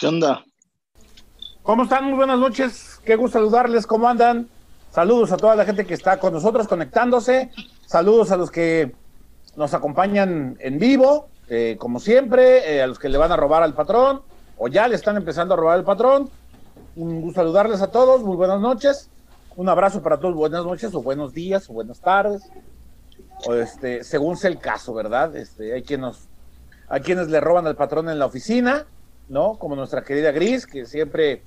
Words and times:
¿Qué 0.00 0.06
onda? 0.06 0.46
¿Cómo 1.62 1.82
están? 1.82 2.06
Muy 2.06 2.14
buenas 2.14 2.38
noches. 2.38 2.98
Qué 3.04 3.16
gusto 3.16 3.38
saludarles. 3.38 3.86
¿Cómo 3.86 4.08
andan? 4.08 4.48
Saludos 4.90 5.30
a 5.30 5.36
toda 5.36 5.54
la 5.54 5.66
gente 5.66 5.84
que 5.84 5.92
está 5.92 6.18
con 6.18 6.32
nosotros 6.32 6.66
conectándose. 6.66 7.50
Saludos 7.84 8.30
a 8.30 8.38
los 8.38 8.50
que 8.50 8.94
nos 9.56 9.74
acompañan 9.74 10.56
en 10.58 10.78
vivo, 10.78 11.28
eh, 11.50 11.76
como 11.78 12.00
siempre, 12.00 12.76
eh, 12.76 12.82
a 12.82 12.86
los 12.86 12.98
que 12.98 13.10
le 13.10 13.18
van 13.18 13.30
a 13.30 13.36
robar 13.36 13.62
al 13.62 13.74
patrón 13.74 14.22
o 14.56 14.68
ya 14.68 14.88
le 14.88 14.94
están 14.94 15.18
empezando 15.18 15.52
a 15.52 15.58
robar 15.58 15.76
al 15.76 15.84
patrón. 15.84 16.30
Un 16.96 17.20
gusto 17.20 17.42
saludarles 17.42 17.82
a 17.82 17.90
todos. 17.90 18.22
Muy 18.22 18.36
buenas 18.36 18.58
noches. 18.58 19.10
Un 19.54 19.68
abrazo 19.68 20.02
para 20.02 20.18
todos. 20.18 20.34
Buenas 20.34 20.64
noches 20.64 20.94
o 20.94 21.02
buenos 21.02 21.34
días 21.34 21.68
o 21.68 21.74
buenas 21.74 22.00
tardes. 22.00 22.50
O 23.46 23.52
este, 23.52 24.02
según 24.02 24.38
sea 24.38 24.48
el 24.48 24.60
caso, 24.60 24.94
¿verdad? 24.94 25.36
Este, 25.36 25.74
hay 25.74 25.82
quienes 25.82 26.06
nos, 26.06 26.28
hay 26.88 27.02
quienes 27.02 27.28
le 27.28 27.38
roban 27.38 27.66
al 27.66 27.76
patrón 27.76 28.08
en 28.08 28.18
la 28.18 28.24
oficina, 28.24 28.86
¿no? 29.30 29.54
Como 29.54 29.76
nuestra 29.76 30.02
querida 30.02 30.32
Gris, 30.32 30.66
que 30.66 30.84
siempre 30.84 31.42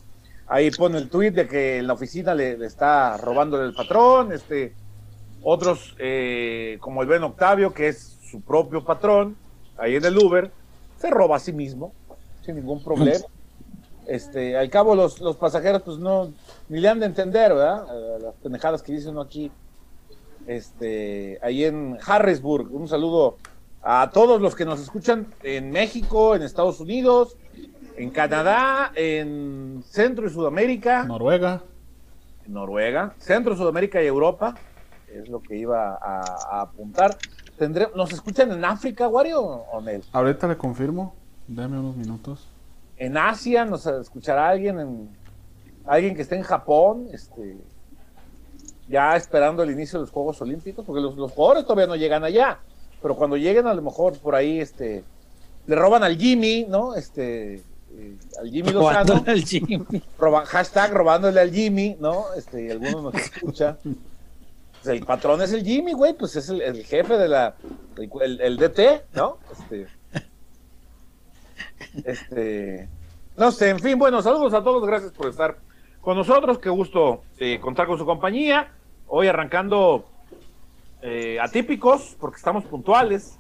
ahí 0.48 0.72
pone 0.72 0.98
el 0.98 1.10
tweet 1.10 1.32
de 1.32 1.48
que 1.48 1.78
en 1.78 1.88
la 1.88 1.94
oficina 1.94 2.34
le, 2.34 2.54
está 2.66 3.18
robando 3.18 3.62
el 3.64 3.74
patrón, 3.74 4.32
este, 4.32 4.74
otros 5.44 5.96
eh, 6.00 6.78
como 6.80 7.02
el 7.02 7.08
Ben 7.08 7.24
Octavio, 7.24 7.74
que 7.74 7.90
es 7.90 8.18
su 8.32 8.42
propio 8.42 8.84
patrón, 8.84 9.36
ahí 9.78 9.96
en 9.96 10.06
el 10.06 10.18
Uber, 10.18 10.52
se 10.98 11.10
roba 11.12 11.36
a 11.36 11.40
sí 11.40 11.54
mismo, 11.54 11.94
sin 12.44 12.56
ningún 12.56 12.84
problema. 12.84 13.26
Este, 14.08 14.58
al 14.58 14.70
cabo 14.70 14.96
los, 14.96 15.20
los 15.22 15.38
pasajeros 15.38 15.82
pues 15.84 15.98
no, 15.98 16.34
ni 16.70 16.80
le 16.80 16.90
han 16.90 17.00
de 17.00 17.06
entender, 17.06 17.54
¿verdad? 17.54 17.86
Las 18.22 18.36
pendejadas 18.36 18.82
que 18.82 18.94
dice 18.94 19.10
uno 19.10 19.22
aquí, 19.22 19.52
este, 20.48 21.40
ahí 21.42 21.64
en 21.64 21.98
Harrisburg, 22.06 22.74
un 22.74 22.88
saludo 22.88 23.38
a 23.82 24.10
todos 24.14 24.42
los 24.42 24.56
que 24.56 24.66
nos 24.66 24.80
escuchan 24.80 25.28
en 25.44 25.72
México, 25.72 26.36
en 26.36 26.44
Estados 26.44 26.80
Unidos, 26.80 27.38
en 27.98 28.10
Canadá, 28.10 28.92
en 28.96 29.84
Centro 29.86 30.28
y 30.28 30.30
Sudamérica. 30.30 31.04
Noruega. 31.04 31.62
Noruega, 32.48 33.14
Centro, 33.20 33.56
Sudamérica 33.56 34.04
y 34.04 34.08
Europa, 34.08 34.56
es 35.08 35.30
lo 35.30 35.42
que 35.42 35.56
iba 35.56 35.94
a, 35.96 36.22
a 36.52 36.62
apuntar. 36.62 37.18
Tendré, 37.58 37.88
¿Nos 37.96 38.12
escuchan 38.12 38.52
en 38.52 38.66
África, 38.66 39.08
Wario 39.08 39.42
o 39.42 39.82
Nel? 39.82 40.04
Ahorita 40.12 40.48
le 40.48 40.58
confirmo. 40.58 41.16
Dame 41.48 41.80
unos 41.80 41.96
minutos. 41.96 42.48
En 42.98 43.18
Asia 43.18 43.66
nos 43.66 43.86
escuchará 43.86 44.50
alguien, 44.50 44.80
en, 44.80 45.10
alguien 45.86 46.16
que 46.16 46.24
esté 46.24 46.36
en 46.36 46.44
Japón, 46.44 47.08
este, 47.12 47.58
ya 48.88 49.16
esperando 49.16 49.64
el 49.64 49.72
inicio 49.72 50.00
de 50.00 50.04
los 50.04 50.12
Juegos 50.12 50.42
Olímpicos, 50.42 50.86
porque 50.86 51.02
los, 51.02 51.16
los 51.16 51.32
jugadores 51.32 51.64
todavía 51.64 51.88
no 51.88 51.96
llegan 51.96 52.24
allá, 52.24 52.60
pero 53.02 53.16
cuando 53.16 53.38
lleguen 53.38 53.68
a 53.68 53.74
lo 53.74 53.82
mejor 53.82 54.18
por 54.20 54.36
ahí, 54.36 54.60
este, 54.60 55.04
le 55.66 55.76
roban 55.76 56.04
al 56.04 56.18
Jimmy, 56.18 56.66
¿no? 56.68 56.96
Este, 56.96 57.62
eh, 58.04 58.40
al 58.40 58.50
Jimmy 58.50 58.72
Lozano. 58.72 59.04
Robándole 59.04 59.32
al 59.32 59.46
Jimmy. 59.46 59.86
Roban, 60.18 60.46
hashtag 60.46 60.94
robándole 60.94 61.40
al 61.40 61.52
Jimmy, 61.52 61.98
¿no? 62.00 62.34
Este, 62.36 62.66
y 62.66 62.72
algunos 62.72 63.04
nos 63.04 63.16
escucha. 63.16 63.78
Pues 63.84 64.88
el 64.88 65.06
patrón 65.06 65.42
es 65.42 65.54
el 65.54 65.64
Jimmy, 65.64 65.94
güey, 65.94 66.14
pues 66.14 66.36
es 66.36 66.50
el, 66.50 66.62
el 66.62 66.84
jefe 66.84 67.18
de 67.18 67.28
la, 67.28 67.56
el, 68.22 68.42
el 68.42 68.58
DT, 68.58 69.06
¿no? 69.16 69.38
Este, 69.52 69.88
este, 72.06 72.90
no 73.38 73.52
sé, 73.52 73.70
en 73.70 73.80
fin, 73.80 73.98
bueno, 73.98 74.22
saludos 74.22 74.54
a 74.54 74.64
todos, 74.64 74.86
gracias 74.86 75.12
por 75.12 75.28
estar 75.28 75.58
con 76.02 76.18
nosotros, 76.18 76.60
qué 76.60 76.70
gusto 76.70 77.24
eh, 77.40 77.60
contar 77.60 77.88
con 77.88 77.98
su 77.98 78.06
compañía. 78.06 78.72
Hoy 79.08 79.28
arrancando 79.28 80.06
eh, 81.02 81.40
atípicos, 81.40 82.16
porque 82.20 82.38
estamos 82.38 82.66
puntuales. 82.66 83.40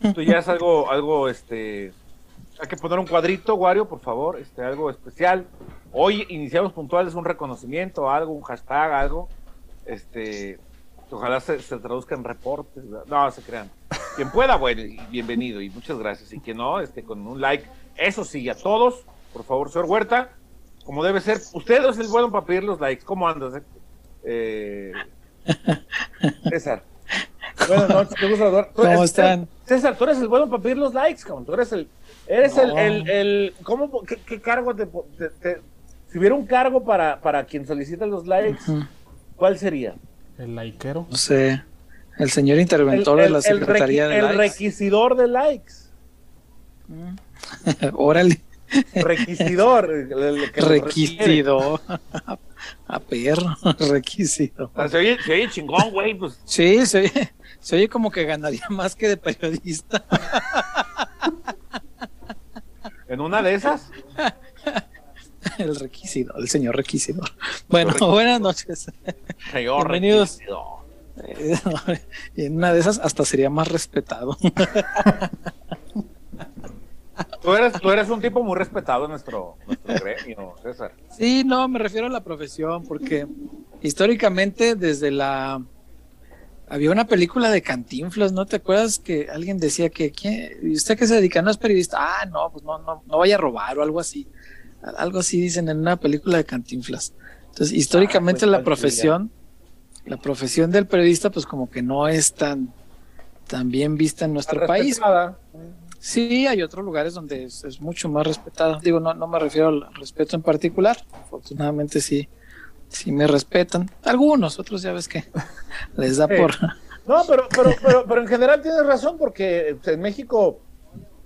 Esto 0.00 0.20
ya 0.20 0.38
es 0.38 0.48
algo, 0.48 0.90
algo, 0.90 1.28
este, 1.28 1.92
hay 2.62 2.68
que 2.68 2.76
poner 2.76 2.96
un 3.00 3.06
cuadrito, 3.08 3.56
Wario, 3.56 3.88
por 3.88 3.98
favor, 3.98 4.38
este, 4.38 4.62
algo 4.62 4.88
especial. 4.88 5.44
Hoy 5.92 6.24
iniciamos 6.28 6.72
puntuales, 6.72 7.14
un 7.14 7.24
reconocimiento, 7.24 8.08
algo, 8.08 8.32
un 8.32 8.42
hashtag, 8.42 8.92
algo, 8.92 9.28
este, 9.84 10.60
ojalá 11.10 11.40
se, 11.40 11.58
se 11.58 11.76
traduzca 11.78 12.14
en 12.14 12.22
reportes, 12.22 12.88
¿verdad? 12.88 13.06
no, 13.08 13.28
se 13.32 13.42
crean. 13.42 13.68
Quien 14.14 14.30
pueda, 14.30 14.54
bueno, 14.54 14.80
y 14.82 14.96
bienvenido, 15.10 15.60
y 15.60 15.70
muchas 15.70 15.98
gracias, 15.98 16.32
y 16.32 16.38
quien 16.38 16.58
no, 16.58 16.78
este, 16.78 17.02
con 17.02 17.26
un 17.26 17.40
like, 17.40 17.66
eso 17.96 18.24
sí, 18.24 18.48
a 18.48 18.54
todos, 18.54 19.04
por 19.32 19.42
favor, 19.42 19.68
señor 19.68 19.86
Huerta, 19.86 20.30
como 20.84 21.02
debe 21.02 21.20
ser, 21.20 21.38
usted 21.54 21.84
es 21.84 21.98
el 21.98 22.06
bueno 22.06 22.30
para 22.30 22.46
pedir 22.46 22.62
los 22.62 22.78
likes, 22.78 23.04
¿cómo 23.04 23.28
andas? 23.28 23.60
Eh, 24.22 24.92
César. 26.48 26.84
Buenas 27.66 27.88
noches, 27.88 28.14
qué 28.18 28.28
gusto 28.30 28.68
¿Cómo 28.72 29.02
es- 29.04 29.10
están? 29.10 29.48
César, 29.66 29.96
tú 29.96 30.04
eres 30.04 30.18
el 30.18 30.28
bueno 30.28 30.48
para 30.48 30.62
pedir 30.62 30.78
los 30.78 30.94
likes, 30.94 31.22
cabrón. 31.22 31.44
Tú 31.44 31.54
eres 31.54 31.72
el. 31.72 31.88
Eres 32.26 32.56
el, 32.56 32.68
No. 32.68 32.78
el, 32.78 33.10
el- 33.10 33.54
¿Cómo? 33.62 34.02
¿Qué, 34.02 34.16
qué 34.16 34.40
cargo 34.40 34.74
te, 34.74 34.86
te- 34.86 35.28
te- 35.40 35.60
Si 36.10 36.18
hubiera 36.18 36.34
un 36.34 36.46
cargo 36.46 36.84
para, 36.84 37.20
para 37.20 37.44
quien 37.44 37.66
solicita 37.66 38.06
los 38.06 38.26
likes. 38.26 38.60
¿cuál 39.36 39.58
sería? 39.58 39.94
El 40.38 40.54
laiquero. 40.54 41.06
No 41.10 41.16
sé. 41.16 41.62
El 42.18 42.30
señor 42.30 42.56
El, 42.56 42.62
interventor 42.62 43.18
el- 43.18 43.24
de 43.26 43.30
la 43.30 43.38
el 43.38 43.42
Secretaría 43.42 44.06
requi- 44.06 44.10
de 44.10 44.18
el 44.18 44.24
likes. 44.24 44.38
requisidor 44.38 45.16
de 45.16 45.28
likes. 45.28 45.72
Órale. 47.94 48.40
Requisidor. 48.94 49.90
el- 49.90 50.12
el. 50.12 50.52
Requisito. 50.54 51.80
A 52.86 53.00
perro. 53.00 53.56
Requisito. 53.90 54.70
Oye, 54.74 55.18
se 55.24 55.32
oye 55.32 55.50
chingón, 55.50 55.90
güey. 55.90 56.14
Pues 56.14 56.40
Sí, 56.44 56.86
se 56.86 57.00
oye, 57.00 57.32
se 57.60 57.76
oye 57.76 57.88
como 57.88 58.10
que 58.10 58.24
ganaría 58.24 58.62
más 58.70 58.94
que 58.94 59.08
de 59.08 59.16
periodista. 59.16 60.04
en 63.12 63.20
una 63.20 63.42
de 63.42 63.54
esas. 63.54 63.90
El 65.58 65.74
requisito, 65.76 66.34
el 66.36 66.48
señor 66.48 66.76
requisidor. 66.76 67.28
Bueno, 67.68 67.92
buenas 68.00 68.40
noches. 68.40 68.86
Señor 69.50 69.88
Bienvenidos. 69.88 70.38
requisidor. 70.38 72.06
Y 72.36 72.44
en 72.46 72.56
una 72.56 72.72
de 72.72 72.78
esas 72.78 73.00
hasta 73.00 73.24
sería 73.24 73.50
más 73.50 73.68
respetado. 73.68 74.36
Tú 77.42 77.54
eres, 77.54 77.72
tú 77.80 77.90
eres 77.90 78.08
un 78.08 78.20
tipo 78.20 78.42
muy 78.42 78.56
respetado 78.56 79.04
en 79.04 79.10
nuestro, 79.10 79.56
nuestro 79.66 79.94
gremio, 79.96 80.54
César. 80.62 80.92
Sí, 81.10 81.42
no, 81.44 81.66
me 81.68 81.78
refiero 81.80 82.06
a 82.06 82.10
la 82.10 82.22
profesión, 82.22 82.84
porque 82.84 83.26
históricamente 83.82 84.76
desde 84.76 85.10
la... 85.10 85.60
Había 86.72 86.90
una 86.90 87.06
película 87.06 87.50
de 87.50 87.60
Cantinflas, 87.60 88.32
¿no 88.32 88.46
te 88.46 88.56
acuerdas 88.56 88.98
que 88.98 89.28
alguien 89.30 89.58
decía 89.58 89.90
que, 89.90 90.10
¿quién? 90.10 90.52
¿y 90.62 90.72
usted 90.72 90.96
que 90.96 91.06
se 91.06 91.16
dedica? 91.16 91.42
¿No 91.42 91.50
es 91.50 91.58
periodista? 91.58 91.98
Ah, 92.00 92.24
no, 92.24 92.50
pues 92.50 92.64
no, 92.64 92.78
no, 92.78 93.02
no 93.06 93.18
vaya 93.18 93.34
a 93.34 93.38
robar 93.38 93.78
o 93.78 93.82
algo 93.82 94.00
así. 94.00 94.26
Algo 94.96 95.18
así 95.18 95.38
dicen 95.38 95.68
en 95.68 95.80
una 95.80 95.98
película 95.98 96.38
de 96.38 96.46
Cantinflas. 96.46 97.12
Entonces, 97.48 97.72
históricamente 97.72 98.40
pues, 98.40 98.52
la 98.52 98.64
profesión, 98.64 99.30
la 100.06 100.16
profesión 100.16 100.70
del 100.70 100.86
periodista, 100.86 101.28
pues 101.28 101.44
como 101.44 101.68
que 101.68 101.82
no 101.82 102.08
es 102.08 102.32
tan, 102.32 102.72
tan 103.48 103.68
bien 103.68 103.98
vista 103.98 104.24
en 104.24 104.32
nuestro 104.32 104.66
país. 104.66 104.96
Respetada. 104.96 105.38
Sí, 105.98 106.46
hay 106.46 106.62
otros 106.62 106.82
lugares 106.86 107.12
donde 107.12 107.44
es, 107.44 107.64
es 107.64 107.82
mucho 107.82 108.08
más 108.08 108.26
respetado. 108.26 108.80
Digo, 108.80 108.98
no, 108.98 109.12
no 109.12 109.26
me 109.26 109.38
refiero 109.38 109.68
al 109.68 109.94
respeto 109.96 110.36
en 110.36 110.42
particular. 110.42 110.96
Afortunadamente 111.12 112.00
sí, 112.00 112.30
sí 112.92 113.12
me 113.12 113.26
respetan. 113.26 113.90
Algunos, 114.04 114.58
otros 114.58 114.82
ya 114.82 114.92
ves 114.92 115.08
que 115.08 115.24
les 115.96 116.16
da 116.18 116.26
Sí. 116.28 116.34
por... 116.38 116.52
No, 117.06 117.22
pero, 117.26 117.48
pero, 117.50 117.70
pero, 117.82 118.04
pero 118.06 118.20
en 118.20 118.28
general 118.28 118.62
tienes 118.62 118.86
razón, 118.86 119.16
porque 119.18 119.76
en 119.84 120.00
México 120.00 120.60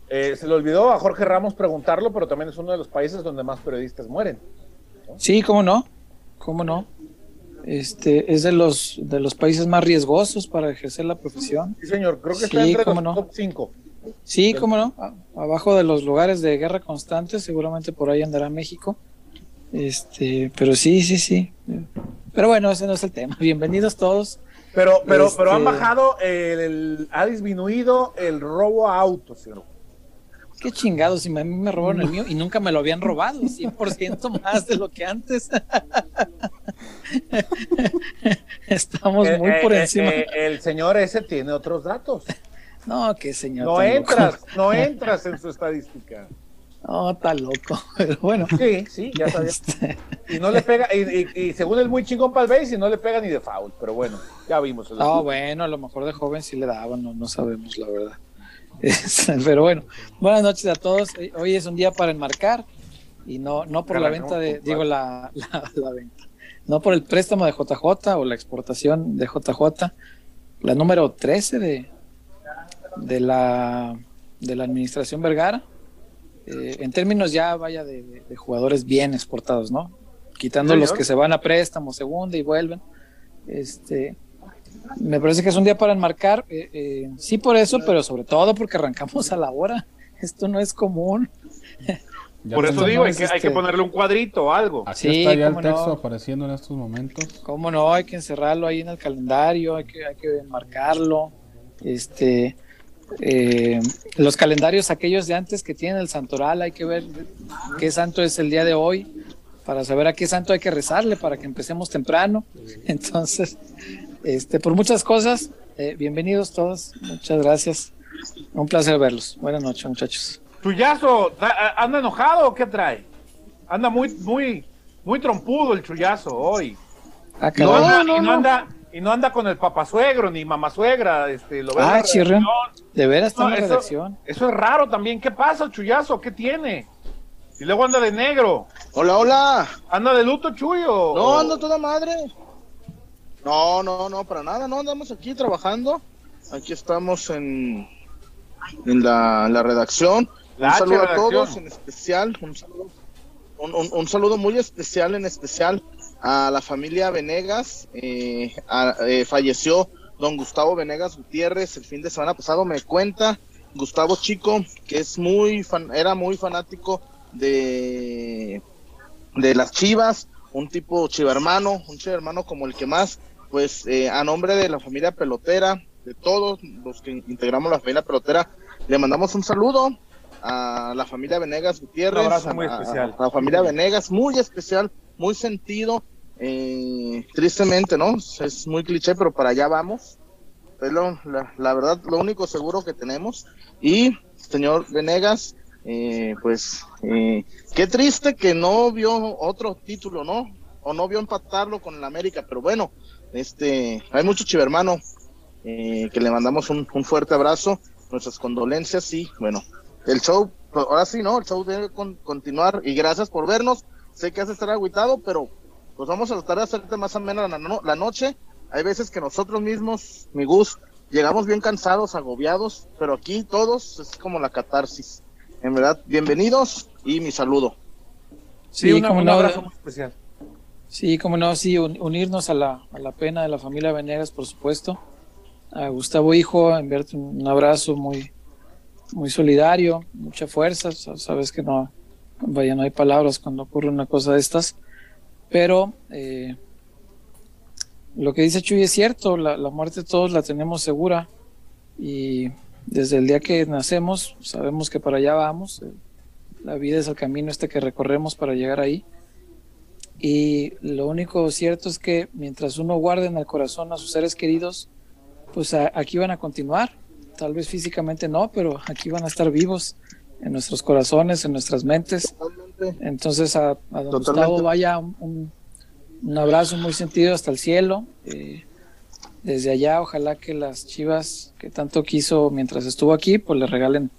eh, 0.09 0.35
se 0.37 0.47
le 0.47 0.55
olvidó 0.55 0.91
a 0.93 0.99
Jorge 0.99 1.25
Ramos 1.25 1.53
preguntarlo, 1.55 2.13
pero 2.13 2.27
también 2.27 2.49
es 2.49 2.57
uno 2.57 2.73
de 2.73 2.79
los 2.79 2.89
países 2.89 3.23
donde 3.23 3.43
más 3.43 3.61
periodistas 3.61 4.09
mueren. 4.09 4.39
Sí, 5.19 5.43
cómo 5.43 5.63
no, 5.63 5.87
cómo 6.39 6.65
no. 6.65 6.87
Este 7.65 8.33
es 8.33 8.43
de 8.45 8.53
los 8.53 8.99
de 9.03 9.19
los 9.21 9.35
países 9.35 9.67
más 9.67 9.83
riesgosos 9.83 10.47
para 10.47 10.71
ejercer 10.71 11.05
la 11.05 11.17
profesión. 11.17 11.77
Sí, 11.81 11.89
señor, 11.89 12.21
creo 12.23 12.35
que 12.35 12.47
Sí, 12.47 12.57
está 12.57 12.65
entre 12.67 12.85
los 12.95 13.03
no. 13.03 13.15
top 13.15 13.29
5. 13.33 13.71
Sí, 14.23 14.55
cómo 14.55 14.77
no. 14.77 14.95
Abajo 15.35 15.75
de 15.75 15.83
los 15.83 16.05
lugares 16.05 16.41
de 16.41 16.57
guerra 16.59 16.79
constante, 16.81 17.41
seguramente 17.41 17.93
por 17.93 18.09
ahí 18.09 18.23
andará 18.23 18.49
México. 18.49 18.97
Este, 19.73 20.51
pero 20.57 20.75
sí, 20.75 21.03
sí, 21.03 21.19
sí. 21.19 21.53
Pero 22.33 22.49
bueno, 22.49 22.71
ese 22.71 22.87
no 22.87 22.95
es 22.95 23.05
el 23.05 23.13
tema. 23.13 23.37
Bienvenidos 23.41 23.97
todos. 23.97 24.41
Pero, 24.75 25.03
pero, 25.07 25.27
Este- 25.27 25.39
pero 25.39 25.53
han 25.53 25.65
bajado, 25.65 26.19
el, 26.21 26.61
el- 26.61 27.09
ha 27.11 27.27
disminuido 27.27 28.15
el 28.17 28.41
robo 28.41 28.89
a 28.89 28.99
autos, 28.99 29.41
señor. 29.41 29.65
Qué 30.61 30.73
chingados, 30.73 31.23
si 31.23 31.29
a 31.29 31.45
mí 31.45 31.47
me 31.55 31.71
robaron 31.71 32.01
el 32.01 32.09
mío 32.09 32.25
y 32.27 32.35
nunca 32.35 32.61
me 32.61 32.73
lo 32.73 32.79
habían 32.79 33.01
robado, 33.03 33.41
100% 33.43 34.41
más 34.43 34.67
de 34.67 34.77
lo 34.77 34.91
que 34.91 35.05
antes. 35.05 35.51
Estamos 38.67 39.29
muy 39.39 39.51
Eh, 39.51 39.59
por 39.63 39.73
eh, 39.73 39.81
encima. 39.83 40.09
eh, 40.09 40.27
el 40.35 40.61
señor 40.61 40.97
ese 40.97 41.21
tiene 41.23 41.53
otros 41.53 41.85
datos. 41.85 42.25
no, 42.87 43.15
qué 43.15 43.33
señor. 43.35 43.67
No 43.67 43.83
entras, 43.83 44.41
no 44.57 44.73
entras 44.73 45.25
en 45.27 45.39
su 45.39 45.51
estadística. 45.51 46.27
No, 46.87 47.11
está 47.11 47.35
loco. 47.35 47.81
Pero 47.97 48.17
bueno. 48.21 48.47
Sí, 48.57 48.87
sí, 48.89 49.11
ya 49.19 49.29
sabía. 49.29 49.49
este, 49.51 49.99
Y 50.29 50.39
no 50.39 50.51
le 50.51 50.63
pega, 50.63 50.89
y, 50.95 50.99
y- 51.35 51.41
y 51.49 51.53
según 51.53 51.81
es 51.81 51.89
muy 51.89 52.05
chingón 52.05 52.33
para 52.33 52.45
el 52.45 52.61
base, 52.61 52.75
y 52.75 52.79
no 52.79 52.89
le 52.89 52.97
pega 52.99 53.21
ni 53.21 53.29
de 53.29 53.41
foul. 53.41 53.73
Pero 53.81 53.95
bueno, 53.95 54.19
ya 54.49 54.61
vimos. 54.61 54.91
el- 54.91 54.99
no, 54.99 55.23
bueno, 55.25 55.65
a 55.65 55.69
lo 55.69 55.79
mejor 55.79 56.05
de 56.05 56.13
joven 56.13 56.43
sí 56.43 56.57
le 56.57 56.67
daban, 56.67 57.03
no, 57.03 57.13
no 57.15 57.27
sabemos 57.29 57.77
la 57.79 57.89
verdad. 57.89 58.13
Este, 58.83 59.39
pero 59.43 59.63
bueno, 59.63 59.85
buenas 60.21 60.43
noches 60.43 60.67
a 60.67 60.75
todos. 60.75 61.09
Hoy 61.35 61.57
es 61.57 61.65
un 61.65 61.77
día 61.77 61.93
para 61.93 62.11
enmarcar. 62.13 62.67
y 63.27 63.39
no, 63.39 63.65
no 63.65 63.87
por 63.87 63.99
la 64.01 64.11
venta 64.11 64.39
de, 64.39 64.61
digo, 64.61 64.85
la, 64.85 65.31
la, 65.35 65.71
la 65.75 65.91
venta, 65.93 66.25
no 66.67 66.81
por 66.83 66.93
el 66.93 67.03
préstamo 67.03 67.47
de 67.47 67.53
JJ 67.53 68.17
o 68.17 68.25
la 68.27 68.35
exportación 68.35 69.17
de 69.17 69.27
JJ, 69.27 69.93
la 70.61 70.75
número 70.75 71.11
13 71.13 71.59
de, 71.59 71.89
de, 72.97 73.21
la, 73.21 73.97
de 74.41 74.57
la 74.57 74.65
administración 74.65 75.23
Vergara, 75.23 75.63
eh, 76.47 76.77
en 76.81 76.91
términos 76.93 77.33
ya 77.33 77.57
vaya 77.57 77.85
de, 77.85 78.03
de- 78.03 78.21
de 78.29 78.37
jugadores 78.37 78.85
bien 78.85 79.15
exportados, 79.15 79.71
¿no? 79.71 79.91
Quitando 80.39 80.77
los 80.77 80.93
que 80.93 81.05
se 81.05 81.15
van 81.15 81.33
a 81.33 81.41
préstamo, 81.41 81.93
segunda 81.93 82.37
y 82.37 82.43
vuelven. 82.43 82.81
Este, 83.47 84.17
me 85.01 85.21
parece 85.21 85.43
que 85.43 85.49
es 85.49 85.57
un 85.57 85.65
día 85.65 85.79
para 85.79 85.93
enmarcar, 85.93 86.45
eh, 86.49 86.69
eh, 86.73 87.11
sí 87.17 87.39
por 87.39 87.57
eso, 87.57 87.79
pero 87.87 88.03
sobre 88.03 88.25
todo 88.25 88.55
porque 88.55 88.77
arrancamos 88.77 89.33
a 89.33 89.37
la 89.37 89.51
hora. 89.51 89.87
Esto 90.21 90.49
no 90.49 90.61
es 90.61 90.73
común. 90.73 91.29
Ya 92.45 92.55
Por 92.55 92.65
eso 92.67 92.85
digo, 92.85 93.03
hay 93.05 93.13
que, 93.13 93.25
hay 93.25 93.29
que 93.31 93.37
este- 93.39 93.51
ponerle 93.51 93.83
un 93.83 93.89
cuadrito 93.91 94.45
o 94.45 94.53
algo. 94.53 94.85
Aquí 94.87 94.99
Sí, 95.11 95.21
está 95.21 95.35
ya 95.35 95.49
el 95.49 95.55
no. 95.55 95.61
texto 95.61 95.93
apareciendo 95.93 96.45
en 96.45 96.53
estos 96.53 96.77
momentos. 96.77 97.41
¿Cómo 97.43 97.71
no? 97.73 97.93
Hay 97.93 98.05
que 98.05 98.15
encerrarlo 98.17 98.67
ahí 98.69 98.83
en 98.83 98.89
el 98.89 98.99
calendario, 98.99 99.75
hay 99.77 99.85
que, 99.85 100.07
hay 100.07 100.15
que 100.15 100.39
enmarcarlo. 100.39 101.33
Este, 101.83 102.57
eh, 103.21 103.81
los 104.17 104.37
calendarios 104.37 104.91
aquellos 104.91 105.27
de 105.27 105.35
antes 105.35 105.63
que 105.63 105.75
tienen 105.75 106.01
el 106.01 106.09
santoral, 106.09 106.63
hay 106.63 106.73
que 106.73 106.85
ver 106.85 107.05
qué 107.79 107.91
santo 107.91 108.23
es 108.23 108.39
el 108.39 108.51
día 108.51 108.65
de 108.65 108.75
hoy 108.75 109.07
para 109.65 109.85
saber 109.85 110.07
a 110.07 110.13
qué 110.13 110.27
santo 110.27 110.53
hay 110.53 110.59
que 110.61 110.71
rezarle 110.71 111.17
para 111.17 111.37
que 111.37 111.45
empecemos 111.47 111.91
temprano. 111.91 112.45
Entonces, 112.87 113.57
este, 114.25 114.61
por 114.61 114.75
muchas 114.75 115.03
cosas, 115.05 115.51
eh, 115.79 115.95
bienvenidos 115.99 116.53
todos, 116.53 116.93
muchas 117.03 117.43
gracias. 117.43 117.93
Un 118.55 118.67
placer 118.67 118.99
verlos. 118.99 119.37
Buenas 119.41 119.63
noches, 119.63 119.85
muchachos. 119.87 120.41
Chuyazo, 120.63 121.33
¿ta- 121.39 121.75
¿anda 121.77 121.99
enojado 121.99 122.49
o 122.49 122.55
qué 122.55 122.67
trae? 122.67 123.05
Anda 123.69 123.91
muy, 123.91 124.09
muy, 124.21 124.65
muy 125.05 125.21
trompudo 125.21 125.75
el 125.75 125.83
chullazo 125.83 126.35
hoy. 126.37 126.77
Ah, 127.41 127.53
Y 127.55 127.61
no, 127.61 128.03
no 128.05 128.23
no. 128.23 128.33
anda, 128.33 128.67
y 128.97 129.01
no 129.03 129.13
anda 129.13 129.31
con 129.31 129.47
el 129.47 129.59
papasuegro 129.59 130.31
ni 130.31 130.45
mamasuegra, 130.47 131.31
este, 131.31 131.63
lo 131.63 131.73
Ah, 131.79 131.91
redacción. 131.93 132.47
De 132.95 133.07
veras 133.07 133.33
está 133.33 133.43
No, 133.43 133.49
en 133.49 133.55
la 133.55 133.59
eso- 133.61 133.69
redacción. 133.69 134.19
Eso 134.25 134.49
es 134.49 134.55
raro 134.55 134.89
también. 134.89 135.21
¿Qué 135.21 135.31
pasa, 135.31 135.71
chullazo? 135.71 136.19
¿Qué 136.21 136.31
tiene? 136.31 136.89
Y 137.61 137.65
luego 137.65 137.85
anda 137.85 138.01
de 138.01 138.11
negro. 138.11 138.69
Hola, 138.95 139.19
hola. 139.19 139.69
Anda 139.91 140.15
de 140.15 140.25
luto 140.25 140.55
chuyo. 140.55 141.13
No, 141.15 141.39
ando 141.39 141.59
toda 141.59 141.77
madre. 141.77 142.11
No, 143.45 143.83
no, 143.83 144.09
no, 144.09 144.25
para 144.25 144.43
nada. 144.43 144.67
No 144.67 144.81
andamos 144.81 145.11
aquí 145.13 145.35
trabajando. 145.35 146.01
Aquí 146.53 146.73
estamos 146.73 147.29
en, 147.31 147.87
en 148.87 149.03
la, 149.03 149.49
la 149.51 149.63
redacción. 149.63 150.29
La 150.59 150.69
un 150.69 150.75
saludo 150.75 151.03
a 151.03 151.15
todos, 151.15 151.57
en 151.59 151.67
especial. 151.67 152.37
Un 152.41 152.57
saludo, 152.57 152.89
un, 153.59 153.75
un- 153.75 153.91
un 153.93 154.09
saludo 154.09 154.37
muy 154.39 154.57
especial, 154.59 155.15
en 155.15 155.27
especial 155.27 155.83
a 156.29 156.51
la 156.51 156.61
familia 156.61 157.11
Venegas. 157.11 157.87
Eh, 157.95 158.53
a- 158.69 158.97
eh, 159.07 159.25
falleció 159.25 159.89
don 160.19 160.37
Gustavo 160.37 160.75
Venegas 160.75 161.17
Gutiérrez 161.17 161.77
el 161.77 161.85
fin 161.85 162.03
de 162.03 162.11
semana 162.11 162.35
pasado. 162.35 162.65
Me 162.65 162.81
cuenta 162.83 163.39
Gustavo 163.75 164.17
Chico, 164.17 164.65
que 164.89 164.99
es 164.99 165.19
muy 165.19 165.63
fan- 165.63 165.95
era 165.95 166.17
muy 166.17 166.37
fanático 166.37 167.01
de, 167.33 168.61
de 169.37 169.55
las 169.55 169.71
Chivas, 169.71 170.29
un 170.53 170.69
tipo 170.69 171.07
chivermano, 171.07 171.81
un 171.87 171.97
chivermano 171.99 172.43
como 172.45 172.67
el 172.67 172.75
que 172.75 172.87
más, 172.87 173.21
pues 173.51 173.87
eh, 173.87 174.11
a 174.11 174.25
nombre 174.25 174.57
de 174.57 174.69
la 174.69 174.81
familia 174.81 175.13
pelotera, 175.13 175.81
de 176.05 176.15
todos 176.15 176.59
los 176.63 177.03
que 177.03 177.11
integramos 177.13 177.71
la 177.71 177.79
familia 177.79 178.03
pelotera, 178.03 178.51
le 178.89 178.99
mandamos 178.99 179.33
un 179.37 179.45
saludo 179.45 179.97
a 180.43 180.93
la 180.97 181.05
familia 181.07 181.39
Venegas 181.39 181.81
Gutiérrez, 181.81 182.21
Un 182.21 182.27
abrazo 182.27 182.55
muy 182.55 182.67
a- 182.67 182.81
especial. 182.81 183.15
a 183.17 183.23
la 183.25 183.31
familia 183.31 183.61
Venegas, 183.63 184.11
muy 184.11 184.39
especial, 184.39 184.91
muy 185.19 185.35
sentido, 185.35 186.03
eh, 186.39 187.25
tristemente, 187.35 187.97
¿no? 187.97 188.17
Es 188.41 188.67
muy 188.67 188.85
cliché, 188.85 189.15
pero 189.15 189.33
para 189.33 189.51
allá 189.51 189.69
vamos. 189.69 190.19
Es 190.81 190.93
lo- 190.93 191.19
la, 191.25 191.53
la 191.57 191.75
verdad, 191.75 192.01
lo 192.05 192.19
único 192.19 192.47
seguro 192.47 192.83
que 192.85 192.93
tenemos. 192.95 193.45
Y, 193.81 194.13
señor 194.37 194.87
Venegas, 194.91 195.55
eh, 195.85 196.35
pues, 196.43 196.81
eh, 197.03 197.45
qué 197.75 197.87
triste 197.87 198.35
que 198.35 198.55
no 198.55 198.93
vio 198.93 199.39
otro 199.39 199.77
título, 199.85 200.25
¿no? 200.25 200.47
O 200.81 200.93
no 200.93 201.09
vio 201.09 201.19
empatarlo 201.19 201.81
con 201.81 201.95
el 201.97 202.05
América, 202.05 202.45
pero 202.49 202.61
bueno, 202.61 202.93
este, 203.33 204.03
hay 204.13 204.25
mucho 204.25 204.45
chivermano 204.45 204.97
eh, 205.65 206.09
que 206.13 206.21
le 206.21 206.31
mandamos 206.31 206.71
un, 206.71 206.87
un 206.93 207.05
fuerte 207.05 207.35
abrazo, 207.35 207.81
nuestras 208.11 208.39
condolencias 208.39 209.13
y, 209.13 209.29
bueno, 209.41 209.63
el 210.07 210.21
show, 210.21 210.53
ahora 210.73 211.05
sí, 211.07 211.23
¿no? 211.23 211.39
El 211.39 211.45
show 211.45 211.65
debe 211.65 211.91
con- 211.91 212.17
continuar 212.23 212.81
y 212.85 212.95
gracias 212.95 213.31
por 213.31 213.47
vernos. 213.49 213.85
Sé 214.15 214.33
que 214.33 214.41
has 214.41 214.49
estar 214.49 214.71
agüitado, 214.71 215.21
pero 215.23 215.49
pues 215.97 216.09
vamos 216.09 216.31
a 216.31 216.35
tratar 216.35 216.59
de 216.59 216.65
hacerte 216.65 216.97
más 216.97 217.17
amena 217.17 217.49
la, 217.49 217.59
no- 217.59 217.81
la 217.85 217.97
noche. 217.97 218.37
Hay 218.71 218.83
veces 218.83 219.11
que 219.11 219.21
nosotros 219.21 219.61
mismos, 219.63 220.29
mi 220.33 220.45
Gus, 220.45 220.79
llegamos 221.11 221.47
bien 221.47 221.61
cansados, 221.61 222.15
agobiados, 222.15 222.89
pero 222.99 223.15
aquí 223.15 223.45
todos 223.45 223.99
es 224.01 224.17
como 224.17 224.39
la 224.39 224.51
catarsis. 224.51 225.23
En 225.63 225.75
verdad, 225.75 226.01
bienvenidos 226.07 226.91
y 227.05 227.21
mi 227.21 227.31
saludo. 227.31 227.77
Sí, 228.71 228.89
Sí, 228.89 228.93
una- 228.93 229.09
cómo 229.09 229.21
un 229.21 229.27
no. 229.27 229.33
abrazo 229.33 229.63
muy 229.63 229.73
especial. 229.73 230.13
Sí, 230.89 231.19
como 231.19 231.37
no, 231.37 231.55
sí, 231.57 231.79
un- 231.79 232.01
unirnos 232.01 232.51
a 232.51 232.55
la, 232.55 232.83
a 232.93 232.99
la 232.99 233.13
pena 233.13 233.43
de 233.43 233.49
la 233.49 233.59
familia 233.59 233.93
Venegas, 233.93 234.31
por 234.31 234.47
supuesto. 234.47 234.99
A 235.73 235.89
Gustavo 235.89 236.33
Hijo, 236.35 236.77
enviarte 236.77 237.17
un 237.17 237.47
abrazo 237.49 237.97
muy, 237.97 238.31
muy 239.13 239.31
solidario, 239.31 240.01
mucha 240.13 240.47
fuerza. 240.47 240.93
sa- 240.93 241.17
Sabes 241.17 241.51
que 241.53 241.63
no, 241.63 241.91
vaya, 242.41 242.75
no 242.75 242.83
hay 242.83 242.91
palabras 242.91 243.39
cuando 243.39 243.63
ocurre 243.65 243.89
una 243.89 244.07
cosa 244.07 244.33
de 244.35 244.41
estas. 244.41 244.77
Pero 245.49 245.93
eh, 246.11 246.57
lo 248.17 248.33
que 248.33 248.43
dice 248.43 248.63
Chuy 248.63 248.83
es 248.83 248.91
cierto, 248.91 249.37
la, 249.37 249.57
muerte 249.71 250.03
todos 250.03 250.33
la 250.33 250.43
tenemos 250.43 250.83
segura. 250.83 251.29
Y 251.99 252.51
desde 252.87 253.19
el 253.19 253.27
día 253.27 253.41
que 253.41 253.65
nacemos, 253.67 254.37
sabemos 254.41 254.91
que 254.91 255.01
para 255.01 255.19
allá 255.19 255.35
vamos. 255.35 255.83
eh, 255.83 255.93
La 256.65 256.75
vida 256.77 256.99
es 256.99 257.09
el 257.09 257.15
camino 257.15 257.51
este 257.51 257.69
que 257.69 257.81
recorremos 257.81 258.35
para 258.35 258.55
llegar 258.55 258.81
ahí. 258.81 259.05
Y 260.19 260.73
lo 260.81 261.07
único 261.07 261.51
cierto 261.51 261.89
es 261.89 261.99
que 261.99 262.29
mientras 262.33 262.79
uno 262.79 262.97
guarde 262.97 263.27
en 263.27 263.37
el 263.37 263.47
corazón 263.47 263.93
a 263.93 263.97
sus 263.97 264.13
seres 264.13 264.35
queridos, 264.35 264.89
pues 265.53 265.75
aquí 265.75 266.19
van 266.19 266.31
a 266.31 266.39
continuar. 266.39 266.91
Tal 267.37 267.53
vez 267.53 267.69
físicamente 267.69 268.29
no, 268.29 268.51
pero 268.51 268.81
aquí 268.87 269.11
van 269.11 269.25
a 269.25 269.27
estar 269.27 269.51
vivos 269.51 269.97
en 270.41 270.53
nuestros 270.53 270.83
corazones, 270.83 271.45
en 271.45 271.53
nuestras 271.53 271.85
mentes. 271.85 272.35
Totalmente. 272.79 273.09
Entonces 273.09 273.57
a, 273.57 273.71
a 273.71 273.75
don 273.75 274.11
Totalmente. 274.11 274.19
Gustavo 274.51 274.63
vaya 274.63 274.99
un, 274.99 275.51
un- 276.23 276.39
abrazo 276.39 276.77
muy 276.77 276.93
sentido 276.93 277.35
hasta 277.35 277.51
el 277.51 277.59
cielo. 277.59 278.05
Eh, 278.25 278.65
desde 279.43 279.71
allá, 279.71 280.01
ojalá 280.01 280.35
que 280.37 280.55
las 280.55 280.87
chivas 280.87 281.55
que 281.59 281.71
tanto 281.71 282.03
quiso 282.03 282.51
mientras 282.51 282.85
estuvo 282.85 283.13
aquí, 283.13 283.39
pues 283.39 283.59
le 283.61 283.67
regalen 283.67 284.11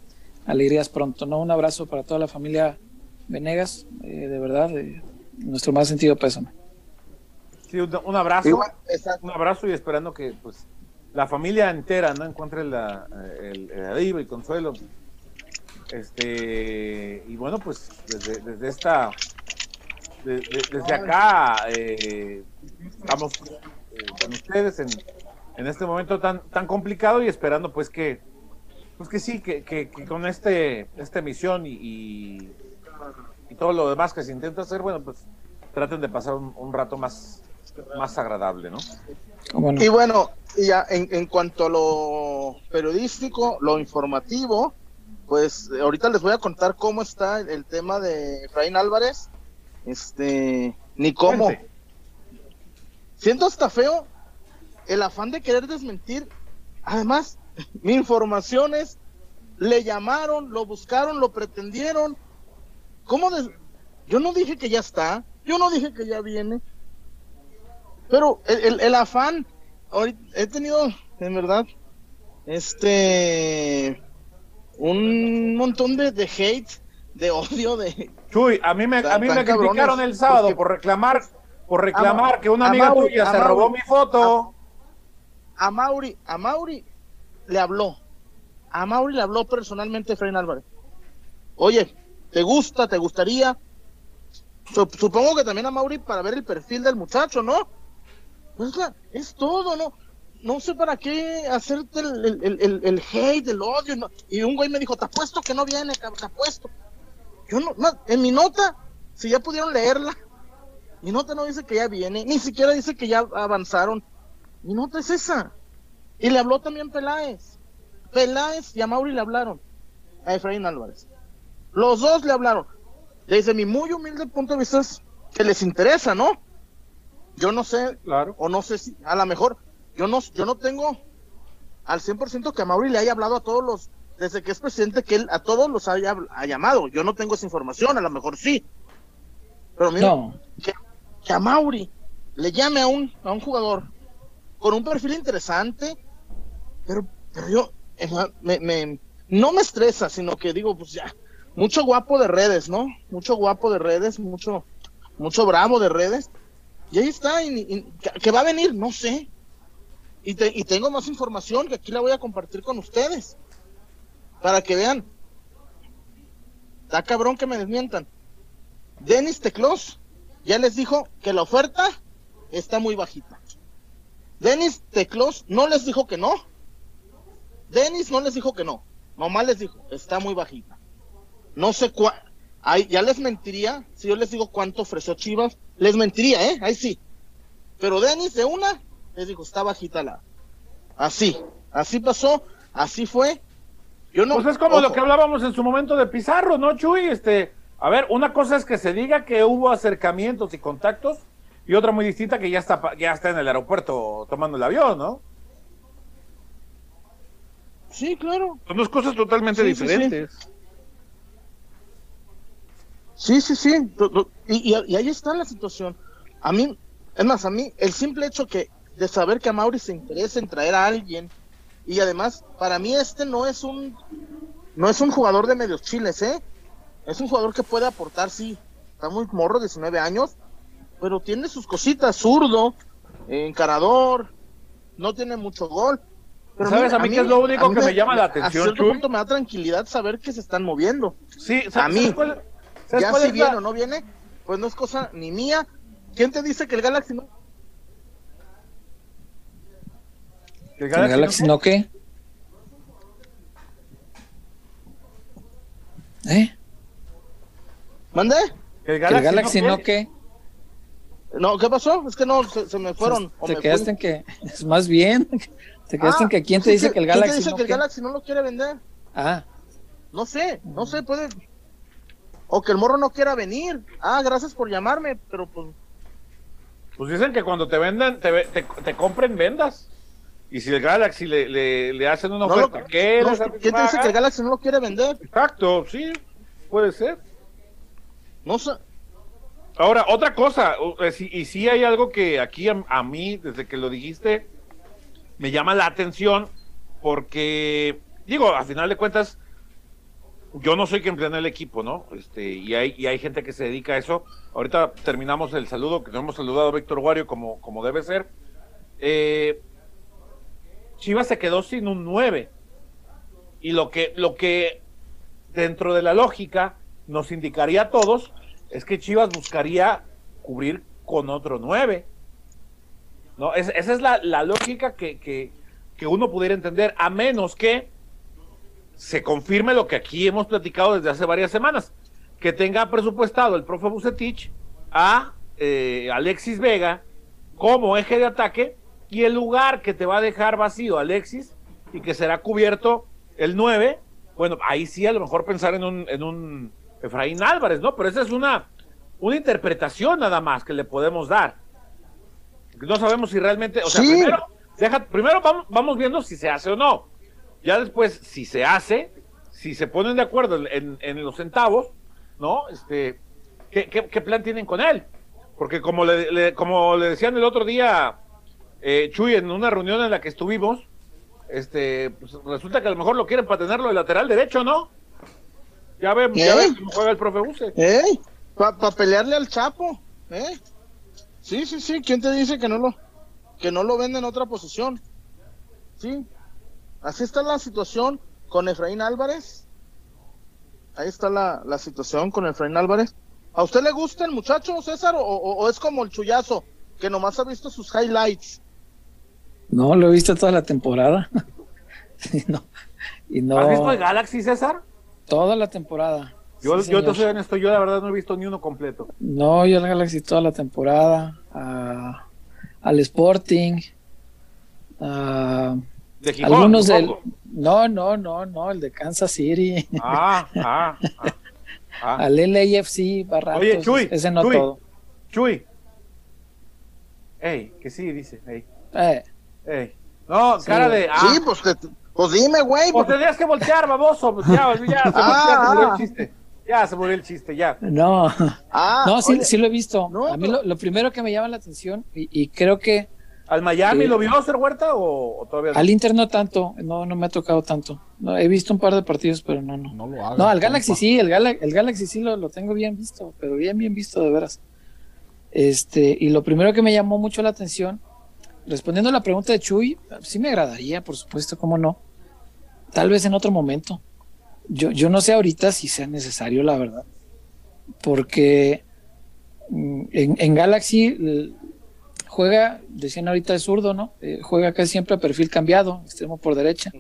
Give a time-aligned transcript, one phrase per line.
[0.46, 1.26] alegrías pronto.
[1.26, 1.40] ¿no?
[1.42, 2.78] Un abrazo para toda la familia
[3.28, 5.02] Venegas, eh, de verdad, eh,
[5.38, 6.48] nuestro más sentido pésame.
[7.70, 8.60] Sí, un, un abrazo.
[8.90, 9.26] Exacto.
[9.26, 10.66] Un abrazo y esperando que pues
[11.14, 13.06] la familia entera no encuentre la,
[13.42, 14.72] el, el alivio y consuelo.
[15.92, 19.16] Este, y bueno, pues desde, desde esta,
[20.24, 22.44] de- de- desde acá eh,
[23.00, 23.38] estamos
[23.94, 25.02] eh, con ustedes en,
[25.56, 28.20] en este momento tan, tan complicado y esperando pues que,
[28.98, 32.54] pues que sí, que, que- que con este, esta emisión y, y,
[33.50, 35.26] y todo lo demás que se intenta hacer, bueno, pues
[35.74, 37.44] traten de pasar un, un rato más,
[37.98, 38.80] más agradable, ¿no?
[39.52, 39.82] ¿Cómo no?
[39.82, 44.76] Y bueno, y ya en, en cuanto a lo periodístico, lo informativo,
[45.28, 49.30] pues eh, ahorita les voy a contar cómo está el, el tema de Efraín Álvarez.
[49.86, 51.46] Este, ni cómo.
[51.46, 51.70] Cuente.
[53.18, 54.08] Siento hasta feo
[54.88, 56.28] el afán de querer desmentir.
[56.84, 57.38] Además,
[57.82, 58.98] mi información es,
[59.58, 62.18] le llamaron, lo buscaron, lo pretendieron.
[63.06, 63.30] ¿Cómo?
[63.32, 63.50] des-
[64.08, 66.62] Yo no dije que ya está, yo no dije que ya viene.
[68.10, 69.46] Pero el, el- el afán,
[69.90, 70.88] ahorita he tenido,
[71.20, 71.66] en verdad,
[72.46, 74.02] este,
[74.78, 76.70] un montón de, de hate,
[77.14, 78.12] de odio, de...
[78.30, 81.22] Chuy, a mí me, a mí me cabrones, criticaron el sábado porque- por reclamar,
[81.68, 84.54] por reclamar Ma- que una a amiga Mauri- tuya a se Mauri- robó mi foto.
[85.58, 86.86] A Mauri, a Mauri
[87.48, 87.98] le habló.
[88.70, 90.64] A Mauri le habló personalmente Efraín Álvarez.
[91.56, 91.96] Oye,
[92.32, 92.88] ¿te gusta?
[92.88, 93.58] ¿Te gustaría?
[94.72, 97.68] Sup- Supongo que también a Mauri para ver el perfil del muchacho, ¿no?
[98.58, 98.74] Pues
[99.14, 99.94] es todo, ¿no?
[100.44, 103.96] No sé para qué hacerte el, el, el- el- hate, el odio.
[103.96, 104.10] ¿no?
[104.30, 106.70] Y un güey me dijo, te apuesto que no viene, te apuesto.
[107.50, 108.76] Yo no, no, en mi nota,
[109.14, 110.16] si ya pudieron leerla,
[111.02, 114.04] mi nota no dice que ya viene, ni siquiera dice que ya avanzaron.
[114.64, 115.52] Mi nota es esa.
[116.20, 117.58] Y le habló también Peláez.
[118.12, 119.62] Peláez y a Mauri le hablaron.
[120.26, 121.08] A Efraín Álvarez.
[121.74, 122.66] Los dos le hablaron.
[123.28, 125.02] Desde mi muy humilde punto de vista es
[125.34, 126.32] que les interesa, ¿no?
[127.36, 128.36] Yo no sé, Claro.
[128.40, 129.58] o no sé si, a lo mejor,
[129.98, 130.98] yo no, yo no tengo
[131.86, 135.04] al 100% que a Mauri le haya hablado a todos los, desde que es presidente,
[135.04, 136.88] que él a todos los haya ha llamado.
[136.88, 138.66] Yo no tengo esa información, a lo mejor sí.
[139.78, 140.74] Pero mira, No, que,
[141.24, 141.92] que a Mauri
[142.36, 143.84] le llame a un, a un jugador
[144.58, 145.96] con un perfil interesante,
[146.86, 147.74] pero, pero yo
[148.42, 151.14] me, me- no me estresa, sino que digo, pues ya,
[151.56, 152.88] mucho guapo de redes, ¿no?
[153.10, 154.66] Mucho guapo de redes, mucho,
[155.18, 156.30] mucho bravo de redes.
[156.92, 159.30] Y ahí está, y, y- que va a venir, no sé.
[160.28, 163.38] Y, te- y tengo más información que aquí la voy a compartir con ustedes.
[164.42, 165.06] Para que vean.
[166.84, 168.06] Está cabrón que me desmientan.
[169.00, 170.02] Denis Teclos
[170.44, 171.90] ya les dijo que la oferta
[172.52, 173.40] está muy bajita.
[174.40, 176.34] Denis Teclos no les dijo que no.
[177.70, 178.84] Denis no les dijo que no.
[179.16, 180.78] Nomás les dijo, está muy bajita.
[181.56, 182.22] No sé cuál.
[182.90, 185.58] Ya les mentiría si yo les digo cuánto ofreció Chivas.
[185.78, 186.60] Les mentiría, ¿eh?
[186.62, 187.00] Ahí sí.
[187.80, 188.82] Pero Denis de una
[189.18, 190.20] les dijo, está bajita la.
[190.96, 191.36] Así.
[191.72, 192.44] Así pasó.
[192.72, 193.42] Así fue.
[194.14, 194.36] Yo no.
[194.36, 197.06] Pues es como lo que hablábamos en su momento de Pizarro, ¿no, Chuy?
[197.06, 201.18] Este, a ver, una cosa es que se diga que hubo acercamientos y contactos,
[201.66, 204.98] y otra muy distinta que ya está, ya está en el aeropuerto tomando el avión,
[205.00, 205.20] ¿no?
[207.90, 208.60] Sí, claro.
[208.68, 209.82] Son dos cosas totalmente Sí, sí, sí.
[209.84, 210.38] diferentes.
[213.16, 213.92] Sí, sí, sí.
[214.48, 215.96] Y- y ahí está la situación.
[216.42, 216.78] A mí,
[217.16, 220.40] es más, a mí, el simple hecho que de saber que a Mauri se interesa
[220.40, 221.32] en traer a alguien,
[221.86, 223.96] y además, para mí este no es un,
[224.76, 226.40] no es un jugador de medios chiles, ¿eh?
[227.06, 228.60] Es un jugador que puede aportar, sí.
[228.94, 230.36] Está muy morro, 19 años,
[231.00, 232.76] pero tiene sus cositas, zurdo,
[233.28, 234.34] encarador,
[234.98, 236.02] no tiene mucho gol.
[236.58, 238.48] Pero ¿Sabes a mí qué es lo único a mí que me llama la atención,
[238.48, 238.92] A cierto Chuy?
[238.94, 241.16] punto me da tranquilidad saber que se están moviendo.
[241.38, 242.02] Sí, A ¿sabes, mí.
[242.02, 242.44] ¿sabes cuál,
[242.88, 244.04] sabes Ya cuál si la- viene o no viene,
[244.44, 245.68] pues no es cosa ni mía.
[246.16, 247.30] ¿Quién te dice que el Galaxy no?
[250.58, 251.90] que el ¿el Galaxy no qué?
[256.30, 256.54] ¿Eh?
[258.14, 258.36] ¿Mande?
[258.86, 259.84] el ¿Que el Galaxy no qué?
[259.84, 260.10] qué?
[261.40, 262.08] No, ¿qué pasó?
[262.08, 263.32] Es que no, se, se me fueron.
[263.46, 263.92] Te me quedaste fui.
[263.92, 265.28] en que, es más bien,
[265.88, 267.56] te quedaste Ah, en que quién te dice que el ¿quién te Galaxy dice no
[267.56, 267.74] que el qué?
[267.74, 268.78] Galaxy no lo quiere vender?
[269.14, 269.44] Ah,
[270.12, 271.28] No sé, no sé, puede.
[272.48, 273.82] O que el morro no quiera venir.
[274.00, 275.68] Ah, gracias por llamarme, pero pues.
[276.98, 279.90] Pues dicen que cuando te vendan, te, ve- te, te compren vendas.
[280.50, 283.52] Y si el Galaxy le, le, le hacen una no oferta, ¿qué no, les hace
[283.60, 285.18] ¿Quién te dice que el Galaxy no lo quiere vender?
[285.22, 286.14] Exacto, sí,
[286.70, 287.18] puede ser.
[288.46, 288.72] No sé.
[289.78, 293.78] Ahora, otra cosa, eh, y sí hay algo que aquí a, a mí, desde que
[293.78, 294.48] lo dijiste,
[295.38, 296.48] me llama la atención,
[297.02, 299.38] porque, digo, a final de cuentas,
[300.54, 302.06] yo no soy quien planea el equipo, ¿no?
[302.12, 304.24] Este, y hay, y hay gente que se dedica a eso.
[304.54, 308.30] Ahorita terminamos el saludo, que nos hemos saludado a Víctor Guario como, como debe ser.
[309.00, 309.62] Eh,
[310.98, 312.50] Chivas se quedó sin un 9.
[313.62, 314.82] Y lo que, lo que
[315.54, 316.76] dentro de la lógica
[317.08, 318.32] nos indicaría a todos
[318.70, 320.04] es que Chivas buscaría
[320.42, 322.06] cubrir con otro 9.
[323.38, 323.54] ¿No?
[323.54, 325.52] Es- esa es la, la lógica que, que-
[325.96, 327.90] que uno pudiera entender, a menos que
[328.96, 331.94] se confirme lo que aquí hemos platicado desde hace varias semanas,
[332.40, 334.52] que tenga presupuestado el profe Bucetich
[334.92, 337.04] a eh, Alexis Vega
[337.56, 338.76] como eje de ataque
[339.10, 341.56] y el lugar que te va a dejar vacío Alexis
[341.94, 343.06] y que será cubierto
[343.38, 344.00] el 9,
[344.36, 346.72] bueno, ahí sí a lo mejor pensar en un, en un
[347.02, 347.96] Efraín Álvarez, ¿no?
[347.96, 348.68] Pero esa es una,
[349.20, 351.56] una interpretación nada más que le podemos dar.
[352.80, 354.12] No sabemos si realmente, o sea, Sí.
[354.12, 354.46] primero,
[354.78, 357.08] deja, primero vamos, vamos viendo si se hace o no.
[357.64, 359.12] Ya después, si se hace,
[359.50, 361.88] si se ponen de acuerdo en, los centavos,
[362.40, 362.70] ¿no?
[362.70, 363.20] Este,
[363.72, 365.04] ¿qué, qué, qué plan tienen con él?
[365.58, 368.20] Porque como le, le- como le decían el otro día,
[368.90, 370.80] eh, Chuy, en una reunión en la que estuvimos,
[371.50, 374.90] este, pues resulta que a lo mejor lo quieren para tenerlo de lateral derecho, ¿no?
[376.00, 376.56] Ya ya ¿Eh?
[376.56, 377.74] ves cómo juega el profe Use.
[377.76, 378.20] ¿Eh?
[378.56, 380.58] Para pelearle al Chapo, ¿eh?
[381.42, 382.02] Sí, sí, sí.
[382.02, 382.96] ¿Quién te dice que no lo,
[383.60, 385.02] que no lo vende en otra posición?
[385.98, 386.26] Sí.
[387.02, 389.68] Así está la situación con Efraín Álvarez.
[390.96, 393.16] Ahí está la, la situación con Efraín Álvarez.
[393.54, 396.64] ¿A usted le gusta el muchacho, César, o, o- o es como el chullazo,
[397.00, 398.62] que nomás ha visto sus highlights?
[399.70, 401.30] No, lo he visto toda la temporada.
[402.34, 402.64] y no,
[403.30, 404.82] y no ¿Has visto el Galaxy, César?
[405.26, 406.34] toda la temporada.
[406.62, 409.08] Yo, Sí, yo te soy honesto, yo la verdad no he visto ni uno completo.
[409.20, 411.38] No, yo al Galaxy toda la temporada.
[411.54, 412.26] a-
[412.82, 413.82] al Sporting.
[415.00, 415.76] a
[416.22, 417.12] De Gijón, algunos del.
[417.54, 419.88] No, no, no, no, el de Kansas City.
[420.02, 421.34] Ah, ah, ah.
[422.02, 422.16] ah.
[422.18, 423.62] al LAFC, Barratos.
[423.62, 424.56] Oye, Chuy, ese no Chuy.
[424.56, 424.80] todo.
[425.30, 425.66] Chuy.
[427.40, 428.42] Ey, que sí, dice.
[428.48, 429.24] Ey, Eh,
[429.68, 429.94] ey.
[430.28, 431.08] No, Sí, cara de.
[431.10, 432.92] Ah, Sí, pues, te- pues dime, güey.
[432.92, 434.34] pues tendrías que voltear, baboso.
[434.34, 436.34] Pues ya, ya, se, Ah, ya se murió el chiste.
[436.68, 437.78] Ya se murió el chiste, ya.
[437.80, 438.28] no,
[438.72, 440.10] Ah, no, sí, oye, sí lo he visto.
[440.12, 443.08] no, a mí lo, lo primero que me llama la atención, y, y creo que
[443.48, 444.08] ¿Al Miami Sí.
[444.10, 445.80] lo vio ser Huerta o, o todavía no?
[445.80, 448.02] al Inter no tanto, no, no me ha tocado tanto.
[448.20, 449.94] No, he visto un par de partidos, pero no, no.
[449.94, 450.38] No lo hagas.
[450.38, 451.00] No, al Galaxy compa.
[451.00, 454.20] sí, el, Gala- el Galaxy sí lo, lo tengo bien visto, pero bien, bien visto
[454.22, 454.60] de veras.
[455.52, 458.02] Este, y lo primero que me llamó mucho la atención,
[458.68, 461.98] respondiendo a la pregunta de Chuy, sí me agradaría, por supuesto, cómo no.
[462.94, 464.02] Tal vez en otro momento.
[464.70, 467.06] Yo, yo no sé ahorita si sea necesario, la verdad.
[468.02, 468.84] Porque
[469.70, 471.54] mm, en, en Galaxy
[472.28, 474.14] juega, decían ahorita de zurdo, ¿no?
[474.22, 476.92] Eh, juega casi siempre a perfil cambiado, extremo por derecha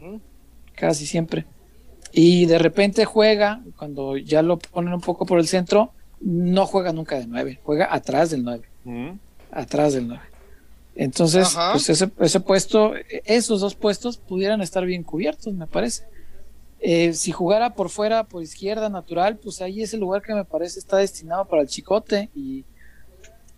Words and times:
casi 0.75 1.05
siempre. 1.05 1.45
Y 2.13 2.45
de 2.45 2.59
repente 2.59 3.03
juega, 3.05 3.61
cuando 3.77 4.15
ya 4.15 4.41
lo 4.41 4.59
ponen 4.59 4.93
un 4.93 5.01
poco 5.01 5.25
por 5.25 5.39
el 5.39 5.47
centro, 5.47 5.91
no 6.21 6.65
juega 6.65 6.93
nunca 6.93 7.17
de 7.19 7.27
9, 7.27 7.59
juega 7.63 7.93
atrás 7.93 8.29
del 8.29 8.43
9, 8.43 8.63
Mm. 8.85 9.09
atrás 9.51 9.93
del 9.93 10.07
9. 10.07 10.21
Entonces, 10.99 11.55
Ajá. 11.55 11.73
pues 11.73 11.89
ese, 11.89 12.09
ese 12.19 12.39
puesto, 12.39 12.93
esos 13.25 13.61
dos 13.61 13.75
puestos 13.75 14.17
pudieran 14.17 14.61
estar 14.61 14.83
bien 14.85 15.03
cubiertos, 15.03 15.53
me 15.53 15.67
parece. 15.67 16.03
Eh, 16.79 17.13
si 17.13 17.31
jugara 17.31 17.73
por 17.75 17.89
fuera, 17.89 18.23
por 18.23 18.41
izquierda, 18.43 18.89
natural, 18.89 19.37
pues 19.37 19.61
ahí 19.61 19.81
es 19.83 19.93
el 19.93 19.99
lugar 19.99 20.21
que 20.23 20.33
me 20.33 20.43
parece 20.43 20.79
está 20.79 20.97
destinado 20.97 21.45
para 21.45 21.61
el 21.61 21.67
Chicote. 21.67 22.29
Y, 22.35 22.65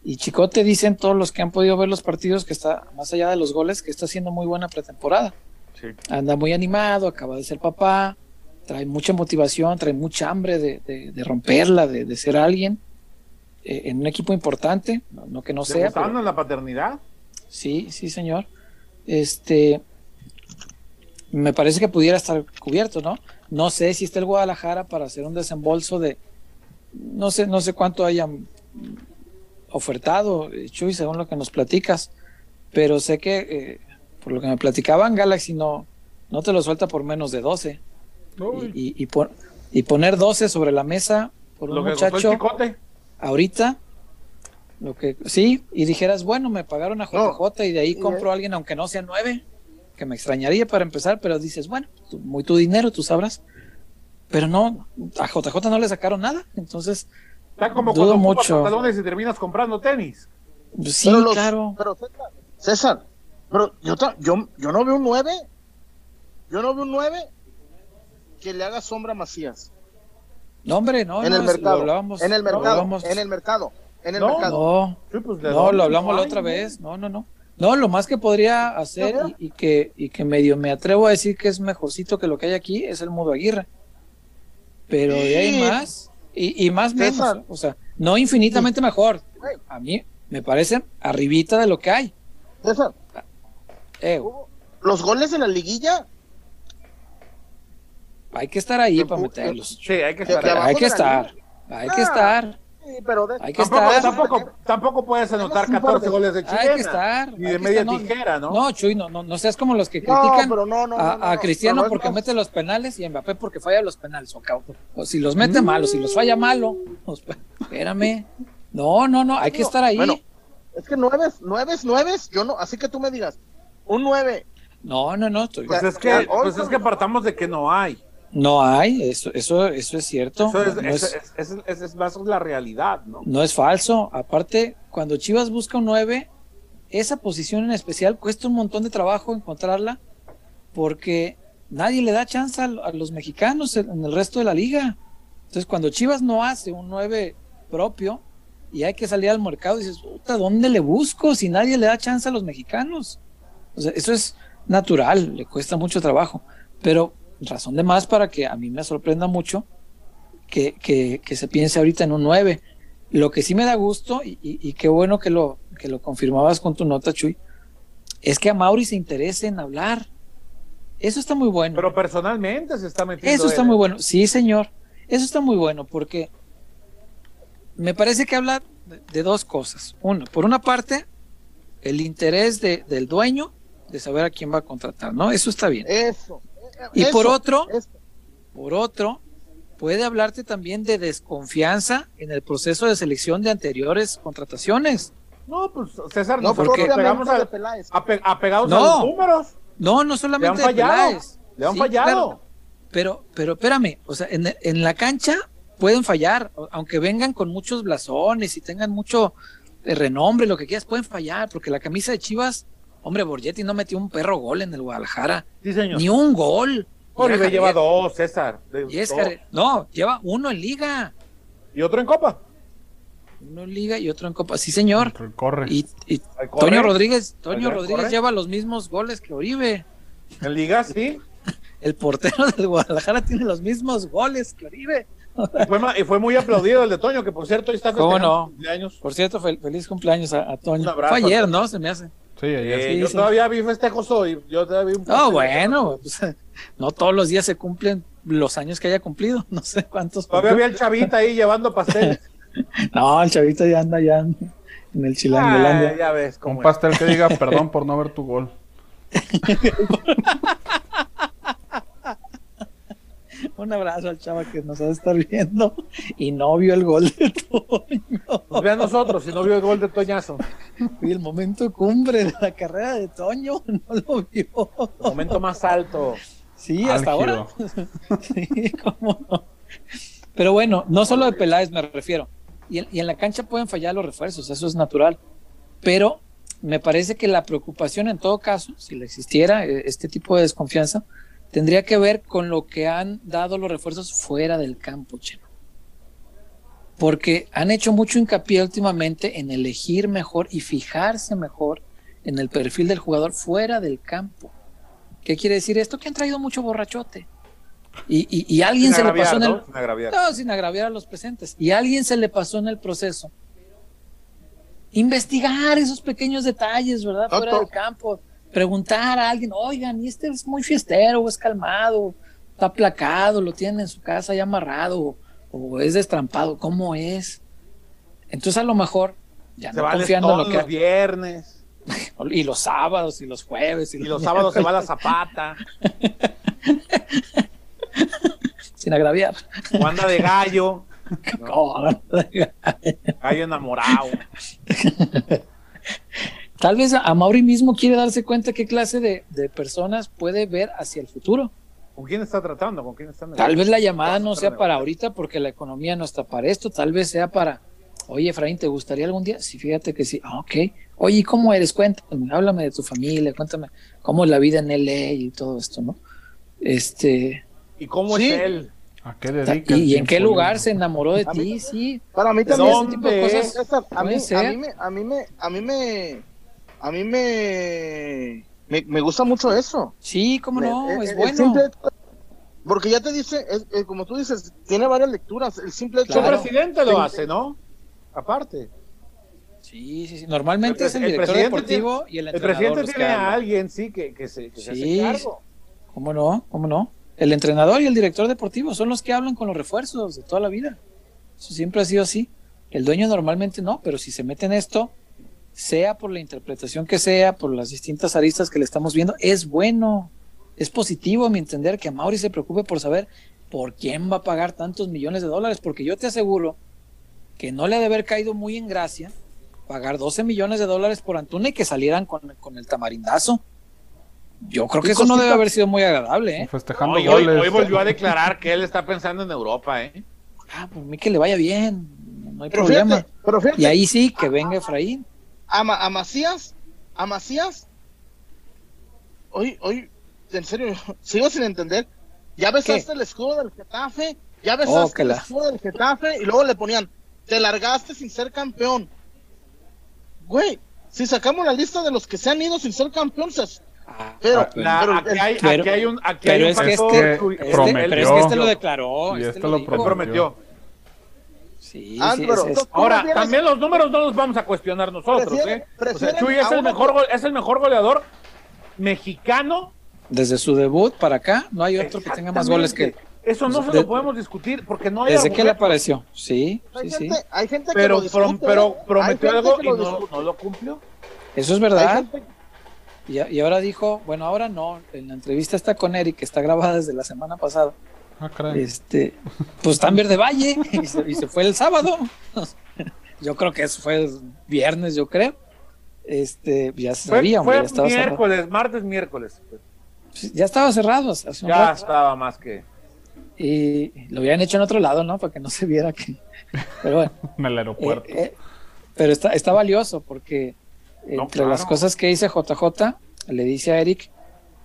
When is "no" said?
15.11-15.25, 15.25-15.41, 15.53-15.63, 23.01-23.17, 23.49-23.69, 26.93-27.31, 27.47-27.59, 35.53-35.85, 36.29-36.41, 48.75-48.87, 54.47-54.87, 55.69-55.79, 64.71-64.85, 66.61-66.73, 70.63-70.77, 71.05-71.23, 71.31-71.37, 74.21-74.29, 74.87-74.97, 75.51-75.71, 76.79-76.97, 76.97-77.09, 77.09-77.25, 77.57-77.75, 87.97-88.17, 107.93-107.99, 108.39-108.51, 108.51-108.71, 108.95-109.09, 109.09-109.21, 109.23-109.37, 110.01-110.19, 110.65-110.87, 110.87-110.97, 111.17-111.23, 111.35-111.41, 118.71-119.07, 119.07-119.23, 119.23-119.37, 122.43-122.57, 124.81-125.17, 125.17-125.29, 125.29-125.43, 127.47-127.69, 128.31-128.61, 130.75-130.81, 133.05-133.21, 133.25-133.41, 146.21-146.43, 185.13-185.31, 195.47-195.71, 196.41-196.53, 199.77-200.03, 200.03-200.03, 213.63-213.73, 219.51-219.89, 238.39-238.45, 241.47-241.67, 245.07-245.31, 246.77-246.91, 249.49-249.61, 252.95-253.21, 257.85-257.95, 266.31-266.55, 269.33-269.43, 273.67-273.81, 279.29-279.43, 280.87-281.03, 309.49-309.65, 310.13-310.33, 329.81-329.91, 341.39-341.73, 354.19-354.35, 355.95-356.05, 365.81-365.95, 380.61-380.89, 387.25-387.57, 396.13-396.45, 396.67-396.91, 403.61-403.81, 417.51-417.67, 425.05-425.17, 426.95-426.99, 432.35-432.45, 463.91-463.99, 471.51-471.63, 473.49-473.61, 474.89-475.03, 479.67-480.21, 484.49-484.79, 505.03-505.17, 505.41-505.49, 511.05-511.23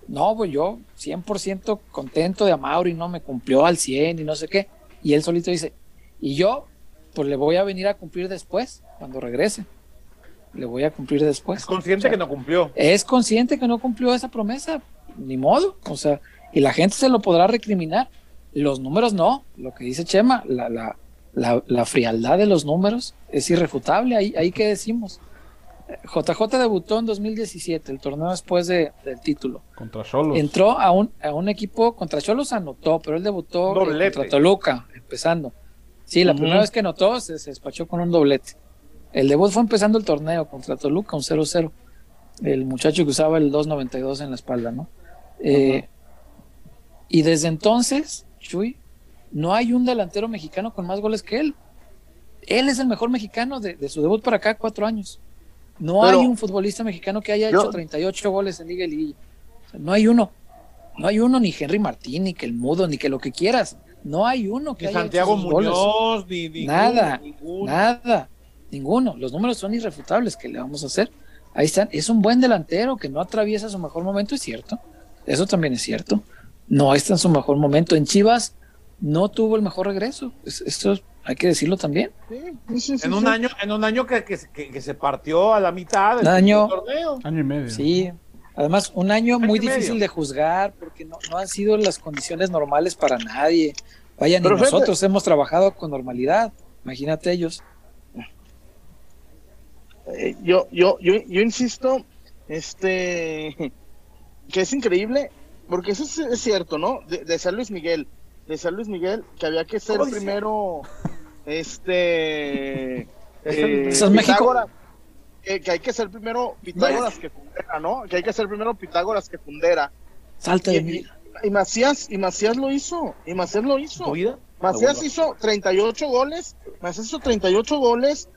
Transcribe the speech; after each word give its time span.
no, 0.07 0.35
pues 0.35 0.51
yo 0.51 0.79
100% 0.99 1.79
contento 1.91 2.45
de 2.45 2.51
Amauri, 2.51 2.93
no 2.93 3.09
me 3.09 3.21
cumplió 3.21 3.65
al 3.65 3.77
100 3.77 4.19
y 4.19 4.23
no 4.23 4.35
sé 4.35 4.47
qué. 4.47 4.67
Y 5.03 5.13
él 5.13 5.23
solito 5.23 5.51
dice, 5.51 5.73
y 6.21 6.35
yo, 6.35 6.67
pues 7.13 7.27
le 7.27 7.35
voy 7.35 7.55
a 7.55 7.63
venir 7.63 7.87
a 7.87 7.95
cumplir 7.95 8.27
después, 8.27 8.83
cuando 8.99 9.19
regrese. 9.19 9.65
Le 10.53 10.65
voy 10.65 10.83
a 10.83 10.91
cumplir 10.91 11.23
después. 11.23 11.59
Es 11.59 11.65
consciente 11.65 11.99
O 11.99 12.01
sea, 12.03 12.11
que 12.11 12.17
no 12.17 12.29
cumplió. 12.29 12.71
es 12.75 13.03
consciente 13.03 13.59
que 13.59 13.67
no 13.67 13.79
cumplió 13.79 14.13
esa 14.13 14.29
promesa, 14.29 14.81
ni 15.17 15.37
modo, 15.37 15.77
o 15.89 15.97
sea, 15.97 16.21
y 16.53 16.59
la 16.61 16.73
gente 16.73 16.95
se 16.95 17.09
lo 17.09 17.21
podrá 17.21 17.47
recriminar. 17.47 18.09
Los 18.53 18.79
números 18.79 19.13
no, 19.13 19.43
lo 19.57 19.73
que 19.73 19.83
dice 19.83 20.05
Chema, 20.05 20.43
la, 20.47 20.69
la, 20.69 20.95
la, 21.33 21.61
la 21.67 21.85
frialdad 21.85 22.37
de 22.37 22.45
los 22.45 22.63
números 22.63 23.13
es 23.29 23.49
irrefutable, 23.49 24.15
ahí, 24.15 24.33
ahí 24.37 24.51
que 24.51 24.67
decimos. 24.67 25.19
JJ 25.87 26.57
debutó 26.57 26.97
en 26.99 27.05
2017, 27.05 27.91
el 27.91 27.99
torneo 27.99 28.31
después 28.31 28.67
de- 28.67 28.91
del 29.03 29.19
título. 29.19 29.61
Contra 29.75 30.03
Cholos. 30.03 30.37
Entró 30.37 30.79
a 30.79 30.91
un, 30.91 31.11
a 31.21 31.33
un 31.33 31.47
equipo, 31.49 31.95
contra 31.95 32.19
Cholos 32.21 32.51
anotó, 32.53 32.99
pero 32.99 33.17
él 33.17 33.23
debutó 33.23 33.71
eh, 33.71 33.85
Doblete. 33.85 34.13
contra 34.15 34.29
Toluca, 34.31 34.87
empezando. 34.95 35.53
Sí, 36.05 36.23
la 36.23 36.33
primera 36.35 36.59
vez 36.61 36.71
que 36.71 36.79
anotó 36.79 37.19
se, 37.19 37.37
se 37.39 37.49
despachó 37.51 37.87
con 37.87 37.99
un 37.99 38.11
doblete. 38.11 38.53
El 39.13 39.27
debut 39.27 39.49
fue 39.51 39.61
empezando 39.61 39.97
el 39.97 40.05
torneo 40.05 40.45
contra 40.47 40.75
Toluca, 40.75 41.15
un 41.15 41.21
0-0. 41.23 41.71
El 42.43 42.65
muchacho 42.65 43.03
que 43.05 43.11
usaba 43.11 43.37
el 43.37 43.51
2.92 43.51 44.21
en 44.21 44.29
la 44.29 44.35
espalda, 44.35 44.71
¿no? 44.71 44.87
Eh, 45.39 45.87
y 47.07 47.21
desde 47.21 47.47
entonces, 47.47 48.25
Chuy, 48.39 48.77
no 49.31 49.53
hay 49.53 49.73
un 49.73 49.85
delantero 49.85 50.27
mexicano 50.27 50.73
con 50.73 50.85
más 50.85 50.99
goles 50.99 51.23
que 51.23 51.39
él. 51.39 51.55
Él 52.47 52.69
es 52.69 52.79
el 52.79 52.87
mejor 52.87 53.09
mexicano 53.09 53.59
de, 53.59 53.75
de 53.75 53.89
su 53.89 54.01
debut 54.01 54.21
para 54.23 54.37
acá, 54.37 54.57
cuatro 54.57 54.85
años. 54.85 55.19
No 55.79 56.01
Pero- 56.01 56.19
hay 56.19 56.25
un 56.25 56.37
futbolista 56.37 56.83
mexicano 56.83 57.21
que 57.21 57.31
haya 57.31 57.49
Yo- 57.49 57.61
hecho 57.61 57.69
38 57.69 58.31
goles 58.31 58.59
en 58.59 58.67
Liga 58.67 58.85
y 58.85 58.89
Liguilla. 58.89 59.15
O 59.67 59.69
sea, 59.71 59.79
no 59.79 59.91
hay 59.91 60.07
uno. 60.07 60.31
No 60.97 61.07
hay 61.07 61.19
uno, 61.19 61.39
ni 61.39 61.53
Henry 61.57 61.79
Martín, 61.79 62.23
ni 62.23 62.33
que 62.33 62.45
el 62.45 62.53
Mudo, 62.53 62.87
ni 62.87 62.97
que 62.97 63.09
lo 63.09 63.19
que 63.19 63.31
quieras. 63.31 63.77
No 64.03 64.25
hay 64.25 64.47
uno 64.47 64.75
que 64.75 64.85
Ni 64.85 64.89
haya 64.91 64.99
Santiago 65.01 65.31
hecho 65.33 65.39
esos 65.41 65.51
goles. 65.51 65.69
Muñoz, 65.71 66.27
ni, 66.29 66.49
ni 66.49 66.65
Nada, 66.65 67.17
ninguno. 67.17 67.65
Nada, 67.71 68.29
ninguno. 68.71 69.15
Los 69.17 69.33
números 69.33 69.57
son 69.57 69.73
irrefutables. 69.73 70.37
¿Qué 70.37 70.47
le 70.47 70.59
vamos 70.59 70.83
a 70.83 70.87
hacer? 70.87 71.11
Ahí 71.53 71.65
están. 71.65 71.89
Es 71.91 72.07
un 72.09 72.21
buen 72.21 72.39
delantero 72.39 72.95
que 72.97 73.09
no 73.09 73.19
atraviesa 73.19 73.67
su 73.67 73.77
mejor 73.79 74.03
momento, 74.03 74.35
es 74.35 74.41
cierto. 74.41 74.79
Eso 75.25 75.45
también 75.47 75.73
es 75.73 75.81
cierto. 75.81 76.21
No 76.67 76.93
está 76.95 77.13
en 77.13 77.19
su 77.19 77.29
mejor 77.29 77.57
momento. 77.57 77.95
En 77.95 78.05
Chivas 78.05 78.55
no 78.99 79.29
tuvo 79.29 79.55
el 79.55 79.61
mejor 79.61 79.87
regreso. 79.87 80.31
Es- 80.45 80.61
Esto 80.61 80.95
hay 81.23 81.35
que 81.35 81.47
decirlo 81.47 81.77
también. 81.77 82.11
Sí, 82.29 82.35
sí, 82.69 82.79
sí, 82.79 82.97
sí, 82.99 83.05
En 83.07 83.13
un 83.13 83.21
sí. 83.21 83.27
año, 83.27 83.49
en 83.61 83.71
un 83.71 83.83
año 83.83 84.05
que, 84.05 84.23
que, 84.23 84.37
que- 84.53 84.69
que 84.71 84.81
se 84.81 84.93
partió 84.93 85.53
a 85.53 85.59
la 85.59 85.71
mitad 85.71 86.17
del 86.17 86.27
año. 86.27 86.67
torneo. 86.67 87.19
Año 87.23 87.39
y 87.39 87.43
medio. 87.43 87.69
Sí. 87.69 88.11
Además, 88.55 88.91
un 88.95 89.11
año 89.11 89.35
Año 89.35 89.45
muy 89.47 89.57
y 89.59 89.61
medio. 89.61 89.75
difícil 89.75 89.99
de 89.99 90.07
juzgar 90.07 90.73
porque 90.79 91.03
no, 91.03 91.17
no 91.29 91.37
han 91.37 91.47
sido 91.47 91.75
las 91.77 91.99
condiciones 91.99 92.49
normales 92.51 92.95
para 92.95 93.17
nadie. 93.17 93.73
Vaya, 94.17 94.39
ni 94.39 94.43
Pero 94.43 94.55
fíjate- 94.57 94.71
nosotros 94.71 95.03
hemos 95.03 95.23
trabajado 95.25 95.73
con 95.75 95.91
normalidad. 95.91 96.53
Imagínate 96.85 97.31
ellos. 97.31 97.61
Eh, 100.07 100.35
yo, 100.43 100.67
yo, 100.71 100.97
yo, 101.01 101.13
yo 101.27 101.41
insisto, 101.41 102.05
este, 102.47 103.71
que 104.51 104.61
es 104.61 104.71
increíble, 104.73 105.31
porque 105.67 105.91
eso 105.91 106.03
es, 106.03 106.17
es 106.19 106.39
cierto, 106.39 106.77
¿no? 106.77 106.99
De, 107.07 107.25
de 107.25 107.39
San 107.39 107.55
Luis 107.55 107.71
Miguel, 107.71 108.07
de 108.47 108.57
San 108.57 108.75
Luis 108.75 108.87
Miguel, 108.87 109.23
que 109.39 109.45
había 109.47 109.65
que 109.65 109.79
ser 109.79 109.99
primero, 110.11 110.81
este, 111.45 113.01
es 113.43 114.09
México. 114.11 114.33
Pitágoras, 114.33 114.67
que, 115.43 115.61
que 115.61 115.71
hay 115.71 115.79
que 115.79 115.93
ser 115.93 116.09
primero 116.09 116.55
Pitágoras 116.63 117.17
que 117.19 117.29
Fundera, 117.29 117.79
¿no? 117.79 118.03
Que 118.09 118.17
hay 118.17 118.23
que 118.23 118.33
ser 118.33 118.47
primero 118.47 118.73
Pitágoras 118.75 119.29
que 119.29 119.37
Fundera. 119.37 119.91
Salta 120.37 120.71
de 120.71 120.77
Y, 120.77 120.83
mí. 120.83 120.91
y- 120.93 121.07
y 121.43 121.49
Macías, 121.49 122.09
y 122.09 122.17
Macías 122.17 122.55
lo 122.55 122.71
hizo, 122.71 123.13
y 123.25 123.33
Macías 123.33 123.63
lo 123.65 123.77
hizo. 123.77 124.05
¿Tu 124.05 124.11
vida? 124.13 124.37
Macías 124.61 125.03
hizo 125.03 125.35
38 125.39 126.07
goles, 126.07 126.55
Macías 126.81 127.07
hizo 127.07 127.19
38 127.19 127.77
goles, 127.77 128.29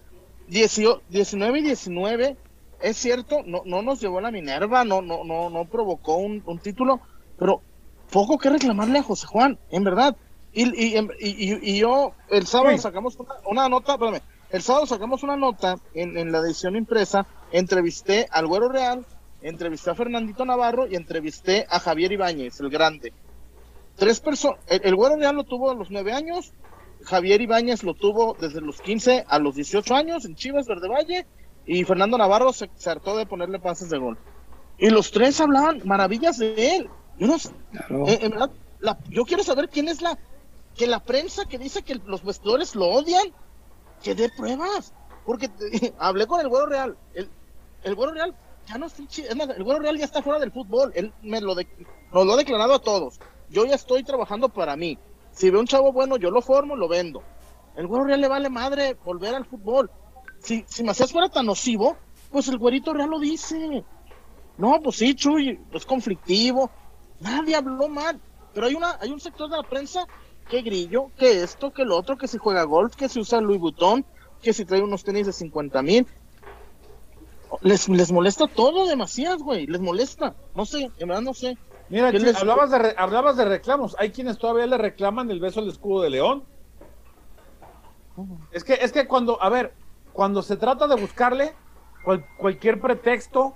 18 0.49 1.03
19 1.09 1.59
y 1.61 1.63
19. 1.63 2.37
Es 2.81 2.97
cierto, 2.97 3.43
no, 3.47 3.63
no 3.65 3.83
nos 3.83 4.01
llevó 4.01 4.19
a 4.19 4.23
la 4.23 4.31
Minerva, 4.33 4.85
no, 4.85 5.01
no, 5.01 5.23
no, 5.25 5.49
no 5.49 5.65
provocó 5.67 6.17
un, 6.17 6.43
un 6.47 6.59
título, 6.59 7.01
pero 7.39 7.63
poco 8.11 8.39
que 8.39 8.51
reclamarle 8.51 8.99
a 8.99 9.03
José 9.03 9.27
Juan, 9.27 9.59
en 9.71 9.85
verdad. 9.85 10.17
Y, 10.53 10.65
y, 10.65 10.99
y, 11.21 11.73
y- 11.75 11.79
yo, 11.79 12.13
el 12.31 12.47
sábado 12.47 12.77
Sí. 12.77 12.83
sacamos 12.83 13.17
una, 13.17 13.35
una 13.47 13.69
nota, 13.69 13.93
espérame, 13.95 14.21
el 14.51 14.63
sábado 14.63 14.87
sacamos 14.87 15.23
una 15.23 15.37
nota 15.37 15.77
en, 15.95 16.17
en 16.17 16.33
la 16.33 16.39
edición 16.39 16.75
impresa, 16.77 17.27
entrevisté 17.53 18.27
al 18.31 18.47
Güero 18.47 18.69
Real, 18.69 19.05
entrevisté 19.43 19.91
a 19.91 19.95
Fernandito 19.95 20.45
Navarro 20.45 20.87
y 20.87 20.97
entrevisté 20.97 21.67
a 21.69 21.79
Javier 21.81 22.13
Ibáñez, 22.13 22.59
el 22.61 22.71
grande 22.71 23.13
tres 23.97 24.21
personas. 24.21 24.61
El, 24.69 24.81
el 24.85 24.95
Güero 24.95 25.17
Real 25.17 25.35
lo 25.37 25.45
tuvo 25.45 25.71
a 25.71 25.75
los 25.75 25.91
nueve 25.91 26.13
años. 26.13 26.53
Javier 27.05 27.41
Ibáñez 27.41 27.83
lo 27.83 27.95
tuvo 27.95 28.37
desde 28.41 28.61
los 28.61 28.81
15 28.81 29.25
a 29.29 29.39
los 29.41 29.55
18 29.57 29.95
años 29.95 30.25
en 30.25 30.35
Chivas 30.37 30.67
Verde 30.67 30.89
Valle. 30.89 31.27
Y 31.67 31.85
Fernando 31.85 32.17
Navarro 32.17 32.53
se, 32.53 32.71
se 32.77 32.91
hartó 32.91 33.17
de 33.17 33.27
ponerle 33.27 33.59
pases 33.59 33.91
de 33.91 33.99
gol. 33.99 34.17
Y 34.79 34.89
los 34.91 35.11
tres 35.11 35.41
hablaban 35.41 35.83
maravillas 35.85 36.39
de 36.39 36.77
él. 36.77 36.89
Yo, 37.19 37.27
no 37.27 37.39
sé, 37.39 37.51
Claro. 37.73 38.07
eh, 38.09 38.19
en 38.23 38.31
verdad, 38.31 38.51
la- 38.81 38.99
yo 39.11 39.25
quiero 39.25 39.43
saber 39.43 39.69
quién 39.69 39.89
es 39.89 40.01
la. 40.03 40.19
Que 40.77 40.87
la 40.87 41.01
prensa 41.03 41.45
que 41.47 41.59
dice 41.59 41.83
que 41.83 41.97
los 42.07 42.23
vestidores 42.23 42.75
lo 42.77 42.87
odian, 42.87 43.33
que 44.03 44.15
dé 44.15 44.29
pruebas. 44.37 44.93
Porque 45.27 45.51
eh, 45.73 45.93
hablé 45.99 46.27
con 46.27 46.41
el 46.41 46.49
Güero 46.49 46.67
Real. 46.67 46.97
El, 47.15 47.29
el 47.83 47.95
Güero 47.95 48.13
Real 48.13 48.35
ya 48.67 48.79
no 48.79 48.87
es 48.87 48.95
el 48.99 49.65
Güero 49.65 49.81
Real 49.81 49.99
ya 49.99 50.05
está 50.05 50.23
fuera 50.23 50.39
del 50.39 50.53
fútbol. 50.53 50.93
Él 50.95 51.13
me 51.23 51.41
lo 51.41 51.55
de- 51.55 51.67
nos 52.13 52.25
lo 52.27 52.33
ha 52.35 52.37
declarado 52.37 52.75
a 52.75 52.79
todos. 52.81 53.19
Yo 53.51 53.65
ya 53.65 53.75
estoy 53.75 54.05
trabajando 54.05 54.49
para 54.51 54.77
mí. 54.77 54.99
Si 55.33 55.51
veo 55.51 55.61
un 55.61 55.67
chavo 55.67 55.93
bueno, 55.93 56.17
yo 56.17 56.31
lo 56.31 56.41
formo, 56.43 56.77
lo 56.77 56.87
vendo. 56.89 57.23
El 57.77 57.87
Güero 57.87 58.05
Real 58.05 58.21
le 58.21 58.29
vale 58.29 58.49
madre 58.49 58.95
volver 59.05 59.35
al 59.35 59.45
fútbol. 59.47 59.91
Si, 60.41 60.65
si 60.69 60.85
Macías 60.85 61.11
fuera 61.13 61.29
tan 61.29 61.47
nocivo, 61.47 61.97
pues 62.31 62.47
el 62.49 62.59
Güerito 62.59 62.93
Real 62.95 63.11
lo 63.11 63.19
dice. 63.19 63.85
No, 64.59 64.81
pues 64.83 64.97
sí, 64.97 65.15
Chuy, 65.15 65.59
es 65.73 65.87
conflictivo. 65.87 66.71
Nadie 67.21 67.57
habló 67.57 67.89
mal. 67.89 68.21
Pero 68.55 68.67
hay 68.67 68.75
una, 68.75 68.97
hay 69.01 69.11
un 69.11 69.21
sector 69.21 69.51
de 69.51 69.57
la 69.57 69.63
prensa 69.63 70.07
que 70.49 70.63
grillo, 70.63 71.11
que 71.19 71.43
esto, 71.43 71.73
que 71.73 71.85
lo 71.85 71.97
otro, 71.97 72.17
que 72.17 72.27
si 72.29 72.39
juega 72.39 72.63
golf, 72.65 72.97
que 72.97 73.09
si 73.09 73.21
usa 73.21 73.41
Louis 73.41 73.61
Vuitton, 73.61 74.05
que 74.43 74.53
si 74.53 74.65
trae 74.65 74.83
unos 74.83 75.05
tenis 75.05 75.27
de 75.27 75.33
50 75.33 75.83
mil. 75.83 76.07
Les, 77.63 77.89
les 77.89 78.13
molesta 78.13 78.47
todo 78.47 78.87
demasiado, 78.87 79.39
güey. 79.45 79.67
Les 79.67 79.81
molesta. 79.81 80.35
No 80.55 80.65
sé, 80.65 80.91
en 80.99 81.09
verdad 81.09 81.23
no 81.23 81.35
sé. 81.35 81.57
Mira, 81.89 82.11
¿Qué 82.11 82.19
Chuy, 82.19 82.27
les- 82.27 82.37
hablabas, 82.37 82.71
de 82.71 82.79
re- 82.79 82.95
hablabas 82.99 83.37
de 83.37 83.45
reclamos. 83.47 83.97
Hay 83.99 84.11
quienes 84.11 84.39
todavía 84.39 84.67
le 84.67 84.77
reclaman 84.79 85.31
el 85.31 85.41
beso 85.41 85.61
al 85.61 85.69
escudo 85.69 86.03
de 86.03 86.11
León. 86.11 86.45
Es 88.51 88.65
que, 88.65 88.75
es 88.75 88.93
que 88.93 89.07
cuando, 89.07 89.41
a 89.43 89.49
ver, 89.49 89.73
cuando 90.13 90.43
se 90.43 90.57
trata 90.57 90.87
de 90.89 90.97
buscarle, 91.01 91.55
cual- 92.05 92.27
cualquier 92.39 92.81
pretexto 92.81 93.55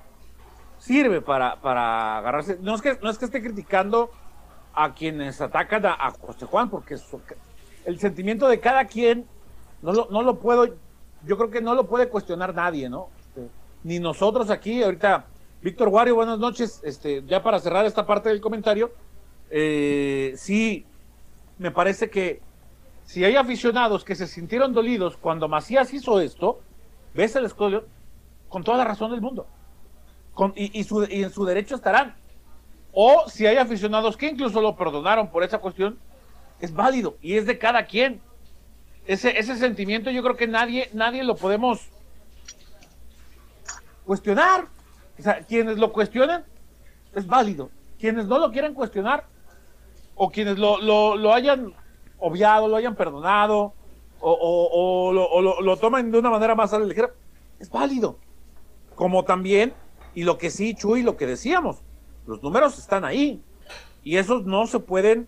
sirve 0.83 1.21
para, 1.21 1.61
para 1.61 2.19
agarrarse. 2.19 2.59
No 2.61 2.75
es, 2.75 2.83
que, 2.83 2.99
no 3.01 3.09
es 3.09 3.17
que 3.17 3.27
esté 3.27 3.41
criticando 3.41 4.11
a 4.75 4.95
quienes 4.95 5.41
atacan 5.41 5.87
a, 5.87 6.11
José 6.11 6.45
Juan, 6.47 6.71
porque 6.71 6.97
el 7.85 8.01
sentimiento 8.01 8.49
de 8.49 8.59
cada 8.59 8.85
quien 8.87 9.27
no 9.81 9.93
lo, 9.93 10.09
no 10.11 10.23
lo 10.23 10.41
puedo, 10.41 10.67
yo 11.25 11.37
creo 11.37 11.51
que 11.51 11.61
no 11.61 11.75
lo 11.75 11.87
puede 11.87 12.09
cuestionar 12.09 12.55
nadie, 12.55 12.89
¿no? 12.89 13.11
Este, 13.21 13.49
ni 13.85 14.01
nosotros 14.01 14.51
aquí, 14.51 14.83
ahorita, 14.83 15.27
Víctor 15.63 15.89
Wario, 15.89 16.17
buenas 16.17 16.41
noches, 16.41 16.81
este, 16.83 17.23
ya 17.27 17.43
para 17.43 17.61
cerrar 17.61 17.87
esta 17.87 18.05
parte 18.05 18.31
del 18.31 18.41
comentario, 18.41 18.91
eh, 19.51 20.33
sí, 20.37 20.85
me 21.59 21.71
parece 21.71 22.11
que 22.11 22.41
si 23.05 23.25
hay 23.25 23.37
aficionados 23.37 24.05
que 24.05 24.17
se 24.17 24.27
sintieron 24.27 24.73
dolidos 24.73 25.17
cuando 25.17 25.47
Macías 25.47 25.93
hizo 25.95 26.19
esto, 26.21 26.61
ves 27.15 27.37
el 27.37 27.45
escolio 27.45 27.85
con 28.49 28.65
toda 28.65 28.79
la 28.79 28.85
razón 28.85 29.13
del 29.13 29.21
mundo. 29.21 29.47
Con- 30.35 30.53
y, 30.57 30.79
y 30.79 30.85
su- 30.85 31.05
y 31.05 31.23
en 31.25 31.31
su 31.31 31.45
derecho 31.45 31.75
estarán. 31.77 32.15
O 32.93 33.29
si 33.29 33.47
hay 33.47 33.57
aficionados 33.57 34.17
que 34.17 34.29
incluso 34.29 34.61
lo 34.61 34.77
perdonaron 34.77 35.31
por 35.31 35.43
esa 35.43 35.59
cuestión, 35.59 35.99
es 36.61 36.73
válido 36.75 37.17
y 37.23 37.37
es 37.37 37.47
de 37.47 37.59
cada 37.59 37.87
quien. 37.87 38.21
Ese, 39.07 39.39
ese 39.39 39.57
sentimiento 39.57 40.11
yo 40.11 40.23
creo 40.23 40.37
que 40.37 40.47
nadie, 40.47 40.89
nadie 40.93 41.25
lo 41.25 41.35
podemos 41.37 41.81
cuestionar. 44.05 44.67
O 45.19 45.23
sea, 45.23 45.41
quienes 45.41 45.79
lo 45.79 45.93
cuestionan, 45.93 46.45
es 47.15 47.27
válido. 47.27 47.71
Quienes 47.99 48.27
no 48.27 48.39
lo 48.39 48.51
quieran 48.51 48.75
cuestionar, 48.75 49.25
o 50.15 50.31
quienes 50.31 50.59
lo, 50.59 50.81
lo, 50.81 51.17
lo 51.17 51.33
hayan 51.33 51.73
obviado, 52.19 52.69
lo 52.69 52.77
hayan 52.77 52.95
perdonado, 52.95 53.75
o, 54.21 55.13
lo, 55.13 55.61
lo, 55.61 55.77
toman 55.77 56.11
de 56.11 56.19
una 56.19 56.31
manera 56.31 56.55
más 56.55 56.73
ligera, 56.73 57.11
es 57.59 57.71
válido. 57.71 58.19
Como 58.95 59.25
también, 59.25 59.73
y 60.15 60.25
lo 60.25 60.39
que 60.39 60.51
sí, 60.51 60.75
Chuy, 60.75 61.03
lo 61.03 61.17
que 61.17 61.27
decíamos, 61.27 61.79
los 62.27 62.43
números 62.43 62.79
están 62.79 63.05
ahí, 63.05 63.41
y 64.05 64.17
esos 64.17 64.45
no 64.45 64.67
se 64.67 64.79
pueden 64.81 65.27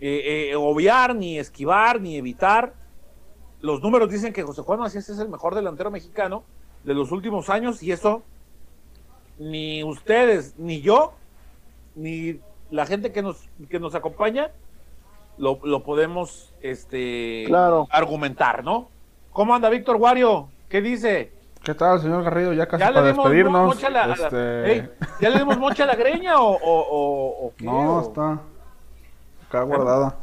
eh, 0.00 0.50
eh, 0.50 0.56
obviar, 0.56 1.14
ni 1.14 1.38
esquivar, 1.38 2.00
ni 2.00 2.16
evitar. 2.16 2.74
Los 3.60 3.82
números 3.82 4.10
dicen 4.10 4.32
que 4.32 4.42
José 4.42 4.62
Juan 4.62 4.80
Macías 4.80 5.08
es 5.08 5.18
el 5.18 5.28
mejor 5.28 5.54
delantero 5.54 5.90
mexicano 5.90 6.44
de 6.84 6.94
los 6.94 7.12
últimos 7.12 7.50
años, 7.50 7.82
y 7.82 7.92
eso 7.92 8.22
ni 9.38 9.84
ustedes, 9.84 10.54
ni 10.58 10.80
yo, 10.80 11.12
ni 11.94 12.40
la 12.70 12.86
gente 12.86 13.12
que 13.12 13.22
nos, 13.22 13.48
que 13.68 13.80
nos 13.80 13.94
acompaña, 13.94 14.50
lo, 15.38 15.58
lo 15.64 15.82
podemos 15.82 16.52
este, 16.60 17.44
Claro. 17.46 17.86
argumentar, 17.90 18.62
¿no? 18.64 18.88
¿Cómo 19.32 19.54
anda 19.54 19.70
Víctor 19.70 19.96
Wario? 19.96 20.48
¿Qué 20.68 20.80
dice? 20.82 21.32
¿Qué 21.62 21.74
tal, 21.74 22.00
señor 22.00 22.22
Garrido? 22.24 22.52
Ya 22.52 22.66
casi 22.66 22.80
¿Ya 22.80 22.88
le 22.90 22.94
para 22.94 23.06
despedirnos. 23.08 23.66
mocha 23.74 23.90
la, 23.90 24.12
este, 24.12 24.90
¿Ya 25.20 25.28
le 25.28 25.38
dimos 25.38 25.58
mocha 25.58 25.82
a 25.84 25.86
la 25.86 25.94
greña 25.94 26.40
o, 26.40 26.52
o, 26.52 26.58
o- 26.80 27.46
o 27.46 27.54
qué? 27.56 27.64
No, 27.64 28.00
está 28.00 28.38
acá 29.48 29.62
guardada. 29.62 30.16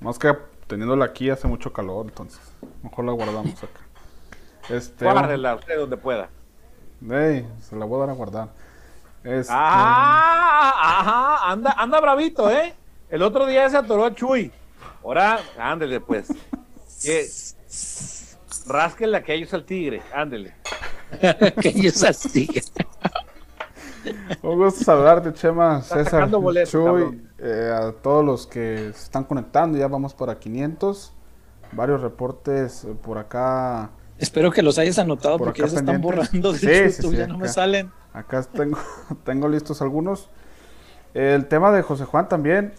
Más 0.00 0.18
que 0.18 0.34
teniéndola 0.66 1.04
aquí 1.04 1.28
hace 1.28 1.46
mucho 1.46 1.72
calor, 1.72 2.06
entonces 2.08 2.40
mejor 2.82 3.04
la 3.04 3.12
guardamos 3.12 3.54
acá. 3.62 3.80
Este, 4.68 5.04
Guárdela 5.04 5.56
usted 5.56 5.76
donde 5.78 5.96
pueda. 5.96 6.28
ey, 7.10 7.44
se 7.60 7.74
la 7.74 7.84
voy 7.86 7.96
a 7.96 8.00
dar 8.00 8.10
a 8.10 8.12
guardar. 8.12 8.48
Este, 9.24 9.52
Ah, 9.54 10.72
ajá, 11.00 11.50
anda, 11.50 11.74
anda 11.76 12.00
bravito, 12.00 12.48
¿eh? 12.50 12.72
El 13.08 13.22
otro 13.22 13.46
día 13.46 13.68
se 13.68 13.76
atoró 13.76 14.04
a 14.04 14.14
Chuy. 14.14 14.52
Ahora, 15.02 15.40
ándele 15.58 16.00
pues. 16.00 16.28
Que, 18.64 18.72
rásquenle 18.72 19.16
aquellos 19.16 19.52
al 19.54 19.64
tigre, 19.64 20.02
ándele. 20.14 20.54
que 21.60 21.68
ellos 21.68 22.02
así. 22.04 22.48
Un 24.42 24.56
gusto 24.56 24.84
saludarte, 24.84 25.32
Chema, 25.34 25.78
Está 25.80 25.96
César, 25.96 26.10
sacando 26.12 26.40
boletos, 26.40 26.70
Chuy, 26.70 27.20
eh, 27.38 27.70
a 27.74 27.92
todos 27.92 28.24
los 28.24 28.46
que 28.46 28.92
se 28.94 29.02
están 29.04 29.24
conectando, 29.24 29.76
ya 29.76 29.88
vamos 29.88 30.14
para 30.14 30.38
500. 30.38 31.12
Varios 31.72 32.00
reportes 32.00 32.84
eh, 32.84 32.94
por 33.00 33.18
acá. 33.18 33.90
Espero 34.18 34.50
que 34.50 34.62
los 34.62 34.78
hayas 34.78 34.98
anotado 34.98 35.38
Por 35.38 35.48
porque 35.48 35.62
acá 35.62 35.68
ya 35.68 35.74
se 35.74 35.80
están 35.80 36.00
borrando 36.00 36.52
de 36.52 36.58
Sí, 36.58 36.66
sí, 36.66 36.96
YouTube, 36.96 37.10
sí, 37.12 37.16
ya 37.18 37.26
no 37.26 37.38
me 37.38 37.44
acá. 37.44 37.52
salen. 37.52 37.90
Acá 38.12 38.42
tengo, 38.42 38.78
tengo 39.24 39.48
listos 39.48 39.82
algunos. 39.82 40.30
El 41.14 41.46
tema 41.46 41.70
de 41.72 41.82
José 41.82 42.04
Juan 42.04 42.28
también 42.28 42.72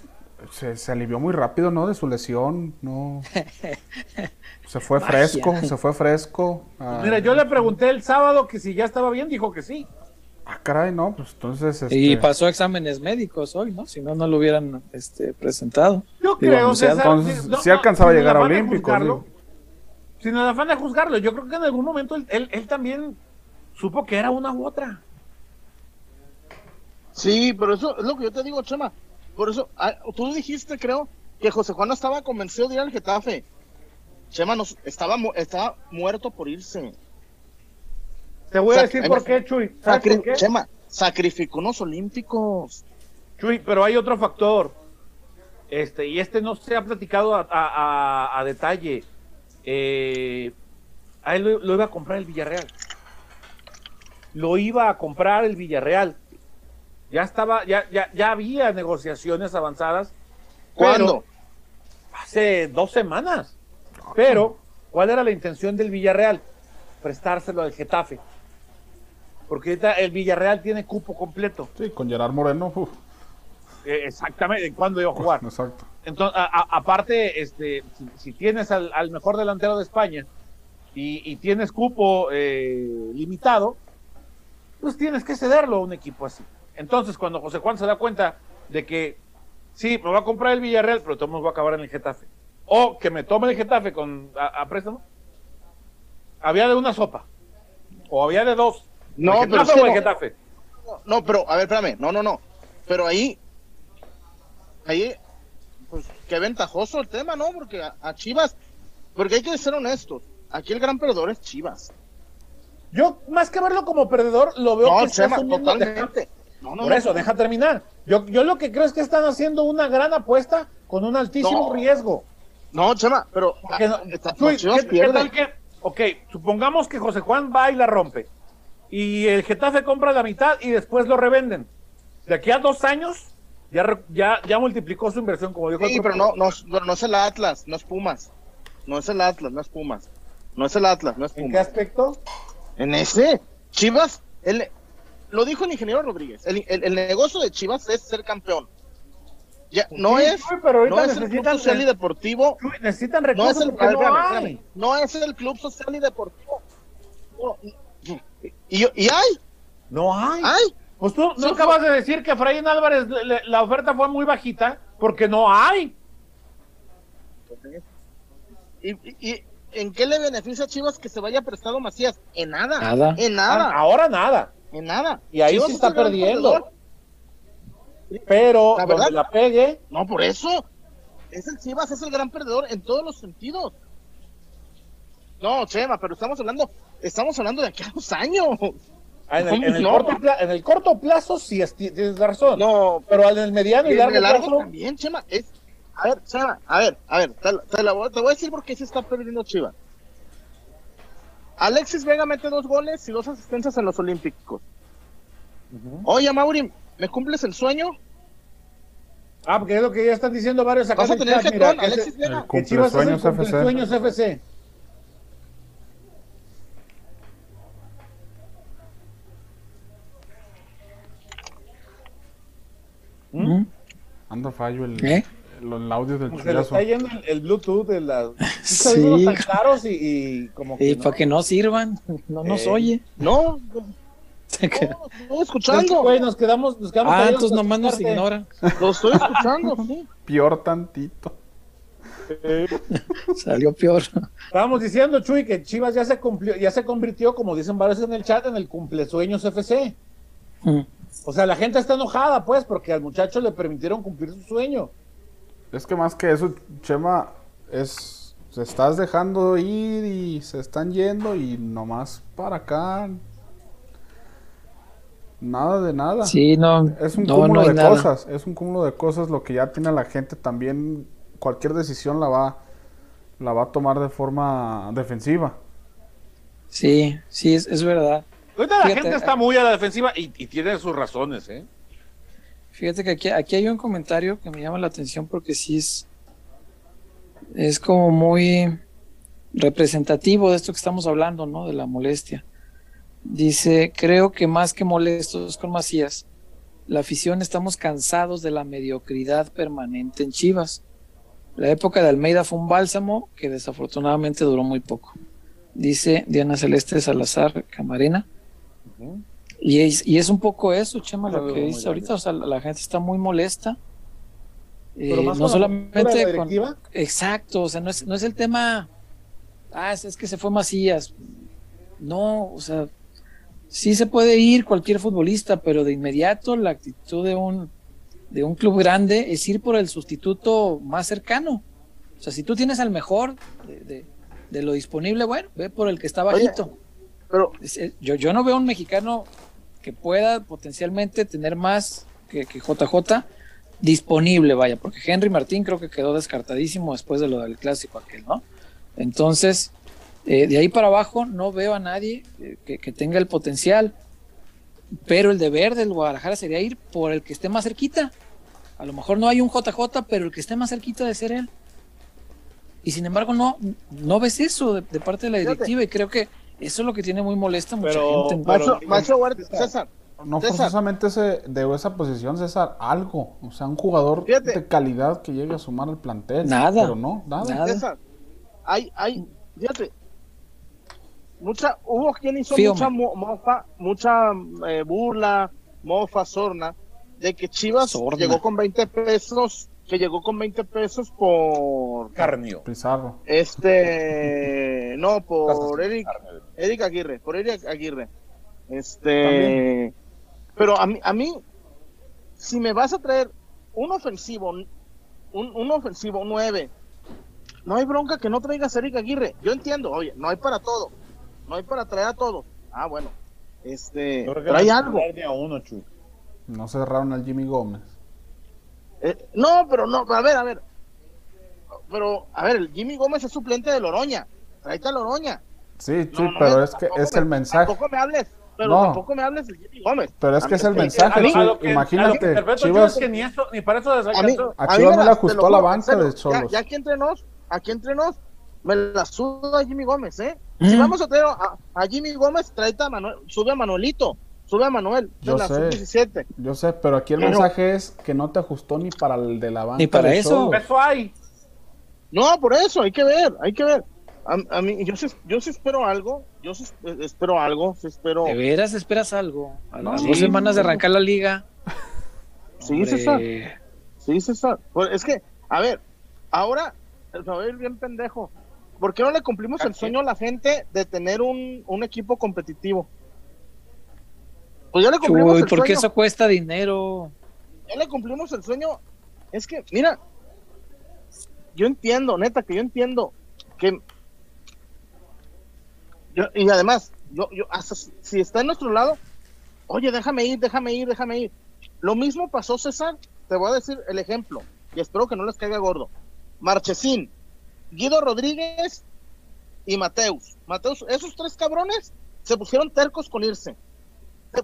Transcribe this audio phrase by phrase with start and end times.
[0.50, 1.88] se, se alivió muy rápido, ¿no?
[1.88, 3.22] De su lesión, no.
[4.68, 5.12] Se fue Magia.
[5.28, 6.64] fresco, se fue fresco.
[6.80, 9.86] Ah, Mira, yo le pregunté el sábado que si ya estaba bien, dijo que sí.
[10.46, 11.82] Ah, caray, no, pues entonces.
[11.82, 13.86] Este, Y pasó exámenes médicos hoy, ¿no?
[13.86, 16.04] Si no, no lo hubieran este, presentado.
[16.22, 16.74] Yo Digo, creo.
[16.76, 19.24] César, Entonces, no, sí no, alcanzaba a llegar a Olímpicos.
[20.20, 23.18] Sin el afán de juzgarlo, yo creo que en algún momento él, él- él también
[23.74, 25.02] supo que era una u otra.
[27.12, 28.92] Sí, pero eso es lo que yo te digo, Chema.
[29.42, 32.92] Por eso, ah, tú dijiste, creo, que José Juan no estaba convencido de ir al
[32.92, 33.44] Getafe.
[34.30, 36.94] Chema no, estaba, estaba muerto por irse.
[38.52, 39.76] Te voy a decir por qué, Chuy.
[39.82, 40.34] ¿Sabes Sacri- por qué?
[40.34, 42.86] Chema, sacrificó unos olímpicos.
[43.40, 44.76] Chuy, pero hay otro factor.
[45.72, 49.04] Este, y este no se ha platicado a, a- a- a detalle.
[49.64, 50.52] Eh,
[51.24, 52.68] a él lo, lo iba a comprar el Villarreal.
[54.36, 56.16] Lo iba a comprar el Villarreal.
[57.12, 60.14] Ya estaba, ya, ya, ya había negociaciones avanzadas.
[60.74, 61.24] ¿Cuándo?
[62.14, 63.58] Hace dos semanas.
[64.16, 64.58] Pero,
[64.92, 66.42] ¿cuál era la intención del Villarreal?
[67.04, 68.20] Prestárselo al Getafe.
[69.50, 71.68] Porque el Villarreal tiene cupo completo.
[71.78, 72.72] Sí, con Gerard Moreno.
[72.74, 72.90] uf,
[73.84, 75.42] Eh, exactamente, ¿cuándo iba a jugar?
[75.44, 75.84] exacto.
[76.06, 80.26] Entonces, a- a- aparte, este, si, si tienes al, al mejor delantero de España
[80.96, 83.76] y, y tienes cupo eh, limitado,
[84.80, 86.44] pues tienes que cederlo a un equipo así.
[86.82, 88.38] Entonces, cuando José Juan se da cuenta
[88.70, 89.18] de que
[89.74, 92.26] sí, me va a comprar el Villarreal, pero todo va a acabar en el Getafe,
[92.66, 95.02] o que me tome el Getafe con, a, a préstamo,
[96.42, 97.26] había de una sopa,
[98.10, 98.84] o había de dos.
[99.16, 99.96] No, ¿El pero es que o el no.
[99.96, 100.36] Getafe?
[101.06, 101.96] No, pero, a ver, espérame.
[102.00, 102.42] No, no, no.
[102.88, 103.38] Pero ahí,
[104.88, 105.14] ahí,
[105.90, 107.52] pues qué ventajoso el tema, ¿no?
[107.54, 108.56] Porque a, a Chivas,
[109.16, 110.24] porque hay que ser honestos.
[110.50, 111.94] Aquí el gran perdedor es Chivas.
[112.92, 116.28] Yo, más que verlo como perdedor, lo veo No, que está Chema, asumiendo- totalmente.
[116.62, 116.96] No, no, Por no.
[116.96, 117.84] eso, deja terminar.
[118.06, 121.74] Yo, yo lo que creo es que están haciendo una gran apuesta con un altísimo
[121.74, 122.24] riesgo.
[122.72, 123.56] No, Chema, pero
[124.10, 125.50] está- Chuy, ¿qué- qué tal que-
[125.82, 126.00] ok,
[126.32, 128.28] supongamos que José Juan va y la rompe.
[128.90, 131.68] Y el Getafe compra la mitad y después lo revenden.
[132.28, 133.26] De aquí a dos años,
[133.72, 137.04] ya, ya, ya multiplicó su inversión, como dijo el Sí, pero no, no, no es
[137.04, 138.32] el Atlas, no es Pumas.
[138.86, 140.10] No es el Atlas, no es Pumas.
[140.56, 141.68] No es el Atlas, no es ¿En qué Pumas.
[141.68, 142.18] aspecto?
[142.78, 143.42] En ese,
[143.72, 144.70] Chivas, el,
[145.32, 148.68] lo dijo el ingeniero Rodríguez, el, el- el negocio de Chivas es ser campeón.
[149.72, 153.24] Ya, no Sí, es, pero ahorita no es el club necesitan- social y deportivo, necesitan
[153.24, 154.36] no recursos es el, ver, no espérame, hay.
[154.36, 154.60] espérame.
[154.76, 156.62] no es el club social y deportivo.
[157.42, 158.22] No, y,
[158.70, 159.40] y hay,
[159.90, 160.42] No hay.
[160.44, 160.76] hay.
[161.00, 164.26] Pues tú no acabas de decir que Efraín Álvarez le- le- la oferta fue muy
[164.26, 165.96] bajita porque no hay.
[168.82, 172.20] ¿Y, y- y en qué le beneficia a Chivas que se vaya prestado Macías?
[172.34, 172.80] En nada.
[172.80, 173.16] Nada.
[173.18, 173.72] En nada.
[173.74, 174.52] Ahora nada.
[174.72, 175.22] En nada.
[175.32, 176.72] Y ahí Chivas sí es está perdiendo.
[178.28, 180.66] Pero La donde verdad- la pegue, No, por eso.
[181.32, 183.74] Es el Chivas, es el gran perdedor en todos los sentidos.
[185.42, 186.70] No, Chema, pero estamos hablando,
[187.02, 188.48] estamos hablando de aquí a dos años.
[189.30, 189.92] ah, en el, en el No.
[189.92, 192.60] corto, pla- en el corto plazo sí es- tienes razón.
[192.60, 195.24] No, Pero en el mediano y, largo, el largo plazo, también, Chema.
[195.30, 195.46] Es,
[195.96, 198.50] a ver, Chava, a ver, a ver, te, te la voy, te voy a decir
[198.52, 199.74] por qué se está perdiendo Chivas.
[201.62, 204.62] Alexis Vega mete dos goles y dos asistencias en los Olímpicos.
[206.06, 207.92] Oye, Mauri, ¿me cumples el sueño?
[209.46, 211.52] Ah, porque es lo que ya están diciendo varios acá Vas a tener chat, que
[211.52, 212.46] mira, ese- Alexis Vega.
[212.52, 213.36] Que Chivas Cumplesueños FC.
[213.52, 214.42] Cumplesueños FC.
[223.32, 223.64] ¿Mm?
[224.30, 225.24] Anda fallo el, ¿Eh?
[225.62, 228.30] El, el audio del se le está yendo el, el Bluetooth de las
[228.64, 228.90] Sí.
[228.90, 229.26] sí.
[229.26, 231.04] tan caros y, y como que Y no.
[231.04, 232.70] para que no sirvan, no nos Eh.
[232.70, 233.02] oye.
[233.18, 233.86] No, no, no,
[234.50, 234.90] estoy Es que,
[235.42, 236.02] escuchando.
[236.02, 238.46] güey, nos quedamos, nos quedamos Ah, entonces nomás nos ignoran.
[238.80, 240.08] Lo estoy escuchando, sí.
[240.26, 241.34] Peor tantito.
[243.36, 244.02] Salió peor.
[244.46, 248.14] Estábamos diciendo, Chuy, que Chivas ya se cumplió, ya se convirtió, como dicen varios en
[248.14, 249.96] el chat, en el cumplesueños FC.
[250.64, 250.80] Mm.
[251.26, 254.90] O sea, la gente está enojada, pues, porque al muchacho le permitieron cumplir su sueño.
[255.72, 257.32] Es que más que eso, Chema,
[257.72, 258.20] es.
[258.50, 263.10] Se estás dejando ir y se están yendo y nomás para acá.
[265.40, 266.26] Nada de nada.
[266.26, 266.88] Sí, no.
[267.00, 267.90] Es un no, cúmulo no de nada.
[267.90, 271.08] cosas, es un cúmulo de cosas lo que ya tiene la gente también
[271.40, 272.58] cualquier decisión la va
[273.40, 275.58] la va a tomar de forma defensiva.
[276.68, 278.26] Sí, sí, es, es verdad.
[278.58, 281.68] Ahorita la Fíjate, gente está muy a la defensiva y, y tiene sus razones, ¿eh?
[282.82, 286.08] Fíjate que aquí, aquí hay un comentario que me llama la atención porque sí es,
[287.54, 288.76] es como muy
[289.54, 291.68] representativo de esto que estamos hablando, ¿no?
[291.68, 292.44] De la molestia.
[293.24, 296.26] Dice, creo que más que molestos con Macías,
[296.88, 300.82] la afición estamos cansados de la mediocridad permanente en Chivas.
[301.58, 305.14] La época de Almeida fue un bálsamo que desafortunadamente duró muy poco.
[305.76, 308.26] Dice Diana Celeste Salazar Camarena.
[309.64, 312.16] Y es, y es un poco eso, Chema, Lo que dice ahorita.
[312.16, 313.78] O sea, la, la gente está muy molesta.
[314.98, 316.50] Pero Eh, más no solamente la con.
[316.92, 318.90] Exacto, o sea, no es, no es el tema.
[319.72, 321.14] Ah, es, es que se fue Macías.
[322.00, 322.88] No, o sea,
[323.68, 327.70] sí se puede ir cualquier futbolista, pero de inmediato la actitud de un,
[328.32, 331.62] de un club grande es ir por el sustituto más cercano.
[332.18, 333.36] O sea, si tú tienes al mejor
[333.68, 334.06] de, de-
[334.50, 336.78] de lo disponible, bueno, ve por el que está Oye, bajito.
[337.30, 337.54] Pero,
[338.02, 339.24] yo, yo no veo un mexicano
[339.82, 343.26] que pueda potencialmente tener más que, que JJ
[343.82, 348.24] disponible, vaya, porque Henry Martín creo que quedó descartadísimo después de lo del clásico aquel,
[348.26, 348.44] ¿no?
[348.96, 349.72] Entonces,
[350.26, 353.94] eh, de ahí para abajo no veo a nadie eh, que, que tenga el potencial,
[355.08, 358.12] pero el deber del Guadalajara sería ir por el que esté más cerquita.
[358.78, 361.32] A lo mejor no hay un JJ, pero el que esté más cerquita de ser
[361.32, 361.50] él.
[362.84, 363.58] Y sin embargo, no,
[363.92, 366.28] no ves eso de, de parte de la directiva y creo que
[366.62, 368.48] eso es lo que tiene muy molesta a mucha Pero- gente.
[368.48, 369.88] macho, Pero- macho Huerta, César,
[370.24, 370.58] No César.
[370.58, 373.38] forzosamente ese, de esa posición, César, algo.
[373.42, 374.52] O sea, un jugador Fíjate.
[374.54, 376.48] de calidad que llegue a sumar al plantel.
[376.48, 376.84] Nada.
[376.84, 377.46] Pero no, nada.
[377.56, 377.68] Nada.
[377.68, 377.98] César,
[378.64, 379.28] hay, hay,
[379.60, 379.92] fíjate,
[381.40, 382.74] mucha, hubo quien hizo Fíjame.
[382.74, 384.32] mucha mo- mofa, mucha
[384.68, 385.52] eh, burla,
[385.84, 386.76] mofa, sorna,
[387.18, 388.18] de que Chivas Sorna.
[388.18, 392.64] llegó con 20 pesos, que llegó con 20 pesos por Carnio.
[392.64, 393.18] Pizarro.
[393.26, 396.08] este, no, por Eric.
[396.56, 398.08] Eric Aguirre, por Eric Aguirre.
[398.70, 399.94] Este,
[400.56, 401.44] pero a mí, a mí,
[402.36, 403.32] si me vas a traer
[403.74, 404.66] un ofensivo, un,
[405.34, 406.70] un ofensivo 9,
[407.66, 409.36] no hay bronca que no traigas a Eric Aguirre.
[409.44, 410.90] Yo entiendo, oye, no hay para todo,
[411.50, 412.46] no hay para traer a todos.
[412.72, 413.10] Ah, bueno,
[413.66, 415.00] este, trae algo.
[415.02, 415.62] a uno.
[416.48, 418.01] No cerraron al Jimmy Gómez.
[419.02, 420.62] Eh, no, pero no, a ver, a ver.
[421.90, 424.28] Pero, a ver, el Jimmy Gómez es suplente de Loroña.
[424.62, 425.42] Tráete a Loroña.
[425.78, 427.66] Sí, No, sí, no pero me- es que es me- el mensaje.
[427.66, 428.82] Tampoco me hables, pero No.
[428.84, 430.12] tampoco me hables de Jimmy Gómez.
[430.20, 433.46] Pero es que es el mensaje, mí- lo que- Imagínate, que Chivas- que ni eso,
[433.52, 434.38] ni para eso les A mí.
[434.58, 436.52] A a Chivas me no le ajustó la banca de Cholos.
[436.52, 438.16] Ya, aquí entre nos, aquí entre nos,
[438.64, 440.38] me la suda Jimmy Gómez, ¿eh?
[440.60, 440.80] Si Mm.
[440.80, 444.16] vamos a traer a, a Jimmy Gómez, tráete a Manuel, sube a Manuelito,
[444.52, 445.72] sube a Manuel, Yo la sé.
[445.72, 446.26] sub-17.
[446.36, 449.40] Yo sé, pero aquí el Pero- mensaje es que no te ajustó ni para el
[449.40, 449.78] de la banca.
[449.78, 450.54] Ni para eso.
[450.54, 451.14] Eso hay.
[452.12, 453.84] No, por eso, hay que ver, hay que ver.
[454.26, 457.88] A, a mí, yo sí, yo sí espero algo, yo sí es- espero algo, sí
[457.88, 458.26] espero.
[458.26, 459.58] ¿De veras esperas algo?
[459.72, 461.46] A No, las sí, dos semanas de arrancar la liga.
[462.60, 463.22] Sí, Hombre, César.
[463.98, 464.60] Sí, César.
[464.74, 465.80] Pues es que, a ver,
[466.30, 466.76] ahora
[467.14, 468.30] se va a ir bien pendejo.
[468.80, 472.18] ¿Por qué no le cumplimos el sueño a la gente de tener un, un equipo
[472.18, 472.88] competitivo?
[474.72, 475.80] Pues ya le cumplimos Chuy, el porque sueño.
[475.80, 477.12] eso cuesta dinero.
[477.68, 478.80] Ya le cumplimos el sueño.
[479.32, 480.00] Es que, mira,
[481.56, 483.14] yo entiendo, neta, que yo entiendo
[483.58, 483.80] que.
[486.16, 488.98] yo- y además, yo, yo, hasta si, si está en nuestro lado,
[489.68, 491.32] oye, déjame ir, déjame ir, déjame ir.
[491.80, 492.98] Lo mismo pasó, César.
[493.28, 494.42] Te voy a decir el ejemplo.
[494.76, 495.90] y espero que no les caiga gordo.
[496.40, 497.10] Marchesín,
[497.72, 498.84] Guido Rodríguez
[499.66, 500.38] y Mateus.
[500.48, 501.94] Mateus, esos tres cabrones
[502.24, 503.56] se pusieron tercos con irse.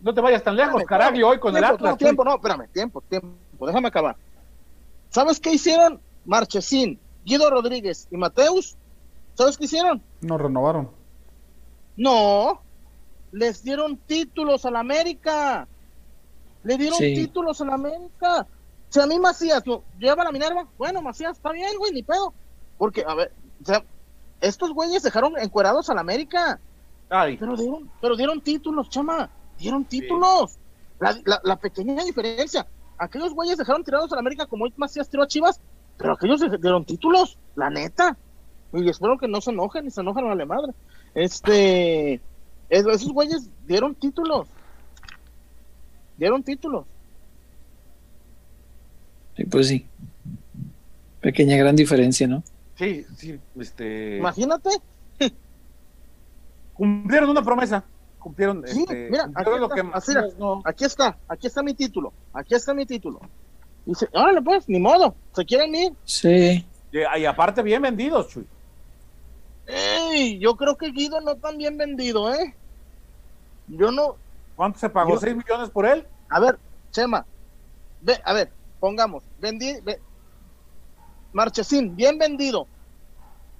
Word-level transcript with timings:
No 0.01 0.13
te 0.13 0.21
vayas 0.21 0.43
tan 0.43 0.55
lejos, 0.55 0.81
Espérame, 0.81 0.87
Caraglio, 0.87 1.27
hoy 1.29 1.39
con 1.39 1.55
el 1.55 1.63
Atlas. 1.63 1.91
no, 1.91 1.97
tiempo, 1.97 2.23
no, 2.23 2.35
espérame, 2.35 2.67
tiempo, 2.71 3.01
tiempo, 3.01 3.65
déjame 3.65 3.87
acabar. 3.87 4.17
¿Sabes 5.09 5.39
qué 5.39 5.53
hicieron? 5.53 6.01
Marchesín, 6.25 6.99
Guido 7.23 7.49
Rodríguez 7.49 8.07
y 8.11 8.17
Mateus. 8.17 8.75
¿Sabes 9.35 9.57
qué 9.57 9.65
hicieron? 9.65 10.03
No 10.21 10.37
renovaron. 10.37 10.91
No, 11.95 12.61
les 13.31 13.63
dieron 13.63 13.97
títulos 13.97 14.65
a 14.65 14.71
la 14.71 14.79
América. 14.81 15.67
Le 16.63 16.77
dieron 16.77 16.97
Sí. 16.99 17.13
títulos 17.15 17.61
a 17.61 17.65
la 17.65 17.75
América. 17.75 18.45
Si 18.89 18.99
a 18.99 19.07
mí 19.07 19.17
Macías 19.19 19.65
no, 19.65 19.83
lleva 19.97 20.23
la 20.23 20.31
Minerva, 20.31 20.67
bueno, 20.77 21.01
Macías 21.01 21.37
está 21.37 21.51
bien, 21.51 21.77
güey, 21.77 21.93
ni 21.93 22.03
pedo. 22.03 22.33
Porque, 22.77 23.03
a 23.07 23.13
ver, 23.15 23.31
o 23.61 23.65
sea, 23.65 23.83
estos 24.41 24.71
güeyes 24.73 25.01
dejaron 25.03 25.33
encuerados 25.39 25.89
a 25.89 25.93
la 25.93 26.01
América. 26.01 26.59
Ay, 27.09 27.37
Pero 27.37 27.55
dieron, 27.55 27.89
pero 28.01 28.15
dieron 28.17 28.41
títulos, 28.41 28.89
chama. 28.89 29.29
Dieron 29.57 29.85
títulos. 29.85 30.57
La, 30.99 31.17
la- 31.25 31.41
la 31.43 31.55
pequeña 31.57 32.03
diferencia. 32.03 32.65
Aquellos 32.97 33.33
güeyes 33.33 33.57
dejaron 33.57 33.83
tirados 33.83 34.11
a 34.11 34.15
la 34.15 34.21
América 34.21 34.45
como 34.47 34.63
hoy 34.65 34.73
Macías 34.77 35.09
tiró 35.09 35.23
a 35.23 35.27
Chivas, 35.27 35.59
pero 35.97 36.13
aquellos 36.13 36.41
dieron 36.61 36.85
títulos, 36.85 37.37
la 37.55 37.69
neta. 37.69 38.17
Y 38.73 38.89
espero 38.89 39.17
que 39.17 39.27
no 39.27 39.39
se 39.41 39.51
enojen 39.51 39.85
ni 39.85 39.91
se 39.91 40.01
enojen 40.01 40.25
a 40.27 40.35
la 40.35 40.45
madre. 40.45 40.73
Este, 41.13 42.15
es- 42.69 42.85
esos 42.85 43.11
güeyes 43.13 43.49
dieron 43.65 43.93
títulos. 43.95 44.47
Dieron 46.17 46.43
títulos. 46.43 46.85
Sí, 49.35 49.43
pues 49.45 49.67
sí. 49.67 49.85
Pequeña 51.21 51.57
gran 51.57 51.75
diferencia, 51.75 52.27
¿no? 52.27 52.43
sí, 52.75 53.05
sí, 53.17 53.39
este. 53.59 54.17
Imagínate. 54.17 54.69
Cumplieron 56.73 57.29
una 57.29 57.43
promesa. 57.43 57.83
Cumplieron, 58.27 58.61
Sí, 58.67 58.81
este, 58.81 59.09
mira, 59.09 59.23
cumplieron 59.23 59.53
aquí 59.53 59.61
lo 59.61 59.69
que 59.69 59.97
está, 59.97 60.25
no. 60.37 60.61
Aquí 60.65 60.83
está, 60.83 61.17
aquí 61.29 61.47
está 61.47 61.63
mi 61.63 61.73
título. 61.73 62.11
Aquí 62.33 62.55
está 62.55 62.73
mi 62.73 62.85
título. 62.85 63.21
Y 63.85 63.91
dice, 63.91 64.09
órale 64.11 64.41
pues, 64.41 64.67
ni 64.67 64.79
modo. 64.81 65.15
Se 65.33 65.45
quieren 65.45 65.73
ir. 65.73 65.93
Sí. 66.03 66.67
Y, 66.91 67.19
y 67.19 67.25
aparte, 67.25 67.61
bien 67.63 67.81
vendidos, 67.81 68.27
Chuy. 68.27 68.45
Ey, 69.65 70.39
yo 70.39 70.57
creo 70.57 70.75
que 70.75 70.91
Guido 70.91 71.21
no 71.21 71.35
tan 71.35 71.57
bien 71.57 71.77
vendido, 71.77 72.33
¿eh? 72.33 72.53
Yo 73.69 73.91
no. 73.91 74.17
¿Cuánto 74.57 74.77
se 74.79 74.89
pagó? 74.89 75.11
Yo- 75.13 75.19
¿6 75.21 75.35
millones 75.37 75.69
por 75.69 75.85
él? 75.85 76.05
A 76.29 76.41
ver, 76.41 76.59
Chema. 76.91 77.25
Ve, 78.01 78.19
a 78.25 78.33
ver, 78.33 78.51
pongamos. 78.81 79.23
Vendí. 79.39 79.79
ve- 79.85 80.01
Marchesín, 81.31 81.95
bien 81.95 82.17
vendido. 82.17 82.67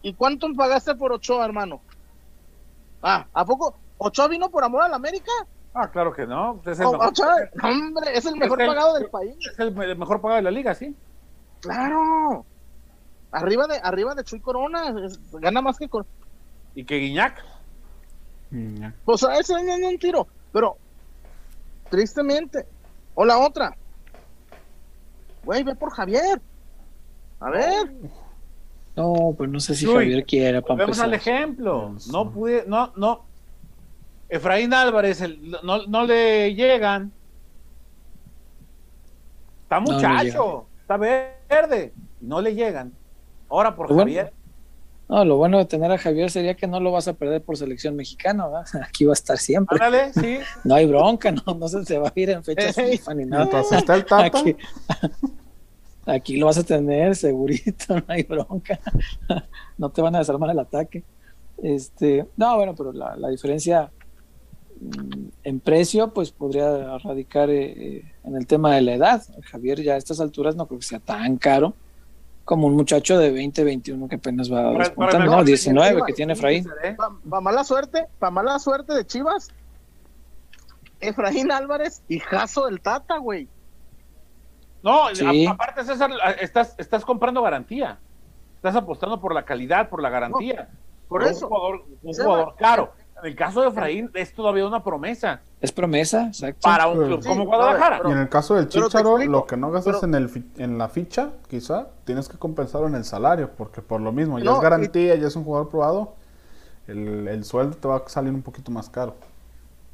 ¿Y 0.01 0.13
cuánto 0.13 0.47
pagaste 0.57 0.93
por 0.95 1.13
Ochoa, 1.13 1.45
hermano? 1.45 1.79
Ah, 3.01 3.27
¿a 3.33 3.45
poco? 3.45 3.77
¿Ochoa 3.97 4.27
vino 4.27 4.49
por 4.49 4.63
amor 4.63 4.83
a 4.83 4.89
la 4.89 4.95
América? 4.95 5.31
Ah, 5.73 5.89
claro 5.91 6.13
que 6.13 6.25
no. 6.25 6.61
Es 6.65 6.79
el, 6.79 6.85
O- 6.87 6.91
mejor, 6.93 7.07
Ochoa, 7.09 7.35
hombre, 7.63 8.17
es 8.17 8.25
el 8.25 8.35
mejor 8.35 8.61
el- 8.61 8.67
pagado 8.67 8.93
del 8.95 9.09
país. 9.09 9.35
es 9.51 9.59
el 9.59 9.73
me- 9.75 9.95
mejor 9.95 10.21
pagado 10.21 10.37
de 10.37 10.43
la 10.43 10.51
liga, 10.51 10.73
sí. 10.75 10.95
Claro. 11.61 12.45
Arriba 13.31 13.67
de, 13.67 13.77
arriba 13.83 14.15
de 14.15 14.23
Chuy 14.23 14.39
Corona. 14.39 14.93
es- 15.05 15.19
gana 15.33 15.61
más 15.61 15.77
que 15.77 15.87
Corona. 15.89 16.09
Y 16.75 16.83
que 16.83 16.97
Guiñac. 16.97 17.43
Pues 19.03 19.23
a 19.23 19.37
ese 19.37 19.53
no 19.53 19.73
es 19.73 19.83
un 19.93 19.99
tiro. 19.99 20.27
Pero, 20.53 20.77
tristemente. 21.89 22.65
O 23.15 23.25
la 23.25 23.37
otra. 23.39 23.75
Güey, 25.43 25.63
ve 25.63 25.75
por 25.75 25.91
Javier. 25.91 26.41
A 27.39 27.49
ver. 27.49 27.91
No, 28.95 29.33
pues 29.37 29.49
no 29.49 29.59
sé 29.59 29.75
si 29.75 29.85
Chuy, 29.85 29.93
Javier 29.95 30.25
quiera 30.25 30.61
para 30.61 30.73
Volvemos 30.75 30.99
al 30.99 31.13
ejemplo. 31.13 31.95
No 32.11 32.31
pude, 32.31 32.63
no, 32.67 32.91
no. 32.95 33.25
Efraín 34.29 34.73
Álvarez, 34.73 35.21
el- 35.21 35.51
no, 35.63 35.85
no 35.87 36.05
le 36.05 36.53
llegan. 36.53 37.11
Está 39.63 39.79
No 39.79 39.91
muchacho, 39.91 40.67
está 40.81 40.97
verde. 40.97 41.93
y 42.21 42.25
No 42.25 42.41
le 42.41 42.55
llegan. 42.55 42.93
Ahora 43.49 43.75
por 43.75 43.87
Bueno. 43.87 44.01
Javier. 44.01 44.33
No, 45.09 45.23
lo 45.23 45.37
bueno 45.37 45.57
de 45.57 45.63
tener 45.65 45.89
a 45.89 45.97
Javier 45.97 46.29
sería 46.29 46.55
que 46.55 46.67
no 46.67 46.81
lo 46.81 46.91
vas 46.91 47.07
a 47.07 47.13
perder 47.13 47.41
por 47.41 47.55
selección 47.55 47.95
mexicana, 47.95 48.45
¿verdad? 48.47 48.65
Aquí 48.89 49.05
va 49.05 49.11
a 49.11 49.13
estar 49.13 49.37
siempre. 49.37 49.75
Ándale, 49.81 50.11
sí. 50.13 50.39
No 50.65 50.75
hay 50.75 50.85
bronca, 50.85 51.31
no, 51.31 51.53
no 51.55 51.67
se 51.69 51.83
te 51.85 51.97
va 51.97 52.09
a 52.09 52.19
ir 52.19 52.29
en 52.31 52.43
fechas 52.43 52.75
ni 53.15 53.25
nada. 53.25 53.61
Está 53.71 53.95
el 53.95 54.05
Aquí, 54.09 54.55
aquí 56.05 56.37
lo 56.37 56.47
vas 56.47 56.57
a 56.57 56.63
tener 56.63 57.15
segurito, 57.15 57.95
no 57.95 58.03
hay 58.07 58.23
bronca. 58.23 58.79
No 59.77 59.89
te 59.89 60.01
van 60.01 60.15
a 60.15 60.19
desarmar 60.19 60.49
el 60.49 60.59
ataque. 60.59 61.03
Este, 61.63 62.27
no, 62.35 62.57
bueno, 62.57 62.75
pero 62.75 62.91
la, 62.91 63.15
la 63.15 63.29
diferencia 63.29 63.89
en 65.43 65.59
precio, 65.59 66.13
pues 66.13 66.31
podría 66.31 66.97
radicar 66.99 67.49
eh, 67.49 67.97
eh, 67.97 68.11
en 68.23 68.35
el 68.35 68.45
tema 68.47 68.75
de 68.75 68.81
la 68.81 68.93
edad. 68.93 69.23
Javier 69.51 69.81
ya 69.81 69.93
a 69.93 69.97
estas 69.97 70.19
alturas 70.19 70.55
no 70.55 70.65
creo 70.67 70.79
que 70.79 70.85
sea 70.85 70.99
tan 70.99 71.37
caro 71.37 71.73
como 72.45 72.67
un 72.67 72.75
muchacho 72.75 73.17
de 73.17 73.31
20, 73.31 73.63
21 73.63 74.07
que 74.07 74.15
apenas 74.15 74.51
va 74.51 74.71
Para- 74.73 74.95
para 74.95 75.19
no, 75.19 75.25
mejor 75.25 75.45
19 75.45 75.85
defensiva, 75.85 76.05
que 76.07 76.13
tiene 76.13 76.33
Efraín. 76.33 76.63
seré. 76.63 76.95
Para 76.95 77.41
mala 77.41 77.63
suerte, 77.63 78.05
para 78.19 78.31
mala 78.31 78.57
suerte 78.59 78.93
de 78.93 79.05
Chivas. 79.05 79.49
Efraín 80.99 81.51
Álvarez 81.51 82.01
y 82.07 82.19
Jaso 82.19 82.65
del 82.65 82.81
Tata, 82.81 83.17
güey. 83.17 83.47
No, 84.81 85.13
Sí. 85.13 85.45
a- 85.45 85.51
aparte 85.51 85.83
César, 85.83 86.11
estás, 86.39 86.75
estás 86.77 87.03
comprando 87.05 87.41
garantía. 87.41 87.99
Estás 88.55 88.75
apostando 88.75 89.19
por 89.21 89.33
la 89.33 89.43
calidad, 89.43 89.89
por 89.89 90.01
la 90.01 90.09
garantía. 90.09 90.69
Por 91.07 91.21
un 91.23 91.27
eso. 91.29 91.47
jugador, 91.47 91.85
un 92.01 92.13
Se 92.13 92.23
jugador 92.23 92.55
caro. 92.57 92.93
En 93.21 93.29
el 93.29 93.35
caso 93.35 93.61
de 93.61 93.69
Efraín 93.69 94.11
es 94.13 94.31
todavía 94.33 94.67
una 94.67 94.83
promesa 94.83 95.41
Es 95.59 95.71
promesa, 95.71 96.27
exacto. 96.27 96.59
para 96.61 96.87
un 96.87 97.03
club 97.07 97.21
Sí, 97.23 97.27
como 97.27 97.45
Guadalajara. 97.45 98.01
y 98.07 98.11
en 98.11 98.17
el 98.19 98.29
caso 98.29 98.53
del 98.55 98.67
Chicharo, 98.69 99.17
lo 99.17 99.45
que 99.47 99.57
no 99.57 99.71
gastas 99.71 99.95
pero- 100.01 100.07
en, 100.07 100.15
el, 100.15 100.29
fi- 100.29 100.45
en 100.57 100.77
la 100.77 100.87
ficha, 100.87 101.31
quizá, 101.49 101.87
tienes 102.05 102.29
que 102.29 102.37
compensarlo 102.37 102.87
en 102.87 102.93
el 102.95 103.03
salario, 103.05 103.49
porque 103.57 103.81
por 103.81 104.01
lo 104.01 104.11
mismo, 104.11 104.37
ya 104.37 104.45
No, 104.45 104.55
es 104.57 104.61
garantía, 104.61 105.15
ya 105.15 105.27
es 105.27 105.35
un 105.35 105.43
jugador 105.45 105.69
probado, 105.69 106.13
el, 106.87 107.27
el 107.27 107.43
sueldo 107.43 107.75
te 107.77 107.87
va 107.87 107.97
a 107.97 108.07
salir 108.09 108.31
un 108.31 108.43
poquito 108.43 108.69
más 108.71 108.87
caro. 108.89 109.15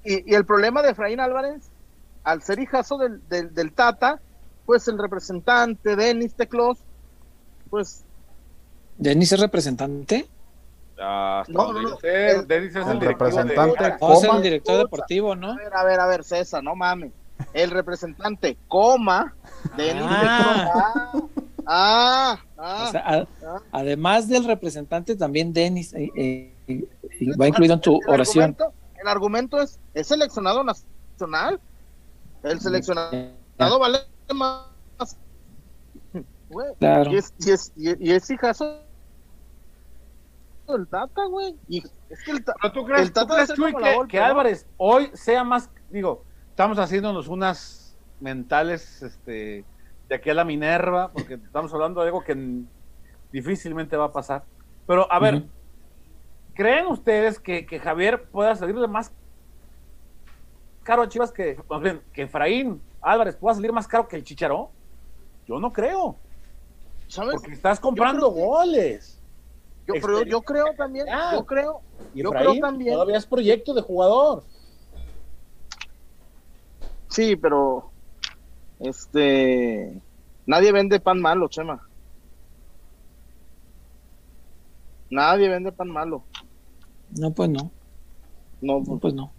Y, 0.03 0.29
y 0.29 0.35
el 0.35 0.45
problema 0.45 0.81
de 0.81 0.89
Efraín 0.89 1.21
Álvarez, 1.21 1.69
al 2.25 2.41
ser 2.41 2.59
hijazo 2.59 2.97
del, 2.97 3.21
del, 3.29 3.53
del 3.53 3.71
Tata, 3.71 4.19
pues 4.65 4.85
el 4.89 4.97
representante, 4.99 5.95
Denis 5.95 6.33
Teclos, 6.35 6.77
pues 7.69 8.03
¿Denis 8.97 9.31
es 9.31 9.39
representante? 9.39 10.27
Hasta 10.95 11.51
No, 11.51 11.65
donde 11.65 11.81
no, 11.83 11.89
no. 11.89 11.97
sé, 11.97 12.31
El- 12.31 12.47
Dennis 12.47 12.75
es 12.75 12.87
el 12.87 12.99
de- 12.99 13.07
representante 13.07 13.85
es 13.87 13.97
Coma. 13.99 14.35
el 14.37 14.43
director 14.43 14.77
deportivo, 14.77 15.35
¿no? 15.35 15.51
A 15.53 15.55
ver, 15.55 15.73
a 15.75 15.83
ver, 15.83 15.99
a 15.99 16.05
ver, 16.05 16.23
César, 16.23 16.63
no 16.63 16.75
mames. 16.75 17.11
El 17.53 17.71
representante, 17.71 18.57
coma, 18.67 19.35
Denis 19.75 20.03
Ah. 20.07 21.11
Teclos. 21.13 21.29
Ah, 21.65 22.39
ah, 22.57 22.85
O 22.87 22.91
sea, 22.91 23.01
a- 23.01 23.27
ah. 23.45 23.61
además 23.71 24.27
del 24.27 24.43
representante, 24.45 25.15
también 25.15 25.51
Denis 25.53 25.93
eh, 25.93 26.09
eh, 26.15 26.53
eh, 26.67 26.87
va 27.39 27.47
incluido 27.47 27.73
en 27.73 27.81
tu 27.81 27.99
El 28.05 28.09
oración. 28.09 28.43
argumento- 28.55 28.73
el 29.01 29.07
argumento 29.07 29.61
es, 29.61 29.79
¿es 29.93 30.07
seleccionado 30.07 30.63
nacional? 30.63 31.59
El 32.43 32.59
seleccionado 32.59 33.79
vale 33.79 33.99
más. 34.33 34.67
Claro. 36.79 37.11
Y 37.11 37.17
es, 37.17 37.33
y 37.39 37.51
es, 37.51 37.71
y 37.75 38.11
es 38.11 38.29
hijazo 38.29 38.79
del 40.67 40.87
Tata, 40.87 41.25
güey. 41.25 41.55
Y 41.67 41.79
es 42.09 42.23
que 42.23 42.31
el 42.31 42.43
Pero 42.43 42.71
tú 42.73 42.85
crees, 42.85 43.01
El 43.07 43.13
tú 43.13 43.27
crees, 43.27 43.53
Chuy, 43.53 43.73
que. 44.07 44.19
Álvarez 44.19 44.67
hoy 44.77 45.09
sea 45.13 45.43
más, 45.43 45.69
digo, 45.89 46.23
estamos 46.49 46.77
haciéndonos 46.79 47.27
unas 47.27 47.97
mentales 48.19 49.01
este, 49.01 49.65
de 50.07 50.15
aquí 50.15 50.29
a 50.29 50.33
la 50.33 50.45
Minerva, 50.45 51.11
porque 51.11 51.35
estamos 51.35 51.73
hablando 51.73 52.01
de 52.01 52.07
algo 52.07 52.23
que 52.23 52.63
difícilmente 53.31 53.97
va 53.97 54.05
a 54.05 54.11
pasar. 54.11 54.43
Pero 54.87 55.11
a 55.11 55.19
ver. 55.19 55.43
¿creen 56.53 56.85
ustedes 56.87 57.39
que, 57.39 57.65
que 57.65 57.79
Javier 57.79 58.23
pueda 58.25 58.55
salirle 58.55 58.87
más 58.87 59.11
caro 60.83 61.01
a 61.01 61.09
Chivas 61.09 61.31
que, 61.31 61.59
más 61.69 61.81
bien, 61.81 62.01
que 62.13 62.23
Efraín 62.23 62.81
Álvarez 63.01 63.35
pueda 63.35 63.55
salir 63.55 63.71
más 63.73 63.87
caro 63.87 64.07
que 64.07 64.17
el 64.17 64.23
Chicharó? 64.23 64.69
Yo 65.47 65.59
no 65.59 65.73
creo, 65.73 66.15
¿sabes? 67.07 67.35
porque 67.35 67.53
estás 67.53 67.79
comprando 67.79 68.33
que- 68.33 68.39
goles. 68.39 69.12
Yo, 69.87 69.93
pero 70.01 70.23
yo, 70.23 70.41
creo 70.41 70.73
también, 70.77 71.07
yo 71.33 71.45
creo, 71.45 71.81
Y 72.13 72.21
Yo 72.23 72.29
Efraín 72.29 72.51
creo 72.51 72.61
también- 72.61 72.93
todavía 72.93 73.17
es 73.17 73.25
proyecto 73.25 73.73
de 73.73 73.81
jugador. 73.81 74.43
sí, 77.09 77.35
pero 77.35 77.91
este 78.79 80.01
nadie 80.45 80.71
vende 80.71 80.99
pan 80.99 81.19
malo, 81.21 81.47
Chema. 81.49 81.81
Nadie 85.09 85.47
vende 85.49 85.71
pan 85.71 85.89
malo. 85.89 86.25
No, 87.09 87.31
pues 87.33 87.49
no, 87.49 87.71
No, 88.61 88.79
no, 88.79 88.97
pues 88.97 89.13
no. 89.13 89.35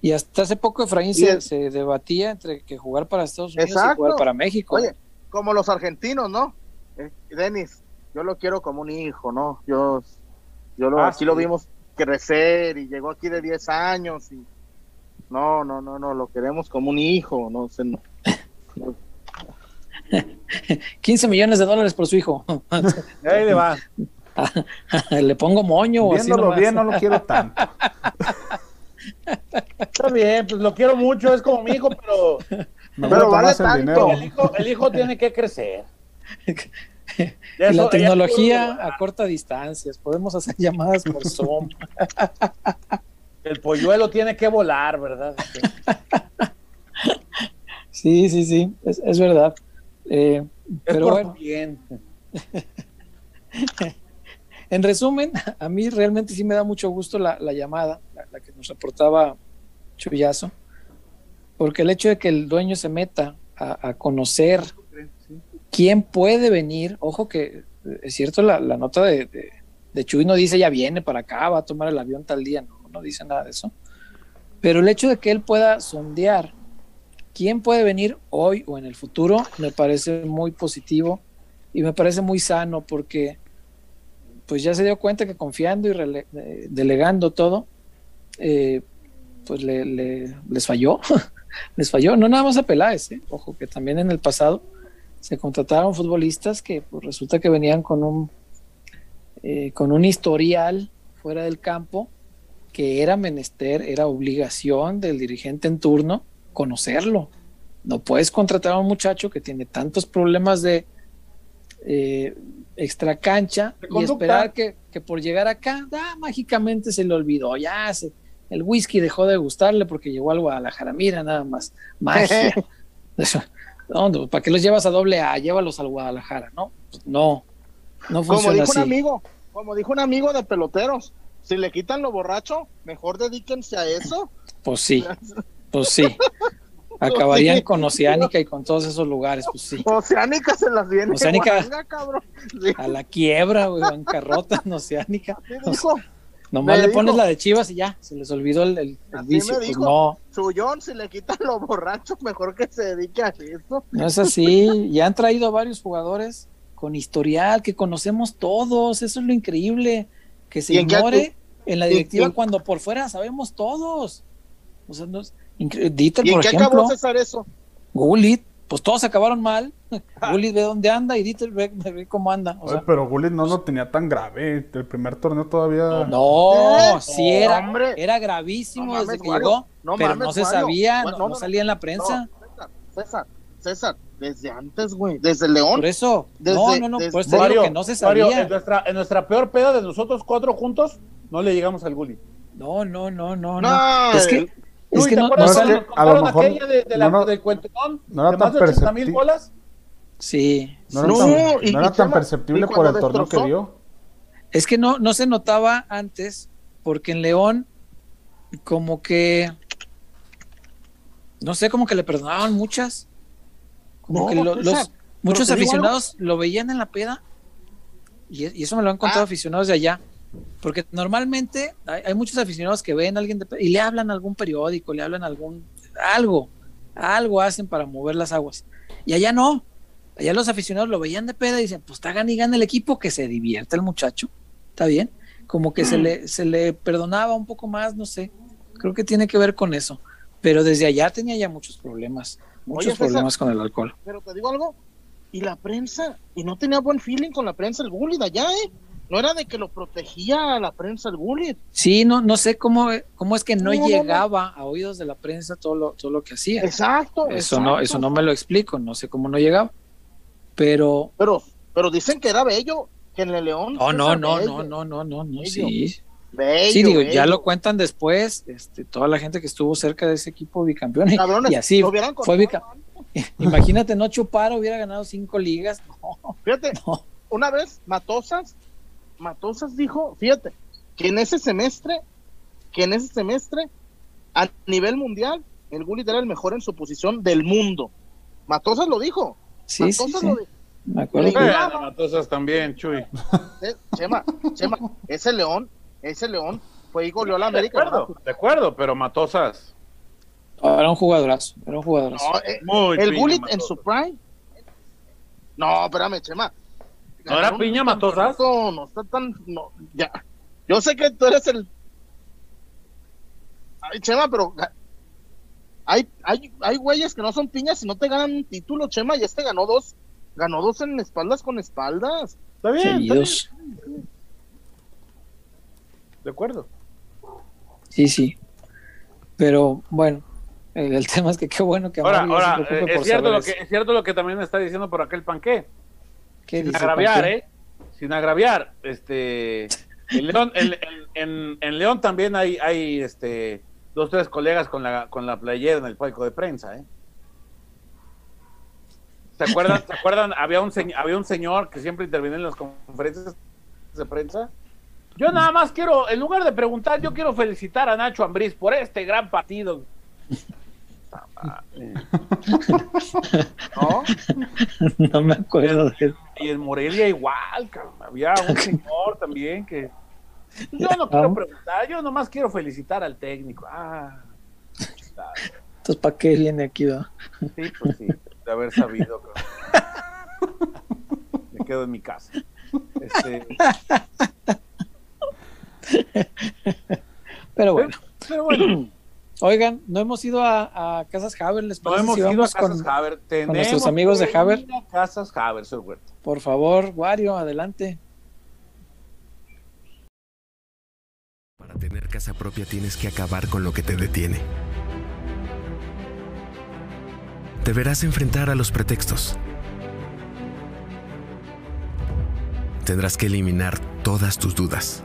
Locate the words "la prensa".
181.66-182.28, 245.40-246.18, 247.44-247.82, 250.60-251.08, 255.06-255.56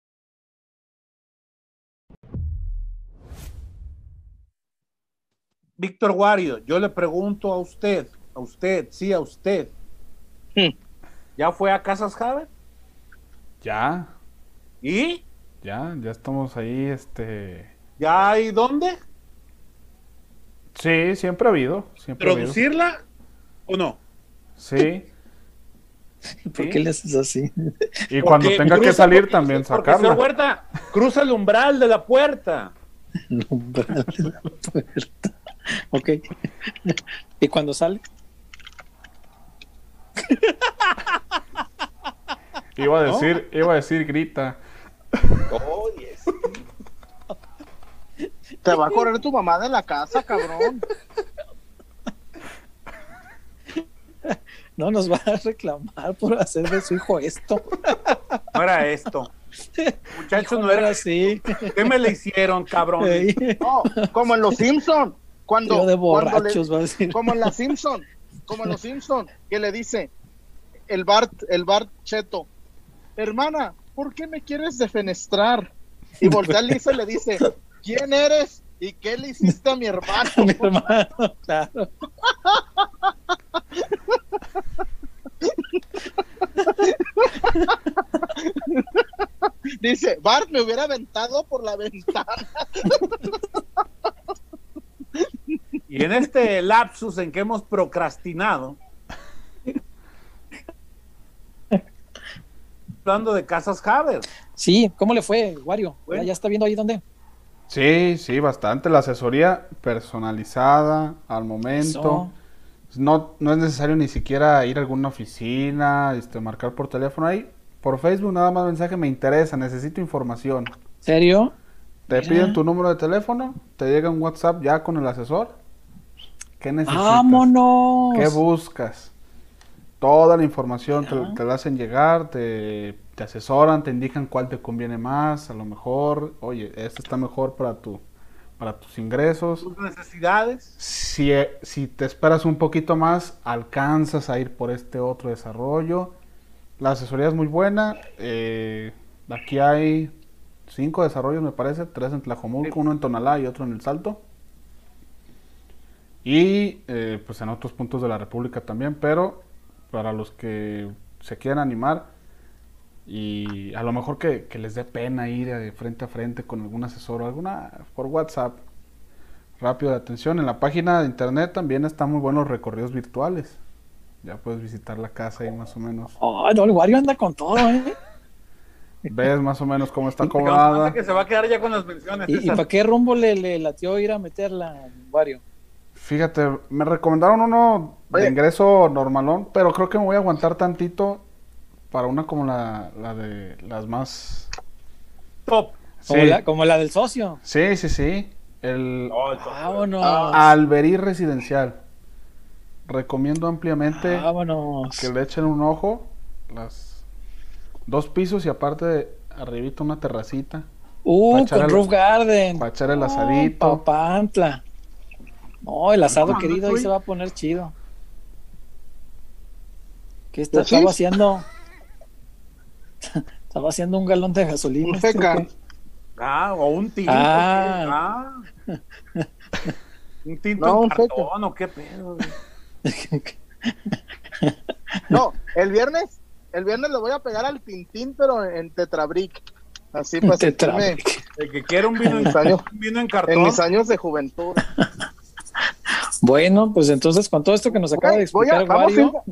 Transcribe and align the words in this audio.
Víctor 5.81 6.11
Wario, 6.11 6.59
yo 6.59 6.79
le 6.79 6.89
pregunto 6.89 7.51
a 7.51 7.57
usted, 7.57 8.05
a 8.35 8.39
usted, 8.39 8.87
sí, 8.91 9.11
a 9.11 9.19
usted. 9.19 9.67
Hmm. 10.55 10.69
¿Ya 11.35 11.51
fue 11.51 11.71
a 11.71 11.81
Casas 11.81 12.21
Haber? 12.21 12.47
Ya, 13.63 14.07
¿Y? 14.79 15.23
ya, 15.63 15.95
ya 15.99 16.11
estamos 16.11 16.55
ahí, 16.55 16.85
este... 16.85 17.67
¿Ya 17.97 18.29
hay 18.29 18.51
dónde? 18.51 18.95
Sí, 20.75 21.15
siempre 21.15 21.47
ha 21.47 21.51
habido, 21.51 21.87
siempre 21.97 22.29
ha 22.29 22.33
habido. 22.33 22.45
¿Producirla 22.53 23.01
o 23.65 23.75
no? 23.75 23.97
Sí, 24.55 25.03
¿Por 26.53 26.65
Sí. 26.65 26.69
qué 26.69 26.79
le 26.79 26.91
haces 26.91 27.15
así? 27.15 27.51
y 28.11 28.21
cuando 28.21 28.49
Porque 28.49 28.57
tenga 28.57 28.79
que 28.79 28.93
salir 28.93 29.21
porque- 29.21 29.31
también 29.31 29.63
porque, 29.63 29.91
señor 29.93 29.97
sacarla. 30.15 30.21
Huerta, 30.21 30.69
cruza 30.93 31.23
el 31.23 31.31
umbral 31.31 31.79
de 31.79 31.87
la 31.87 32.05
puerta. 32.05 32.71
El 33.31 33.45
umbral 33.49 34.05
de 34.17 34.23
la 34.29 34.41
puerta. 34.41 35.40
Ok. 35.89 36.09
¿Y 37.39 37.47
cuando 37.47 37.73
sale? 37.73 38.01
Iba 42.77 42.99
a 42.99 43.03
decir, 43.03 43.49
iba 43.51 43.73
a 43.73 43.75
decir 43.75 44.05
grita. 44.05 44.57
Oye, 45.51 46.17
Te 48.63 48.75
va 48.75 48.87
a 48.87 48.89
correr 48.89 49.19
tu 49.19 49.31
mamá 49.31 49.59
de 49.59 49.69
la 49.69 49.83
casa, 49.83 50.23
cabrón. 50.23 50.81
No 54.77 54.89
nos 54.89 55.11
va 55.11 55.19
a 55.25 55.35
reclamar 55.35 56.15
por 56.19 56.41
hacer 56.41 56.69
de 56.69 56.81
su 56.81 56.95
hijo 56.95 57.19
esto. 57.19 57.63
no 58.53 58.63
era 58.63 58.87
esto. 58.87 59.31
Muchachos, 60.17 60.59
no 60.59 60.67
No 60.67 60.71
era 60.71 60.89
así. 60.89 61.41
¿Qué 61.75 61.83
me 61.83 61.99
le 61.99 62.11
hicieron, 62.11 62.63
cabrón? 62.63 63.07
No, 63.59 63.83
como 64.11 64.35
en 64.35 64.41
los 64.41 64.55
Simpson, 64.55 65.15
cuando, 65.51 65.85
de 65.85 65.97
cuando 65.97 66.39
le- 66.39 66.53
borrachos, 66.53 66.69
como 67.11 67.33
en 67.33 67.41
la 67.41 67.51
Simpson, 67.51 68.05
como 68.45 68.63
en 68.63 68.69
los 68.69 68.79
Simpson, 68.79 69.27
que 69.49 69.59
le 69.59 69.73
dice 69.73 70.09
el 70.87 71.03
Bart, 71.03 71.43
el 71.49 71.65
Bart 71.65 71.89
Cheto, 72.05 72.47
hermana, 73.17 73.73
¿por 73.93 74.15
qué 74.15 74.27
me 74.27 74.39
quieres 74.39 74.77
defenestrar? 74.77 75.73
Y 76.21 76.27
voltea 76.29 76.61
Lisa 76.61 76.93
y 76.93 76.95
le 76.95 77.05
dice, 77.05 77.37
¿quién 77.83 78.13
eres? 78.13 78.63
¿Y 78.79 78.93
qué 78.93 79.17
le 79.17 79.27
hiciste 79.27 79.69
a 79.69 79.75
mi 79.75 79.87
hermano? 79.87 80.29
Mi 80.37 80.51
hermano, 80.51 81.35
claro. 81.41 81.89
Dice, 89.81 90.17
Bart 90.21 90.49
me 90.49 90.61
hubiera 90.61 90.83
aventado 90.83 91.43
por 91.43 91.61
la 91.61 91.75
ventana. 91.75 92.47
Y 95.91 96.05
en 96.05 96.13
este 96.13 96.61
lapsus 96.61 97.17
en 97.17 97.33
que 97.33 97.41
hemos 97.41 97.63
procrastinado, 97.63 98.77
hablando 103.01 103.33
de 103.33 103.45
Casas 103.45 103.85
Haber. 103.85 104.21
Sí, 104.55 104.89
¿cómo 104.95 105.13
le 105.13 105.21
fue, 105.21 105.57
Wario? 105.65 105.97
Bueno. 106.05 106.23
¿Ya- 106.23 106.27
¿Ya 106.27 106.33
está 106.33 106.47
viendo 106.47 106.65
ahí 106.65 106.75
dónde? 106.75 107.01
Sí, 107.67 108.17
sí, 108.17 108.39
bastante. 108.39 108.89
La 108.89 108.99
asesoría 108.99 109.67
personalizada 109.81 111.15
al 111.27 111.43
momento. 111.43 111.99
Eso. 111.99 112.31
No, 112.95 113.35
no 113.39 113.51
es 113.51 113.57
necesario 113.57 113.97
ni 113.97 114.07
siquiera 114.07 114.65
ir 114.65 114.77
a 114.77 114.81
alguna 114.81 115.09
oficina, 115.09 116.13
este, 116.17 116.39
marcar 116.39 116.73
por 116.73 116.87
teléfono 116.87 117.27
ahí. 117.27 117.49
Por 117.81 117.99
Facebook 117.99 118.31
nada 118.31 118.51
más 118.51 118.65
mensaje 118.65 118.95
me 118.95 119.07
interesa, 119.09 119.57
necesito 119.57 119.99
información. 119.99 120.65
¿Serio? 120.99 121.51
Te 122.07 122.19
Mira. 122.21 122.29
piden 122.29 122.53
tu 122.53 122.63
número 122.63 122.87
de 122.87 122.95
teléfono, 122.95 123.55
te 123.75 123.89
llega 123.89 124.09
un 124.09 124.21
WhatsApp 124.21 124.61
ya 124.63 124.83
con 124.83 124.95
el 124.95 125.05
asesor. 125.05 125.59
¿Qué 126.61 126.71
necesitas? 126.71 127.05
¡Vámonos! 127.05 128.13
¿Qué 128.15 128.27
buscas? 128.27 129.11
Toda 129.99 130.35
la 130.37 130.43
información 130.43 131.05
te, 131.35 131.43
la 131.43 131.53
hacen 131.55 131.77
llegar, 131.77 132.29
te, 132.29 132.97
te 133.15 133.23
asesoran, 133.23 133.83
te 133.83 133.91
indican 133.91 134.25
cuál 134.25 134.49
te 134.49 134.59
conviene 134.59 134.97
más, 134.97 135.51
a 135.51 135.53
lo 135.53 135.63
mejor, 135.63 136.33
oye, 136.39 136.71
este 136.75 137.03
está 137.03 137.17
mejor 137.17 137.55
para 137.55 137.75
tu, 137.81 137.99
para 138.57 138.79
tus 138.79 138.97
ingresos. 138.97 139.61
Tus 139.61 139.77
necesidades. 139.77 140.73
Si, 140.77 141.31
eh, 141.31 141.51
si 141.61 141.87
te 141.87 142.05
esperas 142.05 142.45
un 142.45 142.55
poquito 142.55 142.95
más, 142.95 143.39
alcanzas 143.43 144.29
a 144.29 144.39
ir 144.39 144.55
por 144.55 144.71
este 144.71 144.99
otro 144.99 145.29
desarrollo. 145.29 146.13
La 146.79 146.91
asesoría 146.91 147.27
es 147.27 147.35
muy 147.35 147.47
buena. 147.47 147.95
eh, 148.17 148.93
aquí 149.29 149.59
hay 149.59 150.11
cinco 150.67 151.03
desarrollos, 151.03 151.43
me 151.43 151.51
parece. 151.51 151.85
Tres 151.85 152.11
en 152.13 152.21
Tlajomulco, 152.21 152.79
uno 152.79 152.91
en 152.91 152.99
Tonalá 152.99 153.37
y 153.39 153.45
otro 153.45 153.65
en 153.65 153.73
El 153.73 153.81
Salto. 153.81 154.21
Y 156.23 156.81
eh, 156.87 157.21
pues 157.25 157.41
en 157.41 157.49
otros 157.49 157.73
puntos 157.73 158.01
de 158.01 158.07
la 158.07 158.17
República 158.17 158.61
también. 158.61 158.95
Pero 158.95 159.41
para 159.91 160.13
los 160.13 160.31
que 160.31 160.89
se 161.19 161.37
quieran 161.37 161.59
animar 161.59 162.05
y 163.05 163.73
a 163.73 163.83
lo 163.83 163.91
mejor 163.91 164.17
que, 164.17 164.45
que 164.45 164.59
les 164.59 164.75
dé 164.75 164.85
pena 164.85 165.27
ir 165.29 165.47
de 165.47 165.71
frente 165.71 166.05
a 166.05 166.07
frente 166.07 166.43
con 166.43 166.61
algún 166.61 166.83
asesor 166.83 167.21
o 167.21 167.25
alguna 167.25 167.71
por 167.95 168.05
WhatsApp 168.05 168.57
rápido 169.59 169.91
de 169.91 169.97
atención. 169.97 170.39
En 170.39 170.45
la 170.45 170.59
página 170.59 171.01
de 171.01 171.05
internet 171.07 171.53
también 171.53 171.85
están 171.85 172.11
muy 172.11 172.19
buenos 172.19 172.47
recorridos 172.47 172.93
virtuales. 172.93 173.59
Ya 174.23 174.37
puedes 174.37 174.61
visitar 174.61 174.99
la 174.99 175.09
casa 175.09 175.45
y 175.45 175.51
más 175.51 175.75
o 175.75 175.79
menos. 175.79 176.15
Oh, 176.19 176.49
no, 176.53 176.63
el 176.63 176.71
Wario 176.71 176.97
anda 176.97 177.15
con 177.15 177.33
todo, 177.33 177.57
¿eh? 177.57 177.93
Ves 179.03 179.39
más 179.39 179.59
o 179.61 179.65
menos 179.65 179.91
cómo 179.91 180.09
está 180.09 180.23
acomodada. 180.25 180.93
que 180.93 181.03
se 181.03 181.11
va 181.11 181.21
a 181.21 181.25
quedar 181.25 181.47
ya 181.49 181.59
con 181.59 181.71
las 181.71 181.85
menciones. 181.85 182.29
¿Y, 182.29 182.45
y 182.45 182.47
para 182.47 182.67
qué 182.67 182.83
rumbo 182.83 183.15
le, 183.15 183.35
le 183.35 183.57
latió 183.57 183.97
ir 183.97 184.11
a 184.11 184.19
meterla, 184.19 184.89
Wario? 185.11 185.41
Fíjate, 186.03 186.49
me 186.69 186.83
recomendaron 186.83 187.41
uno 187.41 187.97
de 188.09 188.21
Oye. 188.21 188.29
ingreso 188.29 188.89
normalón, 188.89 189.49
pero 189.53 189.71
creo 189.71 189.87
que 189.87 189.97
me 189.99 190.05
voy 190.05 190.15
a 190.15 190.19
aguantar 190.19 190.55
tantito 190.55 191.21
para 191.91 192.07
una 192.07 192.23
como 192.25 192.43
la, 192.45 192.89
la 192.99 193.13
de 193.13 193.55
las 193.67 193.87
más... 193.87 194.49
Top. 195.45 195.69
Sí, 195.99 196.13
Como, 196.13 196.23
la, 196.25 196.43
como 196.43 196.65
la 196.65 196.77
del 196.79 196.89
socio. 196.89 197.37
sí, 197.43 197.77
sí, 197.77 197.87
sí. 197.87 198.29
El 198.63 199.09
top. 199.11 199.45
Vámonos. 199.45 200.03
Alberí 200.03 200.97
Residencial. 200.97 201.75
Recomiendo 202.87 203.47
ampliamente 203.47 204.17
Vámonos. 204.17 204.99
que 204.99 205.09
le 205.09 205.21
echen 205.21 205.45
un 205.45 205.61
ojo. 205.61 206.07
Las 206.53 207.05
dos 207.85 208.07
pisos 208.09 208.45
y 208.45 208.49
aparte 208.49 209.09
arribita 209.37 209.83
una 209.83 209.99
terracita 209.99 210.63
Uh, 211.03 211.45
con 211.47 211.61
el- 211.61 211.69
Roof 211.69 211.87
Garden. 211.87 212.59
para 212.59 212.69
echar 212.69 212.91
el 212.91 213.01
Oh, 213.01 213.05
asadito. 213.05 213.83
Papantla. 213.83 214.63
No, 215.61 215.93
el 215.93 216.03
asado 216.03 216.27
¿Cuándo 216.27 216.41
querido 216.47 216.69
ahí 216.69 216.77
se 216.77 216.87
va 216.87 216.97
a 216.97 217.01
poner 217.01 217.31
chido. 217.31 217.73
¿Qué 220.31 220.41
está, 220.41 220.61
estaba 220.61 220.89
haciendo? 220.89 221.43
estaba 223.47 223.69
haciendo 223.69 223.97
un 223.97 224.05
galón 224.05 224.33
de 224.33 224.45
gasolina. 224.45 224.89
Un 224.89 224.95
este, 224.95 225.11
seca. 225.13 225.33
¿o 225.33 225.37
qué? 225.37 225.47
Ah, 226.17 226.53
o 226.53 226.67
un 226.67 226.89
tinto. 226.91 227.11
Ah. 227.13 228.41
Ah. 228.67 228.77
Un 230.23 230.37
tinto 230.37 230.65
No, 230.65 230.71
en 230.71 230.83
un 230.83 230.89
cartón, 230.89 231.43
o 231.43 231.53
qué 231.53 231.67
pedo. 231.67 232.17
No, 235.09 235.33
el 235.55 235.71
viernes, 235.71 236.19
el 236.51 236.65
viernes 236.65 236.91
le 236.91 236.97
voy 236.97 237.11
a 237.11 237.19
pegar 237.19 237.45
al 237.45 237.61
Tintín, 237.61 238.13
pero 238.13 238.43
en 238.43 238.71
Tetrabric. 238.71 239.41
Así 239.93 240.21
para 240.21 240.37
sentirme 240.37 240.97
El 241.37 241.51
que 241.51 241.63
quiere 241.63 241.85
un 241.87 241.99
vino, 241.99 242.17
En 242.17 242.27
años. 242.37 242.61
un 242.71 242.79
vino 242.79 242.99
en 242.99 243.03
en 243.03 243.07
cartón. 243.07 243.43
mis 243.43 243.59
años 243.59 243.87
de 243.87 243.97
juventud. 243.97 244.55
Bueno, 246.21 246.71
pues 246.73 246.89
entonces 246.89 247.27
con 247.27 247.43
todo 247.43 247.55
esto 247.55 247.71
que 247.71 247.79
nos 247.79 247.91
acaba 247.93 248.13
de 248.13 248.19
a- 248.19 248.23
explicar 248.23 248.65
vamos 248.67 248.93
a 248.97 249.23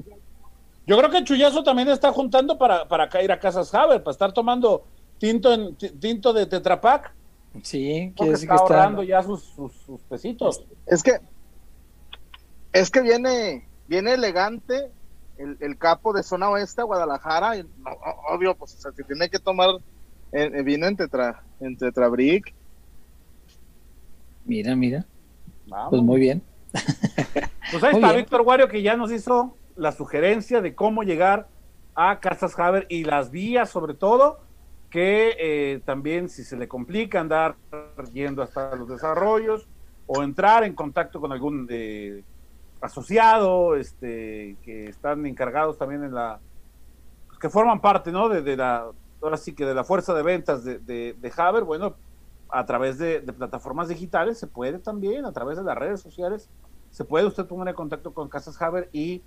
Yo 0.85 0.97
creo 0.97 1.09
que 1.11 1.23
Chuyazo 1.23 1.63
también 1.63 1.87
está 1.89 2.11
juntando 2.11 2.57
para, 2.57 2.87
para 2.87 3.23
ir 3.23 3.31
a 3.31 3.39
Casas 3.39 3.73
Haber, 3.75 4.01
para 4.03 4.11
estar 4.11 4.33
tomando 4.33 4.87
tinto 5.19 5.53
en 5.53 5.75
ti- 5.75 5.91
tinto 5.99 6.33
de 6.33 6.47
Tetrapac. 6.47 7.13
sí, 7.61 8.13
decir 8.31 8.33
está 8.33 8.37
que 8.37 8.43
está 8.45 8.55
ahorrando 8.55 9.03
ya 9.03 9.21
sus, 9.21 9.43
sus, 9.43 9.73
sus 9.85 10.01
pesitos. 10.03 10.63
Es 10.87 11.03
que, 11.03 11.19
es 12.73 12.89
que 12.89 13.01
viene, 13.01 13.69
viene 13.87 14.13
elegante 14.13 14.91
el, 15.37 15.57
el 15.59 15.77
capo 15.77 16.11
de 16.13 16.23
zona 16.23 16.49
oeste 16.49 16.81
a 16.81 16.85
Guadalajara. 16.85 17.57
y, 17.57 17.63
no, 17.63 17.91
o- 17.91 18.33
obvio, 18.35 18.55
pues, 18.55 18.73
o 18.73 18.77
sea, 18.79 18.91
que 18.95 19.03
tiene 19.03 19.29
que 19.29 19.39
tomar 19.39 19.69
eh, 20.31 20.51
eh, 20.53 20.63
vino 20.63 20.87
en 20.87 20.95
tetra, 20.97 21.43
en 21.59 21.77
tetrabric. 21.77 22.55
Mira, 24.45 24.75
mira, 24.75 25.05
Vamos. 25.67 25.89
pues 25.91 26.01
muy 26.01 26.19
bien. 26.19 26.41
Pues 27.72 27.84
ahí 27.84 27.91
Muy 27.91 28.01
está 28.01 28.13
bien. 28.13 28.26
Víctor 28.26 28.41
Wario 28.41 28.67
que 28.67 28.82
ya 28.82 28.95
nos 28.95 29.11
hizo 29.11 29.55
la 29.76 29.91
sugerencia 29.91 30.59
de 30.61 30.74
cómo 30.74 31.03
llegar 31.03 31.47
a 31.95 32.20
Casas 32.20 32.57
Haber 32.57 32.86
y 32.89 33.03
las 33.03 33.30
vías 33.30 33.70
sobre 33.70 33.93
todo, 33.93 34.39
que 34.89 35.36
eh, 35.38 35.82
también 35.86 36.30
si 36.30 36.43
se 36.43 36.57
le 36.57 36.67
complica 36.67 37.20
andar 37.20 37.55
yendo 38.11 38.41
hasta 38.41 38.76
los 38.76 38.89
desarrollos 38.89 39.67
o 40.07 40.24
entrar 40.24 40.63
en 40.63 40.74
contacto 40.74 41.22
con 41.22 41.32
algún 41.32 41.67
eh, 41.70 42.24
asociado 42.82 43.76
este, 43.76 44.55
que 44.63 44.86
están 44.86 45.26
encargados 45.28 45.78
también 45.78 46.03
en 46.03 46.13
la, 46.13 46.39
pues, 47.28 47.38
que 47.38 47.49
forman 47.49 47.82
parte 47.82 48.11
¿no? 48.11 48.30
de, 48.30 48.41
de 48.41 48.57
la, 48.57 48.88
ahora 49.22 49.38
sí 49.38 49.53
que 49.53 49.65
de 49.65 49.76
la 49.76 49.84
fuerza 49.84 50.13
de 50.15 50.24
ventas 50.24 50.63
de, 50.63 50.80
de, 50.80 51.15
de 51.20 51.34
Haber, 51.38 51.63
bueno, 51.63 51.95
a 52.49 52.65
través 52.65 52.97
de, 52.97 53.19
de 53.21 53.33
plataformas 53.33 53.87
digitales 53.89 54.37
se 54.37 54.47
puede 54.47 54.79
también, 54.79 55.25
a 55.25 55.31
través 55.31 55.57
de 55.57 55.63
las 55.63 55.77
redes 55.77 56.01
sociales, 56.01 56.49
se 56.91 57.05
puede 57.05 57.25
usted 57.25 57.45
poner 57.45 57.69
en 57.69 57.75
contacto 57.75 58.13
con 58.13 58.27
Casas 58.29 58.61
Haber 58.61 58.89
y 58.93 59.21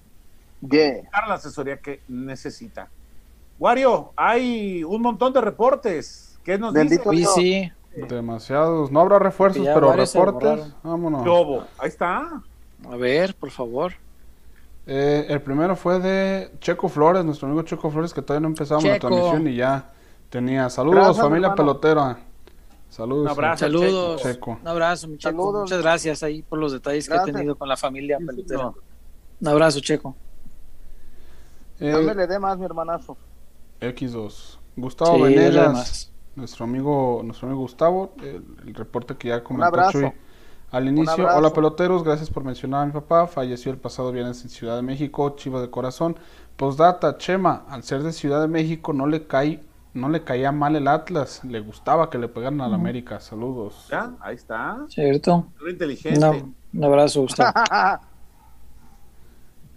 Yeah. 0.68 1.02
la 1.26 1.34
asesoría 1.34 1.78
que 1.78 2.02
necesita. 2.06 2.88
Wario, 3.58 4.12
hay 4.16 4.84
un 4.84 5.02
montón 5.02 5.32
de 5.32 5.40
reportes. 5.40 6.38
¿Qué 6.44 6.56
nos 6.56 6.72
Bendito 6.72 7.10
dice? 7.10 7.28
Oye, 7.36 7.72
sí, 7.94 8.06
Demasiados. 8.08 8.90
No 8.92 9.00
habrá 9.00 9.18
refuerzos, 9.18 9.66
pero 9.66 9.92
reportes. 9.92 10.72
Vámonos. 10.84 11.24
Lobo, 11.26 11.64
ahí 11.78 11.88
está. 11.88 12.42
a 12.88 12.96
ver, 12.96 13.34
por 13.34 13.50
favor. 13.50 13.92
Eh, 14.86 15.26
el 15.28 15.40
primero 15.42 15.76
fue 15.76 15.98
de 16.00 16.50
Checo 16.60 16.88
Flores, 16.88 17.24
nuestro 17.24 17.46
amigo 17.48 17.62
Checo 17.62 17.90
Flores, 17.90 18.12
que 18.14 18.22
todavía 18.22 18.42
no 18.42 18.48
empezamos 18.48 18.84
la 18.84 18.98
transmisión 18.98 19.46
y 19.48 19.56
ya 19.56 19.90
tenía. 20.30 20.68
Saludos, 20.70 20.96
Gracias, 20.96 21.18
familia 21.24 21.48
hermano. 21.48 21.56
pelotera. 21.56 22.18
Saludos. 22.93 23.22
Un 23.24 23.28
abrazo. 23.30 23.64
Saludos. 23.64 24.22
Checo. 24.22 24.59
Un 24.61 24.68
abrazo, 24.68 25.09
mi 25.09 25.16
Checo. 25.16 25.30
Saludos. 25.30 25.62
Muchas 25.62 25.80
gracias 25.82 26.22
ahí 26.22 26.43
por 26.43 26.59
los 26.59 26.72
detalles 26.72 27.09
que 27.09 27.14
Gracias. 27.14 27.34
ha 27.34 27.38
tenido 27.38 27.57
con 27.57 27.66
la 27.68 27.76
familia 27.78 28.18
Sí, 28.18 28.26
pelotera. 28.26 28.72
Un 29.40 29.49
abrazo, 29.49 29.80
Checo. 29.80 30.14
Eh, 31.80 31.90
Dame 31.90 32.14
le 32.14 32.26
dé 32.26 32.38
más, 32.38 32.59
mi 32.59 32.66
hermanazo. 32.66 33.16
X2. 33.80 34.59
Gustavo 34.76 35.16
Sí, 35.16 35.22
Venegas, 35.22 36.12
nuestro 36.36 36.64
amigo, 36.64 37.22
nuestro 37.24 37.49
amigo 37.49 37.62
Gustavo, 37.62 38.12
el, 38.22 38.45
el 38.66 38.74
reporte 38.74 39.16
que 39.16 39.28
ya 39.28 39.43
comentó 39.43 39.66
abrazo. 39.68 39.93
Chuy 40.01 40.12
al 40.70 40.88
inicio. 40.88 41.12
abrazo. 41.12 41.38
Hola 41.38 41.53
peloteros, 41.53 42.03
gracias 42.05 42.30
por 42.30 42.45
mencionar 42.45 42.82
a 42.82 42.86
mi 42.86 42.93
papá. 42.93 43.26
Falleció 43.26 43.72
el 43.72 43.78
pasado 43.78 44.12
viernes 44.12 44.43
en 44.43 44.51
Ciudad 44.51 44.76
de 44.76 44.82
México, 44.82 45.30
chivo 45.36 45.61
de 45.61 45.70
corazón. 45.70 46.16
Postdata, 46.57 47.16
Chema, 47.18 47.64
al 47.68 47.82
ser 47.82 48.03
de 48.03 48.12
Ciudad 48.12 48.40
de 48.43 48.49
México 48.49 48.93
no 48.93 49.07
le 49.07 49.26
cae, 49.26 49.62
no 49.95 50.09
le 50.09 50.22
caía 50.22 50.53
mal 50.53 50.76
el 50.76 50.88
Atlas, 50.88 51.45
le 51.45 51.61
gustaba 51.61 52.09
que 52.09 52.18
le 52.18 52.28
pegaran 52.28 52.61
al 52.61 52.74
América. 52.74 53.20
Saludos. 53.20 53.88
Ya, 53.90 54.12
ahí 54.20 54.36
está. 54.36 54.78
¿Cierto? 54.88 55.47
Muy 55.61 55.72
inteligente. 55.72 56.18
No, 56.18 56.55
un 56.72 56.84
abrazo, 56.84 57.22
Gustavo. 57.22 57.53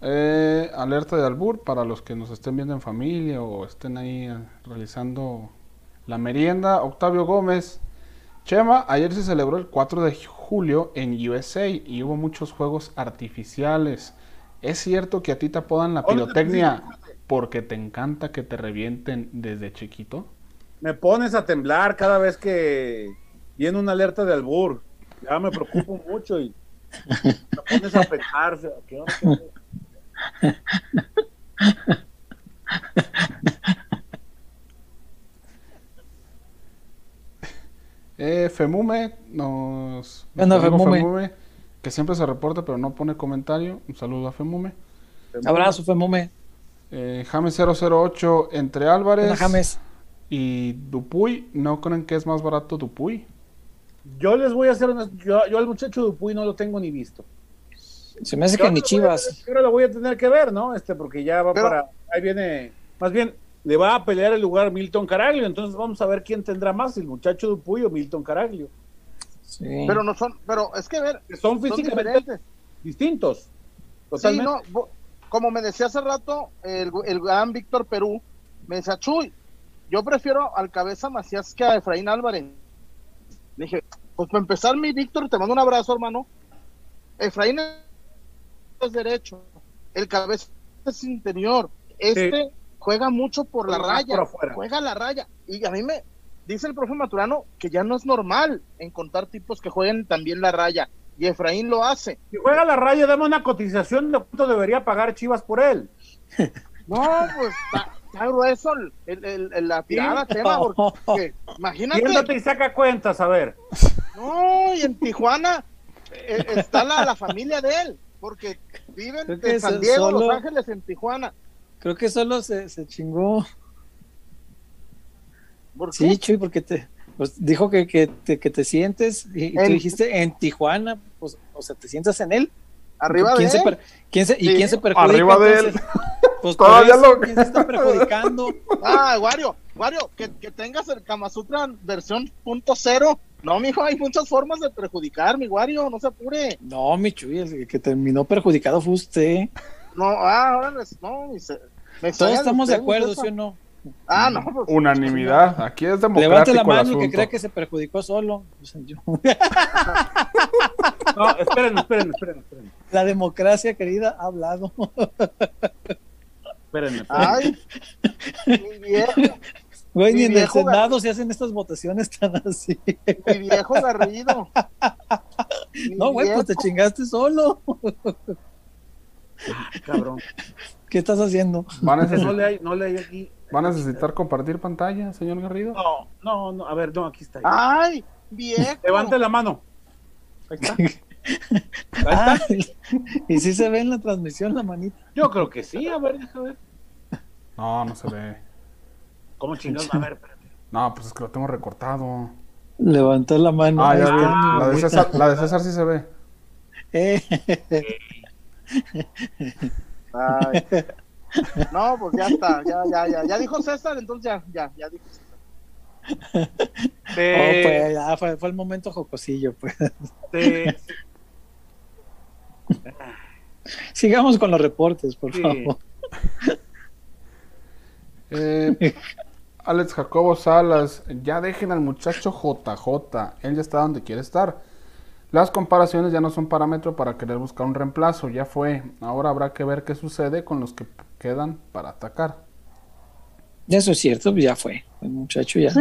Eh, 0.02 0.70
alerta 0.76 1.16
de 1.16 1.24
albur 1.24 1.64
para 1.64 1.82
los 1.82 2.02
que 2.02 2.14
nos 2.14 2.30
estén 2.30 2.54
viendo 2.54 2.74
en 2.74 2.82
familia 2.82 3.42
o 3.42 3.64
estén 3.64 3.96
ahí 3.96 4.26
eh, 4.26 4.38
realizando 4.64 5.50
la 6.06 6.18
merienda. 6.18 6.82
Octavio 6.82 7.24
Gómez. 7.24 7.80
Chema, 8.44 8.84
ayer 8.88 9.12
se 9.12 9.22
celebró 9.22 9.56
el 9.56 9.66
4 9.66 10.02
de 10.02 10.14
julio 10.14 10.92
en 10.94 11.14
USA 11.28 11.66
y 11.66 12.02
hubo 12.02 12.14
muchos 12.14 12.52
juegos 12.52 12.92
artificiales. 12.94 14.14
¿Es 14.60 14.78
cierto 14.78 15.22
que 15.22 15.32
a 15.32 15.38
ti 15.38 15.48
te 15.48 15.58
apodan 15.58 15.94
la 15.94 16.02
¿Dónde 16.02 16.26
te 16.26 16.44
pirotecnia 16.44 16.84
porque 17.26 17.62
te 17.62 17.74
encanta 17.74 18.32
que 18.32 18.42
te 18.42 18.56
revienten 18.56 19.30
desde 19.32 19.72
chiquito? 19.72 20.26
Me 20.80 20.94
pones 20.94 21.34
a 21.34 21.44
temblar 21.44 21.96
cada 21.96 22.18
vez 22.18 22.36
que 22.36 23.08
viene 23.56 23.78
una 23.78 23.92
alerta 23.92 24.24
de 24.24 24.34
albur. 24.34 24.82
Ya 25.22 25.38
me 25.38 25.50
preocupo 25.50 26.00
mucho 26.08 26.38
y 26.40 26.54
me 27.24 27.34
pones 27.68 27.94
a 27.94 28.02
pensar. 28.02 28.54
o 28.54 28.56
sea, 28.58 28.70
¿qué 28.86 29.00
onda? 29.00 29.14
¿Qué 29.20 29.26
onda? 29.26 29.42
Eh, 38.18 38.48
Femume 38.48 39.14
nos... 39.28 40.26
¿Qué 40.34 40.42
onda, 40.42 40.56
nuestro 40.56 40.74
amigo 40.74 40.94
Femume? 40.94 41.32
que 41.82 41.90
siempre 41.90 42.16
se 42.16 42.24
reporta 42.26 42.64
pero 42.64 42.78
no 42.78 42.94
pone 42.94 43.16
comentario. 43.16 43.80
Un 43.88 43.94
saludo 43.94 44.28
a 44.28 44.32
Femume. 44.32 44.72
Abrazo, 45.44 45.84
Femume. 45.84 46.30
Eh, 46.90 47.24
James 47.28 47.58
008 47.58 48.48
entre 48.52 48.88
Álvarez 48.88 49.38
James. 49.38 49.78
y 50.30 50.72
Dupuy. 50.72 51.48
¿No 51.52 51.80
creen 51.80 52.04
que 52.06 52.14
es 52.14 52.26
más 52.26 52.42
barato 52.42 52.76
Dupuy? 52.76 53.26
Yo 54.18 54.36
les 54.36 54.52
voy 54.52 54.68
a 54.68 54.72
hacer 54.72 54.90
una. 54.90 55.10
Yo, 55.16 55.40
yo 55.50 55.58
al 55.58 55.66
muchacho 55.66 56.02
Dupuy 56.02 56.34
no 56.34 56.44
lo 56.44 56.54
tengo 56.54 56.78
ni 56.78 56.90
visto. 56.90 57.24
Se 58.22 58.36
me 58.36 58.46
hace 58.46 58.56
Yo 58.56 58.64
que 58.64 58.70
ni 58.70 58.82
Chivas. 58.82 59.42
Pero 59.44 59.60
lo 59.62 59.70
voy 59.70 59.84
a 59.84 59.90
tener 59.90 60.16
que 60.16 60.28
ver, 60.28 60.52
¿no? 60.52 60.74
Este, 60.74 60.94
porque 60.94 61.22
ya 61.24 61.42
va 61.42 61.52
Pero- 61.52 61.68
para. 61.68 61.90
Ahí 62.14 62.22
viene. 62.22 62.72
Más 63.00 63.12
bien, 63.12 63.34
le 63.64 63.76
va 63.76 63.94
a 63.96 64.04
pelear 64.04 64.32
el 64.32 64.40
lugar 64.40 64.70
Milton 64.70 65.06
Caraglio. 65.06 65.44
Entonces 65.44 65.74
vamos 65.76 66.00
a 66.00 66.06
ver 66.06 66.22
quién 66.22 66.42
tendrá 66.44 66.72
más, 66.72 66.96
el 66.96 67.04
muchacho 67.06 67.48
Dupuy 67.48 67.82
o 67.82 67.90
Milton 67.90 68.22
Caraglio. 68.22 68.68
Sí. 69.42 69.84
Pero 69.86 70.02
no 70.02 70.14
son, 70.14 70.34
pero 70.46 70.74
es 70.74 70.88
que 70.88 70.96
a 70.98 71.02
ver, 71.02 71.20
Que 71.28 71.36
son 71.36 71.60
físicamente 71.60 72.10
diferentes. 72.10 72.40
distintos. 72.82 73.38
Sí, 73.38 73.48
Totalmente. 74.10 74.44
no, 74.44 74.60
bo- 74.70 74.88
como 75.36 75.50
me 75.50 75.60
decía 75.60 75.84
hace 75.84 76.00
rato 76.00 76.48
el, 76.62 76.90
el 77.04 77.20
gran 77.20 77.52
Víctor 77.52 77.84
Perú, 77.84 78.22
me 78.66 78.76
decía, 78.76 78.98
Chuy, 78.98 79.30
yo 79.90 80.02
prefiero 80.02 80.56
al 80.56 80.70
cabeza 80.70 81.10
Macías 81.10 81.54
que 81.54 81.62
a 81.62 81.74
Efraín 81.74 82.08
Álvarez. 82.08 82.44
Le 83.58 83.64
dije, 83.66 83.84
pues 84.16 84.30
para 84.30 84.40
empezar, 84.40 84.78
mi 84.78 84.94
Víctor, 84.94 85.28
te 85.28 85.38
mando 85.38 85.52
un 85.52 85.58
abrazo, 85.58 85.92
hermano. 85.92 86.26
Efraín 87.18 87.60
es 88.80 88.92
derecho, 88.92 89.42
el 89.92 90.08
cabeza 90.08 90.48
es 90.86 91.04
interior. 91.04 91.68
Este 91.98 92.50
juega 92.78 93.10
mucho 93.10 93.44
por 93.44 93.68
la 93.68 93.76
raya, 93.76 94.24
juega 94.54 94.80
la 94.80 94.94
raya. 94.94 95.28
Y 95.46 95.66
a 95.66 95.70
mí 95.70 95.82
me 95.82 96.02
dice 96.46 96.66
el 96.66 96.74
profe 96.74 96.94
Maturano 96.94 97.44
que 97.58 97.68
ya 97.68 97.84
no 97.84 97.94
es 97.94 98.06
normal 98.06 98.62
encontrar 98.78 99.26
tipos 99.26 99.60
que 99.60 99.68
jueguen 99.68 100.06
también 100.06 100.40
la 100.40 100.50
raya. 100.50 100.88
Y 101.18 101.26
Efraín 101.26 101.70
lo 101.70 101.84
hace. 101.84 102.18
Si 102.30 102.36
juega 102.36 102.64
la 102.64 102.76
raya, 102.76 103.06
dame 103.06 103.24
una 103.24 103.42
cotización 103.42 104.12
de 104.12 104.18
cuánto 104.18 104.46
debería 104.46 104.84
pagar 104.84 105.14
Chivas 105.14 105.42
por 105.42 105.60
él. 105.60 105.88
No, 106.88 107.02
pues 107.36 107.52
está, 108.12 108.26
grueso 108.28 108.70
el, 109.06 109.68
la 109.68 109.82
tirada, 109.82 110.24
tema, 110.24 110.60
porque 111.04 111.34
imagínate. 111.58 112.36
y 112.36 112.38
saca 112.38 112.72
cuentas, 112.72 113.20
a 113.20 113.26
ver. 113.26 113.56
No, 114.14 114.72
y 114.72 114.82
en 114.82 114.94
Tijuana 114.94 115.64
eh, 116.12 116.46
está 116.54 116.84
la, 116.84 117.04
la, 117.04 117.16
familia 117.16 117.60
de 117.60 117.74
él, 117.82 117.98
porque 118.20 118.60
viven 118.94 119.40
en 119.42 119.60
San 119.60 119.80
Diego, 119.80 120.12
Los 120.12 120.30
Ángeles, 120.30 120.68
en 120.68 120.80
Tijuana. 120.80 121.34
Creo 121.80 121.96
que 121.96 122.08
solo 122.08 122.40
se, 122.40 122.68
se 122.68 122.86
chingó. 122.86 123.44
Sí, 125.90 126.16
Chuy, 126.18 126.36
porque 126.36 126.60
te 126.60 126.88
pues, 127.16 127.32
dijo 127.44 127.70
que, 127.70 127.86
que, 127.86 128.06
te, 128.06 128.38
que 128.38 128.50
te 128.50 128.64
sientes 128.64 129.26
y, 129.34 129.54
tú 129.54 129.62
dijiste 129.64 130.22
en 130.22 130.36
Tijuana, 130.36 130.98
pues, 131.18 131.38
o 131.54 131.62
sea, 131.62 131.74
te 131.74 131.88
sientas 131.88 132.20
en 132.20 132.32
él. 132.32 132.50
Arriba 132.98 133.34
de 133.34 133.44
él. 133.44 133.78
¿quién 134.10 134.26
se, 134.26 134.36
¿Y 134.38 134.54
quién 134.54 134.68
se 134.68 134.78
perjudica? 134.78 135.14
Arriba 135.14 135.38
de 135.38 135.58
él. 135.58 135.80
Pues 136.40 136.56
Todavía 136.56 136.96
lo... 136.96 137.20
¿Quién 137.20 137.34
se 137.34 137.42
está 137.42 137.66
perjudicando? 137.66 138.54
Ah, 138.82 139.18
Wario, 139.20 139.56
Wario, 139.74 140.10
que, 140.16 140.30
que 140.30 140.50
tengas 140.50 140.88
el 140.88 141.02
Kama 141.02 141.28
Sutra 141.28 141.66
versión 141.82 142.30
punto 142.44 142.74
cero. 142.76 143.18
No, 143.42 143.58
mijo, 143.58 143.82
hay 143.82 143.96
muchas 143.96 144.28
formas 144.28 144.60
de 144.60 144.70
perjudicar, 144.70 145.38
mi 145.38 145.48
Wario, 145.48 145.88
no 145.90 145.98
se 145.98 146.06
apure. 146.06 146.58
No, 146.60 146.96
mi 146.96 147.12
Chuy, 147.12 147.38
el 147.38 147.66
que 147.66 147.78
terminó 147.78 148.24
perjudicado 148.24 148.80
fue 148.80 148.94
usted. 148.94 149.48
No, 149.94 150.04
ah, 150.04 150.50
ahora 150.50 150.70
no, 150.70 150.82
Todos 152.16 152.32
estamos 152.32 152.68
de 152.68 152.74
acuerdo, 152.74 153.14
¿sí 153.14 153.28
o 153.28 153.30
no? 153.30 153.56
Ah, 154.06 154.30
no. 154.30 154.42
Pues, 154.42 154.68
Unanimidad. 154.68 155.60
Aquí 155.60 155.86
es 155.86 156.00
democrático 156.00 156.30
Levante 156.30 156.54
la 156.54 156.64
mano 156.64 156.92
el 156.92 156.98
que 156.98 157.10
crea 157.10 157.26
que 157.28 157.38
se 157.38 157.48
perjudicó 157.48 158.02
solo. 158.02 158.44
no, 161.16 161.36
esperen, 161.38 161.78
esperen, 161.78 162.10
esperen, 162.10 162.38
esperen. 162.38 162.72
La 162.92 163.04
democracia 163.04 163.74
querida 163.74 164.16
ha 164.18 164.26
hablado. 164.26 164.72
espérenme, 166.64 166.98
espérenme. 167.02 167.06
Ay, 167.08 167.58
mi 168.46 168.78
viejo. 168.78 169.12
Güey, 169.96 170.12
ni 170.12 170.24
en 170.24 170.36
el 170.36 170.48
Senado 170.50 171.00
se 171.00 171.08
hacen 171.08 171.30
estas 171.30 171.52
votaciones 171.52 172.10
tan 172.10 172.36
así. 172.46 172.78
Mi 173.26 173.38
viejo 173.38 173.72
Garrido. 173.74 174.50
no, 175.96 176.12
güey, 176.12 176.34
pues 176.34 176.44
te 176.44 176.54
chingaste 176.54 177.06
solo. 177.06 177.62
cabrón. 179.86 180.20
¿Qué 180.90 180.98
estás 180.98 181.18
haciendo? 181.18 181.64
Van 181.80 182.00
a 182.00 182.04
no, 182.04 182.32
le 182.34 182.44
hay, 182.44 182.58
no 182.60 182.74
le 182.74 182.84
hay 182.84 182.96
aquí. 182.98 183.30
¿Va 183.54 183.60
a 183.60 183.62
necesitar 183.62 184.14
compartir 184.14 184.58
pantalla, 184.58 185.12
señor 185.12 185.40
Garrido? 185.40 185.72
No, 185.72 186.08
no, 186.22 186.52
no, 186.52 186.66
a 186.66 186.74
ver, 186.74 186.94
no, 186.94 187.06
aquí 187.06 187.24
está. 187.24 187.40
¡Ay! 187.44 188.04
Bien. 188.30 188.78
Levante 188.82 189.18
la 189.18 189.28
mano. 189.28 189.60
Ahí 190.50 190.58
está. 190.60 190.76
Ahí 192.06 192.58
está. 192.58 192.86
¿Y 193.28 193.38
si 193.40 193.52
se 193.52 193.68
ve 193.68 193.80
en 193.80 193.90
la 193.90 193.98
transmisión 193.98 194.54
la 194.54 194.62
manita? 194.62 194.96
Yo 195.14 195.30
creo 195.30 195.48
que 195.48 195.62
sí, 195.62 195.88
a 195.88 195.98
ver, 195.98 196.18
déjame 196.18 196.46
ver. 196.46 196.56
No, 197.56 197.84
no 197.84 197.94
se 197.94 198.08
ve. 198.08 198.36
¿Cómo 199.38 199.56
chingados? 199.56 199.92
A 199.94 199.98
ver, 199.98 200.12
espérate. 200.14 200.46
No, 200.70 200.94
pues 200.94 201.06
es 201.06 201.12
que 201.12 201.22
lo 201.22 201.30
tengo 201.30 201.46
recortado. 201.46 202.30
Levanta 202.78 203.38
la 203.38 203.52
mano. 203.52 203.84
Ah, 203.84 203.96
ya 203.96 204.04
La 204.58 204.68
de, 204.68 204.76
César, 204.78 205.08
la 205.14 205.30
de 205.30 205.36
César 205.36 205.60
sí 205.60 205.72
se 205.72 205.84
ve. 205.84 206.04
Eh. 206.92 207.22
Ay. 210.12 210.66
No, 211.72 211.96
pues 211.98 212.14
ya 212.16 212.26
está, 212.28 212.62
ya, 212.64 212.82
ya, 212.90 213.08
ya, 213.08 213.24
ya 213.24 213.38
dijo 213.38 213.60
César, 213.62 213.96
entonces 213.98 214.24
ya, 214.24 214.42
ya, 214.52 214.72
ya 214.76 214.88
dijo 214.88 215.04
César. 215.08 215.26
Oh, 217.08 217.14
pues 217.14 217.94
ya 217.94 218.16
fue, 218.16 218.36
fue, 218.36 218.48
el 218.48 218.54
momento 218.54 218.92
jocosillo, 218.92 219.54
pues. 219.54 219.74
Sigamos 223.92 224.38
con 224.38 224.50
los 224.50 224.60
reportes, 224.60 225.16
por 225.16 225.32
favor. 225.32 225.78
Eh, 228.28 228.92
Alex 229.64 229.94
Jacobo 229.94 230.34
Salas, 230.34 231.04
ya 231.22 231.40
dejen 231.40 231.70
al 231.70 231.80
muchacho 231.80 232.32
JJ, 232.32 233.36
él 233.42 233.54
ya 233.54 233.60
está 233.60 233.78
donde 233.78 234.02
quiere 234.02 234.20
estar. 234.20 234.62
Las 235.30 235.50
comparaciones 235.50 236.12
ya 236.12 236.20
no 236.20 236.30
son 236.30 236.48
parámetro 236.48 236.96
para 236.96 237.16
querer 237.16 237.38
buscar 237.38 237.66
un 237.66 237.74
reemplazo, 237.74 238.28
ya 238.28 238.44
fue. 238.44 238.82
Ahora 239.00 239.30
habrá 239.30 239.52
que 239.52 239.62
ver 239.62 239.84
qué 239.84 239.94
sucede 239.94 240.44
con 240.44 240.58
los 240.58 240.72
que 240.72 240.86
quedan 241.18 241.58
para 241.72 241.90
atacar. 241.90 242.46
Eso 243.68 243.92
es 243.92 243.98
cierto, 243.98 244.36
ya 244.36 244.56
fue. 244.56 244.84
El 245.00 245.10
muchacho 245.10 245.58
ya. 245.58 245.72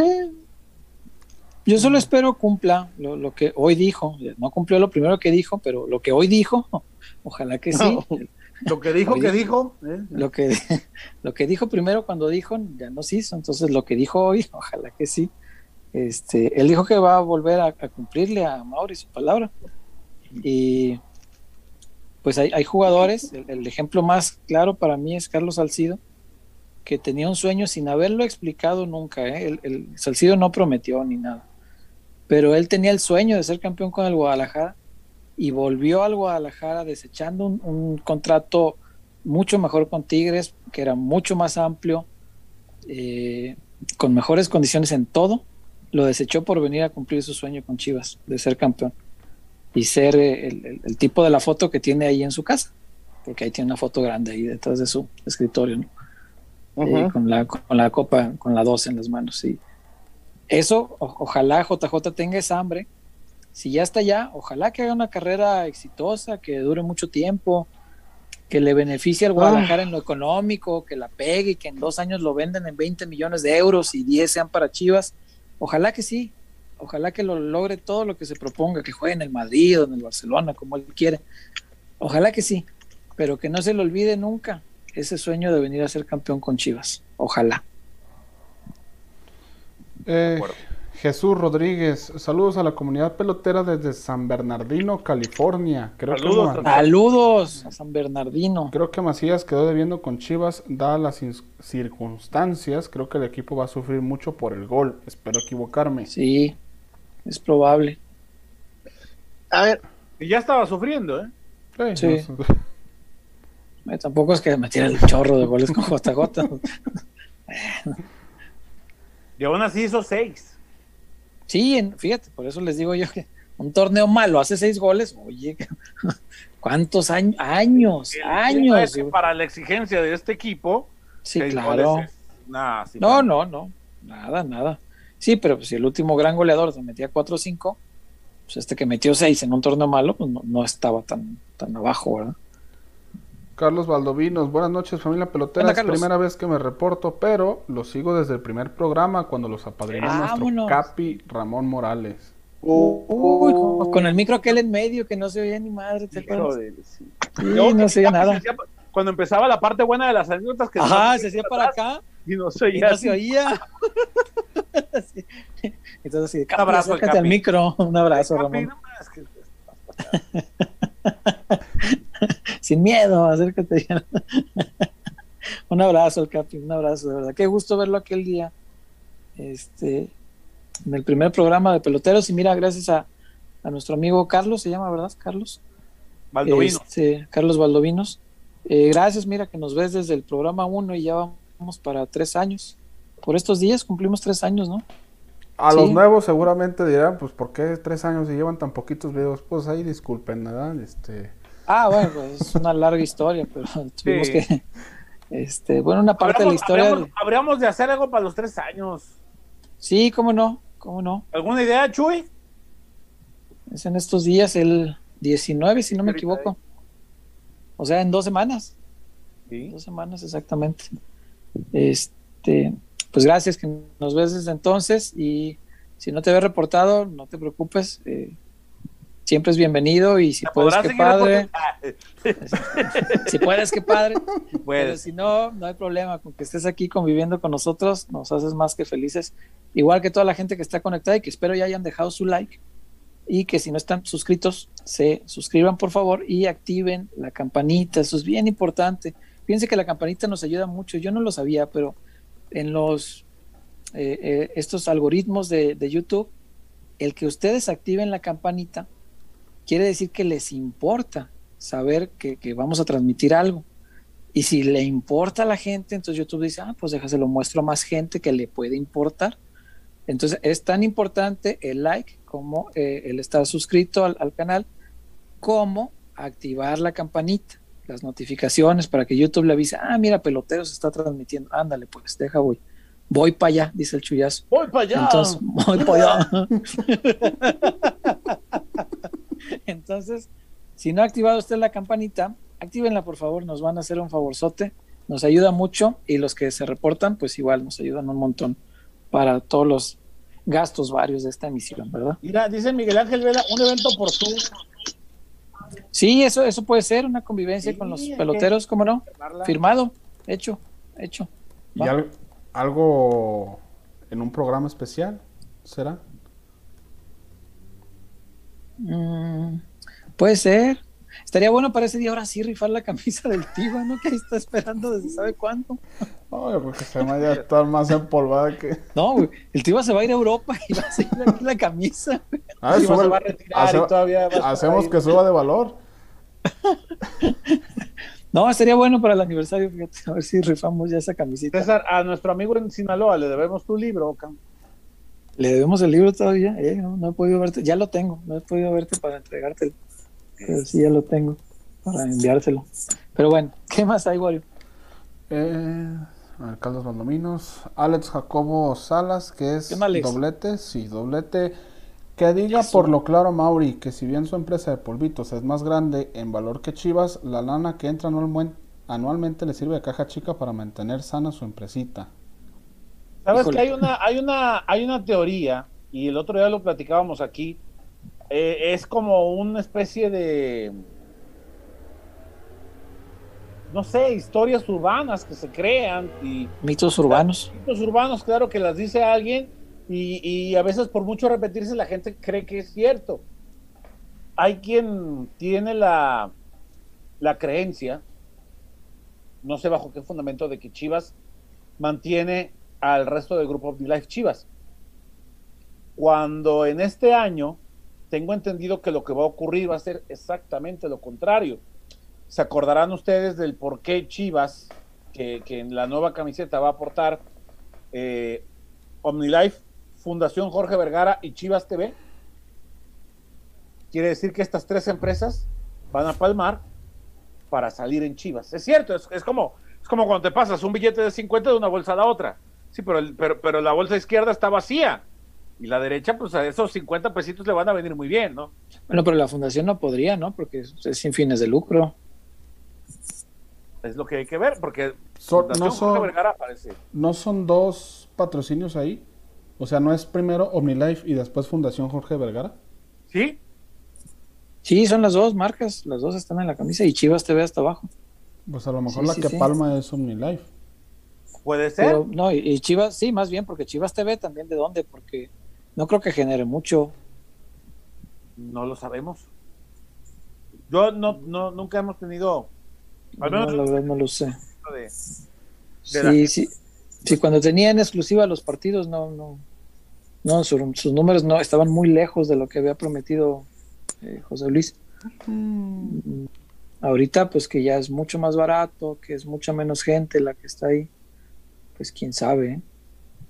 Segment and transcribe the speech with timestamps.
[1.65, 4.17] Yo solo espero cumpla lo, que hoy dijo.
[4.37, 6.67] No cumplió lo primero que dijo, pero lo que hoy dijo,
[7.23, 7.97] ojalá que sí.
[8.61, 9.75] Lo que dijo que dijo.
[9.85, 10.05] ¿eh?
[10.11, 10.55] Lo, que,
[11.23, 13.35] lo que dijo primero cuando dijo, ya no se hizo.
[13.35, 15.29] Entonces lo que dijo hoy, ojalá que sí.
[15.91, 19.51] Este, él dijo que va a volver a, cumplirle a Mauri su palabra.
[20.43, 20.99] Y
[22.25, 25.99] pues hay, jugadores, el, ejemplo más claro para mí es Carlos Salcido,
[26.83, 29.27] que tenía un sueño sin haberlo explicado nunca.
[29.27, 29.59] ¿eh?
[29.61, 31.47] El, Salcido no prometió ni nada,
[32.25, 34.75] pero él tenía el sueño de ser campeón con el Guadalajara
[35.37, 38.77] y volvió al Guadalajara desechando un, contrato
[39.23, 42.07] mucho mejor con Tigres, que era mucho más amplio,
[42.87, 43.55] eh,
[43.97, 45.43] con mejores condiciones en todo.
[45.91, 48.93] Lo desechó por venir a cumplir su sueño con Chivas, de ser campeón
[49.75, 52.71] y ser el, tipo de la foto que tiene ahí en su casa,
[53.25, 55.81] porque ahí tiene una foto grande ahí detrás de su escritorio,
[56.77, 59.43] eh, con, la, con la copa, con la 12 en las manos.
[59.43, 59.59] Y
[60.47, 62.87] eso, ojalá JJ tenga esa hambre.
[63.51, 67.67] Si ya está allá, ojalá que haga una carrera exitosa, que dure mucho tiempo,
[68.49, 69.35] que le beneficie al ah.
[69.35, 72.77] Guadalajara en lo económico, que la pegue y que en dos años lo venden en
[72.77, 75.13] 20 millones de euros y 10 sean para Chivas.
[75.59, 76.31] Ojalá que sí,
[76.77, 79.85] Ojalá que lo logre todo lo que se proponga, que juegue en el Madrid o
[79.85, 81.21] en el Barcelona, como él quiere.
[81.99, 82.65] Ojalá que sí,
[83.15, 84.61] pero que no se le olvide nunca
[84.93, 87.01] ese sueño de venir a ser campeón con Chivas.
[87.17, 87.63] Ojalá.
[90.05, 90.39] Eh,
[90.93, 95.93] Jesús Rodríguez, saludos a la comunidad pelotera desde San Bernardino, California.
[95.99, 98.69] saludos, saludos a San Bernardino.
[98.71, 102.87] Creo que Macías quedó debiendo con Chivas, dadas las circunstancias.
[102.87, 105.01] Creo que el equipo va a sufrir mucho por el gol.
[105.05, 106.05] Espero equivocarme.
[106.05, 106.55] Sí,
[107.25, 107.97] es probable.
[109.49, 109.81] A ver.
[110.19, 111.95] Y ya estaba sufriendo, ¿eh?
[111.95, 112.21] Sí.
[113.91, 116.59] Eh, tampoco es que metiera el chorro de goles con JJ.
[119.37, 120.57] y aún así hizo seis.
[121.47, 125.15] Sí, fíjate, por eso les digo yo que un torneo malo hace seis goles.
[125.25, 125.57] Oye,
[126.59, 127.35] ¿cuántos años?
[127.37, 128.97] Años, años.
[129.11, 130.87] para la exigencia de este equipo.
[131.21, 132.05] Sí, claro.
[132.47, 133.71] no, no, no.
[134.03, 134.79] Nada, nada.
[135.19, 137.77] Sí, pero pues, si el último gran goleador se metía 4 o 5,
[138.45, 142.17] pues este que metió 6 en un torneo malo, pues no, estaba tan, tan abajo,
[142.17, 142.33] ¿verdad?
[143.55, 145.93] Carlos Valdovinos, buenas noches familia pelotera, es Carlos.
[145.93, 150.07] primera vez que me reporto, pero lo sigo desde el primer programa cuando los apadrinó
[150.07, 150.67] nuestro Vámonos.
[150.69, 152.33] Capi Ramón Morales.
[152.61, 156.19] Uy, con, con el micro aquel en medio que no se oía ni madre, ¿te
[156.19, 156.47] acuerdas?
[156.47, 157.05] Joder, sí.
[157.37, 158.31] Sí, Yo, no se oía nada.
[158.33, 158.55] se hacía-
[158.91, 162.35] cuando empezaba la parte buena de las anécdotas que Ajá, se hacía para acá y
[162.35, 162.89] no se y oía.
[162.89, 163.61] no se oía.
[165.13, 165.25] Sí.
[166.03, 167.75] Entonces, de, Capi, abrazo acércate al micro.
[167.77, 168.69] Un abrazo, Ramón.
[172.61, 173.87] Sin miedo, acércate.
[175.69, 177.33] un abrazo al Capi, un abrazo, de verdad.
[177.33, 178.51] Qué gusto verlo aquel día.
[179.37, 180.07] Este,
[180.85, 182.29] en el primer programa de peloteros.
[182.29, 183.05] Y mira, gracias a,
[183.63, 185.11] a nuestro amigo Carlos, se llama, ¿verdad?
[185.17, 185.59] Carlos.
[186.31, 186.79] Baldovino.
[186.85, 188.19] Este, Carlos Valdovinos.
[188.67, 191.35] Eh, gracias, mira, que nos ves desde el programa 1 y ya vamos
[191.81, 192.77] para tres años.
[193.23, 194.83] Por estos días cumplimos tres años, ¿no?
[195.57, 195.77] A Sí.
[195.77, 199.41] los nuevos seguramente dirán, pues ¿por qué tres años y llevan tan poquitos videos?
[199.41, 200.77] Pues ahí disculpen, ¿verdad?
[200.79, 201.31] Este,
[201.67, 203.65] Ah, bueno, pues es una larga historia, pero
[204.03, 204.33] tuvimos Sí.
[204.33, 204.63] que.
[205.31, 206.83] Este, bueno, una parte de la Habríamos- historia.
[206.83, 209.03] de- habríamos- habríamos de hacer algo para los tres años.
[209.77, 211.25] Sí, cómo no, cómo no.
[211.31, 212.25] ¿Alguna idea, Chuy?
[213.71, 216.57] Es en estos días, el 19, si no me equivoco.
[217.77, 218.77] O sea, en dos semanas.
[219.49, 219.69] Sí.
[219.69, 220.85] Dos semanas exactamente.
[221.73, 222.73] Este,
[223.11, 223.67] pues gracias que
[223.99, 225.57] nos ves desde entonces y
[225.97, 228.01] si no te había reportado, no te preocupes.
[228.05, 228.33] eh,
[229.25, 231.49] siempre es bienvenido y si ¿Me puedes, qué padre.
[233.27, 234.15] Si puedes, qué padre.
[234.51, 238.31] Pero Pues, si no, no hay problema con que estés aquí conviviendo con nosotros, nos
[238.31, 239.33] haces más que felices.
[239.73, 242.25] Igual que toda la gente que está conectada y que espero ya hayan dejado su
[242.25, 242.59] like
[243.27, 248.17] y que si no están suscritos, se suscriban por favor y activen la campanita, eso
[248.17, 249.15] es bien importante.
[249.45, 251.95] Fíjense que la campanita nos ayuda mucho, yo no lo sabía, pero
[252.51, 253.25] en los
[253.93, 256.29] eh, eh, estos algoritmos de, YouTube,
[256.99, 258.87] el que ustedes activen la campanita
[259.65, 263.63] quiere decir que les importa saber que, vamos a transmitir algo.
[264.33, 267.63] Y si le importa a la gente, entonces YouTube dice, ah, pues déjaselo muestro a
[267.63, 269.37] más gente que le puede importar.
[270.07, 274.65] Entonces es tan importante el like como eh, el estar suscrito al canal,
[275.39, 280.73] como activar la campanita, las notificaciones para que YouTube le avise, ah, mira, pelotero se
[280.73, 282.59] está transmitiendo, ándale, pues deja voy.
[283.07, 284.45] Voy para allá, dice el chullazo.
[284.49, 285.01] voy para allá.
[285.03, 286.47] Entonces, voy para allá.
[289.65, 290.29] Entonces,
[290.75, 294.09] si no ha activado usted la campanita, actívenla por favor, nos van a hacer un
[294.09, 294.73] favorzote,
[295.07, 298.57] nos ayuda mucho y los que se reportan, pues igual nos ayudan un montón
[299.11, 299.97] para todos los
[300.45, 302.17] gastos varios de esta emisión, ¿verdad?
[302.21, 304.33] Mira, dice Miguel Ángel Vela, un evento por Zoom.
[305.91, 309.01] Sí, eso, eso puede ser una convivencia Sí, con los peloteros, ¿cómo no?
[309.05, 309.45] firmarla.
[309.45, 309.91] Firmado,
[310.27, 310.59] hecho,
[310.97, 311.27] hecho.
[311.73, 312.09] ¿Y al-
[312.53, 313.59] algo
[314.09, 315.19] en un programa especial?
[315.63, 315.99] ¿Será?
[318.77, 319.59] Mm,
[320.17, 320.79] puede ser.
[321.23, 323.97] Estaría bueno para ese día ahora sí rifar la camisa del Tiva, ¿no?
[324.01, 325.79] Que ahí está esperando desde sabe cuándo.
[326.35, 328.77] No, yo creo que se me vaya a estar más empolvada que...
[328.95, 331.43] No, güey, el Tiva se va a ir a Europa y va a seguir aquí
[331.43, 332.21] la camisa.
[332.29, 332.41] güey.
[332.61, 335.75] Ah, sube- se va a retirar hace- y todavía va hacemos que suba de valor.
[338.31, 341.57] No, estaría bueno para el aniversario, fíjate, a ver si rifamos ya esa camisita.
[341.57, 344.35] César, a nuestro amigo en Sinaloa le debemos tu libro, Cam.
[345.37, 348.35] Le debemos el libro todavía, eh, no, no he podido verte, ya lo tengo, no
[348.35, 349.71] he podido verte para entregártelo,
[350.37, 351.37] pero sí ya lo tengo
[351.85, 352.65] para enviárselo.
[353.13, 354.41] Pero bueno, ¿qué más hay, Wario?
[355.29, 355.97] Eh,
[356.39, 357.61] a ver, Carlos Valdominos.
[357.75, 360.57] Alex Jacobo Salas, que es doblete.
[360.57, 361.53] Sí, doblete.
[362.15, 365.63] Que diga por lo claro Mauri que si bien su empresa de polvitos es más
[365.63, 368.53] grande en valor que Chivas, la lana que entra anualmen-
[368.87, 372.07] anualmente le sirve de caja chica para mantener sana su empresita.
[373.25, 373.57] Sabes Híjole.
[373.57, 377.57] que hay una, hay una, hay una teoría, y el otro día lo platicábamos aquí,
[378.29, 380.71] eh, es como una especie de
[383.75, 387.51] no sé, historias urbanas que se crean y Mitos urbanos.
[387.53, 389.49] mitos urbanos, claro que las dice alguien
[389.89, 393.19] y, y a veces por mucho repetirse la gente cree que es cierto.
[394.37, 396.31] Hay quien tiene la,
[397.19, 398.01] la creencia,
[399.43, 401.13] no sé bajo qué fundamento, de que Chivas
[401.77, 404.47] mantiene al resto del grupo OmniLife Chivas.
[405.97, 407.57] Cuando en este año
[408.09, 411.59] tengo entendido que lo que va a ocurrir va a ser exactamente lo contrario.
[412.27, 414.69] Se acordarán ustedes del por qué Chivas,
[415.13, 417.19] que, que en la nueva camiseta va a aportar
[417.91, 418.43] eh,
[419.01, 419.61] OmniLife,
[419.95, 421.93] Fundación Jorge Vergara y Chivas TV.
[423.91, 425.47] Quiere decir que estas tres empresas
[425.91, 426.61] van a palmar
[427.49, 428.53] para salir en Chivas.
[428.53, 431.55] Es cierto, es, es como, es como cuando te pasas un billete de 50 de
[431.57, 432.37] una bolsa a la otra.
[432.71, 435.03] Sí, pero, el- pero, pero la bolsa izquierda está vacía.
[435.57, 438.51] Y la derecha, pues a esos 50 pesitos le van a venir muy bien, ¿no?
[438.87, 440.35] Bueno, pero la fundación no podría, ¿no?
[440.35, 441.95] Porque es, es sin fines de lucro.
[443.85, 446.73] Es lo que hay que ver, porque So- no, son, Jorge Vergara aparece.
[446.93, 449.03] no son dos patrocinios ahí.
[449.59, 452.55] O sea, no es primero OmniLife y después Fundación Jorge Vergara.
[453.07, 453.39] ¿Sí?
[454.63, 457.61] Sí, son las dos marcas, las dos están en la camisa y Chivas TV hasta
[457.61, 457.87] abajo.
[458.51, 459.37] Pues a lo mejor Sí, la sí, que sí.
[459.37, 460.43] palma es OmniLife.
[461.43, 461.85] Puede ser.
[461.85, 465.29] Pero, no, y, y Chivas, sí, más bien, porque Chivas TV también de dónde, porque
[465.75, 466.91] no creo que genere mucho.
[468.35, 469.27] No lo sabemos.
[470.69, 472.49] Yo no, no nunca hemos tenido.
[473.19, 474.25] Al No, la verdad no lo sé.
[474.73, 474.89] de, de
[475.81, 476.49] Sí, sí.
[477.03, 479.39] Sí, cuando tenían exclusiva los partidos, no, no.
[480.23, 483.45] No, su- sus números no estaban muy lejos de lo que había prometido
[484.01, 484.75] eh, José Luis.
[485.27, 486.25] Mm,
[486.81, 490.47] Ahorita, pues que ya es mucho más barato, que es mucha menos gente la que
[490.47, 490.89] está ahí.
[491.77, 492.61] Pues quién sabe, ¿eh?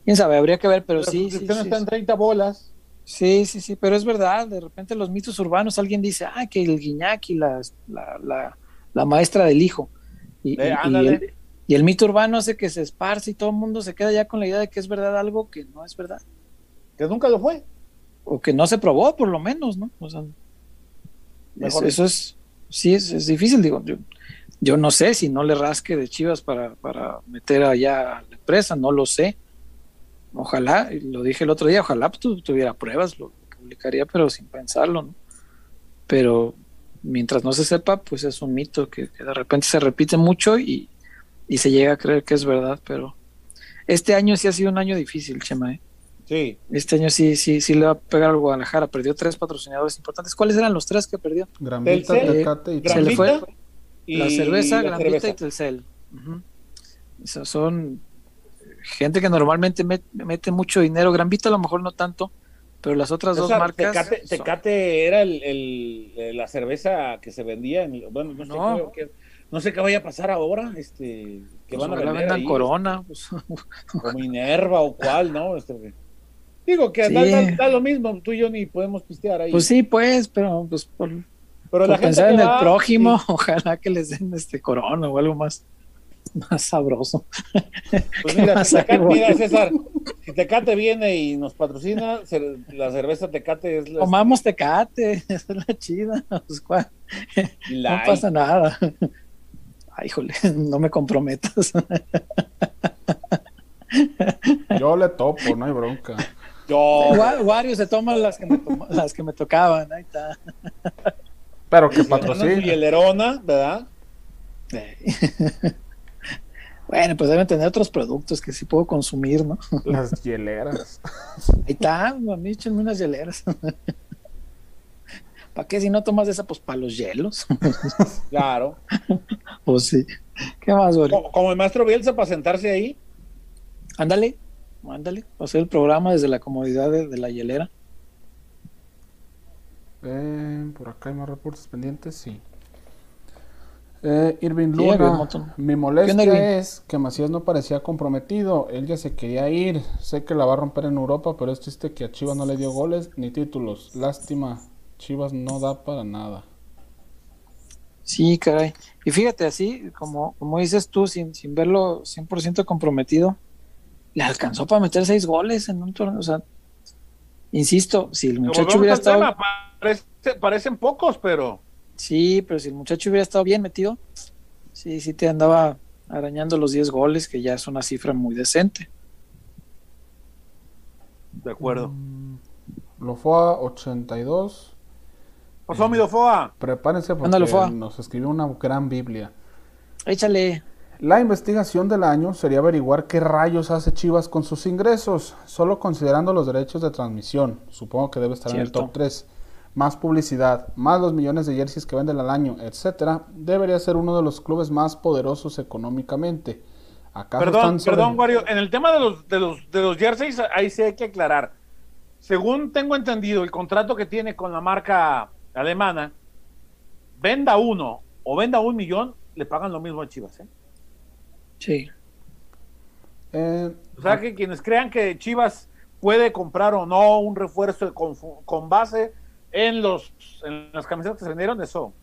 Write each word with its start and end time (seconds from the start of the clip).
Quién 0.03 0.15
sabe, 0.17 0.37
habría 0.37 0.57
que 0.57 0.67
ver, 0.67 0.85
pero 0.85 0.99
la 0.99 1.05
sí, 1.05 1.29
sí, 1.31 1.39
sí, 1.39 1.45
está 1.47 1.77
en 1.77 1.85
30 1.85 2.13
bolas. 2.15 2.71
Sí, 3.03 3.45
sí, 3.45 3.61
sí, 3.61 3.75
pero 3.75 3.95
es 3.95 4.03
verdad, 4.05 4.47
de 4.47 4.59
repente 4.59 4.95
los 4.95 5.09
mitos 5.09 5.37
urbanos, 5.39 5.77
alguien 5.77 6.01
dice, 6.01 6.25
ah, 6.25 6.47
que 6.49 6.63
el 6.63 6.79
Guiñac 6.79 7.29
y 7.29 7.35
la, 7.35 7.61
la, 7.87 8.19
la, 8.23 8.57
la 8.95 9.05
maestra 9.05 9.45
del 9.45 9.61
hijo. 9.61 9.91
Y, 10.43 10.59
Eh, 10.59 10.75
y- 10.85 10.95
el, 10.95 11.33
y 11.67 11.75
el 11.75 11.83
mito 11.83 12.05
urbano 12.05 12.37
hace 12.37 12.57
que 12.57 12.69
se 12.71 12.81
esparce 12.81 13.31
y 13.31 13.33
todo 13.35 13.49
el 13.51 13.55
mundo 13.55 13.81
se 13.83 13.93
queda 13.93 14.11
ya 14.11 14.25
con 14.25 14.39
la 14.39 14.47
idea 14.47 14.59
de 14.59 14.67
que 14.69 14.79
es 14.79 14.87
verdad 14.87 15.15
algo 15.17 15.49
que 15.51 15.65
no 15.65 15.85
es 15.85 15.95
verdad. 15.95 16.19
Que 16.97 17.05
nunca 17.07 17.29
lo 17.29 17.39
fue. 17.39 17.63
O 18.23 18.39
que 18.41 18.53
no 18.53 18.65
se 18.65 18.77
probó, 18.79 19.15
por 19.15 19.27
lo 19.27 19.39
menos, 19.39 19.77
¿no? 19.77 19.91
O 19.99 20.09
sea, 20.09 20.23
Mejor 21.55 21.85
eso, 21.85 22.03
eso 22.03 22.05
es, 22.05 22.37
sí, 22.69 22.93
es, 22.95 23.11
es 23.11 23.27
difícil, 23.27 23.61
digo, 23.61 23.81
yo, 23.85 23.95
yo 24.59 24.77
no 24.77 24.91
sé 24.91 25.13
si 25.13 25.29
no 25.29 25.43
le 25.43 25.55
rasque 25.55 25.95
de 25.95 26.07
Chivas 26.07 26.41
para, 26.41 26.75
para 26.75 27.19
meter 27.27 27.63
allá 27.63 28.17
a 28.17 28.21
la 28.23 28.35
empresa, 28.35 28.75
no 28.75 28.91
lo 28.91 29.05
sé. 29.05 29.37
Ojalá, 30.33 30.89
lo 31.03 31.23
dije 31.23 31.43
el 31.45 31.49
otro 31.49 31.67
día, 31.67 31.81
ojalá 31.81 32.09
pues, 32.09 32.19
tu- 32.19 32.41
tuviera 32.41 32.73
pruebas, 32.73 33.17
lo 33.19 33.31
publicaría, 33.57 34.05
pero 34.05 34.29
sin 34.29 34.47
pensarlo, 34.47 35.01
¿no? 35.03 35.15
Pero 36.07 36.55
mientras 37.05 37.43
no 37.43 37.53
se 37.53 37.63
sepa, 37.65 37.97
pues 38.01 38.23
es 38.23 38.41
un 38.41 38.53
mito 38.53 38.89
que, 38.89 39.09
que 39.09 39.23
de 39.23 39.33
repente 39.33 39.67
se 39.67 39.79
repite 39.79 40.17
mucho 40.17 40.57
y, 40.59 40.89
y 41.47 41.57
se 41.59 41.71
llega 41.71 41.93
a 41.93 41.97
creer 41.97 42.23
que 42.23 42.33
es 42.33 42.43
verdad, 42.45 42.79
pero 42.85 43.15
este 43.87 44.15
año 44.15 44.35
sí 44.37 44.47
ha 44.47 44.51
sido 44.51 44.71
un 44.71 44.77
año 44.77 44.95
difícil, 44.95 45.41
Chema, 45.41 45.73
¿eh? 45.73 45.81
Sí. 46.27 46.57
Este 46.71 46.95
año 46.95 47.09
sí, 47.11 47.35
sí, 47.35 47.61
sí 47.61 47.75
le 47.75 47.85
va 47.85 47.91
a 47.91 47.99
pegar 47.99 48.31
al 48.31 48.37
Guadalajara. 48.37 48.87
Perdió 48.87 49.13
tres 49.13 49.35
patrocinadores 49.37 49.95
importantes. 49.97 50.33
¿Cuáles 50.33 50.57
eran 50.57 50.73
los 50.73 50.87
tres 50.87 51.05
que 51.05 51.19
perdió? 51.19 51.47
Granvita, 51.59 52.13
Telcel, 52.15 52.33
Tecate 52.37 52.73
y 52.83 52.89
Se 52.89 53.01
le 53.03 53.15
fue 53.15 53.27
Granvita 53.27 53.53
y 54.07 54.17
la 54.17 54.29
cerveza, 54.31 54.75
la 54.77 54.81
Granvita 54.97 55.09
cerveza. 55.11 55.29
y 55.29 55.33
Telcel. 55.35 55.83
Ujú. 56.15 56.41
Esos 57.23 57.47
son 57.47 58.01
gente 58.81 59.21
que 59.21 59.29
normalmente 59.29 59.85
met- 59.85 60.01
mete 60.13 60.49
mucho 60.49 60.81
dinero. 60.81 61.11
Granvita 61.11 61.49
a 61.49 61.51
lo 61.51 61.59
mejor 61.59 61.83
no 61.83 61.91
tanto, 61.91 62.31
pero 62.85 62.95
las 62.95 63.11
otras 63.11 63.35
dos 63.35 63.47
César, 63.47 63.59
marcas. 63.59 63.91
Tecate, 63.91 64.27
son- 64.27 64.37
Tecate 64.37 65.05
era 65.07 65.21
el, 65.21 65.43
el- 65.43 66.37
la 66.37 66.47
cerveza 66.47 67.19
que 67.21 67.31
se 67.31 67.43
vendía 67.43 67.83
en, 67.83 68.03
bueno, 68.13 68.33
no 68.33 68.45
sé, 68.45 68.49
No. 68.51 68.91
qué, 68.93 69.09
no 69.51 69.59
sé 69.59 69.73
qué 69.73 69.79
vaya 69.81 69.97
a 69.97 70.03
pasar 70.03 70.31
ahora, 70.31 70.73
este, 70.77 71.41
que 71.67 71.75
pues 71.77 71.79
van 71.81 71.91
a 71.91 71.95
vender 71.95 72.15
vendan 72.17 72.37
ahí, 72.39 72.45
Corona. 72.45 73.03
pues. 73.05 73.27
o 73.31 74.13
Minerva 74.13 74.81
o 74.81 74.95
cuál, 74.95 75.33
¿no? 75.33 75.57
Este, 75.57 75.93
digo 76.65 76.91
que 76.93 77.05
Sí. 77.07 77.13
da, 77.13 77.25
da- 77.25 77.51
da 77.57 77.67
lo 77.69 77.81
mismo, 77.81 78.19
tú 78.21 78.31
y 78.33 78.37
yo 78.39 78.49
ni 78.49 78.65
podemos 78.65 79.03
pistear 79.03 79.41
ahí. 79.41 79.51
Pues 79.51 79.65
sí, 79.65 79.83
pues, 79.83 80.27
pero 80.27 80.65
pues 80.69 80.85
por, 80.85 81.09
pero 81.09 81.23
por 81.69 81.89
la 81.89 81.97
gente 81.97 82.07
pensar 82.07 82.27
que 82.29 82.33
en 82.35 82.39
el 82.41 82.47
va, 82.47 82.59
prójimo, 82.59 83.17
sí, 83.19 83.25
ojalá 83.29 83.77
que 83.77 83.89
les 83.89 84.09
den 84.09 84.33
este 84.33 84.61
Corona 84.61 85.09
o 85.09 85.17
algo 85.17 85.35
más, 85.35 85.65
más 86.51 86.61
sabroso. 86.61 87.25
pues 88.21 88.35
mira, 88.37 88.63
si 88.65 88.75
Tecate, 88.75 88.99
mira, 88.99 89.33
César, 89.33 89.71
si 90.23 90.33
Tecate 90.33 90.75
viene 90.75 91.15
y 91.15 91.37
nos 91.37 91.53
patrocina, 91.53 92.19
la 92.73 92.91
cerveza 92.91 93.29
Tecate 93.31 93.77
es 93.79 93.89
la 93.89 93.99
Tomamos 94.01 94.43
Tecate, 94.43 95.13
esa 95.27 95.53
es 95.53 95.67
la 95.67 95.77
chida. 95.77 96.23
pues. 96.47 96.87
No 97.71 98.01
pasa 98.05 98.29
nada. 98.31 98.77
Ay, 99.97 100.07
híjole, 100.07 100.33
no 100.55 100.77
me 100.79 100.89
comprometas. 100.89 101.71
Yo 104.79 104.97
le 104.97 105.09
topo, 105.09 105.55
no 105.55 105.65
hay 105.65 105.71
bronca. 105.71 106.17
Yo, 106.67 106.77
Wa- 107.15 107.41
Wario 107.41 107.75
se 107.75 107.87
toma 107.87 108.15
las 108.15 108.37
que 108.37 108.45
me, 108.45 108.57
toma- 108.57 108.87
las 108.89 109.13
que 109.13 109.23
me 109.23 109.31
tocaban. 109.33 109.91
Ahí 109.93 110.01
está. 110.01 110.37
Pero 111.69 111.89
que 111.89 112.01
una 112.01 112.09
patrocine. 112.09 112.61
hielerona, 112.61 113.39
¿verdad? 113.43 113.87
Bueno, 116.95 117.17
pues 117.17 117.29
deben 117.29 117.45
tener 117.45 117.67
otros 117.67 117.89
productos 117.89 118.39
que 118.39 118.53
sí 118.53 118.63
puedo 118.63 118.87
consumir, 118.87 119.45
¿no? 119.45 119.59
Las 119.83 120.23
hieleras. 120.23 121.01
Ahí 121.67 121.73
está, 121.73 122.07
a 122.07 122.13
mí 122.13 122.51
échenme 122.51 122.79
unas 122.79 122.97
hieleras. 122.97 123.43
¿Para 125.53 125.67
qué 125.67 125.81
si 125.81 125.89
no 125.89 126.05
tomas 126.05 126.27
de 126.27 126.31
esa? 126.31 126.45
Pues 126.45 126.61
para 126.61 126.77
los 126.77 126.97
hielos. 126.97 127.45
Claro. 128.29 128.77
pues 129.65 129.87
sí. 129.87 130.05
¿Qué 130.61 130.73
más, 130.73 130.95
Wario? 130.95 131.17
Como, 131.17 131.31
como 131.31 131.51
el 131.51 131.57
maestro 131.57 131.85
Bielsa 131.85 132.15
para 132.15 132.27
sentarse 132.27 132.71
ahí. 132.71 132.97
Ándale, 133.97 134.37
ándale. 134.87 135.25
Hacer 135.37 135.61
el 135.61 135.67
programa 135.67 136.13
desde 136.13 136.29
la 136.29 136.39
comodidad 136.39 136.89
de, 136.91 137.09
de 137.09 137.17
la 137.17 137.29
hielera. 137.29 137.69
Eh, 140.03 140.71
por 140.77 140.87
acá 140.87 141.09
hay 141.09 141.15
más 141.15 141.27
reportes 141.27 141.67
pendientes, 141.67 142.15
sí. 142.15 142.39
Eh, 144.07 144.37
Irving 144.41 144.67
Luna, 144.67 145.27
mi 145.57 145.65
¿Qué 145.67 145.73
onda, 145.73 145.75
molestia 145.77 146.59
es 146.59 146.83
que 146.87 146.99
Macías 146.99 147.31
no 147.31 147.43
parecía 147.43 147.81
comprometido, 147.81 148.67
él 148.69 148.85
ya 148.85 148.97
se 148.97 149.15
quería 149.15 149.49
ir, 149.49 149.81
sé 149.99 150.23
que 150.23 150.35
la 150.35 150.45
va 150.45 150.53
a 150.53 150.57
romper 150.57 150.85
en 150.85 150.97
Europa, 150.97 151.35
pero 151.37 151.51
es 151.51 151.59
triste 151.59 151.91
que 151.93 152.03
a 152.03 152.11
Chivas 152.11 152.37
no 152.37 152.45
le 152.45 152.55
dio 152.55 152.69
goles 152.69 153.09
ni 153.15 153.31
títulos, 153.31 153.95
lástima, 153.95 154.61
Chivas 154.99 155.33
no 155.33 155.59
da 155.59 155.83
para 155.83 156.03
nada. 156.03 156.43
Sí, 158.03 158.37
caray. 158.37 158.73
Y 159.03 159.09
fíjate, 159.09 159.47
así, 159.47 159.89
como, 159.97 160.35
como 160.37 160.59
dices 160.59 160.87
tú, 160.89 161.07
sin, 161.07 161.33
sin 161.33 161.55
verlo 161.55 162.05
100% 162.05 162.63
comprometido, 162.63 163.35
le 164.13 164.23
alcanzó 164.23 164.67
para 164.67 164.81
meter 164.81 165.03
seis 165.07 165.25
goles 165.25 165.67
en 165.69 165.81
un 165.81 165.93
torneo. 165.93 166.19
O 166.19 166.23
sea, 166.23 166.43
insisto, 167.51 168.09
si 168.11 168.27
el 168.27 168.39
muchacho 168.39 168.77
hubiera 168.77 168.93
estado. 168.93 169.17
tema, 169.17 169.35
parece- 169.79 170.35
parecen 170.39 170.77
pocos, 170.77 171.17
pero 171.17 171.64
Sí, 171.95 172.41
pero 172.41 172.59
si 172.59 172.69
el 172.69 172.75
muchacho 172.75 173.09
hubiera 173.09 173.23
estado 173.23 173.43
bien 173.43 173.61
metido, 173.61 173.97
sí, 174.73 174.99
sí 174.99 175.13
te 175.13 175.27
andaba 175.29 175.77
arañando 176.09 176.57
los 176.57 176.71
10 176.71 176.91
goles, 176.91 177.27
que 177.27 177.41
ya 177.41 177.53
es 177.53 177.67
una 177.67 177.81
cifra 177.81 178.13
muy 178.13 178.35
decente. 178.35 178.89
de 181.43 181.51
acuerdo. 181.51 181.91
Lofoa 182.99 183.59
82, 183.59 184.75
Pasó 185.65 185.89
mi 185.89 185.97
Dofoa. 185.97 186.53
prepárense 186.57 187.15
porque 187.15 187.37
Lofoa. 187.39 187.69
nos 187.69 187.99
escribió 187.99 188.29
una 188.29 188.47
gran 188.59 188.87
Biblia. 188.87 189.31
Échale. 190.05 190.63
La 190.99 191.19
investigación 191.19 191.89
del 191.89 192.03
año 192.03 192.33
sería 192.33 192.59
averiguar 192.59 193.05
qué 193.07 193.19
rayos 193.19 193.69
hace 193.69 193.91
Chivas 193.91 194.29
con 194.29 194.43
sus 194.43 194.65
ingresos, 194.65 195.35
solo 195.45 195.79
considerando 195.79 196.33
los 196.33 196.47
derechos 196.47 196.81
de 196.81 196.89
transmisión. 196.91 197.59
Supongo 197.69 198.11
que 198.11 198.19
debe 198.21 198.33
estar 198.33 198.53
en 198.55 198.61
el 198.61 198.71
top 198.71 198.91
3. 198.93 199.25
Más 199.75 199.97
publicidad, 199.97 200.69
más 200.75 200.99
los 201.01 201.13
millones 201.13 201.45
de 201.45 201.55
jerseys 201.55 201.85
que 201.85 201.95
venden 201.97 202.17
al 202.19 202.29
año, 202.29 202.55
etcétera. 202.61 203.25
Debería 203.33 203.77
ser 203.77 203.97
uno 203.97 204.15
de 204.15 204.23
los 204.23 204.39
clubes 204.41 204.71
más 204.71 204.95
poderosos 204.95 205.59
económicamente. 205.59 206.63
¿Acaso 207.13 207.43
Perdón, 207.45 207.77
perdón, 207.83 208.17
Wario. 208.19 208.47
En 208.47 208.57
el 208.57 208.69
tema 208.69 208.91
de 208.93 208.99
los, 208.99 209.27
de 209.27 209.39
los, 209.39 209.71
de 209.71 209.81
los 209.81 209.97
jerseys, 209.97 210.41
ahí 210.53 210.69
sí 210.69 210.81
hay 210.81 210.95
que 210.95 211.05
aclarar. 211.05 211.53
Según 212.19 212.71
tengo 212.71 212.95
entendido, 212.95 213.43
el 213.43 213.51
contrato 213.51 213.95
que 213.95 214.05
tiene 214.05 214.35
con 214.35 214.51
la 214.51 214.61
marca 214.61 215.29
alemana, 215.53 216.11
venda 217.21 217.57
uno 217.57 218.01
o 218.23 218.35
venda 218.35 218.59
un 218.61 218.75
millón, 218.75 219.13
le 219.35 219.45
pagan 219.45 219.71
lo 219.71 219.79
mismo 219.81 220.01
a 220.01 220.07
Chivas. 220.07 220.39
¿eh? 220.39 220.47
Sí. 221.59 221.89
Eh, 223.33 223.71
O 223.97 224.01
sea 224.01 224.19
que 224.19 224.33
quienes 224.33 224.61
crean 224.61 224.89
que 224.89 225.17
Chivas 225.19 225.69
puede 225.99 226.31
comprar 226.31 226.73
o 226.73 226.85
no 226.85 227.19
un 227.19 227.35
refuerzo 227.35 227.93
con, 227.93 228.15
fu- 228.15 228.41
con 228.45 228.69
base 228.69 229.13
en 229.55 229.81
los 229.81 230.13
en 230.45 230.71
las 230.73 230.85
camisetas 230.85 231.17
que 231.17 231.23
se 231.23 231.29
vendieron, 231.29 231.61
eso. 231.61 231.93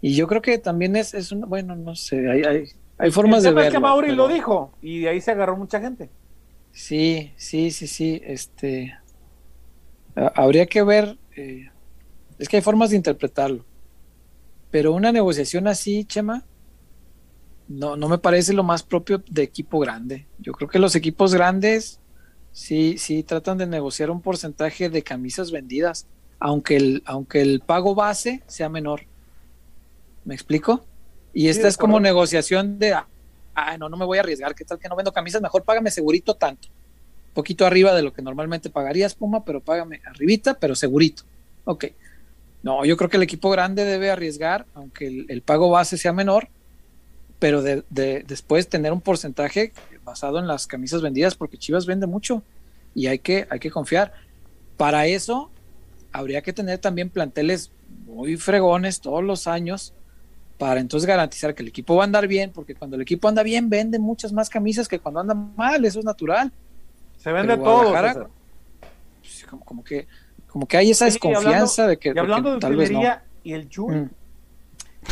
Y 0.00 0.14
yo 0.14 0.26
creo 0.26 0.40
que 0.42 0.58
también 0.58 0.96
es, 0.96 1.14
es 1.14 1.32
una, 1.32 1.46
bueno, 1.46 1.74
no 1.76 1.94
sé, 1.96 2.30
hay, 2.30 2.42
hay, 2.42 2.64
hay 2.98 3.10
formas 3.10 3.38
el 3.38 3.44
de 3.44 3.50
verlo. 3.54 3.68
es 3.68 3.74
que 3.74 3.80
Mauri 3.80 4.08
pero- 4.08 4.16
lo 4.16 4.28
dijo 4.28 4.72
y 4.80 5.00
de 5.00 5.08
ahí 5.08 5.20
se 5.20 5.30
agarró 5.32 5.56
mucha 5.56 5.80
gente. 5.80 6.10
Sí, 6.72 7.32
sí, 7.36 7.70
sí, 7.70 7.86
sí. 7.86 8.20
Este, 8.24 8.94
ha- 10.14 10.32
habría 10.42 10.66
que 10.66 10.82
ver. 10.82 11.18
eh, 11.36 11.70
es 12.38 12.48
que 12.48 12.56
hay 12.56 12.62
formas 12.62 12.90
de 12.90 12.96
interpretarlo. 12.96 13.64
Pero 14.70 14.92
una 14.92 15.10
negociación 15.12 15.66
así, 15.68 16.04
Chema, 16.04 16.44
no, 17.68 17.96
no 17.96 18.08
me 18.08 18.18
parece 18.18 18.52
lo 18.52 18.62
más 18.62 18.82
propio 18.82 19.22
de 19.30 19.42
equipo 19.42 19.78
grande. 19.78 20.26
Yo 20.38 20.52
creo 20.52 20.68
que 20.68 20.78
los 20.78 20.94
equipos 20.94 21.34
grandes 21.34 22.00
sí, 22.56 22.96
sí 22.96 23.22
tratan 23.22 23.58
de 23.58 23.66
negociar 23.66 24.10
un 24.10 24.22
porcentaje 24.22 24.88
de 24.88 25.02
camisas 25.02 25.50
vendidas, 25.50 26.06
aunque 26.40 26.76
el, 26.76 27.02
aunque 27.04 27.42
el 27.42 27.60
pago 27.60 27.94
base 27.94 28.42
sea 28.46 28.70
menor. 28.70 29.02
¿Me 30.24 30.34
explico? 30.34 30.86
Y 31.34 31.48
esta 31.48 31.68
es 31.68 31.76
como 31.76 32.00
negociación 32.00 32.78
de, 32.78 32.94
ah, 32.94 33.76
no, 33.78 33.90
no 33.90 33.98
me 33.98 34.06
voy 34.06 34.16
a 34.16 34.22
arriesgar, 34.22 34.54
¿qué 34.54 34.64
tal 34.64 34.78
que 34.78 34.88
no 34.88 34.96
vendo 34.96 35.12
camisas? 35.12 35.42
Mejor 35.42 35.64
págame 35.64 35.90
segurito 35.90 36.34
tanto. 36.34 36.68
Poquito 37.34 37.66
arriba 37.66 37.94
de 37.94 38.00
lo 38.00 38.14
que 38.14 38.22
normalmente 38.22 38.70
pagarías, 38.70 39.14
Puma, 39.14 39.44
pero 39.44 39.60
págame 39.60 40.00
arribita, 40.06 40.54
pero 40.54 40.74
segurito. 40.74 41.24
Ok. 41.66 41.84
No, 42.62 42.86
yo 42.86 42.96
creo 42.96 43.10
que 43.10 43.18
el 43.18 43.22
equipo 43.22 43.50
grande 43.50 43.84
debe 43.84 44.10
arriesgar, 44.10 44.64
aunque 44.72 45.26
el, 45.28 45.42
pago 45.42 45.68
base 45.68 45.98
sea 45.98 46.14
menor, 46.14 46.48
pero 47.38 47.62
de, 47.62 47.84
después 47.90 48.68
tener 48.68 48.92
un 48.92 49.00
porcentaje 49.00 49.72
basado 50.04 50.38
en 50.38 50.46
las 50.46 50.66
camisas 50.66 51.02
vendidas, 51.02 51.34
porque 51.34 51.58
Chivas 51.58 51.86
vende 51.86 52.06
mucho 52.06 52.42
y 52.94 53.08
hay 53.08 53.18
que, 53.18 53.46
hay 53.50 53.58
que 53.58 53.70
confiar. 53.70 54.12
Para 54.76 55.06
eso 55.06 55.50
habría 56.12 56.42
que 56.42 56.52
tener 56.52 56.78
también 56.78 57.10
planteles 57.10 57.70
muy 58.06 58.36
fregones 58.36 59.00
todos 59.00 59.22
los 59.22 59.46
años 59.46 59.92
para 60.58 60.80
entonces 60.80 61.06
garantizar 61.06 61.54
que 61.54 61.62
el 61.62 61.68
equipo 61.68 61.96
va 61.96 62.04
a 62.04 62.06
andar 62.06 62.26
bien, 62.26 62.50
porque 62.52 62.74
cuando 62.74 62.96
el 62.96 63.02
equipo 63.02 63.28
anda 63.28 63.42
bien 63.42 63.68
vende 63.68 63.98
muchas 63.98 64.32
más 64.32 64.48
camisas 64.48 64.88
que 64.88 64.98
cuando 64.98 65.20
anda 65.20 65.34
mal, 65.34 65.84
eso 65.84 65.98
es 65.98 66.04
natural. 66.04 66.50
Se 67.18 67.30
vende 67.32 67.56
todo. 67.58 67.92
Pues, 67.92 69.44
como, 69.66 69.84
que 69.84 70.06
como 70.48 70.66
que 70.66 70.76
hay 70.78 70.90
esa 70.90 71.04
desconfianza 71.04 71.86
de 71.86 71.98
que, 71.98 72.12
y 72.14 72.18
hablando 72.18 72.54
de 72.54 72.60
tal 72.60 72.76
vez 72.76 72.90
no. 72.90 73.02
y 73.44 73.52
el 73.52 73.68
Chuy. 73.68 73.96
Mm. 73.96 74.10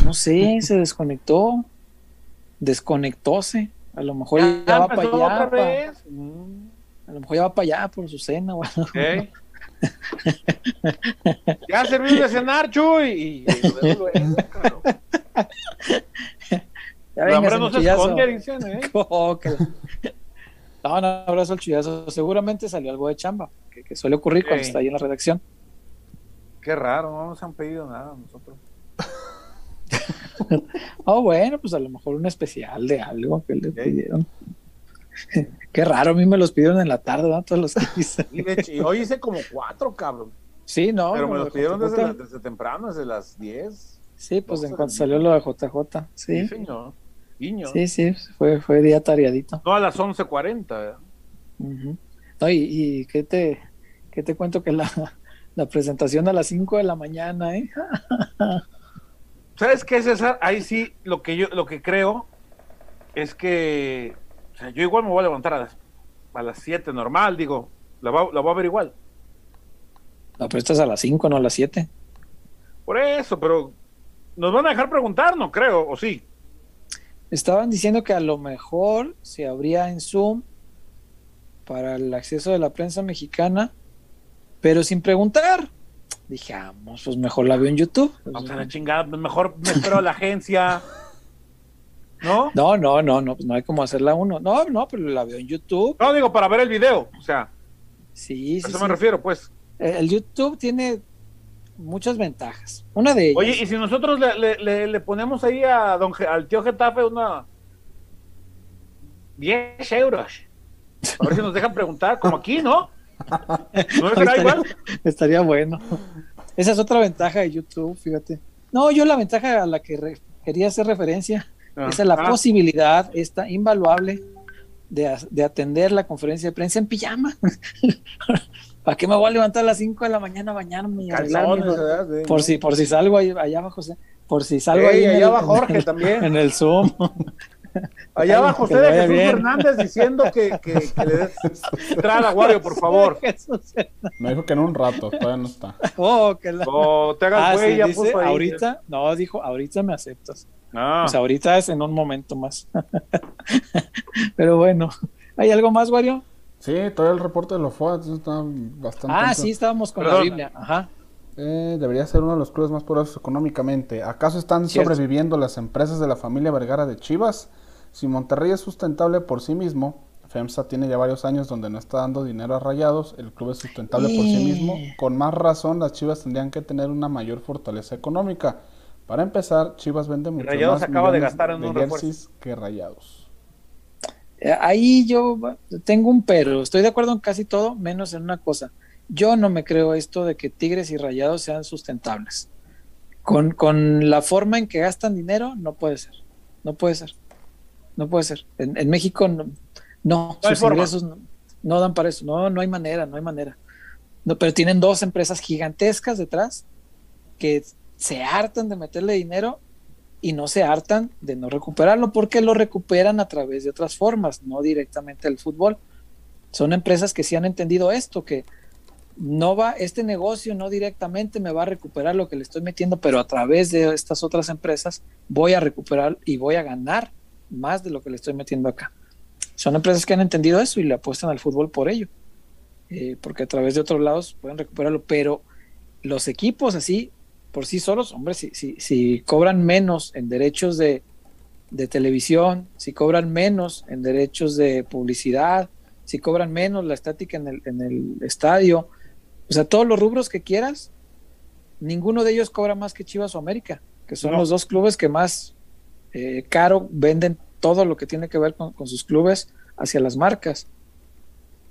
No 0.05 0.14
sé, 0.14 0.59
se 0.60 0.76
desconectó, 0.76 1.64
desconectóse. 2.65 3.70
A 3.95 4.03
lo 4.03 4.15
mejor 4.15 4.41
ya, 4.66 4.78
va 4.81 4.89
para 4.89 5.03
allá. 5.03 5.93
a 7.07 7.12
lo 7.12 7.20
mejor 7.20 7.36
ya 7.36 7.43
va 7.43 7.55
para 7.55 7.65
allá 7.65 7.89
por 7.89 8.09
su 8.09 8.19
cena. 8.19 8.55
Bueno. 8.95 9.28
ya 11.69 11.85
servimos 11.85 12.20
de 12.20 12.28
cenar, 12.28 12.70
Chuy. 12.70 13.11
Y, 13.12 13.45
ya 17.15 17.24
venga, 17.24 17.59
no 17.59 17.70
se 17.70 17.78
esconde, 17.81 18.27
dicen, 18.27 18.66
¿eh? 18.66 18.81
No, 20.85 20.99
un 20.99 21.05
abrazo 21.05 21.55
al 21.55 21.61
chullazo. 21.61 22.11
Seguramente 22.11 22.69
salió 22.69 22.91
algo 22.91 23.09
de 23.09 23.16
chamba, 23.16 23.49
que, 23.70 23.97
suele 23.97 24.16
ocurrir 24.16 24.45
cuando 24.45 24.62
está 24.62 24.81
ahí 24.81 24.86
en 24.86 24.93
la 24.93 24.99
redacción. 24.99 25.41
Qué 26.61 26.74
raro, 26.74 27.11
no 27.11 27.27
nos 27.28 27.43
han 27.43 27.53
pedido 27.55 27.86
nada 27.86 28.15
nosotros. 28.16 28.57
oh, 31.05 31.23
bueno, 31.23 31.59
pues 31.61 31.74
a 31.74 31.78
lo 31.78 31.89
mejor 31.89 32.16
un 32.16 32.27
especial 32.27 32.86
de 32.86 33.01
algo 33.01 33.44
que 33.47 33.55
le 33.55 33.70
pidieron. 33.70 34.27
Qué 35.73 35.85
raro, 35.85 36.12
a 36.12 36.15
mí 36.15 36.27
me 36.27 36.36
los 36.36 36.52
pidieron 36.52 36.81
en 36.81 36.89
la 36.89 36.98
tarde, 36.98 37.28
¿no? 37.28 37.43
Todos 37.43 37.61
los 37.61 37.74
que 37.74 37.86
hice. 38.01 38.27
Y, 38.32 38.81
hoy 38.81 39.01
hice 39.01 39.20
como 39.20 39.39
cuatro, 39.52 39.94
cabrón. 39.94 40.31
Sí, 40.65 40.93
no. 40.93 41.12
Pero 41.12 41.28
me 41.28 41.39
los 41.39 41.52
pidieron 41.52 41.81
desde, 41.81 42.40
temprano, 42.40 42.89
desde 42.89 43.05
las 43.05 43.39
10. 43.39 44.01
Sí, 44.16 44.40
pues 44.40 44.62
en 44.62 44.74
cuanto 44.77 44.94
salió 44.94 45.19
lo 45.19 45.32
de 45.32 45.40
JJ. 45.40 46.06
Sí, 46.15 46.40
sí 46.40 46.48
señor. 46.48 46.93
Sí, 47.73 47.89
sí, 47.89 48.15
fue, 48.39 48.61
fue 48.61 48.81
día 48.81 49.02
tareadito. 49.02 49.61
No 49.65 49.74
a 49.74 49.81
las 49.81 49.98
11.40. 49.98 50.97
No, 51.59 52.48
y, 52.48 52.56
y 52.56 53.06
¿qué, 53.06 53.23
te, 53.23 53.61
¿qué 54.11 54.23
te 54.23 54.35
cuento 54.35 54.62
que 54.62 54.73
la, 54.73 54.90
la 55.55 55.66
presentación 55.66 56.28
a 56.28 56.32
las 56.32 56.47
5 56.48 56.78
de 56.78 56.85
la 56.85 56.97
mañana, 56.97 57.56
¿eh? 57.56 57.70
¿Sabes 59.56 59.85
qué, 59.85 60.02
César? 60.02 60.39
Ahí 60.43 60.62
sí, 60.62 60.94
lo 61.05 61.22
que 61.22 61.36
yo, 61.36 61.48
lo 61.48 61.66
que 61.66 61.81
creo 61.81 62.26
es 63.14 63.35
que 63.35 64.16
o 64.55 64.56
sea, 64.56 64.70
yo 64.70 64.82
igual 64.82 65.02
me 65.02 65.10
voy 65.10 65.20
a 65.20 65.22
levantar 65.22 65.52
a 65.55 65.59
las, 65.60 65.76
a 66.32 66.43
las 66.43 66.59
7 66.60 66.93
normal, 66.93 67.36
digo, 67.36 67.68
la, 68.01 68.10
va, 68.10 68.28
la 68.32 68.40
voy 68.40 68.52
a 68.52 68.55
ver 68.55 68.64
igual. 68.66 68.94
No, 70.39 70.48
pero 70.48 70.59
estás 70.59 70.78
a 70.78 70.86
las 70.86 71.01
5, 71.01 71.28
no 71.28 71.36
a 71.36 71.40
las 71.40 71.55
7. 71.55 71.89
Por 72.85 72.98
eso, 72.98 73.39
pero 73.40 73.72
nos 74.36 74.52
van 74.52 74.66
a 74.66 74.70
dejar 74.70 74.89
preguntar, 74.89 75.36
no 75.36 75.51
creo, 75.51 75.89
o 75.89 75.97
sí. 75.97 76.22
Estaban 77.31 77.68
diciendo 77.68 78.05
que 78.05 78.12
a 78.12 78.20
lo 78.20 78.39
mejor 78.39 79.16
se 79.22 79.47
abría 79.47 79.90
en 79.90 80.01
Zoom 80.01 80.43
para 81.64 81.97
el 81.97 82.14
acceso 82.14 82.52
de 82.52 82.59
la 82.59 82.72
prensa 82.72 83.02
mexicana, 83.02 83.72
pero 84.60 84.85
sin 84.85 85.02
preguntar. 85.02 85.68
Dije, 86.28 86.55
vamos, 86.55 87.02
pues 87.05 87.16
mejor 87.16 87.46
la 87.46 87.56
veo 87.56 87.68
en 87.68 87.76
YouTube. 87.76 88.12
Vamos 88.24 88.51
a 88.51 88.56
la 88.56 88.66
chingada, 88.66 89.06
pues 89.06 89.20
mejor 89.20 89.56
me 89.59 89.70
espero 89.70 89.98
a 89.98 90.02
la 90.02 90.12
agencia. 90.12 90.80
¿No? 92.22 92.51
No, 92.55 92.76
no, 92.76 93.02
no, 93.02 93.20
no, 93.20 93.36
pues 93.36 93.46
no 93.46 93.55
hay 93.55 93.62
como 93.62 93.82
hacerla 93.82 94.14
uno. 94.14 94.40
No, 94.40 94.64
no, 94.64 94.88
pero 94.88 95.06
la 95.09 95.24
veo 95.24 95.38
en 95.38 95.46
YouTube. 95.46 95.96
No, 96.01 96.12
digo, 96.14 96.32
para 96.32 96.48
ver 96.48 96.60
el 96.60 96.68
video, 96.68 97.10
o 97.18 97.20
sea. 97.20 97.51
Sí, 98.14 98.60
sí. 98.60 98.66
A 98.66 98.68
eso 98.68 98.78
me 98.80 98.88
refiero, 98.88 99.20
pues. 99.20 99.52
El 99.78 100.09
YouTube 100.09 100.56
tiene 100.56 101.02
muchas 101.76 102.16
ventajas. 102.16 102.86
Una 102.94 103.12
de 103.14 103.30
ellas. 103.30 103.36
Oye, 103.36 103.62
y 103.62 103.66
si 103.66 103.76
nosotros 103.76 104.18
le, 104.18 105.01
ponemos 105.01 105.44
ahí 105.44 105.62
a 105.64 105.98
don, 105.98 106.12
al 106.26 106.46
tío 106.46 106.62
Getafe 106.62 107.05
una 107.05 107.44
10 109.36 109.92
euros. 109.92 110.42
A 111.18 111.26
ver 111.26 111.34
si 111.34 111.42
nos 111.42 111.52
dejan 111.52 111.74
preguntar, 111.74 112.18
como 112.18 112.36
aquí, 112.36 112.62
¿no? 112.62 112.88
¿No 114.01 114.09
estaría, 114.09 114.36
igual? 114.41 114.62
Estaría 115.05 115.41
bueno. 115.41 115.78
Esa 116.57 116.73
es 116.73 116.78
otra 116.78 117.01
ventaja 117.01 117.41
de 117.41 117.51
YouTube, 117.51 117.97
fíjate. 117.97 118.41
No, 118.73 118.91
yo 118.91 119.05
la 119.05 119.16
ventaja 119.16 119.62
a 119.62 119.66
la 119.66 119.81
que 119.81 120.19
quería 120.45 120.69
hacer 120.69 120.86
referencia, 120.86 121.47
ah. 121.77 121.89
es 121.91 121.99
la 121.99 122.15
ah. 122.15 122.28
posibilidad, 122.28 123.11
esta 123.15 123.49
invaluable, 123.49 124.23
de, 124.91 125.16
de, 125.31 125.43
atender 125.43 125.91
la 125.93 126.07
conferencia 126.07 126.49
de 126.51 126.53
prensa 126.53 126.78
en 126.78 126.86
pijama. 126.86 127.36
¿Para 128.85 128.97
qué 128.97 129.09
me 129.09 129.16
voy 129.16 129.27
a 129.28 129.31
levantar 129.31 129.62
a 129.62 129.66
las 129.66 129.78
5 129.78 130.05
de 130.05 130.11
la 130.11 130.20
mañana 130.20 130.53
a 130.53 130.55
bañarme 130.55 131.05
y 131.05 132.27
Por 132.27 132.43
si, 132.43 132.59
por 132.59 132.77
si 132.77 132.85
salgo 132.85 133.16
ahí, 133.16 133.31
allá 133.31 133.61
abajo, 133.61 133.81
por 134.27 134.45
si 134.45 134.61
salgo 134.61 134.89
ahí. 134.89 135.07
Allá 135.07 135.27
abajo 135.28 135.47
Jorge 135.47 135.82
también. 135.82 136.23
En 136.24 136.36
el 136.36 136.53
Zoom. 136.53 136.91
Allá 138.14 138.38
abajo 138.38 138.66
José 138.66 138.76
de 138.78 138.92
Jesús 138.92 139.16
Fernández 139.16 139.76
diciendo 139.76 140.24
que, 140.32 140.59
que, 140.62 140.74
le 141.05 141.16
des 141.16 141.36
entrada 141.90 142.28
a 142.28 142.30
Aguario, 142.30 142.60
por 142.60 142.76
favor. 142.76 143.18
Me 144.18 144.30
dijo 144.30 144.44
que 144.44 144.52
en 144.52 144.59
un 144.59 144.74
rato, 144.74 145.10
todavía 145.10 145.36
no 145.36 145.46
está. 145.46 145.74
Oh, 145.96 146.36
que 146.40 146.52
la... 146.52 146.64
oh, 146.66 147.16
te 147.16 147.26
hagas 147.26 147.60
ah, 147.60 147.68
ya 147.68 147.86
dice, 147.86 148.12
ahorita, 148.12 148.82
no, 148.88 149.14
dijo, 149.16 149.42
ahorita 149.42 149.82
me 149.82 149.94
aceptas. 149.94 150.48
Ah. 150.72 151.02
Pues 151.05 151.14
ahorita 151.14 151.56
es 151.59 151.68
en 151.68 151.82
un 151.82 151.92
momento 151.92 152.36
más. 152.36 152.68
Pero 154.36 154.56
bueno, 154.56 154.90
¿hay 155.36 155.51
algo 155.51 155.70
más, 155.70 155.90
Wario? 155.90 156.22
Sí, 156.59 156.74
todo 156.94 157.12
el 157.12 157.18
reporte 157.18 157.55
de 157.55 157.60
los 157.60 157.74
FOAT 157.74 158.06
está 158.06 158.42
bastante. 158.42 159.16
Ah, 159.16 159.34
sí, 159.34 159.51
estábamos 159.51 159.92
con 159.92 160.06
la 160.06 160.20
Biblia. 160.20 160.51
Ajá. 160.55 160.88
Eh, 161.36 161.76
debería 161.80 162.06
ser 162.06 162.22
uno 162.22 162.32
de 162.32 162.38
los 162.38 162.52
clubes 162.52 162.70
más 162.70 162.84
poderosos 162.84 163.16
económicamente. 163.16 164.02
¿Acaso 164.02 164.38
están 164.38 164.68
sobreviviendo 164.68 165.36
las 165.36 165.59
empresas 165.59 165.98
de 165.98 166.06
la 166.06 166.16
familia 166.16 166.52
Vergara 166.52 166.86
de 166.86 166.96
Chivas? 166.96 167.51
Si 167.94 168.08
Monterrey 168.08 168.50
es 168.50 168.58
sustentable 168.58 169.20
por 169.20 169.40
sí 169.40 169.54
mismo, 169.54 170.02
FEMSA 170.26 170.66
tiene 170.66 170.88
ya 170.88 170.96
varios 170.96 171.24
años 171.24 171.46
donde 171.46 171.70
no 171.70 171.78
está 171.78 171.98
dando 171.98 172.24
dinero 172.24 172.56
a 172.56 172.58
rayados, 172.58 173.14
el 173.18 173.32
club 173.32 173.52
es 173.52 173.58
sustentable 173.58 174.08
por 174.08 174.24
sí 174.24 174.44
mismo, 174.44 174.74
con 174.96 175.16
más 175.16 175.32
razón 175.32 175.78
las 175.78 175.92
Chivas 175.92 176.24
tendrían 176.24 176.50
que 176.50 176.60
tener 176.60 176.90
una 176.90 177.08
mayor 177.08 177.38
fortaleza 177.38 177.94
económica. 177.94 178.62
Para 179.06 179.22
empezar, 179.22 179.76
Chivas 179.76 180.08
vende 180.08 180.32
mucho 180.32 180.44
rayados 180.44 180.80
más 180.80 180.88
acaba 180.90 181.12
de 181.12 181.20
gastar 181.20 181.52
en 181.52 181.62
un 181.62 181.72
que 182.40 182.56
Rayados. 182.56 183.30
Eh, 184.38 184.52
ahí 184.60 185.06
yo 185.06 185.38
tengo 185.84 186.10
un 186.10 186.24
pero, 186.24 186.62
estoy 186.62 186.82
de 186.82 186.88
acuerdo 186.88 187.12
en 187.12 187.20
casi 187.20 187.44
todo, 187.44 187.76
menos 187.76 188.12
en 188.12 188.24
una 188.24 188.38
cosa. 188.38 188.72
Yo 189.08 189.36
no 189.36 189.50
me 189.50 189.62
creo 189.62 189.94
esto 189.94 190.24
de 190.24 190.34
que 190.34 190.50
Tigres 190.50 190.90
y 190.90 190.96
Rayados 190.96 191.42
sean 191.42 191.62
sustentables. 191.62 192.48
Con, 193.22 193.52
con 193.52 194.10
la 194.10 194.20
forma 194.20 194.58
en 194.58 194.66
que 194.66 194.80
gastan 194.80 195.14
dinero, 195.14 195.54
no 195.54 195.74
puede 195.74 195.96
ser. 195.96 196.14
No 196.64 196.74
puede 196.74 196.96
ser. 196.96 197.14
No 197.96 198.08
puede 198.08 198.24
ser. 198.24 198.44
En, 198.58 198.88
México 198.90 199.28
no, 199.28 199.46
no, 200.02 200.38
sus 200.42 200.62
ingresos 200.62 201.04
no, 201.62 201.80
dan 201.80 201.94
para 201.94 202.08
eso. 202.08 202.24
No, 202.24 202.50
no 202.50 202.60
hay 202.60 202.66
manera, 202.66 203.06
no 203.06 203.16
hay 203.16 203.22
manera. 203.22 203.56
No, 204.24 204.38
pero 204.38 204.54
tienen 204.54 204.80
dos 204.80 205.02
empresas 205.02 205.40
gigantescas 205.40 206.18
detrás 206.18 206.64
que 207.38 207.62
se 207.96 208.22
hartan 208.22 208.68
de 208.68 208.76
meterle 208.76 209.14
dinero 209.14 209.60
y 210.20 210.32
no 210.32 210.48
se 210.48 210.62
hartan 210.62 211.10
de 211.20 211.36
no 211.36 211.50
recuperarlo 211.50 212.12
porque 212.12 212.40
lo 212.40 212.54
recuperan 212.54 213.20
a 213.20 213.28
través 213.28 213.64
de 213.64 213.70
otras 213.70 213.96
formas, 213.96 214.42
no 214.42 214.62
directamente 214.62 215.28
del 215.28 215.38
fútbol. 215.38 215.76
Son 216.50 216.72
empresas 216.72 217.12
que 217.12 217.22
sí 217.22 217.36
han 217.36 217.44
entendido 217.44 217.92
esto, 217.92 218.24
que 218.24 218.44
no 219.16 219.54
va, 219.54 219.72
este 219.72 220.02
negocio 220.02 220.54
no 220.54 220.70
directamente 220.70 221.40
me 221.40 221.52
va 221.52 221.62
a 221.62 221.66
recuperar 221.66 222.16
lo 222.16 222.28
que 222.28 222.36
le 222.36 222.42
estoy 222.42 222.62
metiendo, 222.62 222.96
pero 222.96 223.18
a 223.18 223.26
través 223.26 223.70
de 223.70 223.92
estas 223.92 224.22
otras 224.22 224.48
empresas 224.48 225.02
voy 225.28 225.54
a 225.54 225.60
recuperar 225.60 226.18
y 226.24 226.36
voy 226.36 226.56
a 226.56 226.62
ganar 226.62 227.12
más 227.55 227.82
de 227.82 227.90
lo 227.90 228.01
que 228.02 228.10
le 228.10 228.16
estoy 228.16 228.35
metiendo 228.35 228.68
acá. 228.68 228.93
Son 229.55 229.74
empresas 229.76 230.05
que 230.05 230.14
han 230.14 230.20
entendido 230.20 230.60
eso 230.60 230.81
y 230.81 230.85
le 230.85 230.94
apuestan 230.94 231.31
al 231.31 231.39
fútbol 231.39 231.70
por 231.70 231.89
ello, 231.89 232.09
eh, 232.90 233.16
porque 233.20 233.44
a 233.44 233.47
través 233.47 233.74
de 233.74 233.81
otros 233.81 234.01
lados 234.01 234.36
pueden 234.40 234.59
recuperarlo, 234.59 235.02
pero 235.05 235.43
los 236.02 236.28
equipos 236.28 236.74
así 236.74 237.10
por 237.52 237.66
sí 237.66 237.78
solos, 237.78 238.12
hombre, 238.12 238.35
si, 238.35 238.51
si, 238.51 238.74
si 238.81 239.20
cobran 239.20 239.64
menos 239.64 240.12
en 240.16 240.28
derechos 240.28 240.76
de, 240.76 241.02
de 241.70 241.86
televisión, 241.86 242.66
si 242.76 242.93
cobran 242.93 243.32
menos 243.32 243.85
en 243.89 244.02
derechos 244.02 244.56
de 244.56 244.82
publicidad, 244.82 245.70
si 246.05 246.18
cobran 246.18 246.52
menos 246.52 246.85
la 246.85 246.94
estática 246.94 247.36
en 247.36 247.47
el, 247.47 247.62
en 247.64 247.81
el 247.81 248.16
estadio, 248.22 248.89
o 249.48 249.52
sea, 249.52 249.64
todos 249.64 249.86
los 249.86 250.01
rubros 250.01 250.28
que 250.28 250.43
quieras, 250.43 250.90
ninguno 251.78 252.24
de 252.24 252.32
ellos 252.32 252.51
cobra 252.51 252.74
más 252.74 252.93
que 252.93 253.05
Chivas 253.05 253.35
o 253.36 253.39
América, 253.39 253.81
que 254.09 254.16
son 254.16 254.32
No. 254.32 254.39
los 254.39 254.48
dos 254.48 254.66
clubes 254.66 254.97
que 254.97 255.09
más 255.09 255.53
eh, 256.15 256.45
caro 256.49 256.89
venden 256.91 257.36
todo 257.61 257.85
lo 257.85 257.97
que 257.97 258.07
tiene 258.07 258.28
que 258.28 258.39
ver 258.39 258.55
con, 258.55 258.73
con 258.73 258.86
sus 258.86 259.05
clubes 259.05 259.53
hacia 259.77 260.01
las 260.01 260.16
marcas. 260.16 260.69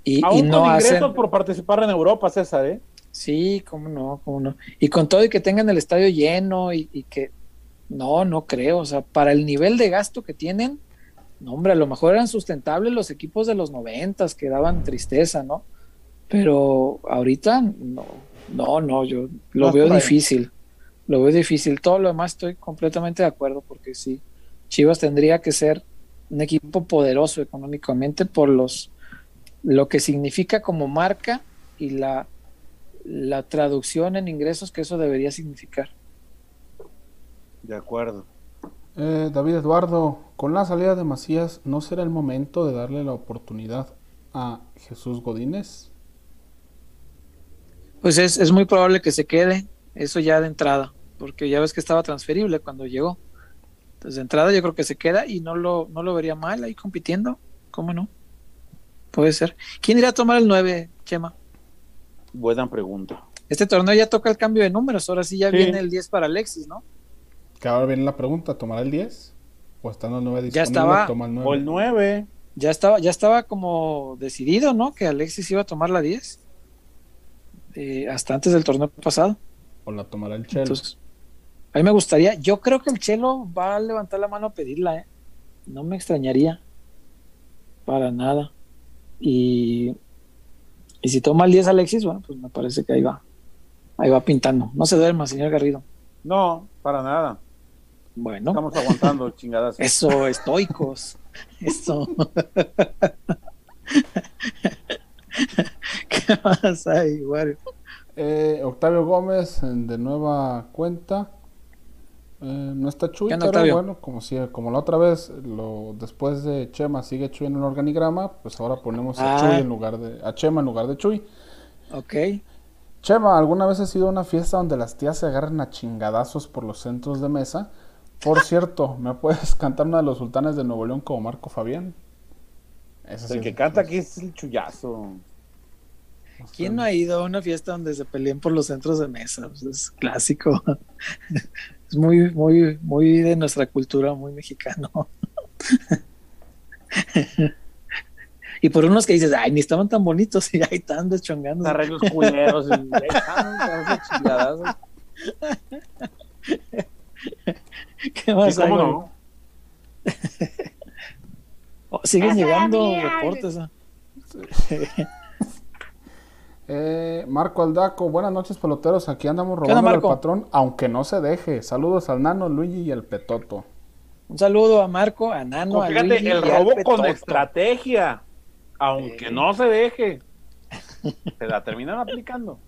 Y, 0.04 0.18
y 0.18 0.20
Aún 0.22 0.48
no 0.48 0.60
con 0.60 0.70
ingresos 0.70 0.92
hacen, 0.92 1.14
por 1.14 1.30
participar 1.30 1.82
en 1.82 1.90
Europa, 1.90 2.28
César, 2.28 2.66
¿eh? 2.66 2.80
Sí, 3.10 3.64
cómo 3.68 3.88
no, 3.88 4.20
cómo 4.24 4.40
no. 4.40 4.56
Y 4.78 4.88
con 4.88 5.08
todo 5.08 5.24
y 5.24 5.28
que 5.28 5.40
tengan 5.40 5.68
el 5.70 5.78
estadio 5.78 6.08
lleno 6.08 6.72
y, 6.72 6.88
y 6.92 7.04
que 7.04 7.30
no, 7.88 8.24
no 8.24 8.44
creo. 8.46 8.78
O 8.78 8.84
sea, 8.84 9.02
para 9.02 9.32
el 9.32 9.46
nivel 9.46 9.78
de 9.78 9.88
gasto 9.88 10.22
que 10.22 10.34
tienen, 10.34 10.78
no, 11.40 11.54
hombre, 11.54 11.72
a 11.72 11.76
lo 11.76 11.86
mejor 11.86 12.14
eran 12.14 12.28
sustentables 12.28 12.92
los 12.92 13.10
equipos 13.10 13.46
de 13.46 13.54
los 13.54 13.70
noventas 13.70 14.34
que 14.34 14.48
daban 14.48 14.84
tristeza, 14.84 15.42
¿no? 15.42 15.62
Pero 16.28 17.00
ahorita 17.08 17.60
no, 17.60 18.04
no, 18.52 18.80
no, 18.80 19.04
yo 19.04 19.28
lo 19.52 19.66
No 19.66 19.72
veo 19.72 19.88
difícil. 19.88 20.50
Lo 21.06 21.22
veo 21.22 21.32
difícil. 21.32 21.80
Todo 21.80 21.98
lo 21.98 22.08
demás 22.08 22.32
estoy 22.32 22.56
completamente 22.56 23.22
de 23.22 23.28
acuerdo 23.28 23.62
porque 23.66 23.94
sí, 23.94 24.20
Chivas 24.74 24.98
tendría 24.98 25.40
que 25.40 25.52
ser 25.52 25.84
un 26.30 26.40
equipo 26.40 26.82
poderoso 26.82 27.40
económicamente 27.40 28.26
por 28.26 28.48
los 28.48 28.90
lo 29.62 29.86
que 29.86 30.00
significa 30.00 30.62
como 30.62 30.88
marca 30.88 31.42
y 31.78 31.90
la, 31.90 32.26
la 33.04 33.44
traducción 33.44 34.16
en 34.16 34.26
ingresos 34.26 34.72
que 34.72 34.80
eso 34.80 34.98
debería 34.98 35.30
significar. 35.30 35.90
De 37.62 37.76
acuerdo. 37.76 38.26
Eh, 38.96 39.30
David 39.32 39.54
Eduardo, 39.54 40.18
con 40.34 40.54
la 40.54 40.64
salida 40.64 40.96
de 40.96 41.04
Macías, 41.04 41.60
¿no 41.64 41.80
será 41.80 42.02
el 42.02 42.10
momento 42.10 42.66
de 42.66 42.72
darle 42.72 43.04
la 43.04 43.12
oportunidad 43.12 43.94
a 44.32 44.60
Jesús 44.74 45.22
Godínez? 45.22 45.92
Pues 48.02 48.18
es, 48.18 48.38
es 48.38 48.50
muy 48.50 48.64
probable 48.64 49.00
que 49.00 49.12
se 49.12 49.24
quede, 49.24 49.68
eso 49.94 50.18
ya 50.18 50.40
de 50.40 50.48
entrada, 50.48 50.92
porque 51.16 51.48
ya 51.48 51.60
ves 51.60 51.72
que 51.72 51.78
estaba 51.78 52.02
transferible 52.02 52.58
cuando 52.58 52.86
llegó. 52.86 53.18
Entonces 54.04 54.16
de 54.16 54.20
entrada 54.20 54.52
yo 54.52 54.60
creo 54.60 54.74
que 54.74 54.84
se 54.84 54.96
queda 54.96 55.26
y 55.26 55.40
no 55.40 55.56
lo, 55.56 55.88
no 55.90 56.02
lo 56.02 56.12
vería 56.12 56.34
mal 56.34 56.62
ahí 56.62 56.74
compitiendo, 56.74 57.38
¿cómo 57.70 57.94
no? 57.94 58.06
Puede 59.10 59.32
ser. 59.32 59.56
¿Quién 59.80 59.96
irá 59.96 60.10
a 60.10 60.12
tomar 60.12 60.36
el 60.36 60.46
9, 60.46 60.90
Chema? 61.06 61.34
Buena 62.34 62.68
pregunta. 62.68 63.24
Este 63.48 63.64
torneo 63.66 63.94
ya 63.94 64.06
toca 64.10 64.28
el 64.28 64.36
cambio 64.36 64.62
de 64.62 64.68
números, 64.68 65.08
ahora 65.08 65.24
sí 65.24 65.38
ya 65.38 65.50
Sí. 65.50 65.56
viene 65.56 65.78
el 65.78 65.88
10 65.88 66.10
para 66.10 66.26
Alexis, 66.26 66.68
¿no? 66.68 66.84
Que 67.58 67.66
ahora 67.68 67.86
viene 67.86 68.04
la 68.04 68.14
pregunta, 68.14 68.58
¿tomará 68.58 68.82
el 68.82 68.90
10? 68.90 69.32
¿O 69.80 69.90
estando 69.90 70.18
el 70.18 70.24
9 70.24 70.42
disponible, 70.42 70.54
Ya 70.54 70.62
estaba. 70.64 71.06
toma 71.06 71.24
el 71.24 71.34
9? 71.36 71.48
O 71.48 71.54
el 71.54 71.64
9. 71.64 72.26
Ya 72.56 72.70
estaba, 72.70 72.98
ya 72.98 73.08
estaba 73.10 73.44
como 73.44 74.18
decidido, 74.20 74.74
¿no? 74.74 74.92
Que 74.94 75.06
Alexis 75.06 75.50
iba 75.50 75.62
a 75.62 75.64
tomar 75.64 75.88
la 75.88 76.02
10. 76.02 76.40
Eh, 77.74 78.06
hasta 78.10 78.34
antes 78.34 78.52
del 78.52 78.64
torneo 78.64 78.88
pasado. 78.90 79.38
¿O 79.84 79.92
la 79.92 80.04
tomará 80.04 80.34
el 80.36 80.46
Chelo? 80.46 80.62
Entonces, 80.64 80.98
a 81.74 81.78
mí 81.78 81.82
me 81.84 81.90
gustaría, 81.90 82.34
yo 82.34 82.60
creo 82.60 82.80
que 82.80 82.90
el 82.90 82.98
Chelo 83.00 83.46
va 83.52 83.76
a 83.76 83.80
levantar 83.80 84.20
la 84.20 84.28
mano 84.28 84.46
a 84.46 84.54
pedirla, 84.54 84.96
¿eh? 84.96 85.06
No 85.66 85.82
me 85.82 85.96
extrañaría. 85.96 86.60
Para 87.84 88.10
nada. 88.12 88.52
Y, 89.18 89.94
y 91.02 91.08
si 91.08 91.20
toma 91.20 91.46
el 91.46 91.52
10 91.52 91.66
Alexis, 91.68 92.04
bueno, 92.04 92.22
pues 92.26 92.38
me 92.38 92.48
parece 92.48 92.84
que 92.84 92.92
ahí 92.92 93.02
va. 93.02 93.22
Ahí 93.98 94.08
va 94.08 94.20
pintando. 94.20 94.70
No 94.74 94.86
se 94.86 94.96
duerma, 94.96 95.26
señor 95.26 95.50
Garrido. 95.50 95.82
No, 96.22 96.68
para 96.82 97.02
nada. 97.02 97.38
Bueno, 98.14 98.52
Estamos 98.52 98.76
aguantando 98.76 99.30
chingadas. 99.36 99.80
eso, 99.80 100.26
estoicos. 100.28 101.18
Eso. 101.60 102.06
¿Qué 106.08 106.38
más 106.44 106.86
hay, 106.86 107.20
Wario? 107.22 107.56
Eh, 108.14 108.60
Octavio 108.62 109.04
Gómez, 109.04 109.58
de 109.62 109.98
nueva 109.98 110.68
cuenta. 110.70 111.28
Eh, 112.40 112.72
no 112.74 112.88
está 112.88 113.10
Chuy, 113.12 113.28
¿Qué 113.28 113.34
onda, 113.34 113.50
pero 113.50 113.74
bueno, 113.74 114.00
como, 114.00 114.20
si, 114.20 114.36
como 114.52 114.70
la 114.70 114.80
otra 114.80 114.98
vez, 114.98 115.30
lo, 115.44 115.94
después 115.98 116.42
de 116.44 116.70
Chema 116.72 117.02
sigue 117.02 117.30
Chuy 117.30 117.46
en 117.46 117.56
el 117.56 117.62
organigrama, 117.62 118.32
pues 118.42 118.58
ahora 118.60 118.82
ponemos 118.82 119.18
a 119.18 119.36
Ah. 119.36 119.40
Chuy 119.40 119.60
en 119.60 119.68
lugar 119.68 119.98
de, 119.98 120.20
a 120.26 120.34
Chema 120.34 120.60
en 120.60 120.66
lugar 120.66 120.86
de 120.86 120.96
Chuy. 120.96 121.24
Ok. 121.92 122.14
Chema, 123.02 123.38
¿alguna 123.38 123.66
vez 123.66 123.80
has 123.80 123.94
ido 123.94 124.08
a 124.08 124.10
una 124.10 124.24
fiesta 124.24 124.56
donde 124.56 124.76
las 124.76 124.96
tías 124.96 125.18
se 125.18 125.26
agarran 125.26 125.60
a 125.60 125.70
chingadazos 125.70 126.48
por 126.48 126.64
los 126.64 126.78
centros 126.80 127.20
de 127.20 127.28
mesa? 127.28 127.70
Por 128.22 128.40
cierto, 128.44 128.96
¿me 128.96 129.14
puedes 129.14 129.54
cantar 129.54 129.86
una 129.86 129.98
de 129.98 130.02
los 130.04 130.18
sultanes 130.18 130.56
de 130.56 130.64
Nuevo 130.64 130.84
León 130.86 131.00
como 131.00 131.20
Marco 131.20 131.48
Fabián? 131.50 131.94
Sí 133.16 133.32
El 133.34 133.38
es- 133.38 133.42
que 133.42 133.54
canta 133.54 133.82
aquí 133.82 133.98
es 133.98 134.18
el 134.18 134.32
chullazo. 134.34 135.12
¿Quién 136.56 136.74
no 136.76 136.82
ha 136.82 136.90
ido 136.90 137.20
a 137.20 137.24
una 137.24 137.40
fiesta 137.40 137.72
donde 137.72 137.94
se 137.94 138.04
peleen 138.04 138.40
por 138.40 138.50
los 138.52 138.66
centros 138.66 138.98
de 138.98 139.06
mesa? 139.06 139.48
Pues 139.48 139.62
es 139.62 139.90
clásico. 139.92 140.62
Es 141.94 141.98
muy, 141.98 142.28
muy, 142.32 142.76
muy 142.82 143.18
de 143.18 143.36
nuestra 143.36 143.66
cultura, 143.66 144.14
muy 144.14 144.32
mexicano. 144.32 144.90
Y 148.60 148.70
por 148.70 148.84
unos 148.86 149.04
que 149.04 149.12
dices, 149.12 149.32
ay, 149.36 149.50
ni 149.50 149.60
estaban 149.60 149.90
tan 149.90 150.02
bonitos 150.02 150.54
y 150.54 150.62
ahí 150.62 150.78
están 150.78 151.10
deschongando. 151.10 151.68
Arreglos 151.68 152.00
culeros. 152.10 152.66
y-. 152.66 152.90
¿Qué 158.14 158.34
más 158.34 158.54
Sí, 158.54 158.62
hay, 158.62 158.70
no. 158.70 159.12
Oh, 161.90 162.00
siguen 162.04 162.36
llegando 162.36 162.96
reportes. 163.02 163.58
Eh, 166.66 167.24
Marco 167.28 167.62
Aldaco, 167.62 168.08
buenas 168.08 168.32
noches 168.32 168.56
peloteros, 168.56 169.08
aquí 169.08 169.28
andamos 169.28 169.58
onda, 169.58 169.74
robando 169.74 169.90
al 169.90 170.00
patrón, 170.00 170.46
aunque 170.50 170.88
no 170.88 171.04
se 171.04 171.20
deje. 171.20 171.62
Saludos 171.62 172.08
al 172.08 172.22
Nano, 172.22 172.48
Luigi 172.48 172.80
y 172.82 172.92
al 172.92 173.04
Petoto. 173.04 173.64
Un 174.28 174.38
saludo 174.38 174.80
a 174.80 174.88
Marco, 174.88 175.30
a 175.30 175.44
Nano, 175.44 175.82
a 175.82 175.88
Fíjate, 175.88 176.06
Luigi 176.08 176.26
el 176.28 176.32
y 176.32 176.36
al 176.36 176.42
robo 176.64 176.72
con 176.82 177.04
estrategia. 177.06 178.22
Aunque 178.78 179.26
Eh. 179.26 179.30
no 179.30 179.52
se 179.54 179.64
deje. 179.64 180.20
Se 181.38 181.46
la 181.46 181.62
terminan 181.62 181.98
aplicando. 181.98 182.58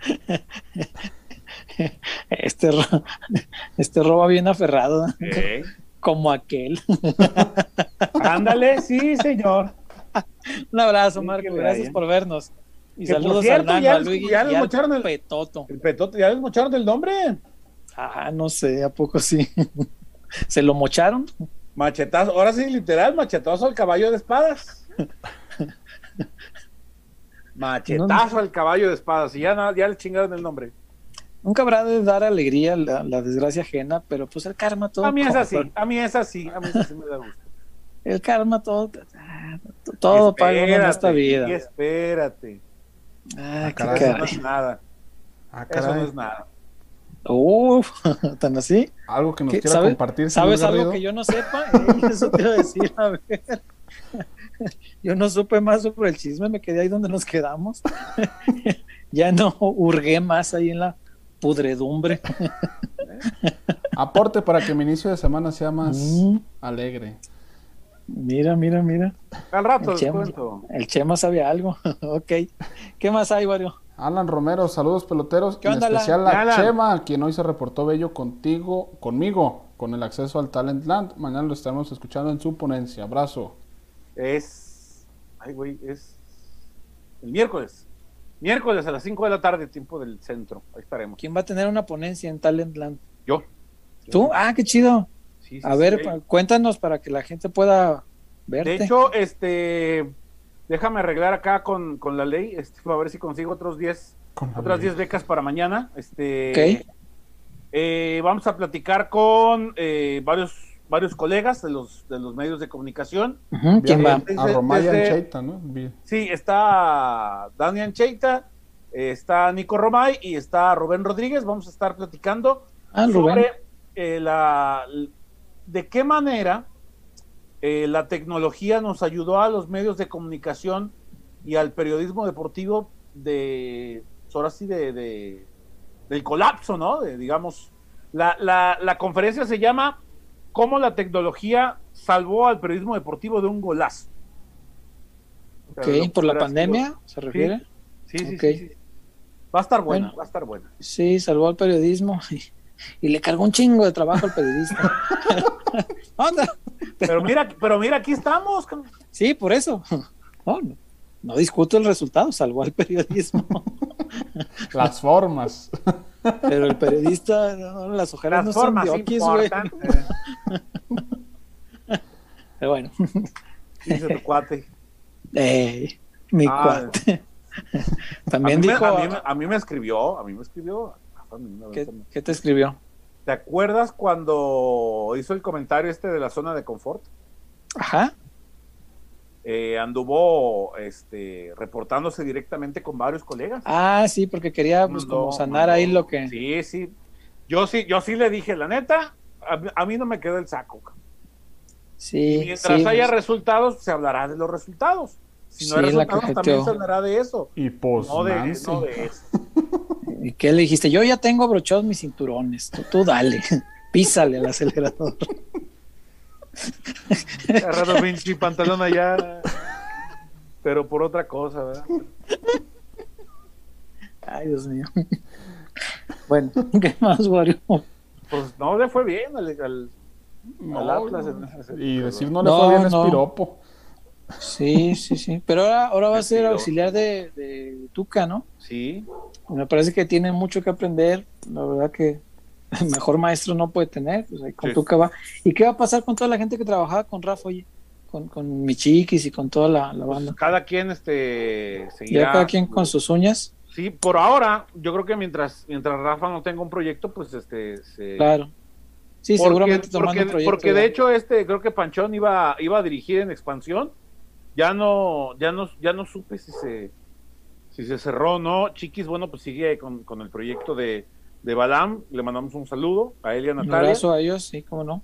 Este, 2.28 2.70
ro- 2.70 3.02
este 3.76 4.02
roba 4.02 4.26
bien 4.26 4.46
aferrado, 4.48 5.06
como 5.98 6.30
aquel. 6.30 6.78
Ándale, 8.20 8.80
sí, 8.82 9.16
señor. 9.16 9.72
Un 10.72 10.80
abrazo, 10.80 11.22
Marco. 11.22 11.52
Gracias 11.54 11.90
por 11.90 12.06
vernos. 12.06 12.52
Y 12.96 13.06
Que 13.06 13.14
por 13.14 13.22
saludos 13.22 13.42
cierto, 13.44 13.60
al 13.60 13.66
Nano, 13.66 13.80
ya 13.80 13.94
a 13.94 13.98
les- 13.98 14.06
Luigi 14.06 14.28
ya 14.30 14.44
les 14.44 14.58
mocharon 14.58 14.92
el- 14.94 15.02
Petoto. 15.02 15.66
El 15.68 15.80
¿ya 16.18 16.28
les 16.30 16.38
mocharon 16.40 16.74
el 16.74 16.84
nombre? 16.84 17.12
Ah, 17.96 18.30
no 18.32 18.48
sé, 18.48 18.82
¿a 18.84 18.88
poco 18.90 19.18
sí? 19.18 19.48
¿Se 20.48 20.62
lo 20.62 20.74
mocharon? 20.74 21.26
Machetazo, 21.74 22.32
ahora 22.32 22.52
sí, 22.52 22.66
literal, 22.68 23.14
machetazo 23.14 23.66
al 23.66 23.74
caballo 23.74 24.10
de 24.10 24.16
espadas. 24.16 24.86
Machetazo 27.54 28.38
al 28.38 28.50
caballo 28.50 28.88
de 28.88 28.94
espadas. 28.94 29.34
Y 29.34 29.40
ya, 29.40 29.54
ya 29.74 29.88
le 29.88 29.96
chingaron 29.96 30.32
el 30.32 30.42
nombre. 30.42 30.72
Nunca 31.42 31.62
habrá 31.62 31.84
de 31.84 32.02
dar 32.02 32.22
alegría 32.22 32.76
la, 32.76 33.02
la 33.02 33.22
desgracia 33.22 33.62
ajena, 33.62 34.02
pero 34.06 34.26
pues 34.26 34.44
el 34.46 34.54
karma 34.54 34.90
todo. 34.90 35.06
A 35.06 35.12
mí 35.12 35.22
es 35.22 35.34
así, 35.34 35.56
a 35.74 35.86
mí 35.86 35.98
es 35.98 36.14
así, 36.14 36.50
a 36.54 36.60
mí 36.60 36.66
es 36.68 36.76
así 36.76 36.94
me 36.94 37.06
da 37.06 37.16
gusto. 37.16 37.32
El 38.02 38.18
karma 38.22 38.62
todo. 38.62 38.90
ah, 39.14 39.58
Todo 39.98 40.34
paga 40.34 40.52
en 40.58 40.82
esta 40.84 41.10
vida. 41.10 41.46
y 41.50 41.52
espérate. 41.52 42.62
Ah, 43.38 43.68
qué 43.68 43.74
caray. 43.74 43.96
Eso 44.02 44.18
no 44.18 44.24
es 44.24 44.40
nada. 44.42 44.80
Ah, 45.52 45.66
Eso 45.68 45.94
no 45.94 46.04
es 46.04 46.14
nada. 46.14 46.46
Uf, 47.28 47.90
tan 48.38 48.56
así. 48.56 48.90
Algo 49.06 49.34
que 49.34 49.44
nos 49.44 49.52
quiera 49.52 49.70
¿Sabe- 49.70 49.88
compartir, 49.88 50.30
¿Sabes 50.30 50.62
algo 50.62 50.76
Garrido? 50.76 50.92
que 50.92 51.00
yo 51.02 51.12
no 51.12 51.22
sepa? 51.24 51.64
Eh, 51.72 52.06
eso 52.10 52.30
te 52.30 52.42
iba 52.42 52.50
a 52.52 52.56
decir, 52.56 52.92
a 52.96 53.08
ver. 53.08 53.20
Yo 55.02 55.16
no 55.16 55.28
supe 55.30 55.58
más 55.60 55.82
sobre 55.82 56.10
el 56.10 56.16
chisme, 56.18 56.48
me 56.50 56.60
quedé 56.60 56.82
ahí 56.82 56.88
donde 56.88 57.08
nos 57.08 57.24
quedamos. 57.24 57.82
ya 59.10 59.32
no 59.32 59.56
hurgué 59.58 60.20
más 60.20 60.52
ahí 60.54 60.70
en 60.70 60.80
la 60.80 60.96
pudredumbre. 61.40 62.20
Aporte 63.96 64.42
para 64.42 64.60
que 64.64 64.74
mi 64.74 64.84
inicio 64.84 65.10
de 65.10 65.16
semana 65.16 65.50
sea 65.50 65.70
más 65.70 65.96
Mm. 65.96 66.36
alegre. 66.60 67.16
Mira, 68.12 68.56
mira, 68.56 68.82
mira. 68.82 69.14
Al 69.52 69.64
rato 69.64 69.84
El 69.84 69.90
les 69.90 70.00
Chema, 70.00 70.22
cuento. 70.22 70.62
el 70.70 70.86
Chema 70.86 71.16
sabe 71.16 71.42
algo. 71.44 71.76
ok. 72.02 72.32
¿Qué 72.98 73.10
más 73.10 73.30
hay, 73.32 73.46
Wario? 73.46 73.74
Alan 73.96 74.26
Romero, 74.28 74.66
saludos 74.68 75.04
peloteros. 75.04 75.58
¿Qué 75.58 75.68
en 75.68 75.74
onda, 75.74 75.86
Alan? 75.86 75.96
especial 75.98 76.26
a 76.26 76.40
Alan. 76.40 76.56
Chema, 76.56 77.04
quien 77.04 77.22
hoy 77.22 77.32
se 77.32 77.42
reportó 77.42 77.86
bello 77.86 78.12
contigo, 78.12 78.92
conmigo, 79.00 79.66
con 79.76 79.94
el 79.94 80.02
acceso 80.02 80.38
al 80.38 80.50
Talent 80.50 80.86
Land. 80.86 81.16
Mañana 81.16 81.42
lo 81.42 81.52
estaremos 81.52 81.92
escuchando 81.92 82.30
en 82.30 82.40
su 82.40 82.56
ponencia. 82.56 83.04
Abrazo. 83.04 83.56
Es. 84.16 85.06
Ay, 85.38 85.52
güey, 85.54 85.78
es. 85.86 86.16
El 87.22 87.30
miércoles. 87.32 87.86
Miércoles 88.40 88.86
a 88.86 88.90
las 88.90 89.02
5 89.02 89.24
de 89.24 89.30
la 89.30 89.40
tarde, 89.40 89.66
tiempo 89.66 89.98
del 90.00 90.18
centro. 90.22 90.62
Ahí 90.74 90.80
estaremos. 90.82 91.18
¿Quién 91.18 91.36
va 91.36 91.40
a 91.40 91.44
tener 91.44 91.68
una 91.68 91.84
ponencia 91.84 92.30
en 92.30 92.40
Talentland? 92.40 92.98
Yo. 93.26 93.42
¿Tú? 94.10 94.30
Ah, 94.32 94.52
qué 94.56 94.64
chido. 94.64 95.08
Sí, 95.50 95.60
sí, 95.60 95.66
A 95.68 95.74
ver, 95.74 96.00
sí. 96.02 96.08
cuéntanos 96.28 96.78
para 96.78 97.00
que 97.02 97.10
la 97.10 97.22
gente 97.22 97.48
pueda 97.48 98.04
verte. 98.46 98.78
De 98.78 98.84
hecho, 98.84 99.12
este, 99.12 100.08
déjame 100.68 101.00
arreglar 101.00 101.34
acá 101.34 101.62
con, 101.64 101.98
con 101.98 102.16
la 102.16 102.24
ley, 102.24 102.54
este, 102.56 102.80
a 102.88 102.94
ver 102.96 103.10
si 103.10 103.18
consigo 103.18 103.52
otros 103.52 103.76
10, 103.76 104.16
Con 104.34 104.52
la 104.52 104.60
otras 104.60 104.78
ley. 104.78 104.86
10 104.86 104.96
becas 104.96 105.24
para 105.24 105.42
mañana. 105.42 105.90
Este, 105.96 106.84
eh, 107.72 108.20
vamos 108.22 108.46
a 108.46 108.56
platicar 108.56 109.08
con 109.08 109.72
eh, 109.76 110.22
varios, 110.24 110.56
varios 110.88 111.14
colegas 111.16 111.62
de 111.62 111.70
los, 111.70 112.06
de 112.08 112.18
los 112.20 112.34
medios 112.36 112.60
de 112.60 112.68
comunicación. 112.68 113.38
¿Quién 113.84 114.04
va? 114.06 114.18
Desde- 114.24 114.40
A 114.40 114.46
Romaya 114.54 114.92
desde- 114.92 115.12
Cheita, 115.14 115.42
¿no? 115.42 115.60
Vi- 115.64 115.90
Sí, 116.04 116.28
está 116.30 117.48
Dani 117.58 117.80
Ancheita, 117.80 118.48
está 118.92 119.52
Nico 119.52 119.76
Romay 119.78 120.18
y 120.22 120.36
está 120.36 120.74
Rubén 120.76 121.02
Rodríguez. 121.04 121.44
Vamos 121.44 121.66
a 121.66 121.70
estar 121.70 121.96
platicando 121.96 122.66
Ah, 122.92 123.06
Rubén. 123.06 123.12
sobre 123.34 123.46
eh, 123.96 124.18
la, 124.20 124.84
de 125.72 125.88
qué 125.88 126.04
manera 126.04 126.70
eh, 127.60 127.86
la 127.88 128.08
tecnología 128.08 128.80
nos 128.80 129.02
ayudó 129.02 129.40
a 129.40 129.48
los 129.50 129.68
medios 129.68 129.96
de 129.96 130.08
comunicación 130.08 130.96
y 131.44 131.56
al 131.56 131.74
periodismo 131.74 132.26
deportivo 132.26 132.94
de, 133.12 134.06
ahora 134.34 134.50
sí, 134.50 134.66
de, 134.66 134.92
de- 134.92 135.50
del 136.08 136.22
colapso, 136.24 136.78
¿no? 136.78 137.00
De, 137.00 137.16
digamos, 137.18 137.74
la, 138.12 138.36
la, 138.40 138.78
la 138.82 138.98
conferencia 138.98 139.46
se 139.46 139.58
llama 139.58 140.02
¿Cómo 140.52 140.78
la 140.80 140.94
tecnología 140.96 141.80
salvó 141.92 142.46
al 142.48 142.60
periodismo 142.60 142.94
deportivo 142.94 143.40
de 143.40 143.48
un 143.48 143.60
golazo? 143.60 144.10
Ok, 145.66 145.88
por 146.14 146.24
la 146.24 146.36
pandemia, 146.36 147.00
¿se 147.06 147.20
refiere? 147.20 147.62
Sí, 148.04 148.26
sí, 148.26 148.38
sí, 148.38 148.54
sí. 148.54 148.68
Va 149.54 149.60
a 149.60 149.62
estar 149.62 149.82
buena, 149.82 150.08
Bueno. 150.08 150.18
va 150.18 150.24
a 150.24 150.26
estar 150.26 150.44
buena. 150.44 150.74
Sí, 150.80 151.20
salvó 151.20 151.48
al 151.48 151.56
periodismo 151.56 152.20
y, 153.00 153.08
le 153.08 153.20
cargó 153.20 153.44
un 153.44 153.52
chingo 153.52 153.84
de 153.84 153.92
trabajo 153.92 154.26
al 154.26 154.34
periodista. 154.34 154.92
Onda. 156.16 156.48
Pero 156.98 157.22
mira, 157.22 157.48
pero 157.60 157.78
mira, 157.78 157.96
aquí 157.98 158.12
estamos. 158.12 158.66
Sí, 159.10 159.34
por 159.34 159.52
eso. 159.52 159.82
No, 161.22 161.36
discuto 161.36 161.76
el 161.76 161.84
resultado, 161.84 162.32
salvó 162.32 162.62
al 162.62 162.72
periodismo. 162.72 163.46
Las 164.72 165.00
formas. 165.00 165.70
Pero 166.42 166.66
el 166.66 166.76
periodista, 166.76 167.56
no, 167.56 167.88
las 167.90 168.12
ojeras 168.12 168.44
Las 168.44 168.46
no 168.46 168.52
son 168.52 168.62
formas 168.64 168.84
diokis, 168.84 169.22
güey. 169.22 169.44
importan. 169.44 169.70
Pero 172.58 172.70
bueno, 172.72 172.90
Dice 173.86 174.08
tu 174.14 174.22
cuate. 174.22 174.66
eh, 175.34 175.98
mi 176.30 176.46
Ah. 176.48 176.62
cuate. 176.90 177.22
También 178.30 178.58
a 178.58 178.62
dijo, 178.62 178.80
me, 178.96 179.02
a, 179.04 179.08
mí, 179.08 179.14
a 179.24 179.34
mí 179.34 179.46
me 179.46 179.56
escribió, 179.56 180.18
a 180.18 180.24
mí 180.24 180.32
me 180.34 180.42
escribió. 180.42 180.94
¿Qué, 182.10 182.22
te 182.22 182.32
escribió? 182.32 182.76
¿Te 183.24 183.32
acuerdas 183.32 183.92
cuando 183.92 185.14
hizo 185.18 185.34
el 185.34 185.42
comentario 185.42 185.90
este 185.90 186.08
de 186.08 186.18
la 186.18 186.30
zona 186.30 186.54
de 186.54 186.64
confort? 186.64 187.02
Ajá. 187.76 188.14
Eh, 189.44 189.78
anduvo 189.78 190.76
este, 190.76 191.52
reportándose 191.56 192.24
directamente 192.24 192.82
con 192.82 192.98
varios 192.98 193.24
colegas. 193.24 193.62
Ah, 193.66 194.06
sí, 194.08 194.26
porque 194.26 194.52
quería 194.52 194.86
pues 194.88 195.04
Mandó- 195.04 195.20
como 195.20 195.32
sanar 195.32 195.68
mandó- 195.68 195.72
ahí 195.72 195.86
lo 195.86 196.06
que... 196.06 196.28
Sí, 196.28 196.62
sí. 196.62 196.92
Yo 197.48 197.66
sí, 197.66 197.84
yo 197.88 198.00
sí 198.00 198.16
le 198.16 198.30
dije, 198.30 198.54
la 198.56 198.68
neta, 198.68 199.14
a, 199.48 199.56
mí- 199.56 199.70
a 199.74 199.86
mí 199.86 199.96
no 199.98 200.06
me 200.06 200.20
quedó 200.20 200.38
el 200.38 200.46
saco. 200.46 200.80
Sí, 201.96 202.34
Y 202.36 202.38
mientras 202.46 202.80
sí, 202.80 202.86
haya 202.86 203.04
pues, 203.04 203.10
resultados, 203.10 203.82
se 203.82 203.90
hablará 203.90 204.28
de 204.28 204.36
los 204.36 204.48
resultados. 204.50 205.18
Si 205.50 205.68
no 205.68 205.74
Sí, 205.74 205.84
hay 205.84 205.92
la 205.92 206.04
resultados, 206.04 206.34
también 206.34 206.64
se 206.64 206.70
hablará 206.70 207.02
de 207.02 207.18
eso. 207.18 207.50
Y 207.54 207.68
pues 207.70 208.06
No 208.08 208.24
de, 208.24 208.34
no 208.66 208.80
de 208.80 209.04
eso. 209.04 209.24
¿Y 210.22 210.32
qué 210.32 210.52
le 210.52 210.62
dijiste? 210.62 210.90
Yo 210.90 211.02
ya 211.02 211.16
tengo 211.18 211.44
abrochados 211.44 211.84
mis 211.84 212.00
cinturones, 212.00 212.70
tú, 212.70 212.82
tú 212.90 213.04
dale, 213.04 213.42
písale 213.92 214.38
al 214.38 214.46
acelerador. 214.46 215.16
Agarrado 217.48 218.00
pinche 218.00 218.34
pantalón 218.36 218.82
allá. 218.82 219.40
Pero 220.62 220.86
por 220.86 221.02
otra 221.02 221.26
cosa, 221.26 221.64
¿verdad? 221.64 221.84
Ay, 224.26 224.48
Dios 224.48 224.66
mío. 224.66 224.84
Bueno, 226.28 226.50
¿qué 226.80 226.94
más, 227.00 227.26
Wario? 227.26 227.58
Pues 227.66 228.54
no 228.58 228.76
le 228.78 228.88
fue 228.88 229.04
bien 229.04 229.36
al, 229.36 229.48
al, 229.60 229.90
No, 230.60 230.78
al 230.80 230.90
Atlas. 230.90 231.26
en 231.26 231.44
ese- 231.44 231.74
y 231.82 231.98
decir 231.98 232.30
no 232.30 232.42
le 232.42 232.50
No, 232.50 232.58
fue 232.58 232.68
bien 232.76 232.86
es 232.86 232.94
piropo. 232.94 233.58
Sí, 234.38 234.94
sí, 234.94 235.16
sí. 235.16 235.42
Pero 235.46 235.62
ahora, 235.62 235.86
ahora 235.88 236.08
va 236.10 236.18
a 236.18 236.22
ser 236.22 236.46
auxiliar 236.46 236.92
de, 236.92 237.30
de 237.36 237.76
Tuca, 237.92 238.26
¿no? 238.26 238.44
Sí, 238.58 239.04
Me 239.48 239.66
parece 239.66 239.92
que 239.92 240.04
tiene 240.04 240.30
mucho 240.32 240.62
que 240.62 240.70
aprender. 240.70 241.26
La 241.52 241.64
verdad 241.64 241.90
que 241.90 242.20
el 242.80 242.90
mejor 242.90 243.18
maestro 243.18 243.54
no 243.54 243.70
puede 243.70 243.86
tener. 243.88 244.26
Pues 244.26 244.42
ahí 244.42 244.52
con 244.52 244.70
Sí. 244.70 244.74
Tuca 244.74 244.96
va. 244.96 245.10
¿Y 245.44 245.52
qué 245.52 245.64
va 245.64 245.70
a 245.70 245.76
pasar 245.76 246.04
con 246.04 246.14
toda 246.14 246.28
la 246.28 246.38
gente 246.38 246.56
que 246.56 246.64
trabajaba 246.64 247.04
con 247.04 247.20
Rafa, 247.22 247.48
oye? 247.48 247.66
Con, 248.10 248.26
con 248.28 248.62
Michiquis 248.64 249.24
y 249.26 249.30
con 249.30 249.48
toda 249.50 249.68
la, 249.68 249.92
la 249.92 250.04
banda. 250.04 250.34
cada 250.36 250.64
quien 250.64 250.90
este 250.90 251.88
seguirá. 251.96 252.20
Ya 252.22 252.32
cada 252.32 252.46
quien 252.46 252.66
con 252.66 252.84
sus 252.86 253.08
uñas. 253.10 253.54
Sí, 253.74 253.90
por 253.90 254.16
ahora, 254.16 254.66
yo 254.74 254.92
creo 254.92 255.04
que 255.04 255.14
mientras 255.16 255.64
mientras 255.68 255.96
Rafa 256.00 256.28
no 256.28 256.42
tenga 256.42 256.60
un 256.60 256.68
proyecto, 256.70 257.12
pues 257.12 257.32
este 257.34 257.76
se 257.84 258.16
Claro. 258.16 258.50
Sí, 259.20 259.34
Porque- 259.36 259.48
seguramente 259.48 259.88
tomando 259.88 260.08
porque, 260.12 260.22
un 260.24 260.28
proyecto. 260.30 260.50
porque 260.50 260.68
ya. 260.68 260.74
de 260.74 260.84
hecho 260.86 261.08
este 261.10 261.46
creo 261.46 261.60
que 261.60 261.70
Panchón 261.70 262.12
iba 262.14 262.56
iba 262.58 262.78
a 262.78 262.82
dirigir 262.82 263.20
en 263.20 263.30
expansión. 263.30 263.92
Ya 264.56 264.74
no 264.74 265.36
ya 265.38 265.52
no 265.52 265.68
ya 265.80 265.92
no 265.92 266.04
supe 266.04 266.38
si 266.38 266.50
se 266.52 266.90
si 267.70 267.84
se 267.84 267.98
cerró 267.98 268.34
o 268.34 268.38
no. 268.38 268.68
Chiquis, 268.74 269.06
bueno, 269.06 269.30
pues 269.30 269.42
sigue 269.42 269.78
con, 269.78 270.02
con 270.04 270.20
el 270.20 270.30
proyecto 270.30 270.74
de 270.74 271.06
de 271.42 271.54
Balam, 271.54 272.02
le 272.10 272.22
mandamos 272.22 272.54
un 272.54 272.66
saludo 272.66 273.14
a 273.22 273.34
él 273.34 273.46
y 273.46 273.48
a 273.48 273.52
Un 273.52 273.56
Natalia. 273.58 273.78
abrazo 273.78 274.12
a 274.12 274.20
ellos, 274.20 274.44
sí, 274.44 274.62
cómo 274.62 274.84
no. 274.84 275.02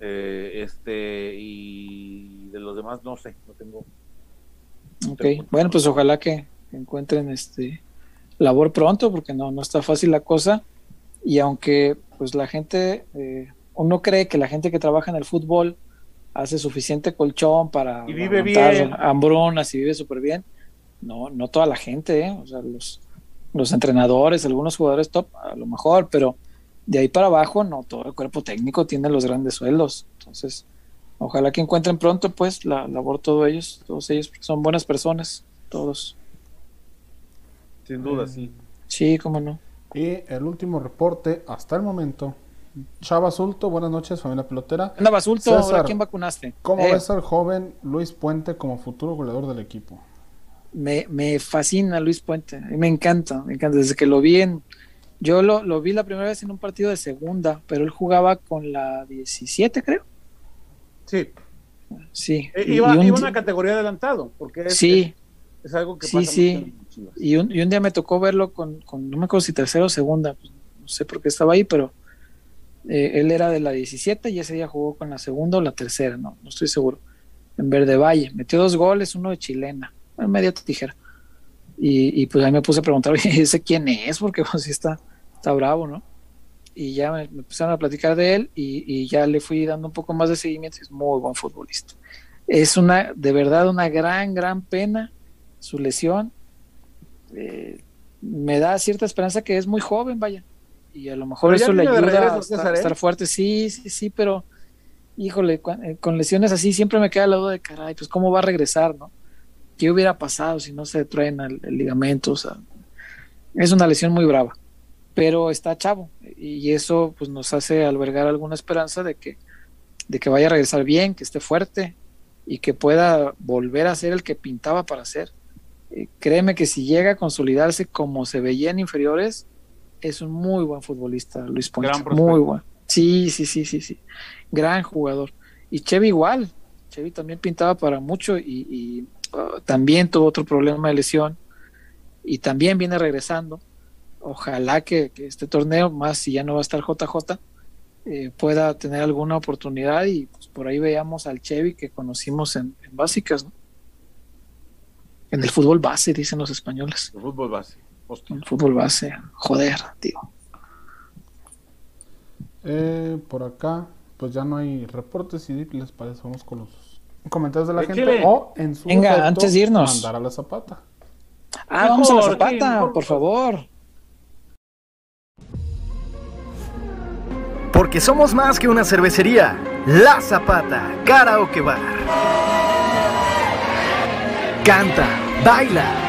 Eh, 0.00 0.60
este 0.62 1.34
y 1.38 2.48
de 2.50 2.60
los 2.60 2.76
demás 2.76 3.02
no 3.04 3.16
sé, 3.16 3.34
no 3.46 3.54
tengo. 3.54 3.84
Ok, 5.10 5.46
bueno, 5.50 5.70
pues 5.70 5.86
ojalá 5.86 6.18
que 6.18 6.46
que 6.70 6.76
encuentren 6.76 7.30
este 7.30 7.82
labor 8.38 8.72
pronto, 8.72 9.10
porque 9.12 9.32
no, 9.32 9.50
no 9.52 9.62
está 9.62 9.80
fácil 9.82 10.10
la 10.10 10.20
cosa. 10.20 10.62
Y 11.24 11.38
aunque 11.38 11.96
pues 12.18 12.34
la 12.34 12.46
gente, 12.46 13.06
eh, 13.14 13.48
uno 13.74 14.02
cree 14.02 14.28
que 14.28 14.36
la 14.38 14.48
gente 14.48 14.70
que 14.70 14.78
trabaja 14.78 15.10
en 15.10 15.16
el 15.16 15.24
fútbol 15.24 15.76
hace 16.34 16.58
suficiente 16.58 17.14
colchón 17.14 17.70
para 17.70 18.04
Y 18.08 18.12
vive 18.12 18.42
bien. 18.42 18.92
hambrunas 18.98 19.74
y 19.74 19.78
vive 19.78 19.94
súper 19.94 20.20
bien, 20.20 20.44
no, 21.00 21.30
no 21.30 21.48
toda 21.48 21.66
la 21.66 21.76
gente, 21.76 22.20
¿eh? 22.26 22.30
o 22.42 22.46
sea, 22.46 22.60
los, 22.60 23.00
los 23.52 23.72
entrenadores, 23.72 24.44
algunos 24.44 24.76
jugadores 24.76 25.10
top, 25.10 25.28
a 25.36 25.54
lo 25.54 25.66
mejor, 25.66 26.08
pero 26.10 26.36
de 26.86 26.98
ahí 26.98 27.08
para 27.08 27.26
abajo, 27.26 27.64
no 27.64 27.82
todo 27.84 28.04
el 28.06 28.14
cuerpo 28.14 28.42
técnico 28.42 28.86
tiene 28.86 29.08
los 29.08 29.24
grandes 29.24 29.54
sueldos. 29.54 30.06
Entonces, 30.18 30.66
ojalá 31.18 31.52
que 31.52 31.60
encuentren 31.60 31.98
pronto, 31.98 32.30
pues, 32.30 32.64
la 32.64 32.86
labor 32.88 33.18
todos 33.20 33.48
ellos, 33.48 33.82
todos 33.86 34.10
ellos, 34.10 34.28
porque 34.28 34.42
son 34.42 34.62
buenas 34.62 34.84
personas, 34.84 35.44
todos. 35.68 36.16
Sin 37.84 38.02
duda, 38.02 38.26
sí. 38.26 38.50
Sí, 38.86 39.18
cómo 39.18 39.40
no. 39.40 39.58
Y 39.94 40.22
el 40.28 40.42
último 40.42 40.80
reporte 40.80 41.44
hasta 41.46 41.76
el 41.76 41.82
momento. 41.82 42.34
Chava 43.00 43.30
Sulto, 43.30 43.70
buenas 43.70 43.90
noches, 43.90 44.20
familia 44.20 44.46
pelotera. 44.48 44.94
Anda, 44.98 45.10
Basulto, 45.10 45.44
César, 45.44 45.62
¿ahora 45.62 45.84
quién 45.84 45.98
vacunaste? 45.98 46.54
¿Cómo 46.62 46.82
Eh, 46.82 46.92
ves 46.92 47.08
al 47.10 47.20
joven 47.20 47.74
Luis 47.82 48.12
Puente 48.12 48.56
como 48.56 48.78
futuro 48.78 49.14
goleador 49.14 49.46
del 49.46 49.60
equipo? 49.60 50.00
me, 50.72 51.06
me 51.08 51.38
fascina 51.38 52.00
Luis 52.00 52.20
Puente, 52.20 52.56
a 52.56 52.60
me 52.60 52.88
encanta, 52.88 53.42
me 53.44 53.54
encanta. 53.54 53.78
Desde 53.78 53.94
que 53.94 54.06
lo 54.06 54.20
vi 54.20 54.40
en. 54.40 54.62
Yo 55.20 55.40
lo, 55.42 55.62
lo 55.62 55.80
vi 55.80 55.92
la 55.92 56.02
primera 56.04 56.26
vez 56.28 56.42
en 56.42 56.50
un 56.50 56.58
partido 56.58 56.90
de 56.90 56.96
segunda, 56.96 57.62
pero 57.66 57.84
él 57.84 57.90
jugaba 57.90 58.36
con 58.36 58.72
la 58.72 59.06
17, 59.06 59.82
creo. 59.82 60.02
Sí. 61.06 61.30
Sí. 62.12 62.50
Y- 62.56 62.72
iba, 62.74 62.92
y 62.94 62.98
un 62.98 63.06
iba 63.06 63.16
una 63.18 63.32
categoría 63.32 63.74
adelantado, 63.74 64.32
porque 64.36 64.62
es, 64.62 64.74
sí, 64.76 65.14
es, 65.62 65.70
es 65.70 65.74
algo 65.74 65.96
que 65.98 66.08
Sí, 66.08 66.16
pasa 66.16 66.32
sí. 66.32 66.74
y 67.16 67.36
un, 67.36 67.52
y 67.52 67.62
un 67.62 67.70
día 67.70 67.78
me 67.80 67.92
tocó 67.92 68.18
verlo 68.18 68.52
con, 68.52 68.80
con, 68.82 69.08
no 69.08 69.16
me 69.16 69.26
acuerdo 69.26 69.42
si 69.42 69.52
tercera 69.52 69.84
o 69.84 69.88
segunda, 69.88 70.34
pues, 70.34 70.50
no 70.80 70.88
sé 70.88 71.04
por 71.04 71.22
qué 71.22 71.28
estaba 71.28 71.52
ahí, 71.52 71.62
pero 71.62 71.92
eh, 72.88 73.12
él 73.14 73.30
era 73.30 73.50
de 73.50 73.60
la 73.60 73.70
17 73.70 74.30
y 74.30 74.38
ese 74.38 74.54
día 74.54 74.68
jugó 74.68 74.94
con 74.94 75.10
la 75.10 75.18
segunda 75.18 75.58
o 75.58 75.60
la 75.60 75.72
tercera, 75.72 76.16
no, 76.16 76.36
no 76.42 76.48
estoy 76.48 76.68
seguro. 76.68 77.00
En 77.56 77.70
Verde 77.70 77.96
Valle, 77.96 78.30
metió 78.34 78.58
dos 78.58 78.76
goles, 78.76 79.14
uno 79.14 79.30
de 79.30 79.38
chilena, 79.38 79.94
en 80.18 80.30
media 80.30 80.52
tijera. 80.52 80.96
Y, 81.76 82.26
pues 82.26 82.44
ahí 82.44 82.52
me 82.52 82.62
puse 82.62 82.80
a 82.80 82.82
preguntar, 82.82 83.14
¿ese 83.24 83.60
quién 83.60 83.88
es? 83.88 84.18
Porque 84.18 84.44
pues 84.44 84.68
está, 84.68 85.00
está 85.34 85.52
bravo, 85.52 85.86
¿no? 85.86 86.02
Y 86.74 86.94
ya 86.94 87.12
me, 87.12 87.22
empezaron 87.22 87.72
a 87.74 87.78
platicar 87.78 88.16
de 88.16 88.34
él 88.34 88.50
y, 88.54 88.84
y 88.86 89.08
ya 89.08 89.26
le 89.26 89.40
fui 89.40 89.66
dando 89.66 89.88
un 89.88 89.92
poco 89.92 90.12
más 90.12 90.28
de 90.28 90.36
seguimiento. 90.36 90.78
Es 90.80 90.90
muy 90.90 91.20
buen 91.20 91.34
futbolista. 91.34 91.94
Es 92.46 92.76
una, 92.76 93.12
de 93.14 93.32
verdad, 93.32 93.68
una 93.68 93.88
gran, 93.88 94.34
gran 94.34 94.62
pena 94.62 95.12
su 95.60 95.78
lesión. 95.78 96.32
Eh, 97.34 97.80
me 98.20 98.58
da 98.58 98.78
cierta 98.78 99.06
esperanza 99.06 99.42
que 99.42 99.56
es 99.56 99.66
muy 99.66 99.80
joven, 99.80 100.20
vaya. 100.20 100.44
Y 100.94 101.08
a 101.08 101.16
lo 101.16 101.26
mejor 101.26 101.50
Pero 101.50 101.62
eso 101.62 101.72
le 101.72 101.82
ayuda 101.82 102.00
regreso, 102.00 102.34
a 102.36 102.38
estar, 102.38 102.74
¿eh? 102.74 102.78
estar 102.78 102.96
fuerte. 102.96 103.26
Sí, 103.26 103.68
sí, 103.68 103.90
sí, 103.90 104.10
pero 104.10 104.44
híjole, 105.16 105.60
cu- 105.60 105.72
eh, 105.72 105.96
con 106.00 106.16
lesiones 106.16 106.52
así 106.52 106.72
siempre 106.72 106.98
me 107.00 107.10
queda 107.10 107.26
la 107.26 107.36
duda 107.36 107.52
de, 107.52 107.60
caray, 107.60 107.94
pues 107.94 108.08
cómo 108.08 108.30
va 108.30 108.38
a 108.38 108.42
regresar, 108.42 108.94
¿no? 108.96 109.10
¿Qué 109.76 109.90
hubiera 109.90 110.16
pasado 110.18 110.60
si 110.60 110.72
no 110.72 110.86
se 110.86 111.04
traen 111.04 111.40
el, 111.40 111.60
el 111.64 111.76
ligamento? 111.76 112.32
O 112.32 112.36
sea, 112.36 112.56
es 113.54 113.72
una 113.72 113.86
lesión 113.86 114.12
muy 114.12 114.24
brava, 114.24 114.52
pero 115.14 115.50
está 115.50 115.76
chavo 115.76 116.10
y 116.36 116.72
eso 116.72 117.14
pues 117.18 117.28
nos 117.30 117.52
hace 117.52 117.84
albergar 117.84 118.26
alguna 118.26 118.54
esperanza 118.54 119.02
de 119.02 119.16
que 119.16 119.36
de 120.06 120.18
que 120.20 120.28
vaya 120.30 120.46
a 120.48 120.50
regresar 120.50 120.84
bien, 120.84 121.14
que 121.14 121.24
esté 121.24 121.40
fuerte 121.40 121.96
y 122.46 122.58
que 122.58 122.74
pueda 122.74 123.32
volver 123.38 123.86
a 123.86 123.94
ser 123.94 124.12
el 124.12 124.22
que 124.22 124.34
pintaba 124.34 124.84
para 124.84 125.04
ser. 125.06 125.30
Eh, 125.90 126.08
créeme 126.18 126.54
que 126.54 126.66
si 126.66 126.84
llega 126.84 127.12
a 127.12 127.16
consolidarse 127.16 127.86
como 127.86 128.26
se 128.26 128.40
veía 128.40 128.70
en 128.70 128.80
inferiores, 128.80 129.46
es 130.00 130.20
un 130.20 130.30
muy 130.30 130.64
buen 130.64 130.82
futbolista, 130.82 131.40
Luis 131.40 131.68
Ponce. 131.70 132.02
Muy 132.10 132.40
bueno. 132.40 132.64
Sí, 132.86 133.30
sí, 133.30 133.46
sí, 133.46 133.64
sí, 133.64 133.80
sí. 133.80 133.98
Gran 134.50 134.82
jugador. 134.82 135.32
Y 135.70 135.80
Chevy 135.80 136.08
igual. 136.08 136.50
Chevy 136.90 137.10
también 137.10 137.38
pintaba 137.38 137.74
para 137.74 137.98
mucho 137.98 138.38
y, 138.38 139.06
uh, 139.32 139.60
también 139.64 140.08
tuvo 140.08 140.26
otro 140.26 140.44
problema 140.44 140.88
de 140.88 140.94
lesión 140.94 141.36
y 142.22 142.38
también 142.38 142.78
viene 142.78 142.98
regresando. 142.98 143.60
Ojalá 144.20 144.80
que, 144.82 145.12
este 145.16 145.46
torneo, 145.46 145.90
más 145.90 146.18
si 146.18 146.32
ya 146.32 146.44
no 146.44 146.54
va 146.54 146.60
a 146.60 146.62
estar 146.62 146.80
JJ, 146.80 147.38
eh, 148.06 148.30
pueda 148.36 148.76
tener 148.78 149.02
alguna 149.02 149.36
oportunidad 149.36 150.04
y 150.04 150.26
pues, 150.26 150.48
por 150.48 150.68
ahí 150.68 150.78
veamos 150.78 151.26
al 151.26 151.40
Chevy 151.40 151.74
que 151.74 151.90
conocimos 151.90 152.54
en, 152.56 152.76
básicas, 152.92 153.46
En 155.30 155.42
el 155.42 155.50
fútbol 155.50 155.80
base, 155.80 156.12
dicen 156.12 156.38
los 156.38 156.50
españoles. 156.50 157.10
El 157.14 157.22
fútbol 157.22 157.50
base. 157.50 157.83
El 158.28 158.44
fútbol 158.44 158.74
base, 158.74 159.14
joder, 159.32 159.80
tío. 159.98 160.20
Eh, 162.64 163.18
por 163.28 163.42
acá, 163.42 163.86
pues 164.16 164.32
ya 164.32 164.44
no 164.44 164.56
hay 164.56 164.86
reportes 164.86 165.48
y 165.50 165.64
les 165.64 165.92
parece, 165.92 166.20
vamos 166.22 166.44
con 166.44 166.60
los 166.60 167.00
comentarios 167.28 167.68
de 167.68 167.74
la 167.74 167.84
gente. 167.84 168.22
O 168.24 168.52
en 168.56 168.74
su 168.74 168.88
Venga, 168.88 169.26
antes 169.26 169.52
de 169.52 169.60
irnos. 169.60 169.94
Mandar 169.94 170.16
a 170.16 170.20
la 170.20 170.30
zapata. 170.30 170.80
Ah, 171.68 171.88
vamos 171.88 172.10
a 172.10 172.14
la 172.14 172.22
zapata, 172.22 172.92
por 172.92 173.04
favor. 173.04 173.66
Porque 177.72 178.00
somos 178.00 178.34
más 178.34 178.58
que 178.58 178.68
una 178.68 178.84
cervecería. 178.84 179.58
La 179.86 180.20
Zapata, 180.20 181.02
Karaoke 181.04 181.60
Bar. 181.60 181.80
Canta, 184.64 185.06
baila 185.44 186.03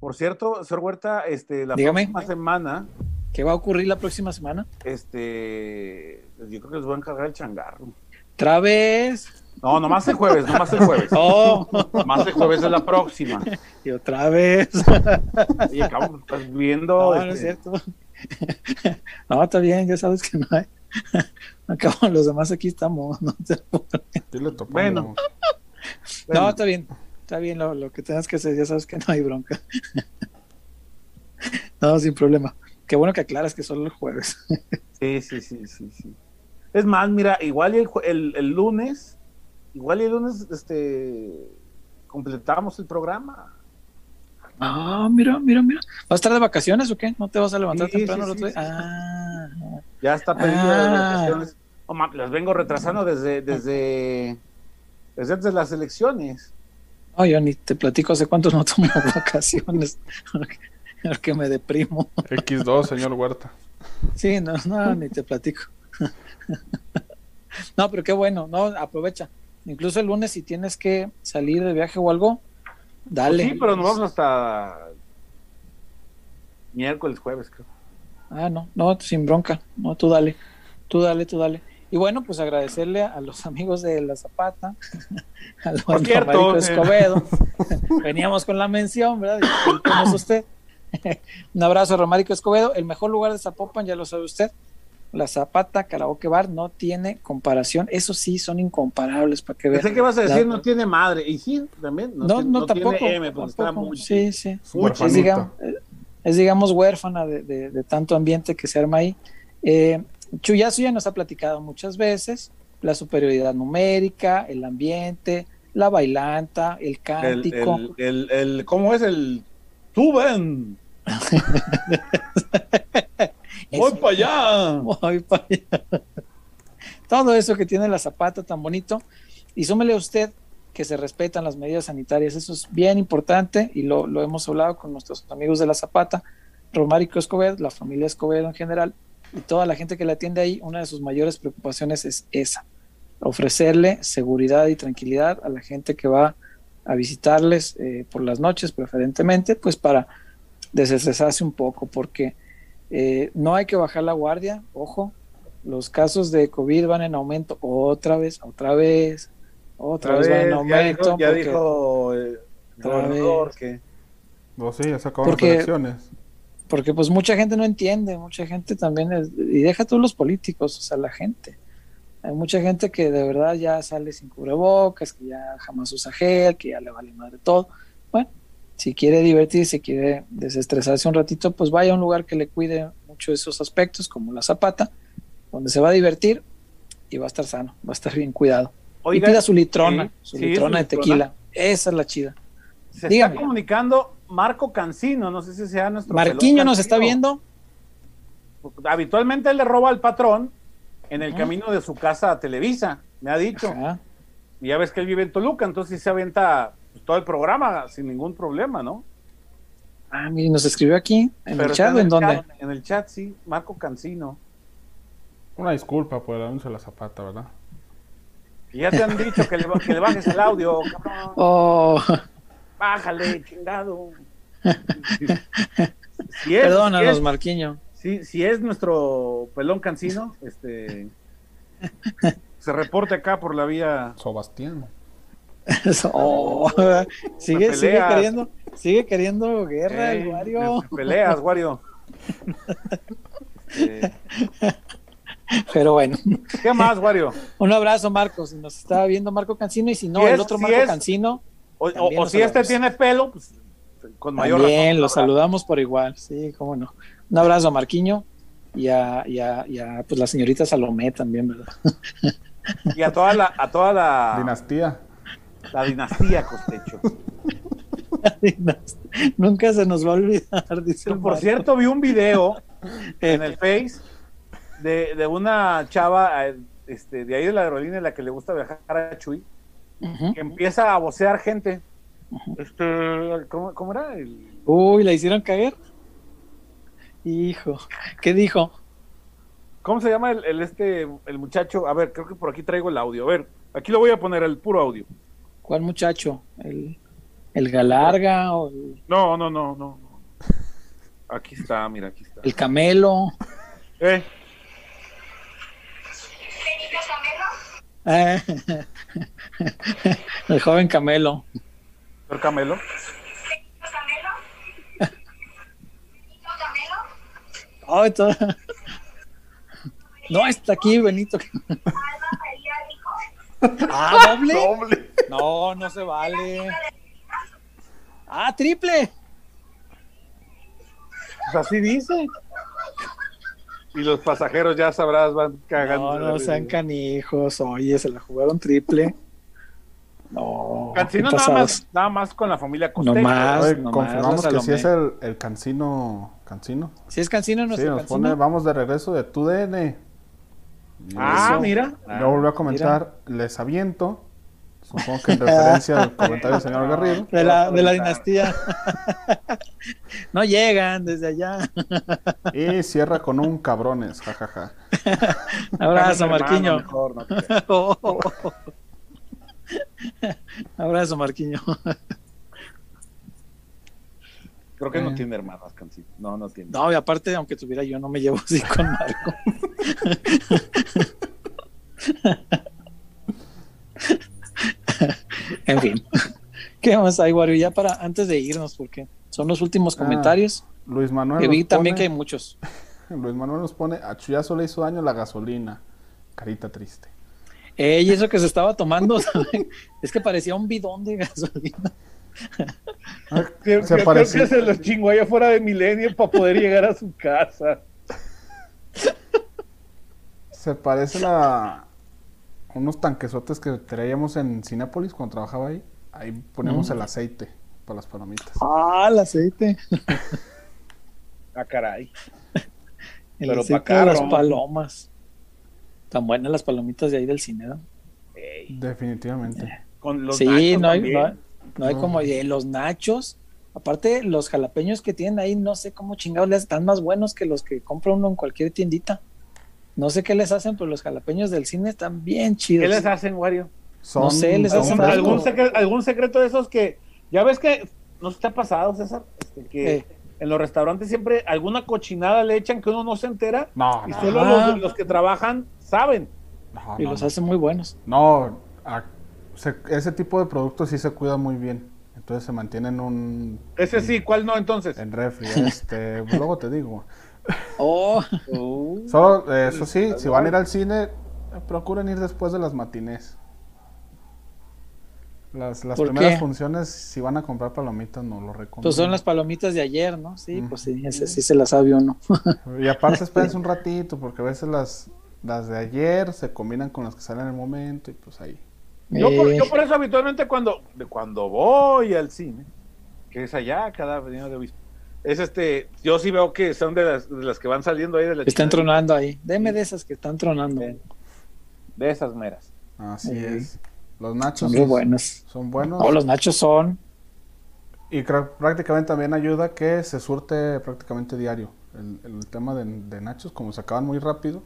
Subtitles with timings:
[0.00, 2.86] Por cierto, señor Huerta, este, la próxima semana.
[3.32, 4.66] ¿Qué va a ocurrir la próxima semana?
[4.82, 7.88] Este, yo creo que les voy a encargar el changarro.
[8.34, 9.28] ¿Otra vez?
[9.62, 11.10] No, nomás el jueves, nomás el jueves.
[11.14, 11.68] Oh.
[11.92, 13.42] Nomás el jueves es la próxima.
[13.84, 14.70] Y otra vez.
[15.70, 17.14] Y acabo, estás viendo.
[17.14, 17.72] No, no es este, cierto.
[19.28, 20.64] No, está bien, ya sabes que no hay.
[21.68, 23.20] Acabo, los demás aquí estamos.
[23.22, 23.34] No
[24.70, 25.14] bueno.
[26.28, 26.88] No, está bien.
[27.30, 29.60] Está bien lo, que tengas que hacer, ya sabes que no hay bronca.
[31.80, 32.56] no, sin problema.
[32.88, 34.36] Qué bueno que aclaras que solo el jueves.
[34.98, 36.12] sí, sí, sí, sí, sí.
[36.72, 39.16] Es más, mira, igual el, el, lunes,
[39.74, 41.52] igual el lunes, este,
[42.08, 43.54] completamos el programa.
[44.58, 45.80] Ah, mira, mira, mira.
[46.08, 47.14] ¿Vas a estar de vacaciones o qué?
[47.16, 48.56] ¿No te vas a levantar temprano el otro día?
[48.56, 49.48] Ah.
[50.02, 51.28] Ya está pedido ah.
[51.28, 51.56] vacaciones.
[52.14, 54.36] las vengo retrasando desde, desde,
[55.14, 56.54] desde antes de las elecciones.
[57.20, 59.98] No, yo ni te platico hace cuánto no tomo vacaciones.
[61.02, 62.08] porque me deprimo.
[62.16, 63.52] X2, señor Huerta.
[64.14, 65.62] Sí, no, no, ni te platico.
[67.76, 69.28] No, pero qué bueno, no, aprovecha.
[69.66, 72.40] Incluso el lunes si tienes que salir de viaje o algo,
[73.04, 73.42] dale.
[73.42, 74.78] sí, pero nos vamos hasta
[76.72, 77.66] miércoles, jueves, creo.
[78.30, 79.60] Ah, no, no, sin bronca.
[79.76, 80.36] No, tú dale.
[80.86, 81.60] Tú dale, tú dale.
[81.90, 84.74] Y bueno, pues agradecerle a los amigos de La Zapata,
[85.64, 87.22] al Romarico Escobedo.
[88.02, 89.40] Veníamos con la mención, ¿verdad?
[90.06, 90.44] es usted.
[91.54, 92.74] Un abrazo a Romarico Escobedo.
[92.74, 94.50] El mejor lugar de Zapopan, ya lo sabe usted.
[95.12, 97.88] La Zapata Karaoke Bar no tiene comparación.
[97.90, 99.82] Eso sí, son incomparables para que vean.
[99.82, 101.28] Pensé que vas a decir no tiene madre.
[101.28, 102.12] Y sí, también.
[102.14, 102.96] No, no, tampoco.
[103.96, 104.58] sí, sí.
[105.00, 105.48] Es digamos,
[106.22, 109.16] es, digamos, huérfana de, de, tanto ambiente que se arma ahí.
[109.62, 110.00] Eh,
[110.40, 112.52] Chuyazo ya nos ha platicado muchas veces
[112.82, 117.78] la superioridad numérica, el ambiente, la bailanta, el cántico.
[117.96, 119.42] El, el, ¿Cómo es el
[119.92, 120.78] tuben?
[123.72, 124.78] Voy para allá.
[124.78, 125.84] Voy para allá.
[127.08, 129.02] Todo eso que tiene la zapata tan bonito.
[129.54, 130.30] Y súmele a usted
[130.72, 132.36] que se respetan las medidas sanitarias.
[132.36, 136.22] Eso es bien importante y lo, lo hemos hablado con nuestros amigos de la Zapata,
[136.72, 138.94] Romárico Escobedo, la familia Escobedo en general
[139.32, 142.64] y toda la gente que le atiende ahí, una de sus mayores preocupaciones es esa,
[143.20, 146.34] ofrecerle seguridad y tranquilidad a la gente que va
[146.84, 150.08] a visitarles eh, por las noches preferentemente, pues para
[150.72, 152.34] desestresarse un poco, porque
[152.90, 155.12] eh, no hay que bajar la guardia, ojo,
[155.62, 159.30] los casos de COVID van en aumento otra vez, otra vez,
[159.76, 161.16] otra, vez, van en aumento.
[161.18, 162.40] Ya dijo, el
[162.78, 163.80] gobernador que...
[164.58, 166.10] Oh, sí, ya se acabaron las elecciones
[166.70, 170.80] porque pues mucha gente no entiende, mucha gente también, y deja todos los políticos, o
[170.80, 171.58] sea, la gente.
[172.22, 176.56] Hay mucha gente que de verdad ya sale sin cubrebocas, que ya jamás usa gel,
[176.56, 177.68] que ya le vale madre todo.
[178.12, 178.30] Bueno,
[178.76, 182.88] si quiere divertirse, quiere desestresarse un ratito, pues vaya a un lugar que le cuide
[183.08, 184.92] mucho esos aspectos, como la zapata,
[185.50, 186.42] donde se va a divertir
[187.10, 188.72] y va a estar sano, va a estar bien cuidado.
[189.02, 191.34] Oiga, y pida su litrona, sí, su sí, litrona de tequila.
[191.52, 192.36] Esa es la chida.
[192.90, 193.34] Se Dígame.
[193.34, 196.14] está comunicando Marco Cancino, no sé si sea nuestro.
[196.14, 197.40] Marquiño nos está viendo.
[198.84, 200.50] Habitualmente él le roba al patrón
[201.08, 201.38] en el Ajá.
[201.38, 203.68] camino de su casa a Televisa, me ha dicho.
[203.68, 203.98] Ajá.
[204.60, 207.24] Y ya ves que él vive en Toluca, entonces sí se avienta pues, todo el
[207.24, 209.02] programa sin ningún problema, ¿no?
[210.10, 212.36] Ah, mire, nos escribió aquí, en Pero el chat, ¿en dónde?
[212.36, 214.36] chat, en el chat, sí, Marco Cancino.
[215.56, 217.46] Una disculpa por el anuncio de la zapata, ¿verdad?
[218.72, 221.32] Y ya te han dicho que le, ba- que le bajes el audio, cabrón.
[221.36, 222.00] Oh,
[222.80, 224.10] Bájale, chingado.
[226.44, 227.78] Si es, perdónanos, si es- Marquiño.
[227.94, 231.08] si- si es nuestro pelón cancino, este
[232.58, 234.12] se reporte acá por la vía.
[234.16, 234.86] Sobastián.
[236.12, 236.70] Oh,
[237.38, 240.84] sigue, sigue queriendo, sigue queriendo guerra, el Wario.
[240.94, 241.80] peleas, Wario.
[243.68, 244.12] Este,
[245.72, 246.16] Pero bueno,
[246.62, 247.32] ¿Qué más, Wario?
[247.58, 248.52] un abrazo, Marcos.
[248.52, 250.86] Nos estaba viendo Marco Cancino y si no, Si el es- otro si Marco es-
[250.86, 251.42] Cancino,
[251.82, 253.54] O, si este tiene pelo, pues
[254.18, 255.00] con mayor también razón.
[255.00, 256.14] lo saludamos por igual.
[256.16, 256.94] Sí, cómo no.
[257.30, 258.24] Un abrazo a Marquiño
[258.74, 261.66] y a, y a- y a, pues, la señorita Salomé también, ¿verdad?
[262.94, 265.00] Y a toda la, a toda la, Dinastía.
[265.72, 267.00] la dinastía Costecho.
[269.36, 272.62] Nunca se nos va a olvidar, dice Por cierto, vi un video
[273.20, 274.00] en el Face
[274.82, 278.30] de, de una chava eh, este, de ahí de la aerolínea en la que le
[278.30, 279.42] gusta viajar a Chuy,
[280.34, 281.80] Que empieza a vocear gente.
[282.58, 282.84] Este,
[283.48, 284.14] ¿cómo, cómo era?
[284.14, 285.74] El- Uy, ¿la hicieron caer?
[287.24, 287.78] Hijo,
[288.22, 288.72] ¿qué dijo?
[289.82, 291.86] ¿Cómo se llama el, el este el muchacho?
[291.86, 293.24] A ver, creo que por aquí traigo el audio.
[293.24, 295.04] A ver, aquí lo voy a poner el puro audio.
[295.62, 296.42] ¿Cuál muchacho?
[296.58, 296.98] ¿El,
[297.54, 299.98] el Galarga o el, No, no, no, no.
[300.00, 300.20] no.
[301.28, 302.40] Aquí está, mira, aquí está.
[302.42, 303.28] el Camelo?
[304.00, 304.22] Eh,
[308.06, 308.42] Eh,
[310.48, 311.44] el joven Camelo.
[312.28, 312.78] señor Camelo.
[317.88, 318.34] Ay, todo-
[320.30, 321.38] No, está aquí, Benito.
[323.92, 325.10] Ah, ¿doble?
[325.28, 326.70] No, no se vale.
[328.26, 329.12] Ah, triple.
[331.52, 332.26] Pues así dice.
[333.94, 336.18] Y los pasajeros ya sabrás, van cagando.
[336.18, 337.60] No, no sean canijos.
[337.60, 339.14] Oye, se la jugaron triple.
[340.30, 340.92] No.
[340.94, 342.92] Cancino nada más, nada más con la familia.
[342.96, 343.12] No.
[343.12, 346.34] Oye, nomás confirmamos la que sí es el, el cancino.
[346.44, 346.90] ¿Cancino?
[347.08, 348.20] Si es Cancino, Sí, nuestro nos Cancino.
[348.22, 349.96] pone, vamos de regreso de tu DN.
[351.16, 351.94] Ah, mira.
[352.20, 354.20] Yo volví a comentar, les aviento.
[354.90, 357.26] Supongo que en referencia al comentario del señor Garrido.
[357.30, 358.52] De la, de la dinastía.
[360.32, 361.58] no llegan desde allá.
[362.52, 364.72] Y cierra con un cabrones, jajaja.
[365.78, 366.78] Abrazo, Marquiño.
[366.78, 367.64] mejor, no te-
[370.76, 371.60] Abrazo, Marquiño.
[374.76, 375.14] Creo que no Eh.
[375.14, 376.06] tiene hermanas, Cancino.
[376.18, 376.70] No, no tiene.
[376.72, 379.34] No, y aparte, aunque tuviera yo, no me llevo así con Marco.
[385.66, 386.04] En fin.
[386.80, 387.54] ¿Qué más hay, Wario?
[387.54, 390.64] Ya para antes de irnos, porque son los últimos Ah, comentarios.
[390.86, 391.40] Luis Manuel.
[391.40, 392.58] que vi también pone- que hay muchos.
[393.10, 395.80] Luis Manuel nos pone, a Chuyazo le hizo daño la gasolina.
[396.34, 397.08] Carita triste.
[397.76, 399.18] Eh, y eso que se estaba tomando,
[400.02, 401.92] es que parecía un bidón de gasolina.
[403.30, 406.84] Ah, Creo, se creo que se los chingó allá fuera de Milenio para poder llegar
[406.84, 407.80] a su casa.
[410.50, 411.84] Se parece a
[412.74, 415.82] unos tanquesotes que traíamos en Cinépolis cuando trabajaba ahí.
[416.12, 416.92] Ahí poníamos Mm.
[416.92, 417.48] el aceite
[417.84, 418.52] para las palomitas.
[418.60, 419.76] Ah, el aceite.
[421.54, 422.10] Ah, caray.
[423.40, 425.10] El Pero aceite de las palomas.
[426.08, 427.80] Tan buenas las palomitas de ahí del cine, ¿no?
[428.68, 429.68] Definitivamente.
[429.98, 431.38] Con los sí, nachos no hay, no, hay-
[431.76, 432.00] no hay No.
[432.00, 433.36] como los nachos.
[433.74, 437.46] Aparte, los jalapeños que tienen ahí, no sé cómo chingados les están más buenos que
[437.46, 439.20] los que compra uno en cualquier tiendita.
[439.96, 442.82] No sé qué les hacen, pero los jalapeños del cine están bien chidos.
[442.82, 443.68] ¿Qué les hacen, Wario?
[444.02, 445.30] Son, sé, les son hacen ¿Algún, algo.
[445.32, 446.98] algún, secre- algún secreto de esos que.
[447.30, 447.88] Ya ves que.
[448.20, 449.24] ¿No se te ha pasado, César?
[449.40, 450.06] Este, que Eh.
[450.38, 453.68] en los restaurantes siempre alguna cochinada le echan que uno no se entera.
[453.74, 456.28] No, Y no, solo los, los que trabajan saben.
[456.74, 457.26] no, y no, los no.
[457.26, 457.96] hacen muy buenos.
[458.06, 459.04] No, a-
[459.54, 461.88] se- ese tipo de productos sí se cuida muy bien.
[462.16, 464.98] Entonces se mantienen un, Ese sí, ¿cuál no entonces?
[464.98, 465.46] en refri.
[465.66, 467.04] Este, luego te digo.
[467.78, 468.22] Oh,
[469.04, 471.10] Solo, eh, eso sí, si van a ir al cine,
[471.52, 473.36] Eh, Procuren ir después de las matinés.
[475.52, 476.38] Las, las ¿Por primeras qué?
[476.38, 478.82] funciones, si van a comprar palomitas, no lo recomiendo.
[478.82, 480.36] Pues son las palomitas de ayer, ¿no?
[480.38, 480.68] Sí, Mm.
[480.68, 482.18] pues sí, ese sí se las sabe uno.
[482.78, 485.10] Y aparte espérense un ratito, porque a veces las,
[485.42, 488.60] las de ayer se combinan con las que salen en el momento y pues ahí.
[489.12, 492.66] Yo por, Eh, yo por eso habitualmente cuando, de cuando voy al cine,
[493.30, 494.78] que es allá, cada avenida de obispo,
[495.24, 498.26] es este, yo sí veo que son de las, de las que van saliendo ahí
[498.26, 499.38] de la están tronando ahí.
[499.44, 500.80] Deme de esas que están tronando.
[501.96, 502.72] De esas meras.
[502.98, 503.78] Así es.
[504.18, 505.44] Los nachos Son muy buenas.
[505.46, 506.00] son buenos.
[506.02, 506.98] No, los nachos son.
[508.10, 511.70] Y creo- prácticamente también ayuda que se surte prácticamente diario.
[511.94, 514.62] El, el tema de, de nachos, como se acaban muy rápido,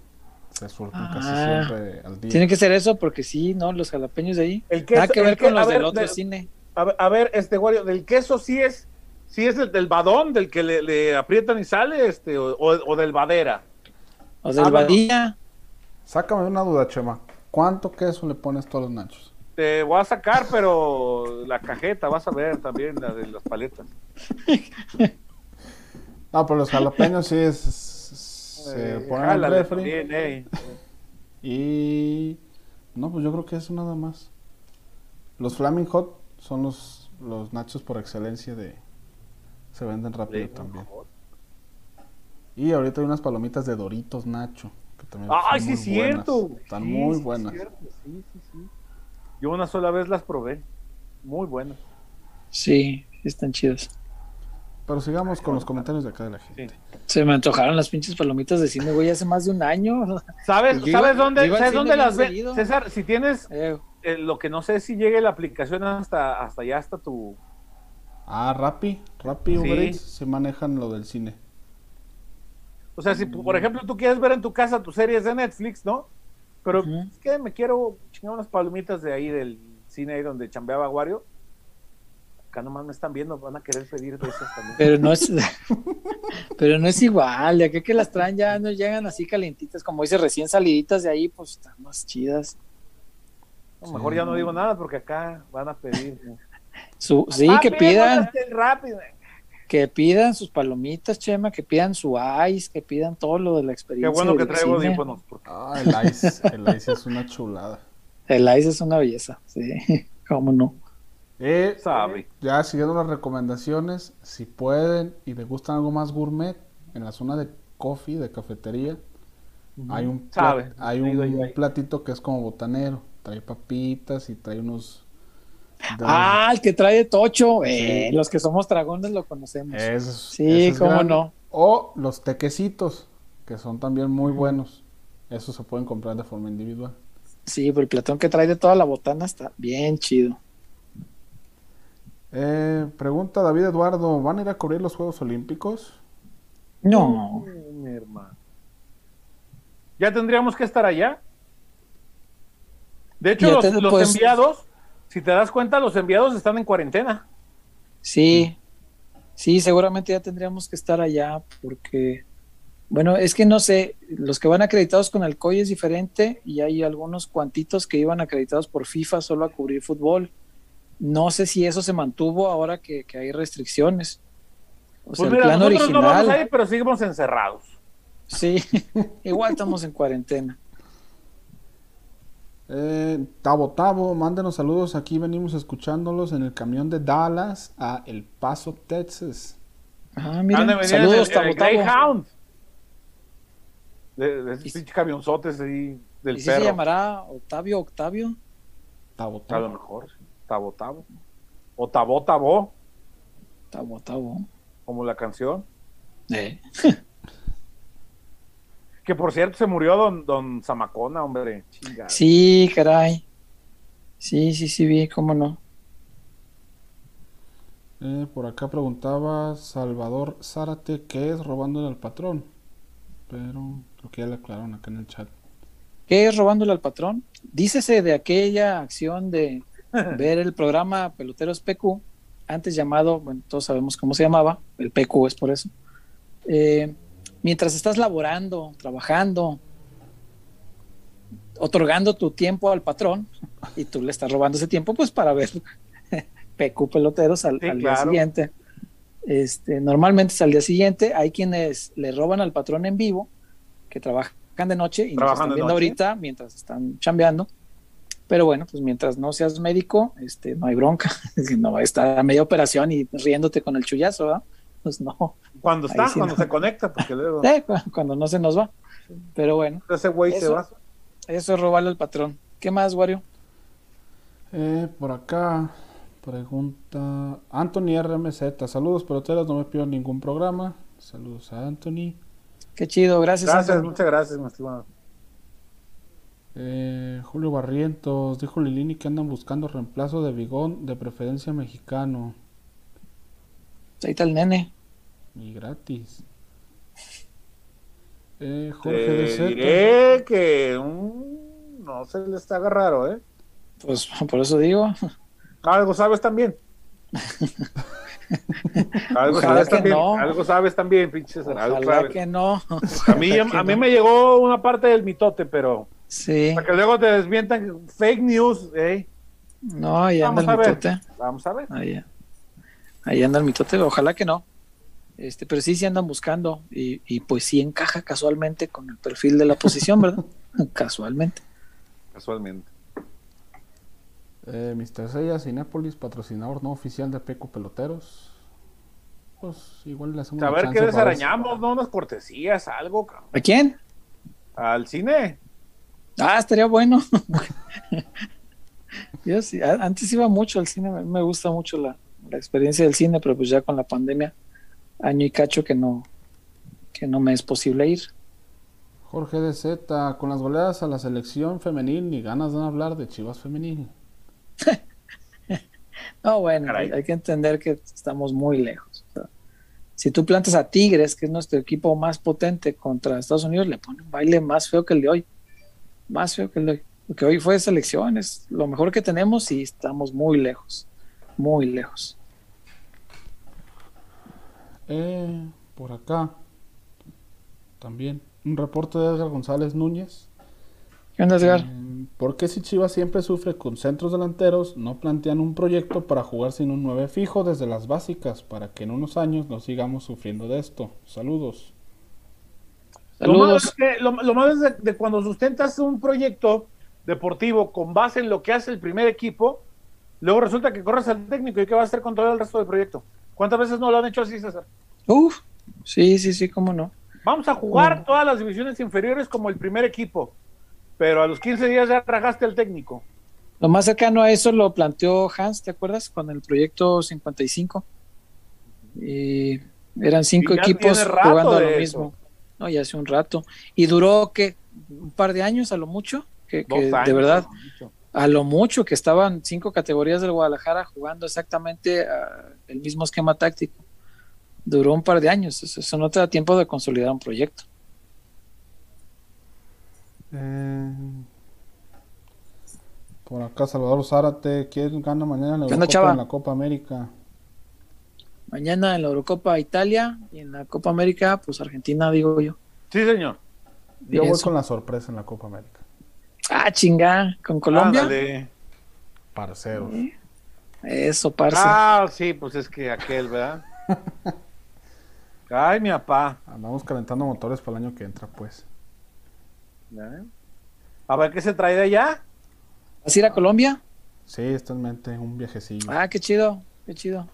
[0.50, 1.64] se surten casi Ah.
[1.66, 2.30] siempre al día.
[2.30, 3.72] Tiene que ser eso porque sí, ¿no?
[3.72, 4.64] Los jalapeños de ahí.
[4.68, 6.48] El queso- Nada que el ver que- con a los ver, del otro de- cine.
[6.74, 8.88] A ver, a ver, este Wario, del queso sí es,
[9.34, 12.92] sí es el del badón, del que le, le aprietan y sale, este, o, o-
[12.92, 13.62] o del badera.
[14.42, 14.86] O del Ah, bueno.
[14.86, 15.36] Badía.
[16.04, 17.18] Sácame una duda, Chema.
[17.50, 19.32] ¿Cuánto queso le pones todos los nachos?
[19.56, 23.86] Te voy a sacar, pero la cajeta, vas a ver también, la de las paletas.
[26.32, 29.76] No, pero los jalapeños sí es, se Eh, ponen el refri.
[29.76, 30.44] también, eh.
[31.42, 32.38] Y
[32.96, 34.30] no, pues yo creo que eso nada más.
[35.38, 38.74] Los Flaming Hot son los, los nachos por excelencia de
[39.74, 40.86] se venden rápido también.
[42.56, 44.70] Y ahorita hay unas palomitas de Doritos Nacho.
[44.98, 46.50] Que también Ay, sí, es cierto.
[46.62, 47.52] Están Sí, muy sí, buenas.
[47.52, 48.58] cierto, Sí, sí, sí.
[49.40, 50.62] Yo una sola vez las probé.
[51.24, 51.76] Muy buenas.
[52.50, 53.90] Sí, sí están chidos.
[54.86, 56.68] Pero sigamos con los comentarios de acá de la gente.
[56.68, 56.76] Sí.
[57.06, 59.94] Se me antojaron las pinches palomitas de cine, güey, hace más de un año.
[60.46, 62.54] ¿Sabes, iba- ¿sabes dónde, ¿sabes dónde las ven?
[62.54, 66.62] César, si tienes Eh, eh, lo que no sé si llegue la aplicación hasta, hasta
[66.62, 67.34] allá, hasta tu.
[68.26, 69.02] Ah, Rappi.
[69.20, 69.84] Rappi Uber Sí.
[69.86, 71.34] Eats se manejan lo del cine.
[72.96, 75.84] O sea, si por ejemplo tú quieres ver en tu casa tus series de Netflix,
[75.84, 76.08] ¿no?
[76.62, 77.08] Pero Ujú.
[77.10, 81.24] es que me quiero chingar unas palomitas de ahí del cine ahí donde chambeaba Wario.
[82.48, 84.76] Acá nomás me están viendo, van a querer pedir de esas también.
[84.78, 85.30] pero no es
[86.56, 90.02] pero no es igual, de aquí que las traen ya no llegan así calientitas, como
[90.02, 92.56] dice, recién saliditas de ahí, pues están más chidas.
[93.82, 96.18] A lo mejor ya no digo nada porque acá van a pedir.
[96.24, 96.38] ¿no?
[96.98, 98.98] Su, sí, Ah, que pidan, qué rápido.
[99.68, 102.16] que pidan sus palomitas, Chema, que pidan su
[102.48, 104.10] ice, que pidan todo lo de la Qué experiencia.
[104.24, 104.78] bueno que traigo
[105.28, 106.40] porque- Ah, el ice.
[106.52, 107.80] el ice es una chulada.
[108.26, 109.60] El ice es una belleza, sí,
[110.28, 110.74] cómo no.
[111.40, 112.28] Eh, Sabe.
[112.40, 116.56] Ya siguiendo las recomendaciones, si pueden y les gustan algo más gourmet,
[116.94, 118.96] en la zona de coffee, de cafetería,
[119.88, 123.02] hay un, pla- Sabe, hay un platito que es como botanero.
[123.24, 125.03] Trae papitas y trae unos...
[126.00, 129.80] Ah, el que trae Tocho, eh, los que somos dragones lo conocemos.
[130.30, 131.14] sí, cómo grande.
[131.14, 131.32] no.
[131.50, 133.06] O los tequecitos,
[133.46, 134.82] que son también muy buenos.
[135.30, 136.92] Esos se pueden comprar de forma individual.
[137.46, 140.36] Sí, pero el platón que trae de toda la botana está bien chido.
[142.32, 145.94] Eh, pregunta David Eduardo, ¿van a ir a cubrir los Juegos Olímpicos?
[146.82, 148.30] No, Ay, mi hermano.
[149.98, 151.20] Ya tendríamos que estar allá.
[153.20, 154.64] De hecho, Ya los, te- los pues- enviados,
[155.14, 157.30] si te das cuenta, los enviados están en cuarentena.
[158.00, 158.58] sí,
[159.34, 162.24] sí, seguramente ya tendríamos que estar allá porque,
[162.88, 166.60] bueno, es que no sé, los que van acreditados con el COI es diferente y
[166.60, 170.32] hay algunos cuantitos que iban acreditados por FIFA solo a cubrir fútbol.
[170.98, 174.20] No sé si eso se mantuvo ahora que, que hay restricciones.
[175.04, 176.02] O sea, Pues el mira, plan nosotros original.
[176.02, 177.64] no vamos a ir, pero seguimos encerrados.
[178.26, 178.62] Sí,
[179.24, 180.58] igual estamos en cuarentena.
[182.68, 184.94] Eh, Tabo Tabo, mándenos saludos.
[184.94, 189.58] Aquí venimos escuchándolos en el camión de Dallas a El Paso, Texas.
[190.16, 191.70] Ah, venir saludos, el- el Tabo Tabo.
[191.70, 192.26] Greyhound.
[194.16, 196.64] De, de esos Y- pinches camionzotes ahí del ¿Y si se perro.
[196.64, 198.34] llamará Octavio Octavio?
[199.16, 199.68] Tabo A lo Tabo.
[199.68, 200.24] mejor, sí.
[200.46, 201.04] Tabo Tabo.
[201.76, 202.72] O Tabo Tabo,
[203.70, 204.36] Tabo Tabo.
[204.84, 205.64] como la canción.
[206.30, 206.60] Eh.
[209.04, 211.64] Que por cierto se murió don, don Zamacona, hombre.
[211.70, 212.08] Chingada.
[212.08, 213.24] Sí, caray.
[214.18, 215.58] Sí, sí, sí, vi, cómo no.
[218.00, 222.44] Eh, por acá preguntaba Salvador Zárate qué es robándole al patrón.
[223.28, 225.28] Pero creo que ya le aclararon acá en el chat.
[226.06, 227.24] ¿Qué es robándole al patrón?
[227.42, 229.62] Dícese de aquella acción de
[230.18, 232.00] ver el programa Peloteros PQ,
[232.46, 235.68] antes llamado, bueno, todos sabemos cómo se llamaba, el PQ es por eso.
[236.46, 236.94] Eh,
[237.44, 239.60] mientras estás laborando, trabajando,
[241.58, 243.28] otorgando tu tiempo al patrón
[243.76, 245.50] y tú le estás robando ese tiempo, pues para ver
[246.56, 248.50] PQ Peloteros al, Sí, al día siguiente.
[249.26, 253.28] Este, normalmente es al día siguiente, hay quienes le roban al patrón en vivo,
[253.90, 254.34] que trabajan
[254.66, 255.72] de noche y nos están viendo noche.
[255.72, 257.46] ahorita mientras están chambeando.
[258.26, 261.10] Pero bueno, pues mientras no seas médico, este, no hay bronca.
[261.58, 264.42] No, está a media operación y riéndote con el chullazo, ¿verdad?
[264.84, 265.34] Pues no.
[265.60, 266.40] Cuando está, sí cuando no.
[266.42, 268.70] se conecta, porque luego cu- cuando no se nos va.
[269.34, 270.52] Pero bueno, ese güey se Eso.
[270.54, 270.68] va.
[271.26, 272.38] eso es robarle al patrón.
[272.60, 273.20] ¿Qué más, Wario?
[274.52, 275.70] Eh, por acá
[276.24, 278.42] pregunta Anthony RMZ.
[278.66, 279.48] Saludos, peloteros.
[279.48, 280.74] No me pido ningún programa.
[280.98, 282.14] Saludos a Anthony.
[282.74, 283.50] Qué chido, gracias.
[283.50, 283.88] Gracias, Anthony.
[283.90, 284.84] muchas gracias, mi estimado.
[286.54, 288.38] Eh, Julio Barrientos.
[288.38, 292.34] Dijo Lilini que andan buscando reemplazo de Bigón, de preferencia mexicano.
[294.04, 294.70] Ahí está el nene.
[295.34, 296.22] Y gratis.
[298.40, 299.12] Eh, Jorge Te
[299.42, 300.80] de diré que
[301.80, 303.20] no se le está raro, ¿eh?
[303.80, 304.92] Pues por eso digo.
[305.62, 306.56] Algo sabes también.
[309.14, 309.96] Algo Ojalá sabes que también.
[309.96, 310.18] no.
[310.18, 311.46] Algo sabes también, pinches.
[311.46, 312.12] Algo Ojalá sabes.
[312.12, 312.62] que no.
[313.06, 313.80] A mí, a mí no.
[313.80, 316.52] me llegó una parte del mitote, pero Sí.
[316.54, 319.06] para que luego te desmientan fake news, ¿eh?
[319.60, 320.68] No, ahí anda Vamos a el ver.
[320.76, 321.00] mitote.
[321.18, 321.66] Vamos a ver.
[321.70, 322.04] Ahí,
[323.04, 323.78] ahí anda el mitote.
[323.78, 324.44] Ojalá que no.
[325.16, 326.62] Este, pero sí, sí andan buscando.
[326.70, 330.24] Y, y pues sí encaja casualmente con el perfil de la posición, ¿verdad?
[330.72, 331.42] casualmente.
[332.12, 332.70] Casualmente.
[334.46, 335.08] Eh, Mr.
[335.08, 338.30] Seiya, Cinépolis, patrocinador no oficial de Peco Peloteros.
[339.40, 341.72] Pues igual le hacemos A ver qué desarañamos, ¿no?
[341.72, 343.28] Unas cortesías, algo, cabrón.
[343.32, 343.76] ¿A quién?
[344.54, 345.38] Al cine.
[346.18, 347.02] Ah, estaría bueno.
[349.24, 351.96] Yo sí, antes iba mucho al cine, me- me gusta mucho la,
[352.30, 354.34] la experiencia del cine, pero pues ya con la pandemia,
[355.00, 356.04] año y cacho que no,
[356.92, 358.00] que no me es posible ir.
[359.04, 363.08] Jorge de Z, con las goleadas a la selección femenil, ni ganas de hablar de
[363.08, 363.88] Chivas femenil.
[366.22, 369.04] No, bueno, hay, hay que entender que estamos muy lejos.
[369.10, 369.28] O sea,
[369.94, 373.78] si tú plantas a Tigres, que es nuestro equipo más potente contra Estados Unidos, le
[373.78, 375.24] pone un baile más feo que el de hoy.
[376.08, 376.82] Más feo que el de hoy.
[377.06, 380.86] Porque hoy fue selección, es lo mejor que tenemos y estamos muy lejos.
[381.36, 382.16] Muy lejos.
[384.88, 386.30] Eh, por acá,
[387.78, 390.28] también, un reporte de Edgar González Núñez.
[391.16, 391.60] ¿Qué onda, Edgar?
[391.60, 396.22] Eh, ¿Por qué si Chivas siempre sufre con centros delanteros, no plantean un proyecto para
[396.22, 400.04] jugar sin un 9 fijo desde las básicas, para que en unos años no sigamos
[400.04, 400.90] sufriendo de esto?
[401.04, 401.72] Saludos.
[403.20, 403.74] Lo malo es Saludos.
[403.76, 406.66] que- lo, lo malo es de, de cuando sustentas un proyecto
[407.06, 409.60] deportivo con base en lo que hace el primer equipo,
[410.20, 412.58] luego resulta que corres al técnico y qué va a hacer con todo el resto
[412.58, 413.02] del proyecto.
[413.34, 414.64] ¿Cuántas veces no lo han hecho así, César?
[415.06, 415.40] Uf,
[415.84, 416.90] sí, sí, sí, cómo no.
[417.24, 420.34] Vamos a jugar todas las divisiones inferiores como el primer equipo,
[420.98, 423.02] pero a los 15 días ya ragaste al técnico.
[423.60, 426.10] Lo más cercano a eso lo planteó Hans, ¿te acuerdas?
[426.10, 427.84] Con el proyecto 55.
[429.00, 429.60] Y
[430.00, 431.78] eran cinco Y equipos jugando a lo eso.
[431.80, 432.14] mismo.
[432.58, 433.44] No, ya hace un rato.
[433.74, 434.56] Y duró, que
[434.90, 436.26] Un par de años a lo mucho.
[436.48, 437.46] Que, que Dos años, de verdad.
[438.14, 443.34] A lo mucho que estaban cinco categorías del Guadalajara jugando exactamente ah, el mismo esquema
[443.34, 443.84] táctico.
[444.64, 445.62] Duró un par de años.
[445.62, 447.64] Eso, eso no te da tiempo de consolidar un proyecto.
[450.32, 450.92] Eh,
[453.24, 456.10] por acá Salvador Zárate, ¿quién gana mañana en la, ¿Qué onda, Eurocopa, chava?
[456.12, 457.08] en la Copa América?
[458.50, 462.56] Mañana en la Eurocopa Italia y en la Copa América, pues Argentina, digo yo.
[462.90, 463.38] Sí, señor.
[464.08, 464.44] Yo voy Eso.
[464.44, 465.80] con la sorpresa en la Copa América.
[466.50, 468.02] Ah, chinga, con Colombia.
[468.02, 468.48] Ándale.
[469.32, 469.90] Parceros.
[470.82, 471.58] Eso, parce.
[471.58, 473.64] Ah, sí, pues es que aquel, ¿verdad?
[475.50, 476.38] Ay, mi papá.
[476.46, 478.66] Andamos calentando motores para el año que entra, pues.
[479.92, 480.24] ¿Eh?
[481.06, 482.22] A ver qué se trae de allá.
[483.04, 483.80] ¿Vas a ir a Colombia?
[484.24, 485.90] Sí, está en mente un viajecillo.
[485.90, 487.28] Ah, qué chido, qué chido.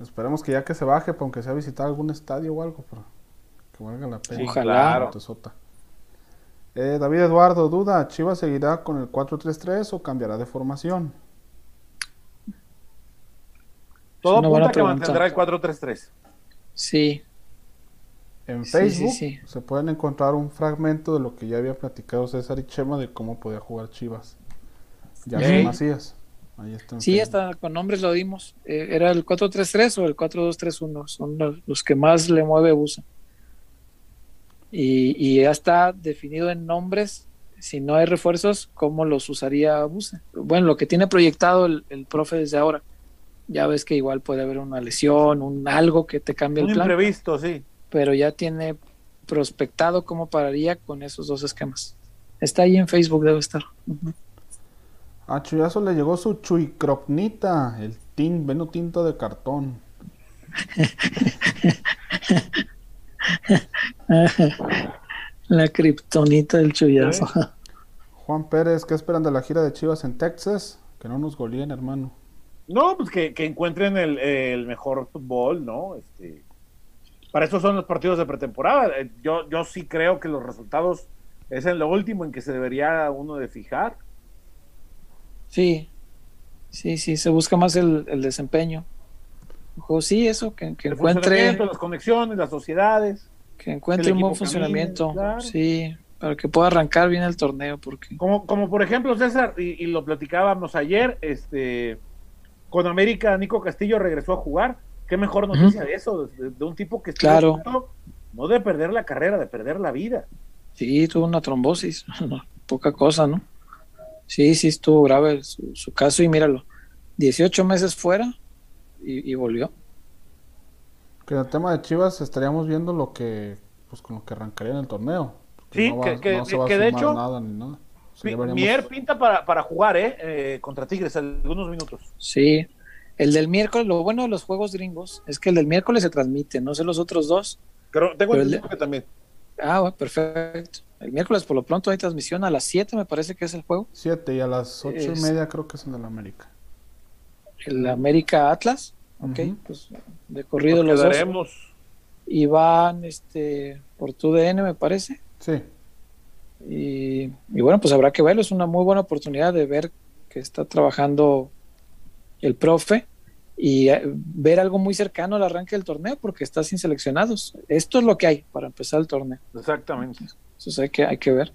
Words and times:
Esperemos 0.00 0.42
que 0.42 0.52
ya 0.52 0.64
que 0.64 0.74
se 0.74 0.84
baje, 0.84 1.14
aunque 1.18 1.42
sea 1.42 1.52
visitar 1.52 1.86
algún 1.86 2.10
estadio 2.10 2.54
o 2.54 2.62
algo, 2.62 2.84
pero 2.88 3.04
que 3.76 3.84
valga 3.84 4.06
la 4.06 4.18
pena. 4.18 4.52
Sí, 4.52 4.60
claro. 4.60 5.10
Eh, 6.74 6.98
David 7.00 7.20
Eduardo, 7.20 7.68
duda, 7.68 8.06
¿Chivas 8.08 8.38
seguirá 8.38 8.82
con 8.84 8.98
el 8.98 9.10
4-3-3 9.10 9.92
o 9.92 10.02
cambiará 10.02 10.38
de 10.38 10.46
formación? 10.46 11.12
Todo 14.20 14.38
apunta 14.38 14.70
que 14.70 14.82
mantendrá 14.82 15.26
el 15.26 15.34
4-3-3. 15.34 16.10
Sí, 16.74 17.22
En 18.46 18.64
Sí, 18.64 18.70
Facebook 18.70 19.10
sí, 19.10 19.10
sí. 19.10 19.40
se 19.44 19.60
pueden 19.60 19.88
encontrar 19.88 20.34
un 20.34 20.50
fragmento 20.50 21.14
de 21.14 21.20
lo 21.20 21.36
que 21.36 21.46
ya 21.48 21.58
había 21.58 21.78
platicado 21.78 22.26
César 22.26 22.58
y 22.58 22.64
Chema 22.66 22.98
de 22.98 23.12
cómo 23.12 23.38
podía 23.40 23.60
jugar 23.60 23.90
Chivas. 23.90 24.36
Ya 25.24 25.40
son 25.40 25.62
Macías. 25.64 26.16
Ahí 26.56 26.74
está 26.74 27.00
sí, 27.00 27.18
Facebook. 27.18 27.22
hasta 27.22 27.54
con 27.58 27.72
nombres 27.72 28.02
lo 28.02 28.12
dimos. 28.12 28.54
Eh, 28.64 28.88
¿Era 28.90 29.10
el 29.10 29.24
4-3-3 29.24 29.98
o 30.02 30.06
el 30.06 30.16
4-2-3-1? 30.16 31.06
Son 31.08 31.38
los, 31.38 31.56
los 31.66 31.82
que 31.84 31.94
más 31.94 32.28
le 32.28 32.44
mueve 32.44 32.72
usa. 32.72 33.04
Y, 34.72 35.16
y 35.18 35.42
ya 35.42 35.50
está 35.50 35.92
definido 35.92 36.50
en 36.50 36.66
nombres, 36.66 37.26
si 37.58 37.80
no 37.80 37.96
hay 37.96 38.06
refuerzos, 38.06 38.70
cómo 38.74 39.04
los 39.04 39.28
usaría 39.28 39.84
Buse. 39.84 40.20
Bueno, 40.32 40.66
lo 40.66 40.76
que 40.76 40.86
tiene 40.86 41.06
proyectado 41.08 41.66
el, 41.66 41.84
el 41.90 42.06
profe 42.06 42.36
desde 42.36 42.56
ahora. 42.58 42.82
Ya 43.48 43.66
ves 43.66 43.84
que 43.84 43.96
igual 43.96 44.20
puede 44.20 44.42
haber 44.42 44.58
una 44.58 44.80
lesión, 44.80 45.42
un 45.42 45.66
algo 45.68 46.06
que 46.06 46.20
te 46.20 46.34
cambie 46.34 46.62
Un 46.62 46.70
el 46.70 46.74
plan. 46.76 46.86
imprevisto, 46.88 47.38
sí. 47.38 47.64
pero 47.90 48.14
ya 48.14 48.32
tiene 48.32 48.76
prospectado 49.26 50.04
cómo 50.04 50.26
pararía 50.30 50.76
con 50.76 51.02
esos 51.02 51.26
dos 51.26 51.42
esquemas. 51.42 51.96
Está 52.40 52.62
ahí 52.62 52.76
en 52.76 52.88
Facebook, 52.88 53.24
debe 53.24 53.38
estar. 53.40 53.62
Ujú. 53.86 54.12
A 55.26 55.42
Chuyazo 55.42 55.80
le 55.80 55.94
llegó 55.94 56.16
su 56.16 56.34
chuicropnita, 56.34 57.76
el 57.80 57.96
tin, 58.14 58.46
veno 58.46 58.68
tinto 58.68 59.04
de 59.04 59.16
cartón. 59.16 59.78
La 65.48 65.68
kriptonita 65.68 66.58
del 66.58 66.72
chullazo. 66.72 67.26
Juan 68.12 68.48
Pérez, 68.48 68.84
¿qué 68.84 68.94
esperan 68.94 69.22
de 69.22 69.30
la 69.32 69.42
gira 69.42 69.62
de 69.62 69.72
Chivas 69.72 70.04
en 70.04 70.16
Texas? 70.16 70.78
Que 71.00 71.08
no 71.08 71.18
nos 71.18 71.36
goleen, 71.36 71.70
hermano. 71.70 72.12
No, 72.68 72.96
pues 72.96 73.10
que, 73.10 73.34
que 73.34 73.46
encuentren 73.46 73.96
el, 73.96 74.18
el 74.18 74.66
mejor 74.66 75.08
fútbol, 75.12 75.64
¿no? 75.64 75.96
Este, 75.96 76.44
para 77.32 77.46
eso 77.46 77.58
son 77.58 77.74
los 77.76 77.84
partidos 77.86 78.18
de 78.18 78.26
pretemporada. 78.26 78.88
Eh, 78.98 79.10
Yo, 79.22 79.48
yo 79.50 79.64
sí 79.64 79.86
creo 79.86 80.20
que 80.20 80.28
los 80.28 80.44
resultados 80.44 81.08
es 81.48 81.66
en 81.66 81.78
lo 81.80 81.88
último 81.88 82.24
en 82.24 82.30
que 82.32 82.40
se 82.40 82.52
debería 82.52 83.10
uno 83.10 83.34
de 83.36 83.48
fijar. 83.48 83.96
Sí, 85.48 85.88
sí, 86.70 86.96
sí, 86.96 87.16
se 87.16 87.30
busca 87.30 87.56
más 87.56 87.74
el, 87.74 88.04
el 88.08 88.22
desempeño. 88.22 88.84
Ojo, 89.78 90.00
sí, 90.02 90.26
eso, 90.28 90.54
que, 90.54 90.74
que 90.76 90.88
encuentre, 90.88 91.56
las 91.56 91.78
conexiones, 91.78 92.36
las 92.36 92.50
sociedades. 92.50 93.30
que 93.56 93.72
encuentre 93.72 94.12
un 94.12 94.18
buen 94.20 94.32
camine, 94.32 94.38
funcionamiento. 94.38 95.12
claro. 95.12 95.40
Sí, 95.40 95.96
para 96.18 96.36
que 96.36 96.48
pueda 96.48 96.66
arrancar 96.66 97.08
bien 97.08 97.22
el 97.22 97.36
torneo, 97.36 97.78
porque 97.78 98.16
Como, 98.16 98.44
como 98.46 98.68
por 98.68 98.82
ejemplo, 98.82 99.16
César, 99.16 99.54
y, 99.56 99.82
y 99.82 99.86
lo 99.86 100.04
platicábamos 100.04 100.74
ayer, 100.74 101.18
este 101.22 101.98
con 102.68 102.86
América, 102.86 103.36
Nico 103.36 103.60
Castillo 103.60 103.98
regresó 103.98 104.34
a 104.34 104.36
jugar. 104.36 104.78
Qué 105.08 105.16
mejor 105.16 105.48
noticia 105.48 105.82
de 105.82 105.94
eso, 105.94 106.26
de, 106.28 106.50
de 106.50 106.64
un 106.64 106.76
tipo 106.76 107.02
que 107.02 107.10
estuvo 107.10 107.28
Claro. 107.30 107.62
no 108.32 108.46
de 108.46 108.60
perder 108.60 108.92
la 108.92 109.04
carrera, 109.04 109.38
de 109.38 109.46
perder 109.46 109.80
la 109.80 109.90
vida. 109.90 110.26
sí, 110.74 111.08
tuvo 111.08 111.24
una 111.26 111.40
trombosis, 111.40 112.04
poca 112.66 112.92
cosa, 112.92 113.26
¿no? 113.26 113.40
Sí, 114.26 114.54
sí, 114.54 114.68
estuvo 114.68 115.02
grave 115.02 115.42
su, 115.42 115.74
su 115.74 115.92
caso 115.92 116.22
y 116.22 116.28
míralo, 116.28 116.64
18 117.16 117.64
meses 117.64 117.96
fuera 117.96 118.32
y, 119.02 119.30
y 119.30 119.34
volvió. 119.34 119.70
Que 121.26 121.34
en 121.34 121.40
el 121.40 121.46
tema 121.48 121.72
de 121.72 121.82
Chivas 121.82 122.20
estaríamos 122.20 122.66
viendo 122.66 122.92
lo 122.92 123.12
que, 123.12 123.56
pues 123.88 124.02
con 124.02 124.16
lo 124.16 124.24
que 124.24 124.34
arrancaría 124.34 124.72
en 124.72 124.78
el 124.80 124.86
torneo. 124.88 125.34
Sí, 125.72 125.90
no 125.90 125.98
va- 125.98 126.04
que- 126.04 126.20
que- 126.20 126.36
no 126.38 126.44
se 126.44 126.56
va 126.56 126.64
a 126.64 126.68
que 126.68 126.78
de 126.78 126.88
hecho, 126.88 127.14
nada 127.14 127.40
ni 127.40 127.52
nada. 127.58 127.78
Sí, 128.14 128.34
Mi- 128.36 128.52
Mier 128.52 128.86
pinta 128.86 129.18
para, 129.18 129.44
para 129.46 129.62
jugar, 129.62 129.96
¿eh? 129.96 130.16
Eh, 130.20 130.58
Contra 130.60 130.86
Tigres, 130.86 131.16
algunos 131.16 131.68
minutos. 131.70 132.00
Sí, 132.18 132.66
el 133.16 133.32
del 133.32 133.48
miércoles, 133.48 133.86
lo 133.86 134.02
bueno 134.02 134.22
de 134.22 134.28
los 134.28 134.42
juegos 134.44 134.72
gringos 134.72 135.22
es 135.26 135.38
que 135.38 135.50
el 135.50 135.54
del 135.54 135.66
miércoles 135.66 136.02
se 136.02 136.10
transmite, 136.10 136.60
no 136.60 136.74
sé 136.74 136.84
los 136.84 136.98
otros 136.98 137.28
dos. 137.28 137.58
Pero 137.92 138.16
tengo 138.16 138.32
Pero 138.32 138.42
el 138.44 138.60
que 138.60 138.76
también. 138.76 139.04
Ah, 139.62 139.80
bueno, 139.80 139.96
perfecto. 139.96 140.80
El 141.00 141.12
miércoles 141.12 141.44
por 141.44 141.54
lo 141.56 141.62
pronto 141.62 141.90
hay 141.90 141.96
transmisión 141.98 142.44
a 142.44 142.50
las 142.50 142.64
7 142.64 142.94
me 142.96 143.04
parece 143.06 143.34
que 143.34 143.44
es 143.46 143.54
el 143.54 143.62
juego. 143.62 143.88
Siete 143.92 144.34
y 144.34 144.40
a 144.40 144.46
las 144.46 144.84
ocho 144.84 144.96
y 144.96 145.04
Es- 145.06 145.22
media 145.22 145.48
creo 145.48 145.66
que 145.66 145.76
es 145.76 145.86
en 145.86 145.94
el 145.94 146.04
América. 146.04 146.50
El 147.66 147.86
América 147.86 148.50
Atlas, 148.50 148.94
ok, 149.20 149.40
pues 149.64 149.88
de 150.28 150.44
corrido 150.44 150.82
Nos 150.82 151.00
los 151.00 151.32
dos. 151.32 151.74
Y 152.26 152.46
van 152.46 153.04
este, 153.04 153.80
por 153.98 154.12
tu 154.12 154.32
DN 154.32 154.62
me 154.62 154.74
parece. 154.74 155.20
Sí, 155.40 155.62
Y, 156.68 157.22
y 157.24 157.60
bueno, 157.60 157.80
pues 157.80 157.92
habrá 157.92 158.12
que 158.12 158.22
verlo. 158.22 158.40
Es 158.40 158.52
una 158.52 158.66
muy 158.66 158.84
buena 158.84 159.00
oportunidad 159.00 159.52
de 159.52 159.66
ver 159.66 159.90
que 160.28 160.38
está 160.38 160.64
trabajando 160.64 161.50
el 162.40 162.54
profe 162.54 163.06
y 163.56 163.90
eh, 163.90 164.02
ver 164.04 164.58
algo 164.58 164.78
muy 164.78 164.94
cercano 164.94 165.36
al 165.36 165.42
arranque 165.42 165.76
del 165.76 165.84
torneo 165.84 166.16
porque 166.16 166.44
está 166.44 166.64
sin 166.64 166.78
seleccionados. 166.78 167.54
Esto 167.68 167.98
es 167.98 168.04
lo 168.04 168.16
que 168.16 168.26
hay 168.26 168.44
para 168.52 168.66
empezar 168.68 169.00
el 169.00 169.06
torneo. 169.06 169.38
Exactamente. 169.54 170.24
Entonces 170.52 170.78
hay 170.78 170.88
que, 170.88 171.04
hay 171.04 171.18
que 171.18 171.32
ver. 171.32 171.52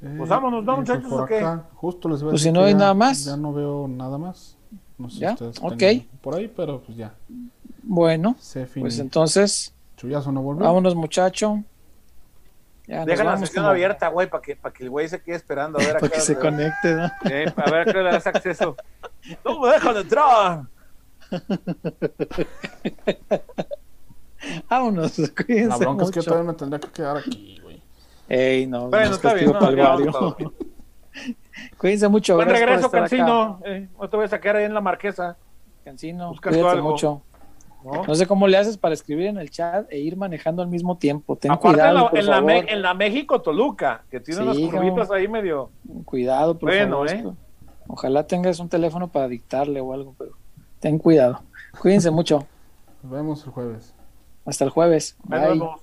Pues 0.00 0.28
vámonos, 0.28 0.64
¿no, 0.64 0.76
pues 0.76 0.88
muchachos, 0.88 1.12
o 1.12 1.26
qué? 1.26 1.44
justo 1.74 2.08
les 2.08 2.22
voy 2.22 2.28
a 2.28 2.32
Pues 2.32 2.42
decir 2.42 2.52
si 2.52 2.58
no 2.58 2.64
hay 2.64 2.72
ya- 2.72 2.78
nada 2.78 2.94
más. 2.94 3.24
Ya 3.24 3.36
no 3.36 3.52
veo 3.52 3.88
nada 3.88 4.16
más. 4.18 4.56
No 4.96 5.10
sé 5.10 5.20
¿Ya? 5.20 5.36
si 5.36 5.44
ustedes 5.44 5.58
Ok. 5.62 5.82
por 6.20 6.34
ahí, 6.36 6.48
pero 6.54 6.80
pues 6.82 6.96
ya. 6.96 7.14
Bueno, 7.82 8.36
Se 8.38 8.66
pues 8.66 8.98
entonces, 8.98 9.74
Chuyazo 9.96 10.30
no 10.32 10.42
volvió. 10.42 10.64
vámonos 10.66 10.94
muchacho. 10.94 11.62
Ya 12.86 13.04
Deja 13.04 13.22
la 13.24 13.36
sección 13.36 13.64
como- 13.64 13.70
abierta, 13.72 14.08
güey, 14.08 14.30
para 14.30 14.42
que, 14.42 14.56
para 14.56 14.72
que 14.72 14.84
el 14.84 14.90
güey 14.90 15.08
se 15.08 15.20
quede 15.20 15.36
esperando 15.36 15.78
a 15.78 15.82
ver 15.82 15.90
a 15.96 16.00
para 16.00 16.12
que 16.12 16.20
se 16.20 16.34
le- 16.34 16.40
conecte, 16.40 16.94
¿no? 16.94 17.06
Eh, 17.30 17.52
a 17.56 17.70
ver 17.70 17.80
a 17.80 17.84
qué 17.92 17.98
le 17.98 18.04
das 18.04 18.26
acceso. 18.26 18.76
¡No 19.44 19.60
me 19.60 19.68
dejan 19.72 19.96
entrar! 19.96 20.62
Vámonos, 24.70 25.20
cuídense 25.46 25.68
La 25.68 25.76
bronca 25.76 26.04
es 26.04 26.10
que 26.10 26.16
yo 26.16 26.20
mucho. 26.22 26.30
todavía 26.30 26.52
me 26.52 26.56
tendría 26.56 26.80
que 26.80 26.88
quedar 26.88 27.16
aquí, 27.18 27.60
güey. 27.62 27.67
Ey, 28.28 28.66
no, 28.66 28.88
Bueno, 28.88 29.06
no 29.06 29.10
es 29.10 29.16
está 29.16 29.34
bien, 29.34 29.52
no, 29.52 29.58
todos. 30.12 30.36
Cuídense 31.78 32.08
mucho. 32.08 32.34
Buen 32.36 32.48
regreso. 32.48 32.90
Cancino. 32.90 33.60
Eh, 33.64 33.88
no 33.98 34.08
te 34.08 34.16
voy 34.16 34.26
a 34.26 34.28
sacar 34.28 34.56
ahí 34.56 34.64
en 34.64 34.74
la 34.74 34.80
marquesa. 34.80 35.36
Cancino, 35.84 36.32
cuídate 36.42 36.68
algo. 36.68 36.90
mucho. 36.90 37.22
¿no? 37.84 38.04
No 38.04 38.14
sé 38.14 38.26
cómo 38.26 38.46
le 38.48 38.56
haces 38.58 38.76
para 38.76 38.92
escribir 38.94 39.26
en 39.28 39.38
el 39.38 39.50
chat 39.50 39.86
e 39.90 39.98
ir 39.98 40.16
manejando 40.16 40.62
al 40.62 40.68
mismo 40.68 40.98
tiempo. 40.98 41.36
Ten 41.36 41.52
Aparte 41.52 41.74
cuidado, 41.76 41.90
en, 41.90 41.94
la, 42.04 42.10
por 42.10 42.18
en, 42.18 42.26
la 42.26 42.32
favor. 42.34 42.46
Me- 42.50 42.72
en 42.72 42.82
la 42.82 42.94
México 42.94 43.40
Toluca, 43.40 44.02
que 44.10 44.20
tiene 44.20 44.40
Sí, 44.40 44.46
unas 44.46 44.58
cabrón. 44.58 44.90
curvitas 44.90 45.10
ahí 45.10 45.28
medio. 45.28 45.70
Cuidado, 46.04 46.58
por 46.58 46.70
Bueno, 46.70 47.04
favor. 47.06 47.10
¿eh? 47.10 47.24
Ojalá 47.86 48.26
tengas 48.26 48.58
un 48.60 48.68
teléfono 48.68 49.08
para 49.08 49.28
dictarle 49.28 49.80
o 49.80 49.92
algo, 49.94 50.14
pero 50.18 50.32
ten 50.80 50.98
cuidado. 50.98 51.40
Cuídense 51.80 52.10
mucho. 52.10 52.46
Nos 53.02 53.12
vemos 53.12 53.44
el 53.46 53.50
jueves. 53.52 53.94
Hasta 54.44 54.64
el 54.64 54.70
jueves. 54.70 55.16
Bye. 55.24 55.38
nos 55.40 55.48
vemos. 55.50 55.80